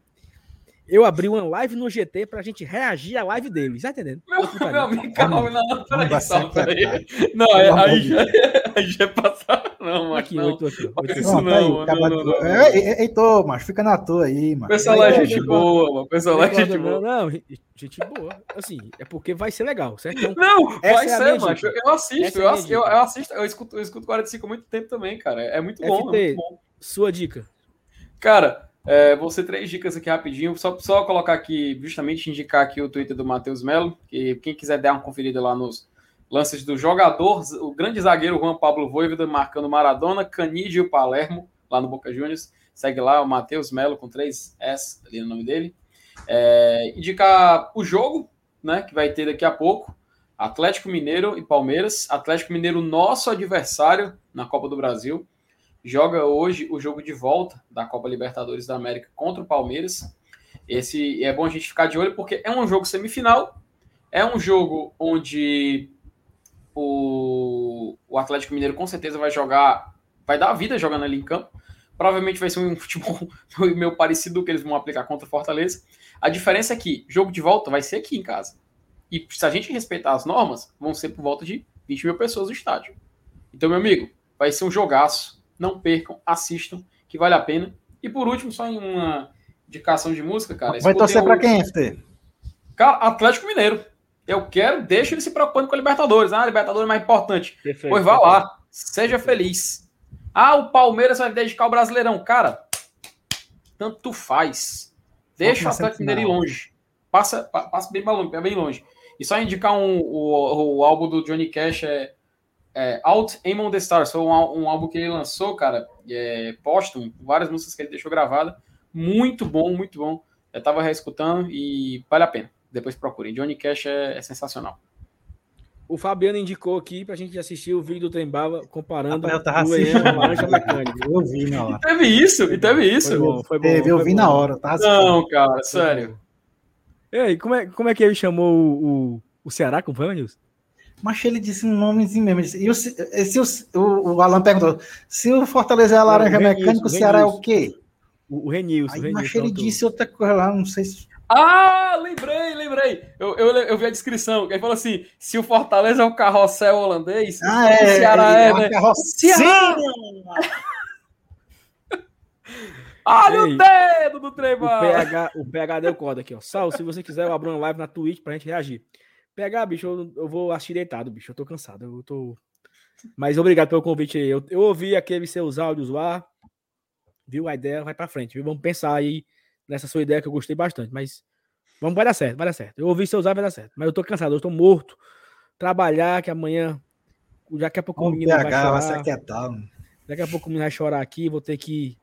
eu 0.87 1.05
abri 1.05 1.29
uma 1.29 1.43
live 1.43 1.77
no 1.77 1.89
GT 1.89 2.27
pra 2.27 2.43
gente 2.43 2.65
reagir 2.65 3.17
à 3.17 3.25
live 3.25 3.49
deles, 3.49 3.83
tá 3.83 3.91
entendendo? 3.91 4.23
Meu, 4.29 4.73
meu 4.73 4.81
amigo, 4.83 5.15
calma, 5.15 5.51
não, 5.51 5.63
não, 5.67 5.85
peraí, 5.85 6.51
peraí. 6.53 7.07
Não, 7.35 7.47
é, 7.57 7.71
aí, 7.71 8.03
já, 8.03 8.21
aí 8.77 8.87
já 8.87 9.05
é 9.05 9.07
passar, 9.07 9.77
não, 9.81 10.11
mas 10.11 10.19
aqui, 10.19 10.37
não. 10.37 10.47
Oito, 10.47 10.65
oito, 10.67 10.93
oito. 10.97 11.19
Isso 11.19 11.33
não, 11.33 11.43
não, 11.43 11.87
não, 11.87 12.09
não, 12.11 12.25
não. 12.25 12.47
É, 12.47 13.03
Heitor, 13.03 13.47
mas 13.47 13.63
fica 13.63 13.83
na 13.83 13.97
tua 13.97 14.27
aí, 14.27 14.55
mano. 14.55 14.69
Pessoal 14.69 14.99
lá 14.99 15.09
é 15.09 15.25
gente 15.25 15.41
boa, 15.41 15.93
mano. 15.93 16.07
Pessoal 16.07 16.37
lá 16.37 16.47
é 16.47 16.55
gente 16.55 16.79
boa. 16.79 17.01
Não, 17.01 17.31
gente 17.75 18.01
boa. 18.01 18.43
Assim, 18.55 18.79
é 18.99 19.05
porque 19.07 19.35
vai 19.35 19.51
ser 19.51 19.65
legal, 19.65 19.97
certo? 19.97 20.19
Então, 20.19 20.35
não, 20.37 20.81
vai 20.81 21.09
ser, 21.09 21.41
macho. 21.41 21.67
Eu 21.67 21.93
assisto, 21.93 22.39
eu 22.41 22.49
assisto, 22.49 22.73
eu 22.73 22.85
assisto, 22.85 23.35
eu 23.35 23.45
escuto, 23.45 23.77
eu 23.77 23.83
escuto 23.83 24.07
45 24.07 24.45
há 24.45 24.49
muito 24.49 24.65
tempo 24.65 24.89
também, 24.89 25.19
cara. 25.19 25.43
É 25.43 25.61
muito 25.61 25.81
bom, 25.83 25.87
é 25.87 26.03
muito 26.03 26.37
bom. 26.37 26.59
Sua 26.79 27.11
dica. 27.11 27.47
Cara, 28.21 28.71
é, 28.87 29.17
vou 29.17 29.31
ser 29.31 29.45
três 29.45 29.71
dicas 29.71 29.97
aqui 29.97 30.11
rapidinho, 30.11 30.57
só, 30.57 30.79
só 30.79 31.05
colocar 31.05 31.33
aqui, 31.33 31.79
justamente 31.83 32.31
indicar 32.31 32.63
aqui 32.63 32.83
o 32.83 32.89
Twitter 32.89 33.17
do 33.17 33.25
Matheus 33.25 33.63
Melo, 33.63 33.99
que 34.07 34.37
quem 34.37 34.55
quiser 34.55 34.79
dar 34.79 34.93
uma 34.93 35.01
conferida 35.01 35.41
lá 35.41 35.55
nos 35.55 35.89
lances 36.31 36.65
do 36.65 36.77
jogador, 36.77 37.43
o 37.61 37.75
grande 37.75 38.01
zagueiro 38.01 38.39
Juan 38.39 38.57
Pablo 38.57 38.91
Voivoda 38.91 39.27
marcando 39.27 39.69
Maradona, 39.69 40.25
Canidio 40.25 40.85
e 40.85 40.87
o 40.87 40.91
Palermo, 40.91 41.49
lá 41.71 41.81
no 41.81 41.89
Boca 41.89 42.13
Juniors. 42.13 42.53
Segue 42.75 43.01
lá, 43.01 43.23
o 43.23 43.27
Matheus 43.27 43.71
Melo 43.71 43.97
com 43.97 44.09
3 44.09 44.57
S 44.59 45.01
ali 45.07 45.21
no 45.21 45.29
nome 45.29 45.45
dele. 45.45 45.75
É, 46.27 46.93
indicar 46.97 47.71
o 47.75 47.85
jogo, 47.85 48.29
né? 48.63 48.83
Que 48.83 48.95
vai 48.95 49.13
ter 49.13 49.27
daqui 49.27 49.45
a 49.45 49.51
pouco. 49.51 49.95
Atlético 50.37 50.89
Mineiro 50.89 51.39
e 51.39 51.43
Palmeiras. 51.43 52.09
Atlético 52.11 52.53
Mineiro, 52.53 52.81
nosso 52.81 53.31
adversário 53.31 54.19
na 54.33 54.45
Copa 54.45 54.69
do 54.69 54.77
Brasil. 54.77 55.27
Joga 55.85 56.25
hoje 56.25 56.67
o 56.71 56.81
jogo 56.81 57.03
de 57.03 57.13
volta 57.13 57.63
da 57.71 57.85
Copa 57.85 58.09
Libertadores 58.09 58.67
da 58.67 58.75
América 58.75 59.11
contra 59.15 59.43
o 59.43 59.47
Palmeiras. 59.47 60.17
Esse 60.67 61.23
é 61.23 61.31
bom 61.31 61.45
a 61.45 61.51
gente 61.51 61.69
ficar 61.69 61.89
de 61.89 61.99
olho 61.99 62.15
porque 62.15 62.41
é 62.43 62.51
um 62.51 62.67
jogo 62.67 62.87
semifinal. 62.87 63.61
É 64.11 64.25
um 64.25 64.39
jogo 64.39 64.95
onde 64.99 65.91
o, 66.75 67.99
o 68.09 68.19
Atlético 68.19 68.55
Mineiro 68.55 68.73
com 68.73 68.87
certeza 68.87 69.19
vai 69.19 69.31
jogar, 69.31 69.95
vai 70.27 70.39
dar 70.39 70.53
a 70.53 70.55
vida 70.55 70.79
jogando 70.79 71.05
ali 71.05 71.19
em 71.19 71.23
campo. 71.23 71.51
Provavelmente 71.99 72.41
vai 72.41 72.49
ser 72.49 72.61
um 72.61 72.75
futebol 72.81 73.29
meio 73.77 73.95
parecido 73.95 74.37
do 74.37 74.45
que 74.45 74.51
eles 74.51 74.63
vão 74.63 74.75
aplicar 74.75 75.05
contra 75.05 75.27
o 75.27 75.31
Fortaleza. 75.31 75.83
A 76.19 76.31
diferença 76.31 76.73
é 76.73 76.77
que 76.77 77.05
jogo 77.11 77.31
de 77.31 77.43
volta 77.43 77.71
vai 77.71 77.83
ser 77.83 77.97
aqui 77.97 78.17
em 78.17 78.23
casa. 78.23 78.57
E 79.13 79.27
se 79.29 79.45
a 79.45 79.51
gente 79.51 79.71
respeitar 79.71 80.13
as 80.13 80.25
normas, 80.25 80.73
vão 80.81 80.95
ser 80.95 81.11
por 81.11 81.21
volta 81.21 81.45
de 81.45 81.67
20 81.87 82.07
mil 82.07 82.17
pessoas 82.17 82.47
no 82.47 82.55
estádio. 82.55 82.97
Então, 83.53 83.69
meu 83.69 83.77
amigo, 83.77 84.09
vai 84.39 84.51
ser 84.51 84.65
um 84.65 84.71
jogaço. 84.71 85.44
Não 85.59 85.81
percam, 85.81 86.21
assistam, 86.25 86.85
que 87.09 87.19
vale 87.19 87.35
a 87.35 87.41
pena. 87.41 87.75
E 88.03 88.09
por 88.09 88.29
último, 88.29 88.53
só 88.53 88.67
em 88.67 88.79
uma 88.79 89.31
indicação 89.69 90.13
de 90.13 90.23
música, 90.23 90.55
cara. 90.55 90.79
Vai 90.81 90.95
torcer 90.95 91.23
para 91.23 91.39
quem, 91.39 91.65
FT? 91.65 91.99
Cara, 92.77 92.99
Atlético 92.99 93.47
Mineiro. 93.47 93.85
Eu 94.27 94.47
quero, 94.47 94.83
deixa 94.83 95.15
ele 95.15 95.21
se 95.21 95.31
preocupando 95.31 95.69
com 95.69 95.75
a 95.75 95.79
Libertadores. 95.79 96.33
Ah, 96.33 96.43
a 96.43 96.47
Libertadores 96.47 96.85
é 96.85 96.89
mais 96.89 97.03
importante. 97.03 97.59
Perfeito, 97.63 97.93
pois 97.93 98.05
vá 98.05 98.19
perfeito. 98.19 98.33
lá, 98.33 98.59
seja 98.71 99.19
feliz. 99.19 99.91
Ah, 100.33 100.57
o 100.57 100.71
Palmeiras 100.71 101.19
vai 101.19 101.33
dedicar 101.33 101.67
o 101.67 101.71
Brasileirão. 101.71 102.25
Cara, 102.25 102.59
tanto 103.77 104.13
faz. 104.13 104.95
Deixa 105.37 105.69
o 105.69 105.73
Atlético 105.73 106.01
Mineiro 106.01 106.21
ir 106.23 106.27
longe. 106.27 106.73
Passa, 107.11 107.45
passa 107.45 107.91
bem, 107.93 108.03
longe, 108.03 108.41
bem 108.41 108.55
longe. 108.55 108.85
E 109.21 109.25
só 109.25 109.39
indicar 109.41 109.73
um, 109.73 110.01
o, 110.01 110.79
o 110.79 110.85
álbum 110.85 111.09
do 111.09 111.23
Johnny 111.23 111.47
Cash 111.47 111.85
é, 111.85 112.15
é 112.75 113.01
Out 113.05 113.39
Aim 113.45 113.61
on 113.61 113.71
the 113.71 113.79
Stars. 113.79 114.11
Foi 114.11 114.21
um, 114.21 114.29
um, 114.29 114.69
álbum 114.69 114.89
que 114.89 114.99
ele 114.99 115.09
lançou, 115.09 115.55
cara, 115.55 115.87
é, 116.09 116.57
póstumo, 116.63 117.13
várias 117.21 117.51
músicas 117.51 117.75
que 117.75 117.83
ele 117.83 117.91
deixou 117.91 118.11
gravada. 118.11 118.57
Muito 118.93 119.45
bom, 119.45 119.75
muito 119.77 119.99
bom. 119.99 120.23
Eu 120.53 120.63
tava 120.63 120.83
reescutando 120.83 121.51
e 121.51 122.05
vale 122.09 122.25
a 122.25 122.29
pena. 122.29 122.51
Depois 122.71 122.95
procurem. 122.95 123.35
Johnny 123.35 123.55
Cash 123.55 123.87
é, 123.87 124.19
é 124.19 124.23
sensacional. 124.23 124.79
O 125.87 125.99
Fabiano 125.99 126.39
indicou 126.39 126.79
aqui 126.79 127.05
pra 127.05 127.15
gente 127.15 127.39
assistir 127.39 127.75
o 127.75 127.83
vídeo 127.83 128.03
do 128.03 128.11
Trembava 128.11 128.63
comparando 128.67 129.27
Rapaz, 129.27 129.71
eu 129.71 129.93
tava 129.93 130.15
o 130.17 130.19
Laranja 130.19 130.47
Mecânica. 130.47 131.07
Eu 131.07 131.21
vi 131.21 131.51
na 131.51 131.65
hora. 131.65 131.77
E 131.77 131.81
teve 131.81 132.07
isso, 132.07 132.45
e 132.45 132.59
teve 132.59 132.85
isso. 132.85 133.11
Foi 133.11 133.19
bom, 133.19 133.45
foi 133.45 133.59
bom. 133.59 133.63
Teve, 133.63 133.91
eu 133.91 133.99
vi 133.99 134.11
bom. 134.11 134.17
na 134.17 134.31
hora. 134.31 134.59
Tava 134.59 134.79
Não, 134.79 135.29
cara, 135.29 135.63
sério. 135.63 136.19
E 137.13 137.19
aí, 137.19 137.37
como 137.37 137.55
é, 137.55 137.67
como 137.67 137.89
é 137.89 137.95
que 137.95 138.03
ele 138.03 138.15
chamou 138.15 138.55
o, 138.55 138.87
o, 138.87 139.23
o 139.45 139.51
Ceará, 139.51 139.83
como 139.83 139.97
foi, 139.97 140.15
Nilson? 140.15 140.39
Mas 141.03 141.25
ele 141.25 141.39
disse 141.39 141.67
um 141.67 141.75
nomezinho 141.75 142.25
mesmo. 142.25 142.43
Disse, 142.43 142.59
e 142.59 142.71
o, 142.71 142.75
se 142.75 143.69
o, 143.75 143.79
o, 143.79 144.15
o 144.15 144.23
Alan 144.23 144.41
perguntou: 144.41 144.79
se 145.09 145.33
o 145.33 145.47
Fortaleza 145.47 145.95
é 145.95 145.99
a 145.99 146.05
laranja 146.05 146.39
mecânica, 146.39 146.87
o 146.87 146.91
Ceará 146.91 147.21
é 147.21 147.25
o 147.25 147.41
quê? 147.41 147.75
O, 148.29 148.47
o 148.47 148.51
Renilson. 148.51 148.95
Aí, 148.97 149.13
mas 149.13 149.35
ele 149.35 149.51
disse 149.51 149.85
outra 149.85 150.07
coisa 150.07 150.33
lá, 150.33 150.53
não 150.53 150.65
sei 150.65 150.85
se. 150.85 151.07
Ah, 151.29 151.99
lembrei, 152.01 152.55
lembrei. 152.55 153.05
Eu, 153.19 153.37
eu, 153.37 153.57
eu 153.57 153.79
vi 153.79 153.87
a 153.87 153.91
descrição. 153.91 154.45
Ele 154.51 154.59
falou 154.59 154.75
assim: 154.75 155.05
se 155.19 155.39
o 155.39 155.43
Fortaleza 155.43 156.03
é 156.03 156.07
o 156.07 156.15
carrossel 156.15 156.77
holandês, 156.77 157.41
ah, 157.43 157.71
é, 157.71 157.75
o 157.75 157.87
Ceará 157.97 158.39
é, 158.39 158.49
é, 158.49 158.53
né? 158.53 158.71
Ceará! 158.95 159.77
Olha 163.07 163.43
o 163.43 163.59
dedo 163.59 164.21
do 164.21 164.31
Trevor! 164.33 164.69
O 164.69 164.81
PH, 164.81 165.31
o 165.35 165.45
PH 165.45 165.81
deu 165.81 165.95
corda 165.95 166.23
aqui, 166.23 166.35
ó. 166.35 166.41
Sal, 166.41 166.71
se 166.73 166.83
você 166.83 167.03
quiser, 167.03 167.27
eu 167.27 167.33
abro 167.33 167.51
uma 167.51 167.59
live 167.59 167.79
na 167.79 167.87
Twitch 167.87 168.23
pra 168.23 168.33
gente 168.33 168.47
reagir. 168.47 168.83
PH, 169.35 169.67
bicho, 169.67 169.87
eu, 169.87 170.13
eu 170.17 170.29
vou 170.29 170.53
assistir 170.53 170.75
deitado, 170.75 171.11
bicho. 171.11 171.31
Eu 171.31 171.35
tô 171.35 171.45
cansado. 171.45 171.85
Eu 171.85 172.03
tô. 172.03 172.37
Mas 173.17 173.37
obrigado 173.39 173.69
pelo 173.69 173.83
convite 173.83 174.19
aí. 174.19 174.29
Eu, 174.29 174.45
eu 174.49 174.61
ouvi 174.61 174.95
aqueles 174.95 175.31
seus 175.31 175.59
áudios 175.59 175.89
lá. 175.89 176.25
Viu? 177.27 177.49
A 177.49 177.55
ideia 177.55 177.83
vai 177.83 177.95
pra 177.95 178.07
frente. 178.07 178.35
Viu? 178.35 178.45
Vamos 178.45 178.61
pensar 178.61 178.95
aí 178.95 179.25
nessa 179.69 179.87
sua 179.87 180.03
ideia 180.03 180.23
que 180.23 180.29
eu 180.29 180.33
gostei 180.33 180.55
bastante. 180.55 180.93
Mas 180.93 181.25
vamos, 181.81 181.97
vai 181.97 182.05
dar 182.05 182.15
certo, 182.15 182.37
vai 182.37 182.47
dar 182.47 182.53
certo. 182.53 182.79
Eu 182.79 182.87
ouvi 182.87 183.07
seus 183.07 183.27
áudios, 183.27 183.43
vai 183.43 183.45
dar 183.45 183.51
certo. 183.51 183.73
Mas 183.77 183.87
eu 183.87 183.93
tô 183.93 184.05
cansado, 184.05 184.35
eu 184.35 184.41
tô 184.41 184.51
morto. 184.51 184.97
Trabalhar, 185.59 186.23
que 186.23 186.31
amanhã. 186.31 186.81
Daqui 187.51 187.81
a 187.81 187.83
pouco 187.83 188.05
o 188.05 188.11
menino 188.11 188.31
vai 188.31 188.51
chorar. 188.51 188.71
Vai 188.71 188.83
Daqui 190.07 190.23
a 190.23 190.27
pouco 190.27 190.47
o 190.47 190.49
menino 190.49 190.65
vai 190.65 190.71
chorar 190.71 191.01
aqui. 191.01 191.29
Vou 191.29 191.41
ter 191.41 191.57
que 191.57 191.99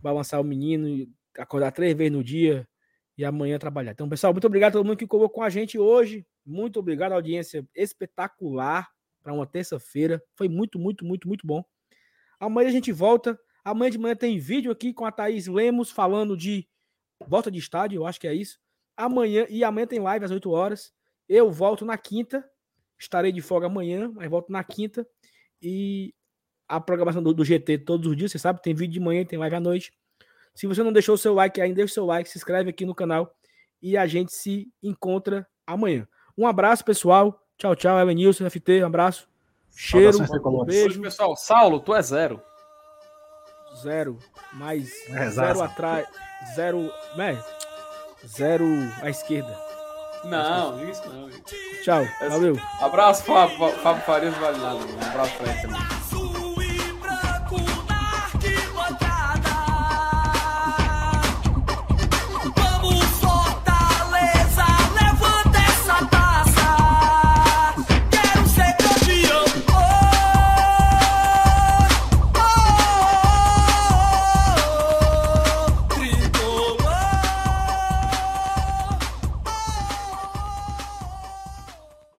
balançar 0.00 0.40
o 0.40 0.44
menino, 0.44 1.06
acordar 1.38 1.72
três 1.72 1.96
vezes 1.96 2.12
no 2.12 2.22
dia 2.22 2.66
e 3.18 3.24
amanhã 3.24 3.58
trabalhar. 3.58 3.92
Então, 3.92 4.08
pessoal, 4.08 4.32
muito 4.32 4.46
obrigado 4.46 4.70
a 4.70 4.72
todo 4.74 4.86
mundo 4.86 4.96
que 4.96 5.06
colocou 5.06 5.40
com 5.40 5.42
a 5.42 5.50
gente 5.50 5.78
hoje. 5.78 6.24
Muito 6.46 6.78
obrigado, 6.78 7.12
audiência 7.12 7.66
espetacular 7.74 8.88
para 9.22 9.32
uma 9.32 9.46
terça-feira. 9.46 10.22
Foi 10.36 10.48
muito, 10.48 10.78
muito, 10.78 11.04
muito, 11.04 11.26
muito 11.26 11.44
bom. 11.44 11.64
Amanhã 12.38 12.68
a 12.68 12.72
gente 12.72 12.92
volta. 12.92 13.38
Amanhã 13.64 13.90
de 13.90 13.98
manhã 13.98 14.14
tem 14.14 14.38
vídeo 14.38 14.70
aqui 14.70 14.92
com 14.92 15.04
a 15.04 15.10
Thaís 15.10 15.48
Lemos 15.48 15.90
falando 15.90 16.36
de 16.36 16.68
volta 17.26 17.50
de 17.50 17.58
estádio, 17.58 17.96
eu 17.98 18.06
acho 18.06 18.20
que 18.20 18.28
é 18.28 18.34
isso. 18.34 18.58
Amanhã, 18.96 19.44
e 19.48 19.64
amanhã 19.64 19.86
tem 19.86 19.98
live 19.98 20.24
às 20.24 20.30
8 20.30 20.48
horas. 20.50 20.92
Eu 21.28 21.50
volto 21.50 21.84
na 21.84 21.98
quinta. 21.98 22.48
Estarei 22.98 23.32
de 23.32 23.42
folga 23.42 23.66
amanhã, 23.66 24.10
mas 24.14 24.30
volto 24.30 24.52
na 24.52 24.62
quinta. 24.62 25.06
E 25.60 26.14
a 26.68 26.80
programação 26.80 27.22
do, 27.22 27.34
do, 27.34 27.44
GT 27.44 27.78
todos 27.78 28.06
os 28.08 28.16
dias, 28.16 28.30
você 28.30 28.38
sabe, 28.38 28.62
tem 28.62 28.74
vídeo 28.74 28.94
de 28.94 29.00
manhã, 29.00 29.24
tem 29.24 29.38
live 29.38 29.56
à 29.56 29.60
noite. 29.60 29.92
Se 30.54 30.66
você 30.66 30.82
não 30.82 30.92
deixou 30.92 31.14
o 31.14 31.18
seu 31.18 31.34
like 31.34 31.60
ainda, 31.60 31.76
deixa 31.76 31.90
o 31.90 31.94
seu 31.94 32.06
like, 32.06 32.28
se 32.28 32.38
inscreve 32.38 32.70
aqui 32.70 32.86
no 32.86 32.94
canal 32.94 33.34
e 33.82 33.96
a 33.96 34.06
gente 34.06 34.32
se 34.32 34.72
encontra 34.82 35.46
amanhã. 35.66 36.08
Um 36.36 36.46
abraço, 36.46 36.84
pessoal. 36.84 37.40
Tchau, 37.56 37.74
tchau. 37.74 37.98
Evanilson, 37.98 38.48
FT, 38.50 38.82
um 38.82 38.86
abraço. 38.86 39.28
Cheiro, 39.74 40.18
um 40.44 40.64
beijo. 40.64 41.00
pessoal, 41.00 41.36
Saulo, 41.36 41.80
tu 41.80 41.94
é 41.94 42.02
zero. 42.02 42.40
Zero. 43.82 44.18
Mais 44.54 44.90
é 45.10 45.28
zero 45.30 45.62
atrás. 45.62 46.06
Zero. 46.54 46.90
Né? 47.16 47.38
Zero 48.26 48.64
à 49.02 49.10
esquerda. 49.10 49.56
Não, 50.24 50.82
isso 50.90 51.08
não. 51.08 51.28
Tchau, 51.82 52.04
valeu. 52.28 52.58
Abraço, 52.80 53.22
Fábio, 53.24 53.56
Fábio 53.82 54.02
Farias, 54.02 54.34
vale 54.36 54.58
nada. 54.58 54.76
Um 54.76 55.10
abraço 55.10 55.36
pra 55.36 55.52
ele 55.52 55.60
também. 55.62 55.95